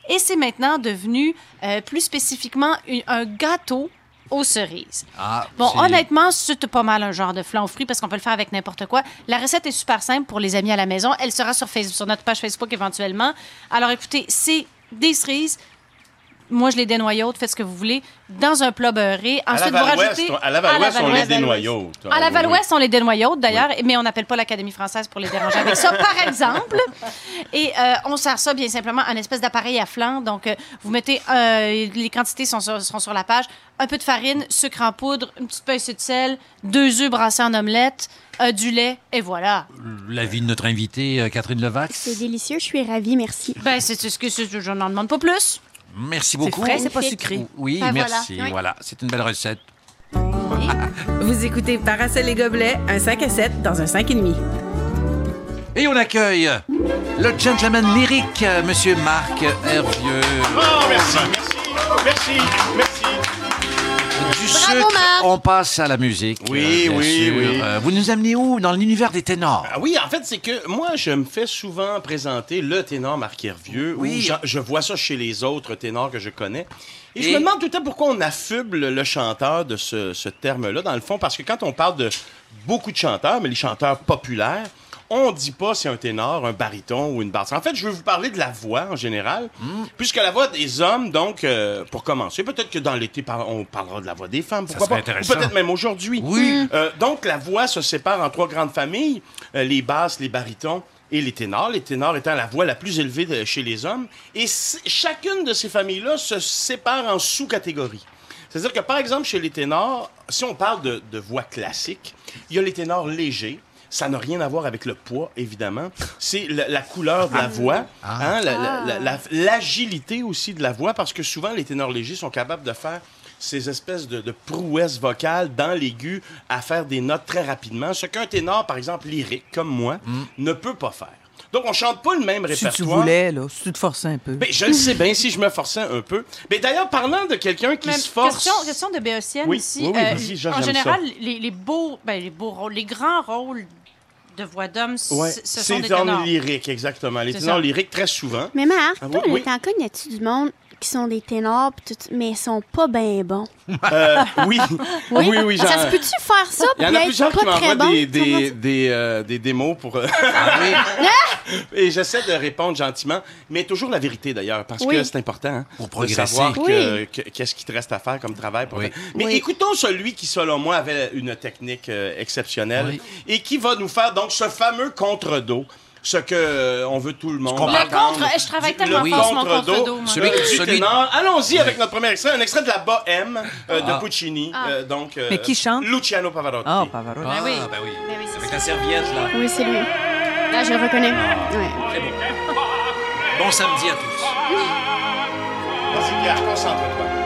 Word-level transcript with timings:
et 0.09 0.19
c'est 0.19 0.37
maintenant 0.37 0.77
devenu 0.79 1.35
euh, 1.63 1.81
plus 1.81 2.03
spécifiquement 2.03 2.75
une- 2.87 3.03
un 3.07 3.25
gâteau 3.25 3.91
aux 4.31 4.45
cerises. 4.45 5.07
Ah, 5.19 5.47
Bon, 5.57 5.71
honnêtement, 5.79 6.31
c'est 6.31 6.67
pas 6.67 6.83
mal 6.83 7.03
un 7.03 7.13
genre 7.13 7.33
de 7.33 7.43
flan 7.43 7.65
aux 7.65 7.69
fruits 7.69 7.87
parce 7.87 8.01
qu'on 8.01 8.09
peut 8.09 8.17
le 8.17 8.21
faire 8.21 8.33
avec 8.35 8.53
n'importe 8.53 8.85
quoi. 8.87 9.03
La 9.29 9.39
recette 9.39 9.65
est 9.67 9.71
super 9.71 10.03
simple 10.03 10.27
pour 10.27 10.41
les 10.41 10.57
amis 10.57 10.73
à 10.73 10.77
la 10.77 10.85
maison. 10.87 11.13
Elle 11.21 11.33
sera 11.33 11.55
sur, 11.55 11.69
Facebook, 11.69 11.95
sur 11.97 12.07
notre 12.07 12.23
page 12.23 12.41
Facebook 12.41 12.71
éventuellement. 12.73 13.33
Alors 13.71 13.91
écoutez, 13.91 14.25
c'est 14.29 14.67
des 14.93 15.15
cerises. 15.15 15.59
Moi, 16.51 16.71
je 16.71 16.77
les 16.77 16.87
dénoyaute, 16.87 17.37
faites 17.39 17.51
ce 17.51 17.57
que 17.57 17.63
vous 17.63 17.75
voulez, 17.75 18.03
dans 18.29 18.63
un 18.63 18.73
plat 18.73 18.93
beurré. 18.93 19.43
À 19.47 19.55
Ensuite, 19.55 19.71
vous 19.75 19.85
rajoutez... 19.85 20.31
on- 20.31 20.37
à 20.37 20.51
Laval-Ouest, 20.51 20.99
on 21.03 21.13
les 21.13 21.27
dénoyaute. 21.27 22.07
À 22.11 22.21
la 22.21 22.31
Val-Ouest, 22.31 22.73
on 22.73 22.79
les 22.79 22.89
dénoyaute 22.89 23.41
d'ailleurs, 23.41 23.69
mais 23.85 23.97
on 23.97 24.03
n'appelle 24.03 24.27
pas 24.27 24.37
l'Académie 24.37 24.73
française 24.73 25.09
pour 25.09 25.21
les 25.21 25.29
déranger 25.29 25.59
avec 25.59 25.77
ça, 25.77 25.93
par 25.93 26.15
exemple. 26.29 26.77
Et 27.53 27.73
euh, 27.79 27.95
on 28.07 28.17
sert 28.17 28.39
ça 28.39 28.55
bien 28.55 28.69
simplement 28.69 29.03
en 29.09 29.17
espèce 29.17 29.41
d'appareil 29.41 29.79
à 29.79 29.87
flanc. 29.87 30.21
Donc, 30.21 30.47
euh, 30.47 30.55
vous 30.83 30.91
mettez, 30.91 31.21
euh, 31.31 31.87
les 31.95 32.11
quantités 32.11 32.47
sont 32.47 32.61
sur, 32.61 32.81
seront 32.83 32.99
sur 33.01 33.13
la 33.13 33.25
page, 33.25 33.45
un 33.79 33.87
peu 33.87 33.99
de 33.99 34.03
farine, 34.03 34.45
sucre 34.49 34.83
en 34.83 34.93
poudre, 34.93 35.31
une 35.41 35.47
petite 35.47 35.65
pincée 35.65 35.95
de 35.95 36.01
sel, 36.01 36.39
deux 36.65 37.03
œufs 37.03 37.11
brassés 37.11 37.43
en 37.43 37.53
omelette, 37.55 38.09
euh, 38.41 38.53
du 38.53 38.71
lait, 38.71 38.99
et 39.13 39.21
voilà. 39.21 39.67
L'avis 40.09 40.41
de 40.41 40.47
notre 40.47 40.67
invitée, 40.67 41.21
euh, 41.21 41.29
Catherine 41.29 41.61
Levac. 41.61 41.91
C'est 41.93 42.19
délicieux, 42.19 42.59
je 42.59 42.65
suis 42.65 42.83
ravie, 42.83 43.17
merci. 43.17 43.55
Ben, 43.63 43.81
c'est 43.81 43.95
ce 44.09 44.19
que 44.19 44.29
je 44.29 44.71
n'en 44.73 44.89
demande 44.91 45.09
pas 45.09 45.19
plus. 45.19 45.61
Merci 45.97 46.37
beaucoup. 46.37 46.61
frais, 46.63 46.79
c'est 46.79 46.91
pas 46.91 47.03
sucré. 47.03 47.47
Oui, 47.57 47.81
Ben, 47.81 47.93
merci. 47.93 48.35
voilà. 48.35 48.45
Oui. 48.45 48.51
Voilà, 48.53 48.77
c'est 48.81 49.01
une 49.03 49.09
belle 49.09 49.23
recette. 49.23 49.59
Vous 51.23 51.45
écoutez 51.45 51.79
Paracel 51.79 52.29
et 52.29 52.35
Gobelets, 52.35 52.79
un 52.89 52.99
5 52.99 53.23
à 53.23 53.29
7 53.29 53.63
dans 53.63 53.81
un 53.81 53.85
5,5. 53.87 54.35
Et 55.75 55.87
on 55.89 55.97
accueille 55.97 56.51
le 57.19 57.39
gentleman 57.39 57.95
lyrique, 57.95 58.45
Monsieur 58.65 58.95
Marc 58.97 59.43
Hervieux. 59.43 60.21
Oh, 60.57 60.61
merci, 60.89 61.19
merci, 61.33 61.57
merci, 62.05 62.41
merci. 62.77 63.03
Du 64.47 64.53
Bravo, 64.53 64.79
sucre, 64.81 64.93
Marc. 64.95 65.25
on 65.25 65.39
passe 65.39 65.79
à 65.81 65.89
la 65.89 65.97
musique. 65.97 66.39
Oui, 66.49 66.87
euh, 66.87 66.89
bien 66.91 66.99
oui, 66.99 67.25
sûr. 67.25 67.35
oui. 67.37 67.61
Euh, 67.63 67.81
vous 67.83 67.91
nous 67.91 68.11
amenez 68.11 68.37
où? 68.37 68.61
Dans 68.61 68.73
l'univers 68.73 69.11
des 69.11 69.23
ténors. 69.23 69.67
Ah 69.73 69.79
oui, 69.81 69.97
en 70.05 70.09
fait, 70.09 70.21
c'est 70.25 70.39
que 70.39 70.67
moi, 70.69 70.91
je 70.95 71.11
me 71.11 71.25
fais 71.25 71.47
souvent 71.49 72.01
présenter 72.01 72.61
le 72.61 72.85
ténor 72.85 73.19
Marc 73.19 73.45
Hervieux, 73.45 73.97
Oui. 73.99 74.19
ou 74.19 74.21
je, 74.21 74.33
je 74.45 74.59
vois 74.61 74.83
ça 74.83 74.95
chez 74.95 75.17
les 75.17 75.43
autres 75.43 75.75
ténors 75.75 76.11
que 76.13 76.21
je 76.21 76.31
connais. 76.31 76.67
Et, 77.17 77.23
je 77.23 77.29
Et- 77.31 77.33
me 77.35 77.39
demande 77.41 77.59
tout 77.59 77.67
le 77.67 77.71
temps 77.73 77.83
pourquoi 77.83 78.09
on 78.09 78.21
affuble 78.21 78.89
le 78.89 79.05
chanteur 79.05 79.65
de 79.65 79.77
ce, 79.77 80.13
ce 80.13 80.29
terme-là, 80.29 80.81
dans 80.83 80.95
le 80.95 81.01
fond, 81.01 81.19
parce 81.19 81.37
que 81.37 81.43
quand 81.43 81.63
on 81.65 81.73
parle 81.73 81.97
de 81.97 82.09
beaucoup 82.67 82.93
de 82.93 82.97
chanteurs, 82.97 83.41
mais 83.41 83.49
les 83.49 83.55
chanteurs 83.57 83.99
populaires, 83.99 84.67
on 85.11 85.33
dit 85.33 85.53
pas 85.53 85.75
c'est 85.75 85.89
un 85.89 85.97
ténor, 85.97 86.45
un 86.47 86.53
baryton 86.53 87.15
ou 87.15 87.23
une 87.23 87.31
basse. 87.31 87.53
En 87.53 87.61
fait, 87.61 87.75
je 87.75 87.87
veux 87.87 87.93
vous 87.93 88.03
parler 88.03 88.31
de 88.31 88.39
la 88.39 88.51
voix 88.51 88.89
en 88.91 88.97
général, 88.97 89.49
Hmm. 89.61 89.85
puisque 89.97 90.17
la 90.17 90.31
voix 90.31 90.49
des 90.49 90.81
hommes, 90.81 91.11
donc, 91.11 91.45
euh, 91.45 91.85
pour 91.91 92.03
commencer, 92.03 92.43
peut-être 92.43 92.71
que 92.71 92.79
dans 92.79 92.95
l'été, 92.95 93.23
par- 93.23 93.49
on 93.49 93.65
parlera 93.65 94.01
de 94.01 94.07
la 94.07 94.15
voix 94.15 94.29
des 94.29 94.43
femmes, 94.43 94.67
pourquoi 94.67 94.89
pas? 94.89 94.95
Ou 94.97 94.99
intéressant. 94.99 95.35
peut-être 95.35 95.55
même 95.55 95.71
aujourd'hui. 95.71 96.21
Oui. 96.25 96.69
Euh, 96.75 96.91
donc, 96.99 97.25
la 97.25 97.37
voix 97.39 97.67
se 97.67 97.81
sépare 97.81 98.21
en 98.21 98.31
trois 98.31 98.49
grandes 98.49 98.73
familles, 98.73 99.23
euh, 99.55 99.63
les 99.65 99.83
basses, 99.83 100.19
les 100.21 100.29
barytons 100.29 100.83
et 101.13 101.21
les 101.21 101.33
ténors. 101.33 101.69
Les 101.71 101.81
ténors 101.83 102.17
étant 102.17 102.35
la 102.35 102.47
voix 102.47 102.65
la 102.65 102.75
plus 102.75 102.99
élevée 102.99 103.27
de- 103.27 103.45
chez 103.45 103.63
les 103.63 103.87
hommes. 103.87 104.09
Et 104.35 104.47
chacune 104.87 105.45
de 105.45 105.53
ces 105.53 105.69
familles-là 105.69 106.17
se 106.17 106.41
sépare 106.41 107.05
en 107.15 107.19
sous-catégories. 107.19 108.05
C'est-à-dire 108.49 108.73
que, 108.73 108.81
par 108.81 108.99
exemple, 108.99 109.25
chez 109.25 109.39
les 109.39 109.51
ténors, 109.51 110.11
si 110.29 110.45
on 110.45 110.55
parle 110.55 110.81
de, 110.83 111.03
de 111.13 111.19
voix 111.19 111.43
classique, 111.43 112.15
il 112.51 112.57
y 112.57 112.59
a 112.59 112.63
les 112.63 112.73
ténors 112.73 113.07
légers. 113.07 113.61
Ça 113.97 114.11
n'a 114.11 114.19
rien 114.19 114.43
à 114.43 114.49
voir 114.49 114.67
avec 114.67 114.85
le 114.85 114.95
poids, 114.95 115.31
évidemment. 115.39 115.89
C'est 116.19 116.47
la, 116.49 116.69
la 116.69 116.83
couleur 116.83 117.31
de 117.31 117.35
la 117.35 117.49
voix, 117.49 117.87
hein, 118.05 118.43
la- 118.43 118.59
la- 118.59 118.85
la- 118.85 118.99
la- 118.99 119.19
l'agilité 119.31 120.23
aussi 120.23 120.53
de 120.53 120.63
la 120.63 120.73
voix, 120.73 120.93
parce 120.93 121.15
que 121.15 121.23
souvent, 121.23 121.53
les 121.55 121.65
ténors 121.65 121.91
légers 121.91 122.15
sont 122.15 122.29
capables 122.29 122.63
de 122.63 122.75
faire 122.75 123.01
ces 123.39 123.71
espèces 123.71 124.07
de, 124.07 124.21
de 124.21 124.33
prouesses 124.45 125.01
vocales 125.01 125.55
dans 125.55 125.73
l'aigu 125.73 126.23
à 126.51 126.61
faire 126.61 126.85
des 126.85 127.01
notes 127.01 127.25
très 127.25 127.43
rapidement, 127.43 127.95
ce 127.95 128.05
qu'un 128.05 128.27
ténor, 128.27 128.67
par 128.67 128.77
exemple, 128.77 129.09
lyrique, 129.09 129.45
comme 129.51 129.69
moi, 129.69 129.99
ne 130.37 130.53
peut 130.53 130.75
pas 130.75 130.91
faire. 130.91 131.09
Donc, 131.53 131.65
on 131.67 131.73
chante 131.73 132.03
pas 132.03 132.15
le 132.17 132.25
même 132.25 132.43
Si 132.49 132.53
répertoire. 132.67 132.75
tu 132.75 132.83
voulais, 132.83 133.33
là, 133.33 133.47
si 133.49 133.63
tu 133.63 133.73
te 133.73 133.79
forçais 133.79 134.09
un 134.09 134.19
peu. 134.19 134.33
Ben, 134.33 134.49
je 134.51 134.67
le 134.67 134.73
sais 134.75 134.93
bien 134.95 135.15
si 135.15 135.31
je 135.31 135.39
me 135.39 135.49
forçais 135.49 135.81
un 135.81 136.03
peu. 136.03 136.25
Mais 136.51 136.59
d'ailleurs, 136.59 136.91
parlant 136.91 137.25
de 137.25 137.37
quelqu'un 137.37 137.77
qui 137.77 137.89
Même 137.89 137.97
se 137.99 138.09
force. 138.11 138.35
Question, 138.45 138.53
question 138.67 138.91
de 138.91 138.99
Béotienne 138.99 139.47
Oui, 139.49 139.57
ici. 139.59 139.81
oui, 139.85 139.93
oui, 139.95 140.41
Euh, 140.45 140.53
en 140.53 140.61
général, 140.61 141.01
les, 141.21 141.39
les 141.39 141.51
beaux, 141.51 141.99
ben, 142.05 142.21
les 142.23 142.29
beaux 142.31 142.51
rôles, 142.51 142.75
les 142.75 142.85
grands 142.85 143.23
rôles 143.23 143.65
de 144.37 144.45
voix 144.45 144.69
d'hommes, 144.69 144.97
c- 144.99 145.15
Ouais, 145.15 145.31
ce 145.33 145.41
sont 145.61 145.61
c'est 145.63 145.81
des 145.81 145.89
dans 145.89 146.01
ténors. 146.01 146.21
le 146.21 146.27
lyrique, 146.27 146.69
exactement. 146.69 147.23
Les 147.23 147.33
C'est 147.33 147.39
ténors 147.41 147.61
lyriques, 147.61 147.91
très 147.91 148.07
souvent. 148.07 148.51
Mais 148.55 148.67
Marc, 148.67 148.97
Ah, 149.01 149.07
toi, 149.09 149.23
oui. 149.29 149.43
t'en 149.43 149.59
connais-tu 149.59 150.09
du 150.11 150.21
monde 150.25 150.51
qui 150.81 150.89
sont 150.89 151.07
des 151.09 151.21
ténors, 151.21 151.73
pis 151.73 151.95
tout, 151.95 152.09
mais 152.13 152.31
ils 152.31 152.37
sont 152.37 152.63
pas 152.73 152.87
bien 152.87 153.23
bons? 153.25 153.47
Euh, 153.93 154.17
oui. 154.47 154.59
oui, 155.11 155.39
oui, 155.45 155.59
Ça 155.59 155.67
j'en- 155.67 155.83
se 155.83 155.87
peut-tu 155.91 156.09
faire 156.21 156.47
ça, 156.49 156.67
Il 156.79 156.85
y 156.85 156.87
en 156.87 156.95
a 156.95 156.99
être 156.99 157.05
plusieurs 157.07 157.31
qui 157.33 157.45
pas 157.45 157.53
très 157.57 157.75
m'envoient 157.75 157.87
bon? 157.87 157.91
des, 157.91 158.07
des, 158.07 158.51
des, 158.53 158.89
euh, 158.91 159.23
des 159.25 159.39
démos 159.41 159.77
pour. 159.81 159.97
euh, 159.97 160.07
Et 161.73 161.91
j'essaie 161.91 162.23
de 162.23 162.33
répondre 162.33 162.77
gentiment, 162.77 163.21
mais 163.51 163.65
toujours 163.65 163.91
la 163.91 163.99
vérité 163.99 164.35
d'ailleurs, 164.35 164.65
parce 164.65 164.85
Oui. 164.85 164.97
que 164.97 165.03
c'est 165.05 165.17
important 165.17 165.49
hein, 165.49 165.67
Pour 165.77 165.87
de 165.87 165.91
progresser. 165.91 166.15
savoir 166.27 166.53
Oui. 166.59 167.07
que- 167.13 167.23
qu'est-ce 167.31 167.55
qui 167.55 167.65
te 167.65 167.73
reste 167.73 167.93
à 167.93 167.99
faire 167.99 168.19
comme 168.21 168.35
travail. 168.35 168.67
Pour 168.67 168.79
Oui. 168.79 168.91
Mais 169.15 169.27
Oui. 169.27 169.35
écoutons 169.35 169.75
celui 169.75 170.13
qui, 170.15 170.27
selon 170.27 170.59
moi, 170.59 170.77
avait 170.77 171.11
une 171.13 171.35
technique 171.37 171.89
euh, 171.89 172.15
exceptionnelle 172.19 172.87
Oui. 172.91 173.01
et 173.27 173.41
qui 173.41 173.59
va 173.59 173.75
nous 173.77 173.89
faire 173.89 174.13
donc 174.15 174.33
ce 174.33 174.49
fameux 174.49 174.91
contre-dos. 174.91 175.65
Ce 176.09 176.19
que 176.19 176.37
euh, 176.37 176.89
on 176.89 176.99
veut 177.01 177.15
tout 177.15 177.31
le 177.33 177.41
monde. 177.41 177.57
Le 177.59 177.63
entendre. 177.65 178.13
contre, 178.13 178.29
je 178.39 178.47
travaille 178.47 178.75
tellement 178.77 179.03
le 179.03 179.11
fort 179.11 179.25
sur 179.27 179.35
mon 179.35 179.45
contre-dos, 179.45 179.97
moi. 179.97 180.07
Celui- 180.07 180.29
euh, 180.29 180.39
du 180.39 180.57
celui- 180.57 180.75
ténor. 180.77 181.11
Allons-y 181.13 181.59
avec 181.59 181.79
notre 181.79 181.91
premier 181.91 182.11
extrait, 182.11 182.31
un 182.31 182.41
extrait 182.41 182.63
de 182.63 182.69
la 182.69 182.79
Bohème 182.79 183.43
euh, 183.71 183.81
de 183.81 183.91
Ah. 183.91 183.99
Puccini. 184.01 184.53
euh, 184.69 184.85
donc, 184.85 185.17
euh, 185.19 185.27
Mais 185.33 185.39
qui 185.39 185.57
chante? 185.57 185.83
Luciano 185.85 186.31
Pavarotti. 186.31 186.63
Ah, 186.69 186.85
Pavarotti. 186.93 187.29
Ah, 187.29 187.41
oui. 187.43 187.55
ben 187.73 187.79
oui. 187.83 187.91
Ben 188.09 188.15
oui, 188.21 188.27
c'est 188.31 188.39
Avec 188.39 188.53
la 188.53 188.61
serviette, 188.61 189.03
là. 189.17 189.23
Oui, 189.35 189.49
c'est 189.49 189.65
lui. 189.65 189.73
Là, 190.53 190.63
je 190.63 190.71
le 190.75 190.81
reconnais. 190.81 191.13
Ah. 191.13 191.57
Ouais. 191.57 191.71
C'est 191.93 192.01
bon. 192.01 193.45
Bon 193.45 193.51
samedi 193.51 193.89
à 193.89 193.95
tous. 193.95 194.23
Vas-y, 195.93 196.23
Pierre, 196.23 196.45
concentre-toi. 196.45 197.26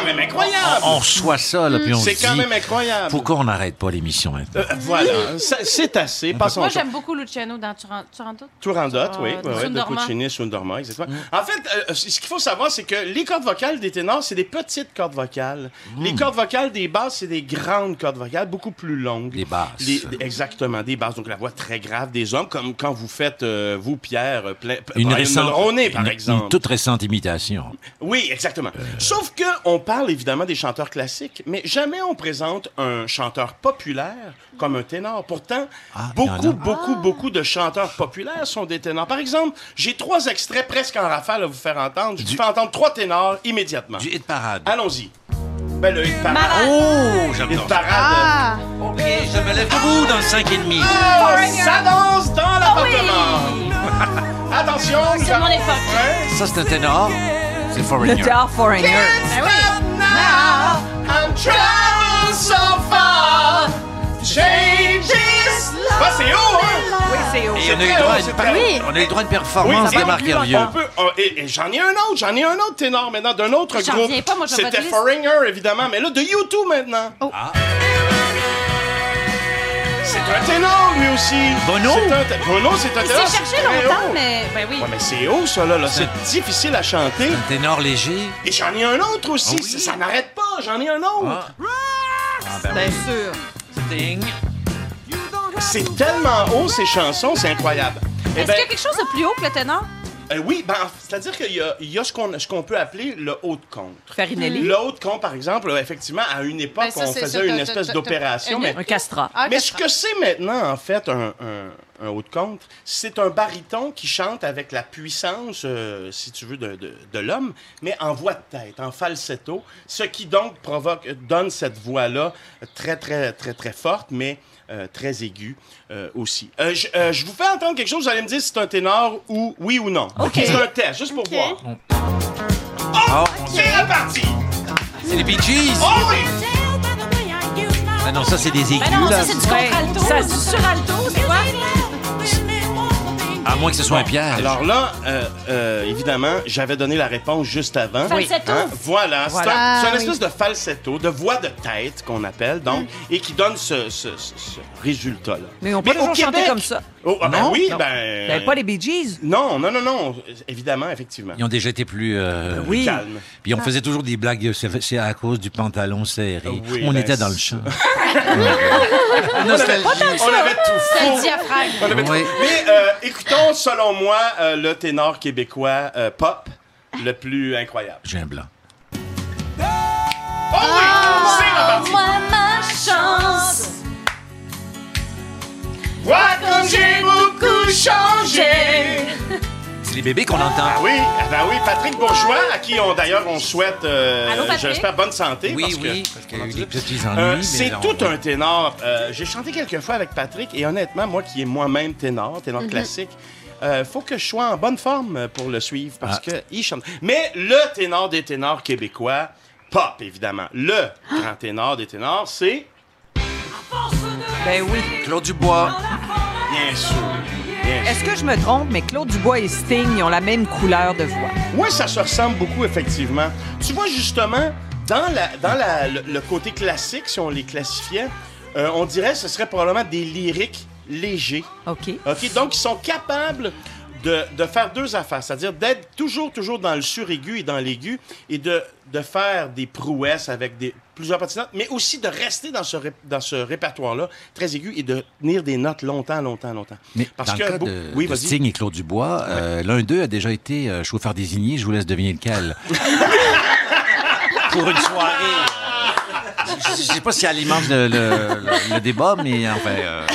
quand 0.00 0.06
même 0.06 0.18
incroyable. 0.18 0.80
On 0.84 0.98
reçoit 0.98 1.38
ça, 1.38 1.68
là, 1.68 1.78
puis 1.78 1.94
on 1.94 1.98
se 1.98 2.04
C'est 2.10 2.16
dit... 2.16 2.24
quand 2.26 2.36
même 2.36 2.52
incroyable. 2.52 3.10
Pourquoi 3.10 3.36
on 3.36 3.44
n'arrête 3.44 3.76
pas 3.76 3.90
l'émission 3.90 4.32
maintenant? 4.32 4.60
Euh, 4.62 4.74
voilà, 4.80 5.38
Ça- 5.38 5.58
c'est 5.62 5.96
assez. 5.96 6.34
Passons 6.34 6.60
Moi, 6.60 6.68
au- 6.68 6.72
j'aime 6.72 6.90
beaucoup 6.90 7.14
Luciano 7.14 7.56
dans 7.58 7.74
Turan- 7.74 8.04
Turandot. 8.14 8.46
Turandot, 8.60 8.98
oui, 9.20 9.30
Euh, 9.30 9.40
oui, 9.44 9.50
oui, 9.52 9.54
de 9.54 9.60
Sundorma. 9.62 10.00
Puccini, 10.00 10.30
Sundorma, 10.30 10.78
exactement. 10.80 11.16
En 11.32 11.44
fait, 11.44 11.62
euh, 11.90 11.94
ce 11.94 12.06
qu'il 12.20 12.28
faut 12.28 12.38
savoir, 12.38 12.70
c'est 12.70 12.84
que 12.84 12.94
les 13.14 13.24
cordes 13.24 13.44
vocales 13.44 13.78
des 13.80 13.90
ténors, 13.90 14.22
c'est 14.22 14.34
des 14.34 14.44
petites 14.44 14.88
cordes 14.96 15.14
vocales. 15.14 15.70
Les 15.98 16.14
cordes 16.14 16.34
vocales 16.34 16.72
des 16.72 16.88
basses, 16.88 17.16
c'est 17.18 17.26
des 17.26 17.42
grandes 17.42 17.98
cordes 17.98 18.16
vocales, 18.18 18.48
beaucoup 18.48 18.70
plus 18.72 18.96
longues. 18.96 19.32
Des 19.32 19.44
basses. 19.44 19.68
Les- 19.80 20.02
exactement, 20.20 20.82
des 20.82 20.96
basses. 20.96 21.14
Donc, 21.14 21.28
la 21.28 21.36
voix 21.36 21.50
très 21.50 21.80
grave 21.80 22.10
des 22.10 22.34
hommes, 22.34 22.48
comme 22.48 22.74
quand 22.74 22.92
vous 22.92 23.08
faites, 23.08 23.42
euh, 23.42 23.76
vous, 23.80 23.96
Pierre, 23.96 24.46
euh, 24.46 24.54
plein, 24.54 24.76
Une 24.96 25.04
Brian 25.04 25.16
récente, 25.16 25.44
Mulroney, 25.46 25.90
par 25.90 26.02
une- 26.02 26.08
exemple. 26.08 26.42
une 26.44 26.48
toute 26.48 26.66
récente 26.66 27.02
imitation. 27.02 27.64
Oui, 28.00 28.28
exactement. 28.30 28.70
Sauf 28.98 29.32
que 29.34 29.44
on 29.64 29.78
parle 29.94 30.10
évidemment 30.10 30.44
des 30.44 30.54
chanteurs 30.54 30.88
classiques, 30.90 31.42
mais 31.46 31.62
jamais 31.64 32.00
on 32.02 32.14
présente 32.14 32.68
un 32.78 33.06
chanteur 33.08 33.54
populaire 33.54 34.34
comme 34.56 34.76
un 34.76 34.82
ténor. 34.84 35.24
Pourtant, 35.24 35.66
y 35.96 35.98
en 35.98 36.08
beaucoup, 36.14 36.48
a. 36.48 36.52
beaucoup, 36.52 36.94
beaucoup 36.96 37.30
de 37.30 37.42
chanteurs 37.42 37.90
populaires 37.94 38.46
sont 38.46 38.66
des 38.66 38.78
ténors. 38.80 39.06
Par 39.08 39.18
exemple, 39.18 39.58
j'ai 39.74 39.94
trois 39.94 40.26
extraits 40.26 40.68
presque 40.68 40.96
en 40.96 41.08
rafale 41.08 41.42
à 41.42 41.46
vous 41.46 41.52
faire 41.52 41.76
entendre. 41.78 42.18
Je 42.18 42.24
vous 42.24 42.36
fais 42.36 42.44
entendre 42.44 42.70
trois 42.70 42.92
ténors 42.94 43.38
immédiatement. 43.44 43.98
Du 43.98 44.08
hit 44.08 44.24
parade. 44.24 44.62
Allons-y. 44.66 45.10
Ben, 45.80 45.92
le 45.94 46.06
hit 46.06 46.22
parade. 46.22 46.68
Oh, 46.68 47.30
Hit 47.30 47.34
j'adore. 47.36 47.66
parade. 47.66 48.58
OK, 48.82 48.98
je 49.00 49.40
me 49.40 49.54
lève 49.56 49.68
debout 49.68 50.06
dans 50.08 50.16
le 50.18 50.22
5 50.22 50.52
et 50.52 50.56
demi. 50.58 50.80
Oh, 50.82 51.64
ça 51.64 51.82
danse 51.82 52.32
dans 52.34 52.58
l'appartement. 52.60 54.52
Attention. 54.52 54.98
C'est 55.18 55.38
mon 55.38 55.48
époque. 55.48 56.38
Ça, 56.38 56.46
c'est 56.46 56.60
un 56.60 56.64
ténor. 56.64 57.10
C'est 57.72 57.82
Foreigner. 57.82 58.14
Le 58.16 58.24
Dark 58.24 58.50
Foreigner. 58.50 58.82
Ben 58.88 59.42
oui. 59.44 59.98
Now 59.98 60.80
I'm 61.08 61.34
traveling 61.34 62.34
so 62.34 62.54
far. 62.90 63.68
Changes. 64.22 65.12
Ah, 66.02 66.10
c'est 66.16 66.32
haut, 66.32 66.58
hein? 66.62 66.98
Oui, 67.12 67.18
c'est 67.32 67.48
haut. 67.48 67.56
Et 67.56 67.74
on 67.76 67.80
a 67.80 67.84
eu 67.84 67.88
le 67.88 68.00
droit 68.00 68.14
à 68.14 68.20
une, 68.20 68.26
par- 68.32 68.46
haut. 68.46 68.84
on 68.90 68.94
a 68.94 68.98
eu 68.98 69.02
le 69.02 69.06
droit 69.06 69.18
à 69.20 69.22
une 69.22 69.28
performance 69.28 69.90
Oui, 69.92 70.00
de 70.00 70.04
Marc 70.06 70.28
Hervieux. 70.28 70.58
Oh, 70.98 71.02
et, 71.18 71.42
et 71.42 71.48
j'en 71.48 71.70
ai 71.70 71.80
un 71.80 71.90
autre, 71.90 72.16
j'en 72.16 72.34
ai 72.36 72.44
un 72.44 72.54
autre 72.54 72.76
ténor 72.76 73.10
maintenant 73.10 73.34
d'un 73.34 73.52
autre 73.52 73.80
groupe. 73.80 74.10
C'était. 74.46 74.82
Foreigner, 74.82 75.28
évidemment, 75.48 75.84
mais 75.90 76.00
là, 76.00 76.10
de 76.10 76.20
YouTube 76.20 76.66
maintenant. 76.68 77.12
Ah. 77.32 77.52
C'est 80.12 80.18
un 80.18 80.44
ténor, 80.44 80.92
lui 80.98 81.08
aussi. 81.14 81.52
Bono? 81.66 81.92
C'est 82.08 82.34
un 82.34 82.46
Bono, 82.46 82.70
c'est 82.76 82.96
un 82.98 83.02
Il 83.02 83.08
ténor. 83.08 83.28
s'est 83.28 83.36
cherché 83.38 83.62
longtemps, 83.62 83.94
haut. 84.08 84.12
mais 84.12 84.44
ben 84.54 84.66
oui. 84.68 84.80
Ouais, 84.80 84.88
mais 84.90 84.98
c'est 84.98 85.28
haut, 85.28 85.46
ça, 85.46 85.64
là. 85.64 85.78
là. 85.78 85.86
C'est 85.88 86.08
difficile 86.30 86.74
à 86.74 86.82
chanter. 86.82 87.28
Un 87.28 87.48
ténor 87.48 87.80
léger. 87.80 88.28
Et 88.44 88.50
j'en 88.50 88.74
ai 88.74 88.82
un 88.84 88.98
autre 88.98 89.30
aussi. 89.30 89.56
Ah 89.58 89.62
oui? 89.62 89.70
Ça, 89.80 89.92
ça 89.92 89.96
n'arrête 89.96 90.34
pas. 90.34 90.62
J'en 90.64 90.80
ai 90.80 90.88
un 90.88 90.98
autre. 90.98 91.52
Ah, 91.62 92.58
ben 92.64 92.72
Bien 92.72 92.82
oui. 92.86 92.92
sûr. 93.06 93.32
Sting. 93.86 94.20
C'est 95.60 95.96
tellement 95.96 96.44
haut, 96.54 96.68
ces 96.68 96.86
chansons, 96.86 97.34
c'est 97.36 97.50
incroyable. 97.50 98.00
Eh 98.36 98.40
Est-ce 98.40 98.46
ben, 98.46 98.54
qu'il 98.54 98.62
y 98.62 98.64
a 98.64 98.68
quelque 98.68 98.80
chose 98.80 98.96
de 98.96 99.06
plus 99.10 99.24
haut 99.26 99.34
que 99.36 99.42
le 99.44 99.50
ténor? 99.50 99.82
Euh, 100.32 100.38
oui, 100.44 100.64
ben, 100.66 100.74
c'est-à-dire 101.00 101.36
qu'il 101.36 101.52
y 101.52 101.60
a, 101.60 101.76
il 101.80 101.90
y 101.90 101.98
a 101.98 102.04
ce 102.04 102.12
qu'on 102.12 102.38
ce 102.38 102.46
qu'on 102.46 102.62
peut 102.62 102.78
appeler 102.78 103.14
le 103.16 103.36
haut 103.42 103.56
de 103.56 103.64
contre. 103.68 104.14
Farinelli. 104.14 104.60
Le 104.62 104.78
haut 104.78 104.92
de 104.92 104.98
contre, 105.00 105.20
par 105.20 105.34
exemple, 105.34 105.70
effectivement, 105.80 106.22
à 106.32 106.42
une 106.44 106.60
époque, 106.60 106.84
Ben, 106.84 106.90
ça, 106.92 107.08
on 107.08 107.12
faisait 107.12 107.38
ça, 107.38 107.44
une 107.44 107.56
t'as- 107.56 107.62
espèce 107.62 107.86
t'as- 107.88 107.92
d'opération. 107.92 108.60
t'as- 108.60 108.72
Mais, 108.72 108.76
Un 108.78 108.84
castrat. 108.84 109.30
Ah, 109.34 109.48
mais 109.50 109.58
ce 109.58 109.72
que 109.72 109.88
c'est 109.88 110.14
maintenant, 110.20 110.70
en 110.70 110.76
fait, 110.76 111.08
un, 111.08 111.34
un, 111.40 111.70
un 112.02 112.08
haut 112.10 112.22
de 112.22 112.28
contre, 112.28 112.64
c'est 112.84 113.18
un 113.18 113.28
baryton 113.28 113.90
qui 113.90 114.06
chante 114.06 114.44
avec 114.44 114.70
la 114.70 114.84
puissance, 114.84 115.62
euh, 115.64 116.12
si 116.12 116.30
tu 116.30 116.44
veux, 116.46 116.56
de, 116.56 116.76
de, 116.76 116.94
de 117.12 117.18
l'homme, 117.18 117.52
mais 117.82 117.96
en 117.98 118.14
voix 118.14 118.34
de 118.34 118.42
tête, 118.50 118.78
en 118.78 118.92
falsetto, 118.92 119.64
ce 119.88 120.04
qui 120.04 120.26
donc 120.26 120.58
provoque, 120.60 121.08
donne 121.28 121.50
cette 121.50 121.76
voix-là 121.78 122.32
très, 122.76 122.96
très, 122.96 123.32
très, 123.32 123.52
très 123.54 123.72
forte, 123.72 124.12
mais 124.12 124.38
euh, 124.70 124.86
très 124.92 125.22
aiguë 125.24 125.56
euh, 125.90 126.08
aussi. 126.14 126.50
Euh, 126.60 126.74
je, 126.74 126.86
euh, 126.94 127.12
je 127.12 127.26
vous 127.26 127.32
fais 127.32 127.48
entendre 127.48 127.74
quelque 127.76 127.88
chose, 127.88 128.04
vous 128.04 128.08
allez 128.08 128.22
me 128.22 128.28
dire 128.28 128.40
si 128.40 128.48
c'est 128.48 128.58
un 128.60 128.66
ténor 128.66 129.20
ou 129.28 129.54
oui 129.58 129.78
ou 129.78 129.90
non. 129.90 130.08
C'est 130.34 130.50
un 130.54 130.66
test, 130.68 130.98
juste 130.98 131.14
pour 131.14 131.24
Ok. 131.24 131.30
voir. 131.30 131.56
Oh, 133.12 133.24
C'est 133.52 133.80
reparti! 133.80 134.22
c'est 135.04 135.16
les 135.16 135.24
Bee 135.24 135.38
Gees. 135.42 135.72
Oh 135.82 135.86
oui! 136.10 136.16
Ah 138.06 138.12
non, 138.12 138.24
ça, 138.24 138.38
c'est 138.38 138.50
des 138.50 138.60
aigus, 138.72 138.80
Ben 138.90 139.00
non, 139.00 139.08
là. 139.10 139.22
ça, 139.22 139.24
c'est 139.24 139.34
du. 139.34 139.98
Ça, 140.00 140.22
du 140.22 140.34
sur-alto, 140.34 140.94
c'est 141.14 141.22
quoi? 141.22 141.36
À 143.50 143.56
moins 143.56 143.70
que 143.70 143.76
ce 143.76 143.82
soit 143.82 143.98
un 143.98 144.04
piège. 144.04 144.38
Alors 144.38 144.64
là, 144.64 144.92
euh, 145.06 145.24
euh, 145.48 145.84
évidemment, 145.84 146.34
j'avais 146.46 146.76
donné 146.76 146.96
la 146.96 147.08
réponse 147.08 147.46
juste 147.48 147.76
avant. 147.76 148.06
Falsetto. 148.06 148.52
Hein? 148.52 148.66
Voilà, 148.84 149.24
c'est 149.24 149.30
Voilà. 149.32 149.50
un- 149.50 149.80
c'est 149.82 149.88
une 149.88 149.94
Ah, 149.94 150.00
espèce 150.00 150.18
de 150.20 150.28
falsetto, 150.28 150.98
de 150.98 151.08
voix 151.08 151.36
de 151.36 151.48
tête 151.48 152.04
qu'on 152.06 152.22
appelle, 152.22 152.60
donc, 152.62 152.86
et 153.10 153.18
qui 153.18 153.32
donne 153.32 153.56
ce, 153.56 153.90
ce- 153.90 154.16
ce- 154.16 154.34
ce 154.36 154.60
résultat-là. 154.84 155.48
Mais 155.62 155.74
on 155.74 155.82
peut 155.82 155.90
toujours 155.92 156.14
chanter 156.14 156.32
Québec- 156.38 156.46
comme 156.48 156.60
ça. 156.60 156.80
Oh, 157.02 157.16
ah 157.22 157.28
ben 157.28 157.40
Non? 157.40 157.52
oui, 157.52 157.68
Non. 157.70 157.76
ben... 157.78 158.44
Pas 158.44 158.54
les 158.54 158.62
Bee 158.62 158.78
Gees? 158.80 159.20
Non, 159.22 159.58
non, 159.58 159.70
non, 159.72 159.80
non, 159.80 160.16
évidemment, 160.46 160.90
effectivement. 160.90 161.32
Ils 161.38 161.44
ont 161.44 161.48
déjà 161.48 161.70
été 161.70 161.84
plus 161.86 162.18
euh, 162.18 162.60
Oui. 162.66 162.84
Calme. 162.84 163.18
Puis 163.42 163.54
on 163.54 163.58
faisait 163.58 163.80
toujours 163.80 164.02
des 164.02 164.18
blagues, 164.18 164.52
c'est 164.52 164.98
à 164.98 165.14
cause 165.14 165.40
du 165.40 165.48
pantalon 165.50 166.04
serré. 166.04 166.42
Oui, 166.68 166.82
on 166.84 166.92
ben, 166.92 166.98
était 167.00 167.16
dans 167.16 167.28
le 167.28 167.32
c'est- 167.34 167.38
champ. 167.40 167.56
Nostalgie. 169.46 169.84
On 170.22 170.28
avait 170.40 170.54
tout 170.54 170.80
C'est 170.92 170.98
faux. 171.04 171.16
le 171.16 171.22
diaphragme. 171.22 171.70
On 171.82 171.90
avait 171.90 172.04
tout- 172.04 172.12
Oui. 172.12 172.22
Mais 172.40 172.64
euh, 172.70 172.86
écoutons, 173.02 173.54
selon 173.54 173.94
moi, 173.94 174.18
euh, 174.40 174.56
le 174.56 174.74
ténor 174.74 175.18
québécois 175.18 175.92
euh, 175.96 176.10
pop 176.10 176.48
le 177.04 177.12
plus 177.12 177.56
incroyable. 177.56 178.00
J'ai 178.04 178.18
un 178.18 178.26
blanc. 178.26 178.44
Oh 178.92 178.96
oui! 180.52 180.84
C'est 181.38 181.62
reparti! 181.62 181.90
Moi, 181.92 182.02
Vois 186.02 186.36
comme 186.40 186.68
j'ai 186.68 187.02
beaucoup 187.02 187.70
changé! 187.70 189.06
C'est 189.82 189.96
les 189.96 190.02
bébés 190.02 190.24
qu'on 190.24 190.36
entend. 190.36 190.52
Ah 190.62 190.76
oui, 190.80 190.92
ah 190.98 191.24
ben 191.30 191.38
oui, 191.50 191.56
Patrick 191.64 191.96
Bourgeois, 191.98 192.38
à 192.54 192.58
qui 192.58 192.78
on 192.78 192.94
d'ailleurs 192.94 193.24
on 193.26 193.38
souhaite, 193.40 193.82
euh, 193.84 194.30
Allô, 194.32 194.44
Patrick? 194.44 194.60
j'espère, 194.70 194.94
bonne 194.94 195.10
santé. 195.12 195.52
Oui, 195.54 195.62
parce 195.64 195.74
oui, 195.82 196.02
que, 196.04 196.08
parce 196.14 196.26
qu'il 196.26 196.38
y 196.38 196.42
a 196.42 196.46
eu 196.46 196.52
des 196.52 196.66
petits 196.66 197.00
ennuis. 197.06 197.18
Euh, 197.20 197.36
mais 197.38 197.42
c'est 197.42 197.74
on- 197.74 197.80
tout 197.80 198.04
un 198.04 198.16
ténor. 198.16 198.76
Euh, 198.84 199.08
J'ai 199.12 199.24
chanté 199.26 199.50
quelques 199.50 199.80
fois 199.80 199.96
avec 199.96 200.10
Patrick 200.10 200.50
et 200.54 200.64
honnêtement, 200.64 201.06
moi 201.08 201.22
qui 201.24 201.42
est 201.42 201.46
moi-même 201.46 201.94
ténor, 201.94 202.40
ténor 202.40 202.66
classique, 202.68 203.10
euh, 203.62 203.84
faut 203.84 204.00
que 204.00 204.16
je 204.16 204.24
sois 204.26 204.50
en 204.50 204.56
bonne 204.56 204.78
forme 204.78 205.26
pour 205.28 205.48
le 205.48 205.58
suivre 205.60 205.96
parce 206.00 206.18
Ah. 206.18 206.30
que 206.30 206.36
il 206.52 206.62
chante. 206.62 206.82
Mais 207.02 207.32
le 207.34 207.58
ténor 207.74 208.08
des 208.08 208.22
ténors 208.22 208.62
québécois, 208.62 209.30
pop 209.72 209.94
évidemment. 210.00 210.46
Le 210.54 210.88
grand 211.20 211.34
ténor 211.34 211.76
des 211.76 211.86
ténors, 211.86 212.28
c'est 212.28 212.64
Ben 214.44 214.62
oui. 214.70 214.78
Claude 215.04 215.24
Dubois. 215.24 215.76
Bien 216.50 216.74
sûr. 216.76 216.96
bien 217.64 217.82
sûr. 217.84 217.90
Est-ce 217.90 218.04
que 218.04 218.16
je 218.16 218.24
me 218.24 218.36
trompe, 218.40 218.68
mais 218.70 218.82
Claude 218.82 219.08
Dubois 219.08 219.38
et 219.40 219.48
Sting, 219.48 219.86
ils 219.96 220.02
ont 220.02 220.08
la 220.08 220.20
même 220.20 220.46
couleur 220.46 220.94
de 220.94 221.04
voix? 221.04 221.30
Oui, 221.56 221.70
ça 221.70 221.86
se 221.86 222.00
ressemble 222.00 222.36
beaucoup, 222.36 222.64
effectivement. 222.64 223.28
Tu 223.64 223.72
vois, 223.72 223.86
justement, 223.86 224.50
dans, 224.86 225.12
la, 225.14 225.28
dans 225.36 225.54
la- 225.54 225.88
le, 225.88 226.02
le 226.06 226.20
côté 226.20 226.50
classique, 226.52 227.04
si 227.08 227.20
on 227.20 227.30
les 227.30 227.44
classifiait, 227.44 228.08
euh, 228.56 228.68
on 228.74 228.84
dirait 228.84 229.10
que 229.12 229.18
ce 229.18 229.28
serait 229.28 229.46
probablement 229.46 229.84
des 229.88 230.04
lyriques 230.04 230.66
légers. 230.88 231.44
OK. 231.66 231.90
OK? 232.06 232.32
Donc, 232.34 232.54
ils 232.54 232.58
sont 232.58 232.76
capables 232.76 233.52
de, 234.02 234.24
de 234.36 234.44
faire 234.46 234.72
deux 234.72 234.96
affaires, 234.96 235.22
c'est-à-dire 235.22 235.52
d'être 235.52 235.94
toujours, 235.94 236.32
toujours 236.32 236.58
dans 236.58 236.74
le 236.74 236.80
suraigu 236.82 237.38
et 237.38 237.42
dans 237.42 237.58
l'aigu 237.58 238.00
et 238.28 238.38
de, 238.38 238.62
de 238.92 239.02
faire 239.02 239.50
des 239.50 239.66
prouesses 239.66 240.28
avec 240.28 240.56
des, 240.58 240.74
plusieurs 241.00 241.18
petites 241.18 241.36
notes, 241.38 241.48
mais 241.54 241.66
aussi 241.68 241.98
de 241.98 242.08
rester 242.08 242.52
dans 242.52 242.62
ce, 242.62 242.76
ré- 242.76 242.92
dans 243.04 243.20
ce 243.20 243.36
répertoire-là 243.36 244.08
très 244.34 244.54
aigu 244.54 244.72
et 244.76 244.82
de 244.82 245.02
tenir 245.20 245.42
des 245.42 245.56
notes 245.56 245.82
longtemps, 245.82 246.20
longtemps, 246.22 246.52
longtemps. 246.52 246.78
Mais 246.94 247.08
Parce 247.16 247.30
dans 247.32 247.36
que 247.38 247.42
le 247.42 247.48
cas 247.48 247.58
beau- 247.58 247.66
de, 247.66 247.90
oui, 247.94 248.04
de 248.04 248.10
vas-y. 248.10 248.26
Sting 248.26 248.44
et 248.46 248.52
Claude 248.52 248.72
Dubois, 248.72 249.24
euh, 249.28 249.62
l'un 249.62 249.80
d'eux 249.82 250.02
a 250.02 250.06
déjà 250.06 250.30
été 250.30 250.68
euh, 250.70 250.84
chauffeur 250.84 251.14
désigné. 251.14 251.58
Je 251.58 251.64
vous 251.64 251.72
laisse 251.72 251.86
deviner 251.86 252.12
lequel. 252.12 252.54
Pour 254.52 254.68
une 254.68 254.76
soirée. 254.76 255.12
euh, 255.24 256.52
Je 256.66 256.70
ne 256.70 256.76
sais 256.94 257.00
pas 257.00 257.12
si 257.12 257.24
elle 257.26 257.36
alimente 257.36 257.68
le, 257.68 257.86
le- 257.86 258.08
le- 258.40 258.74
le 258.74 258.80
débat, 258.80 259.14
mais 259.22 259.48
enfin, 259.48 259.70
euh, 259.70 260.06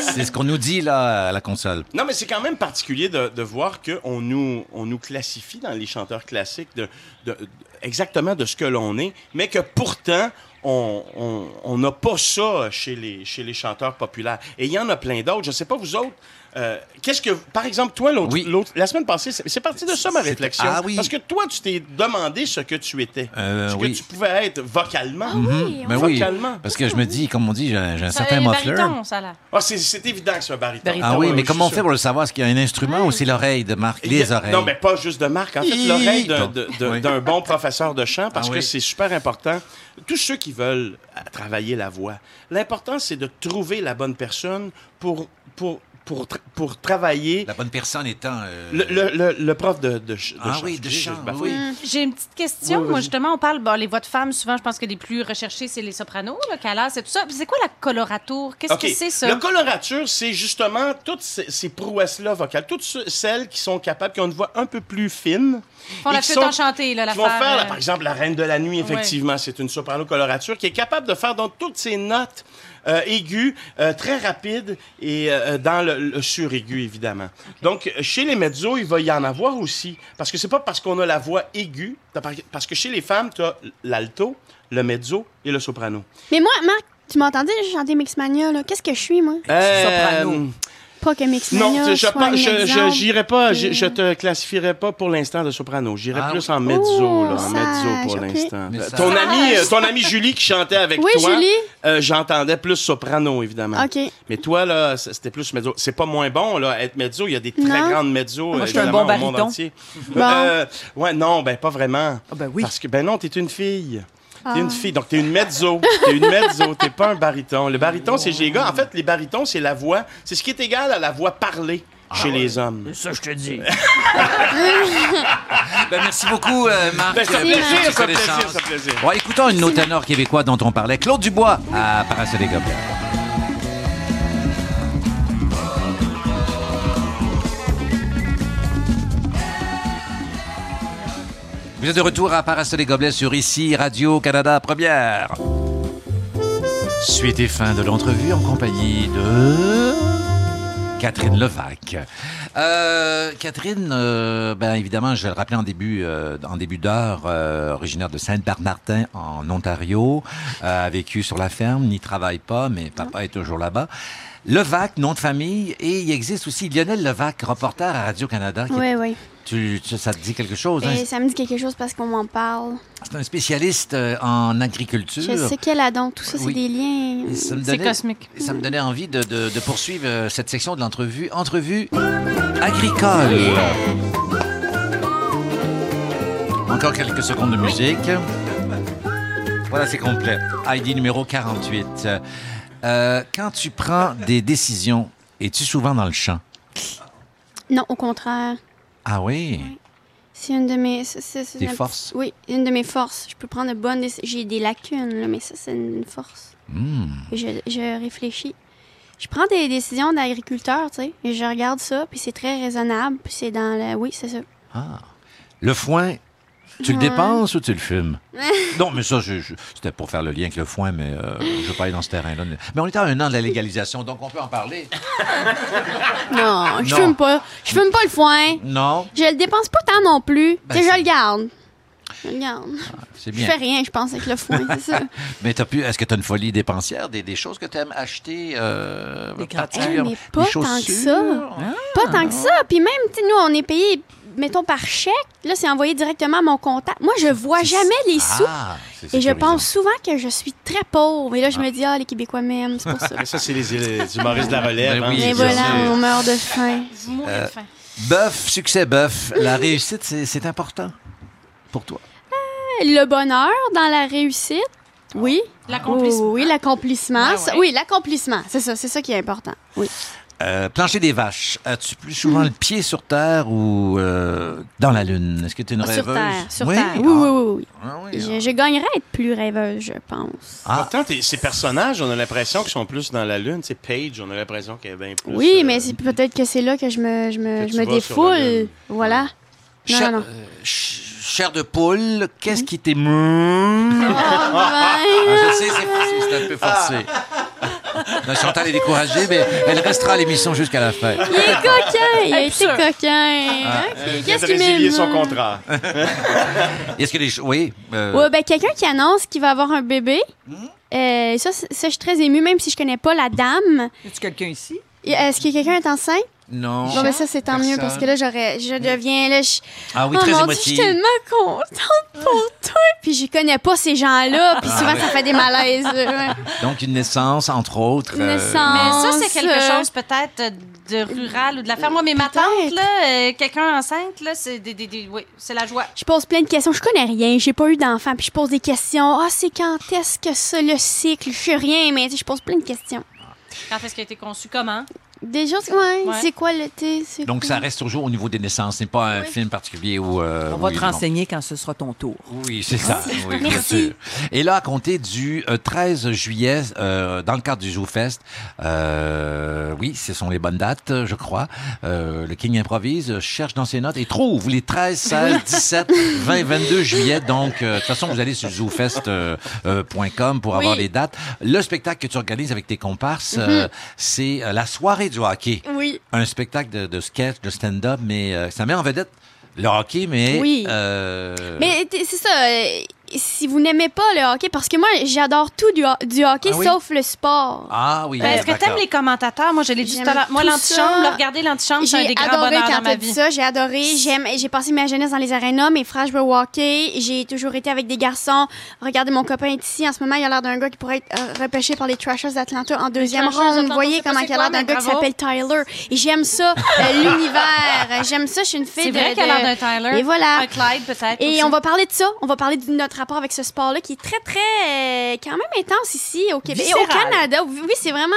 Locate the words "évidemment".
76.82-77.30, 103.42-103.82, 154.74-155.16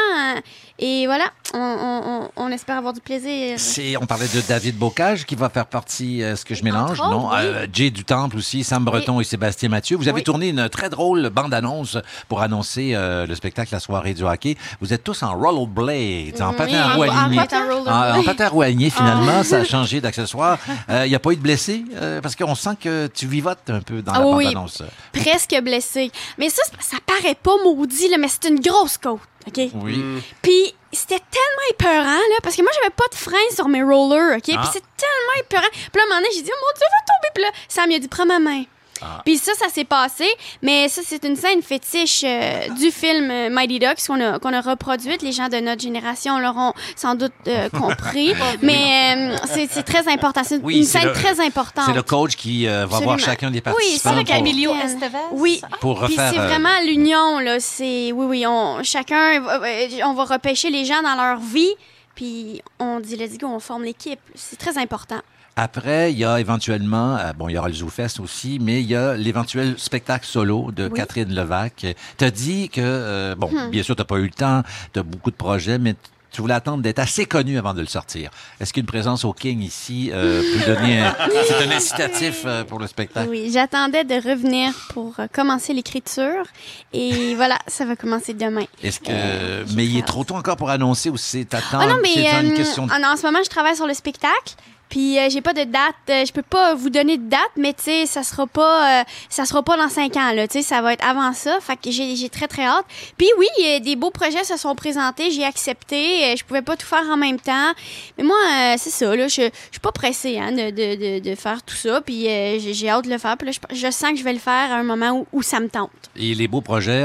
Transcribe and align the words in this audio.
Euh, 0.81 0.85
et 0.85 1.05
voilà, 1.05 1.25
on, 1.53 1.59
on- 1.59 2.43
on- 2.43 2.49
espère 2.51 2.77
avoir 2.77 2.93
du 2.93 3.01
plaisir. 3.01 3.57
On 4.01 4.05
parlait 4.05 4.27
de 4.27 4.41
David 4.47 4.77
Bocage 4.77 5.25
qui 5.25 5.35
va 5.35 5.49
faire 5.49 5.65
partie, 5.65 6.21
est-ce 6.21 6.45
que 6.45 6.55
je 6.55 6.63
mélange? 6.63 6.99
autres, 6.99 7.09
non? 7.09 7.27
oui. 7.29 7.35
Euh, 7.39 7.67
Jay 7.71 7.89
Dutemple 7.89 8.37
aussi, 8.37 8.63
Sam 8.63 8.83
Breton 8.85 9.19
et 9.19 9.23
Sébastien 9.25 9.69
Mathieu. 9.69 9.97
Vous 9.97 10.07
avez 10.07 10.17
Oui. 10.17 10.23
tourné 10.23 10.49
une 10.49 10.69
très 10.69 10.89
drôle 10.89 11.29
bande-annonce 11.29 11.97
pour 12.29 12.41
annoncer 12.41 12.91
euh, 12.93 13.25
le 13.25 13.35
spectacle 13.35 13.73
La 13.73 13.79
soirée 13.79 14.13
du 14.13 14.23
hockey. 14.23 14.55
Vous 14.81 14.93
êtes 14.93 15.03
tous 15.03 15.21
en 15.23 15.33
rollerblades, 15.37 16.41
en 16.41 16.51
Oui, 16.51 16.55
patin 16.57 16.77
à 16.81 16.93
en- 16.93 16.95
roues 16.95 17.03
en 17.05 17.35
patin 17.35 17.57
à 17.57 17.63
rollerblade. 17.67 18.15
En, 18.15 18.19
en 18.19 18.23
patin 18.23 18.45
à 18.45 18.49
roues 18.49 18.61
alignées, 18.61 18.89
finalement, 18.89 19.39
Ah. 19.39 19.43
ça 19.43 19.57
a 19.57 19.63
changé 19.65 19.99
d'accessoire. 20.01 20.57
Il 20.89 21.09
n'y 21.09 21.15
a 21.15 21.19
pas 21.19 21.31
eu 21.31 21.35
de 21.35 21.41
blessés? 21.41 21.83
euh, 21.95 22.21
parce 22.21 22.35
qu'on 22.35 22.55
sent 22.55 22.77
que 22.79 23.07
tu 23.07 23.27
vivotes 23.27 23.69
un 23.69 23.81
peu 23.81 24.01
dans 24.01 24.13
Ah 24.13 24.19
la 24.19 24.27
oui, 24.27 24.45
bande-annonce. 24.45 24.83
presque 25.13 25.55
blessé. 25.63 26.11
Mais 26.37 26.49
ça, 26.49 26.61
ça 26.79 26.97
paraît 27.05 27.35
pas 27.35 27.51
maudit, 27.63 28.07
là, 28.09 28.17
mais 28.19 28.27
c'est 28.27 28.49
une 28.49 28.59
grosse 28.59 28.97
côte, 28.97 29.19
OK? 29.47 29.69
Oui. 29.75 30.03
Puis 30.41 30.73
c'était 30.91 31.19
tellement 31.31 31.67
épeurant, 31.71 32.17
là, 32.17 32.35
parce 32.41 32.55
que 32.55 32.61
moi, 32.61 32.71
j'avais 32.75 32.93
pas 32.95 33.03
de 33.11 33.15
frein 33.15 33.53
sur 33.53 33.67
mes 33.67 33.83
rollers, 33.83 34.37
OK? 34.37 34.43
Puis 34.43 34.55
Ah. 34.57 34.69
c'est 34.71 34.83
tellement 34.97 35.39
épeurant. 35.39 35.69
Puis 35.71 35.81
là, 35.95 36.01
à 36.01 36.05
un 36.05 36.07
moment 36.09 36.21
donné, 36.21 36.29
j'ai 36.35 36.41
dit, 36.41 36.51
oh 36.53 36.59
mon 36.61 36.73
Dieu, 36.77 36.85
va 36.85 37.13
tomber. 37.13 37.31
Puis 37.35 37.43
là, 37.43 37.51
Sam 37.67 37.91
il 37.91 37.95
a 37.95 37.99
dit, 37.99 38.07
prends 38.07 38.25
ma 38.25 38.39
main. 38.39 38.63
Ah. 39.01 39.21
Puis 39.25 39.37
ça, 39.37 39.51
ça 39.55 39.67
s'est 39.69 39.83
passé. 39.83 40.25
Mais 40.61 40.87
ça, 40.87 41.01
c'est 41.05 41.23
une 41.25 41.35
scène 41.35 41.61
fétiche 41.61 42.23
euh, 42.25 42.69
du 42.79 42.91
film 42.91 43.29
euh, 43.29 43.49
Mighty 43.49 43.79
Ducks 43.79 44.05
qu'on 44.07 44.21
a, 44.21 44.39
qu'on 44.39 44.53
a 44.53 44.61
reproduite. 44.61 45.21
Les 45.21 45.31
gens 45.33 45.49
de 45.49 45.57
notre 45.57 45.81
génération 45.81 46.39
l'auront 46.39 46.73
sans 46.95 47.15
doute 47.15 47.33
euh, 47.47 47.69
compris. 47.77 48.33
mais 48.61 49.33
euh, 49.33 49.37
c'est 49.53 49.67
c'est 49.69 49.83
très 49.83 50.07
important. 50.07 50.41
C'est 50.45 50.61
Oui, 50.63 50.77
une 50.77 50.83
c'est 50.85 50.99
scène 50.99 51.07
le- 51.09 51.13
très 51.13 51.39
importante. 51.45 51.85
C'est 51.87 51.93
le 51.93 52.03
coach 52.03 52.35
qui 52.35 52.67
euh, 52.67 52.85
va 52.85 52.99
voir 53.01 53.19
chacun 53.19 53.51
des 53.51 53.57
Oui, 53.57 53.61
participants. 53.61 53.99
c'est 54.03 54.09
avec 54.15 54.27
pour- 54.27 54.35
Emilio 54.37 54.73
Estevez. 54.75 55.17
Oui. 55.31 55.61
Pour 55.81 55.95
Puis 56.05 56.15
refaire, 56.15 56.31
c'est 56.33 56.39
euh, 56.39 56.47
vraiment 56.47 56.79
l'union, 56.85 57.39
là. 57.39 57.59
C'est, 57.59 58.11
oui, 58.13 58.25
oui, 58.25 58.45
on, 58.47 58.81
chacun, 58.83 59.39
va- 59.41 59.59
on 60.05 60.13
va 60.13 60.23
repêcher 60.23 60.69
les 60.69 60.85
gens 60.85 61.01
dans 61.01 61.15
leur 61.15 61.37
vie, 61.39 61.73
puis 62.15 62.61
on 62.79 62.99
dit, 63.01 63.17
let's 63.17 63.37
go, 63.37 63.47
on 63.47 63.59
forme 63.59 63.83
l'équipe. 63.83 64.19
C'est 64.35 64.57
très 64.57 64.77
important. 64.77 65.19
Après, 65.57 66.11
il 66.11 66.17
y 66.17 66.25
a 66.25 66.39
éventuellement, 66.41 67.15
euh, 67.15 67.31
bon, 67.31 67.47
il 67.47 67.53
y 67.53 67.57
aura 67.57 67.69
le 67.69 67.73
ZooFest 67.73 68.19
aussi, 68.19 68.59
mais 68.61 68.81
il 68.81 68.87
y 68.87 68.95
a 68.95 69.15
l'éventuel 69.15 69.75
spectacle 69.77 70.25
solo 70.25 70.71
de 70.75 70.87
Oui. 70.87 70.93
Catherine 70.93 71.33
Levac. 71.33 71.85
Tu 72.17 72.23
as 72.25 72.31
dit 72.31 72.67
que, 72.69 72.81
euh, 72.83 73.35
bon, 73.37 73.49
Hmm. 73.49 73.69
bien 73.69 73.81
sûr, 73.81 73.95
tu 73.95 74.01
n'as 74.01 74.05
pas 74.05 74.17
eu 74.17 74.23
le 74.23 74.29
temps, 74.31 74.63
tu 74.91 74.99
as 74.99 75.03
beaucoup 75.03 75.31
de 75.31 75.35
projets, 75.37 75.77
mais 75.79 75.95
tu 76.29 76.41
voulais 76.41 76.53
attendre 76.55 76.83
d'être 76.83 76.99
assez 76.99 77.25
connu 77.25 77.57
avant 77.57 77.73
de 77.73 77.79
le 77.79 77.87
sortir. 77.87 78.29
Est-ce 78.59 78.73
qu'une 78.73 78.85
présence 78.85 79.23
au 79.23 79.31
King 79.31 79.61
ici 79.61 80.09
euh, 80.13 80.41
peut 80.41 80.73
donner 80.75 80.99
un... 80.99 81.15
C'est 81.47 81.63
un 81.65 81.71
incitatif 81.71 82.41
euh, 82.45 82.65
pour 82.65 82.77
le 82.77 82.87
spectacle? 82.87 83.29
Oui, 83.29 83.49
j'attendais 83.53 84.03
de 84.03 84.15
revenir 84.15 84.73
pour 84.89 85.13
euh, 85.19 85.27
commencer 85.33 85.73
l'écriture, 85.73 86.43
et 86.91 87.33
voilà, 87.37 87.57
ça 87.67 87.85
va 87.85 87.95
commencer 87.95 88.33
demain. 88.33 88.65
Est-ce 88.83 88.99
que... 88.99 89.73
mais 89.73 89.85
il 89.85 89.97
est 89.97 90.05
trop 90.05 90.25
tôt 90.25 90.35
encore 90.35 90.57
pour 90.57 90.69
annoncer 90.69 91.09
ou 91.09 91.15
c'est 91.15 91.53
attendre? 91.53 91.85
Ah 91.85 91.87
non, 91.87 91.99
mais 92.03 92.09
c'est 92.13 92.45
une 92.45 92.53
question 92.55 92.87
de... 92.87 92.91
ah 92.93 93.13
en 93.13 93.15
ce 93.15 93.23
moment, 93.23 93.39
je 93.41 93.49
travaille 93.49 93.77
sur 93.77 93.87
le 93.87 93.93
spectacle. 93.93 94.55
Puis 94.89 95.17
euh, 95.17 95.27
j'ai 95.29 95.41
pas 95.41 95.53
de 95.53 95.63
date, 95.63 95.95
euh, 96.09 96.25
je 96.25 96.31
peux 96.31 96.41
pas 96.43 96.75
vous 96.75 96.89
donner 96.89 97.17
de 97.17 97.27
date, 97.29 97.39
mais 97.57 97.73
tu 97.73 97.83
sais, 97.83 98.05
ça 98.05 98.23
sera 98.23 98.47
pas, 98.47 99.01
euh, 99.01 99.03
ça 99.29 99.45
sera 99.45 99.63
pas 99.63 99.77
dans 99.77 99.89
cinq 99.89 100.15
ans 100.17 100.31
là, 100.33 100.47
tu 100.47 100.59
sais, 100.59 100.61
ça 100.61 100.81
va 100.81 100.93
être 100.93 101.05
avant 101.05 101.33
ça. 101.33 101.57
Fait 101.61 101.75
que 101.75 101.91
j'ai 101.91 102.15
j'ai 102.15 102.29
très 102.29 102.47
très 102.47 102.65
hâte. 102.65 102.85
Puis 103.17 103.27
oui, 103.37 103.47
euh, 103.65 103.79
des 103.79 103.95
beaux 103.95 104.11
projets 104.11 104.43
se 104.43 104.57
sont 104.57 104.75
présentés, 104.75 105.31
j'ai 105.31 105.43
accepté. 105.43 106.25
euh, 106.25 106.35
je 106.37 106.43
pouvais 106.43 106.61
pas 106.61 106.75
tout 106.77 106.85
faire 106.85 107.03
en 107.11 107.17
même 107.17 107.39
temps, 107.39 107.73
mais 108.17 108.23
moi 108.23 108.35
euh, 108.53 108.75
c'est 108.77 108.89
ça 108.91 109.15
là, 109.15 109.27
je 109.27 109.35
je 109.35 109.49
suis 109.71 109.79
pas 109.81 109.91
pressée 109.91 110.37
hein, 110.39 110.51
de, 110.51 110.69
de, 110.69 111.19
de, 111.19 111.29
de 111.29 111.35
faire 111.35 111.61
tout 111.63 111.75
ça. 111.75 112.01
Puis 112.01 112.27
euh, 112.27 112.57
j'ai 112.59 112.89
hâte 112.89 113.05
de 113.05 113.09
le 113.09 113.17
faire. 113.17 113.35
Puis 113.37 113.47
là, 113.47 113.53
je, 113.71 113.75
je 113.75 113.91
sens 113.91 114.11
que 114.11 114.17
je 114.17 114.23
vais 114.23 114.33
le 114.33 114.39
faire 114.39 114.71
à 114.71 114.75
un 114.75 114.83
moment 114.83 115.11
où, 115.11 115.27
où 115.33 115.41
ça 115.41 115.59
me 115.59 115.67
tente. 115.67 115.89
Et 116.15 116.33
les 116.33 116.47
beaux 116.47 116.61
projets, 116.61 117.01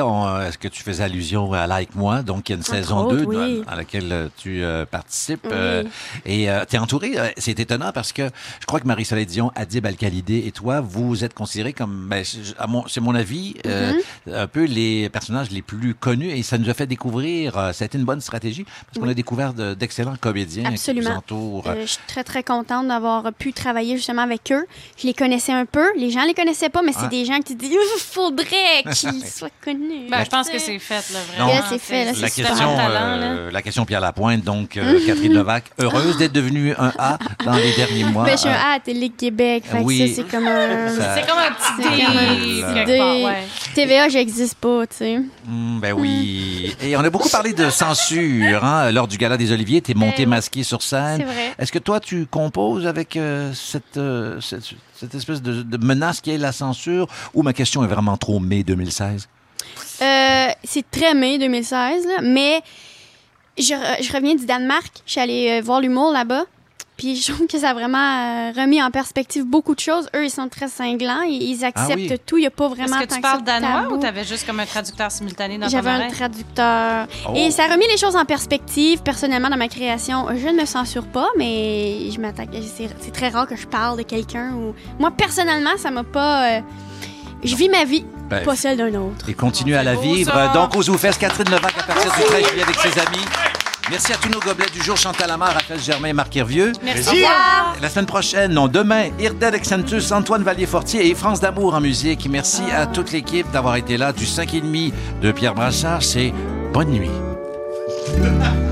est-ce 0.47 0.59
que 0.59 0.69
tu 0.69 0.83
fais 0.83 1.01
allusion 1.01 1.53
à 1.53 1.67
Like 1.67 1.95
Moi? 1.95 2.23
Donc, 2.23 2.49
il 2.49 2.53
y 2.53 2.55
a 2.55 2.57
une 2.57 2.61
Entre 2.63 2.71
saison 2.71 3.07
autres, 3.07 3.17
2 3.17 3.25
oui. 3.25 3.59
dans, 3.65 3.71
dans 3.71 3.77
laquelle 3.77 4.31
tu 4.37 4.63
participes. 4.91 5.47
Oui. 5.51 5.89
et 6.27 6.49
tu 6.69 6.77
es 6.77 6.79
entouré. 6.79 7.15
c'est 7.37 7.59
étonnant 7.59 7.80
parce 7.93 8.13
que 8.13 8.29
je 8.61 8.67
crois 8.67 8.81
que 8.81 8.87
Marie-Soleil 8.87 9.27
Dion, 9.27 9.51
Adib 9.55 9.87
Al-Khalidé 9.87 10.45
et 10.47 10.53
toi, 10.53 10.81
vous 10.81 11.25
êtes 11.25 11.35
considérés 11.35 11.73
comme, 11.73 12.07
ben, 12.09 12.25
c'est- 12.25 12.55
à 12.59 12.67
mon- 12.67 12.87
c'est 12.87 13.01
mon 13.01 13.15
avis, 13.15 13.55
euh, 13.67 13.93
Mhm. 14.27 14.35
un 14.35 14.47
peu 14.47 14.65
les 14.65 15.09
personnages 15.09 15.51
les 15.51 15.63
plus 15.63 15.95
connus. 15.95 16.31
Et 16.31 16.43
ça 16.43 16.59
nous 16.59 16.69
a 16.71 16.75
fait 16.75 16.87
découvrir, 16.87 17.57
euh, 17.59 17.73
ça 17.73 17.85
a 17.85 17.87
été 17.87 17.99
une 17.99 18.05
bonne 18.05 18.21
stratégie 18.21 18.65
parce 18.65 18.99
qu'on 18.99 19.09
a 19.11 19.15
découvert 19.15 19.53
de- 19.55 19.75
d'excellents 19.75 20.17
comédiens 20.21 20.65
qui 20.69 20.75
Absolument. 20.75 21.11
vous 21.11 21.17
entourent. 21.17 21.65
Euh, 21.69 21.83
je 21.83 21.87
suis 21.87 21.99
très, 22.07 22.25
très 22.25 22.43
contente 22.43 22.89
d'avoir 22.89 23.33
pu 23.33 23.53
travailler 23.53 23.97
justement 23.97 24.23
avec 24.23 24.53
eux. 24.53 24.67
Je 24.99 25.07
les 25.07 25.15
connaissais 25.15 25.53
un 25.53 25.65
peu. 25.67 25.87
Les 25.97 26.11
gens 26.11 26.25
les 26.25 26.35
connaissaient 26.35 26.69
pas, 26.69 26.83
mais 26.83 26.93
c'est 26.93 27.03
Ouais. 27.05 27.09
des 27.09 27.25
gens 27.25 27.41
qui 27.41 27.55
disent 27.55 27.71
il 27.73 28.01
faudrait 28.01 28.83
qu'ils 28.93 29.27
soient 29.27 29.49
connus. 29.65 30.09
Ben, 30.11 30.25
je 30.25 30.31
pense 30.31 30.49
que 30.49 30.59
c'est 30.59 30.79
fait, 30.79 30.95
là, 31.13 31.19
Yeah, 31.37 31.45
vraiment. 31.47 31.67
c'est 31.71 31.79
fait, 31.79 32.05
là, 32.07 32.13
La 32.21 32.31
question, 32.31 32.77
talent, 32.77 33.17
là. 33.17 33.23
euh, 33.23 33.51
la 33.51 33.63
question 33.63 33.85
Pierre 33.85 34.01
Lapointe, 34.01 34.43
donc 34.43 34.77
euh, 34.77 34.99
Catherine 35.07 35.33
Levac, 35.35 35.65
heureuse 35.81 36.17
d'être 36.19 36.33
devenue 36.33 36.75
un 36.79 36.93
A 36.99 37.19
dans 37.45 37.53
les 37.63 37.77
derniers 37.77 38.05
mois. 38.05 38.25
Ben, 38.25 38.33
je 38.33 38.37
suis 38.39 38.49
Euh, 38.49 38.75
à 38.77 38.81
Télé-Québec. 38.81 39.65
Fait 39.67 39.79
que 39.79 39.83
oui. 39.85 40.13
c'est 40.15 40.25
comme 40.29 40.47
un. 40.47 40.89
Ça- 40.89 41.15
C'est 41.17 41.27
comme 41.27 41.39
un 41.39 41.51
petit 41.53 42.87
dé. 42.87 43.27
TVA, 43.75 44.09
j'existe 44.09 44.57
pas, 44.57 44.87
tu 44.87 44.97
sais. 44.97 45.19
Mm, 45.47 45.81
ben 45.81 45.93
oui. 45.93 46.75
Et 46.83 46.97
on 46.97 47.01
a 47.01 47.11
beaucoup 47.11 47.29
parlé 47.29 47.53
de 47.53 47.71
censure 47.71 48.65
hein, 48.65 48.91
lors 48.91 49.07
du 49.09 49.17
Gala 49.17 49.37
des 49.37 49.53
Oliviers. 49.53 49.81
Tu 49.81 49.93
es 49.93 49.95
monté 49.95 50.27
masqué 50.27 50.63
sur 50.63 50.83
scène. 50.83 51.19
Ben 51.19 51.27
C'est 51.29 51.33
vrai. 51.35 51.55
Est-ce 51.59 51.73
que 51.73 51.79
toi, 51.79 52.01
tu 52.01 52.27
composes 52.27 52.87
avec 52.87 53.17
euh, 53.17 53.53
cette, 53.55 53.97
euh, 53.97 54.41
cette, 54.41 54.65
cette 54.95 55.15
espèce 55.15 55.43
de, 55.43 55.63
de 55.63 55.77
menace 55.85 56.21
qui 56.21 56.31
est 56.33 56.39
la 56.39 56.53
censure? 56.53 57.07
Ou 57.35 57.43
ma 57.43 57.53
question 57.53 57.85
est 57.85 57.89
vraiment 57.89 58.17
trop 58.17 58.41
mai 58.41 58.63
2016? 58.63 59.29
Euh, 60.03 60.49
c'est 60.65 60.91
très 60.91 61.15
mai 61.15 61.39
2016, 61.39 62.07
là, 62.07 62.23
mais 62.23 62.63
je, 63.59 63.75
je 64.01 64.13
reviens 64.13 64.35
du 64.35 64.47
Danemark. 64.47 64.91
Je 65.07 65.13
suis 65.13 65.21
allée 65.21 65.59
euh, 65.59 65.63
voir 65.63 65.81
l'humour 65.81 66.11
là-bas. 66.13 66.45
Puis 67.01 67.17
je 67.17 67.33
trouve 67.33 67.47
que 67.47 67.59
ça 67.59 67.71
a 67.71 67.75
vraiment 67.75 67.99
euh, 67.99 68.53
remis 68.55 68.83
en 68.83 68.91
perspective 68.91 69.45
beaucoup 69.45 69.75
de 69.75 69.81
choses. 69.81 70.09
Eux, 70.15 70.25
ils 70.25 70.31
sont 70.31 70.49
très 70.49 70.69
cinglants. 70.69 71.23
Ils, 71.23 71.43
ils 71.43 71.65
acceptent 71.65 71.95
oui. 71.97 72.13
tout. 72.27 72.37
Il 72.37 72.43
n'y 72.43 72.47
a 72.47 72.51
pas 72.51 72.69
vraiment 72.69 72.99
Est-ce 73.01 73.07
que 73.09 73.15
tu 73.15 73.21
parles 73.21 73.43
danois 73.43 73.83
tabou. 73.83 73.95
ou 73.95 73.99
t'avais 73.99 74.25
juste 74.25 74.47
comme 74.47 74.61
un 74.61 74.67
traducteur 74.67 75.11
simultané 75.11 75.57
dans 75.59 75.69
J'avais 75.69 75.91
un 75.91 76.09
traducteur. 76.09 77.07
Oh. 77.29 77.33
Et 77.35 77.51
ça 77.51 77.65
a 77.65 77.69
remis 77.69 77.87
les 77.91 77.97
choses 77.97 78.17
en 78.17 78.25
perspective. 78.25 79.03
Personnellement, 79.03 79.49
dans 79.49 79.57
ma 79.57 79.69
création, 79.69 80.27
je 80.37 80.47
ne 80.49 80.61
me 80.61 80.67
censure 80.67 81.07
pas, 81.07 81.29
mais 81.39 82.11
je 82.15 82.21
m'attaque. 82.21 82.51
C'est 82.77 82.89
c'est 83.01 83.13
très 83.13 83.29
rare 83.31 83.47
que 83.49 83.57
je 83.57 83.67
parle 83.67 83.97
de 83.99 84.03
quelqu'un. 84.03 84.53
Ou... 84.53 84.75
Moi, 84.99 85.11
personnellement, 85.11 85.77
ça 85.79 85.91
m'a 85.91 86.05
pas. 86.05 86.57
euh, 86.57 86.61
Je 87.43 87.57
vis 87.57 87.71
ma 87.71 87.85
vie, 87.85 88.05
Ben, 88.29 88.45
pas 88.45 88.57
celle 88.57 88.77
d'un 88.77 88.95
autre. 88.95 89.27
Et 89.29 89.33
continue 89.35 89.75
à 89.75 89.83
la 89.83 89.95
vivre. 89.95 90.33
ça. 90.33 90.49
Donc, 90.49 90.77
aux 90.77 90.83
Zoufest, 90.83 91.19
Catherine 91.19 91.51
Levac 91.51 91.73
à 91.79 91.83
partir 91.85 92.13
du 92.13 92.23
13 92.25 92.47
juillet 92.49 92.63
avec 92.63 92.77
ses 92.77 92.99
amis. 93.01 93.25
Merci 93.91 94.13
à 94.13 94.17
tous 94.17 94.29
nos 94.29 94.39
gobelets 94.39 94.71
du 94.73 94.81
jour, 94.81 94.97
Chantal 94.97 95.29
Lamar, 95.29 95.53
Raphaël 95.53 95.81
Germain 95.81 96.09
et 96.09 96.13
Marc 96.13 96.37
Hervieux. 96.37 96.71
Merci. 96.83 97.25
La 97.83 97.89
semaine 97.89 98.07
prochaine, 98.07 98.53
non, 98.53 98.69
demain, 98.69 99.11
Irdel 99.19 99.57
Excentus, 99.57 100.13
Antoine 100.13 100.45
Vallier-Fortier 100.45 101.09
et 101.09 101.15
France 101.17 101.41
d'amour 101.41 101.75
en 101.75 101.81
musique. 101.81 102.29
Merci 102.31 102.63
à 102.73 102.87
toute 102.87 103.11
l'équipe 103.11 103.51
d'avoir 103.51 103.75
été 103.75 103.97
là 103.97 104.13
du 104.13 104.25
5,5 104.25 104.93
de 105.21 105.33
Pierre 105.33 105.55
Brassard. 105.55 106.05
C'est 106.05 106.33
bonne 106.73 106.91
nuit. 106.91 107.11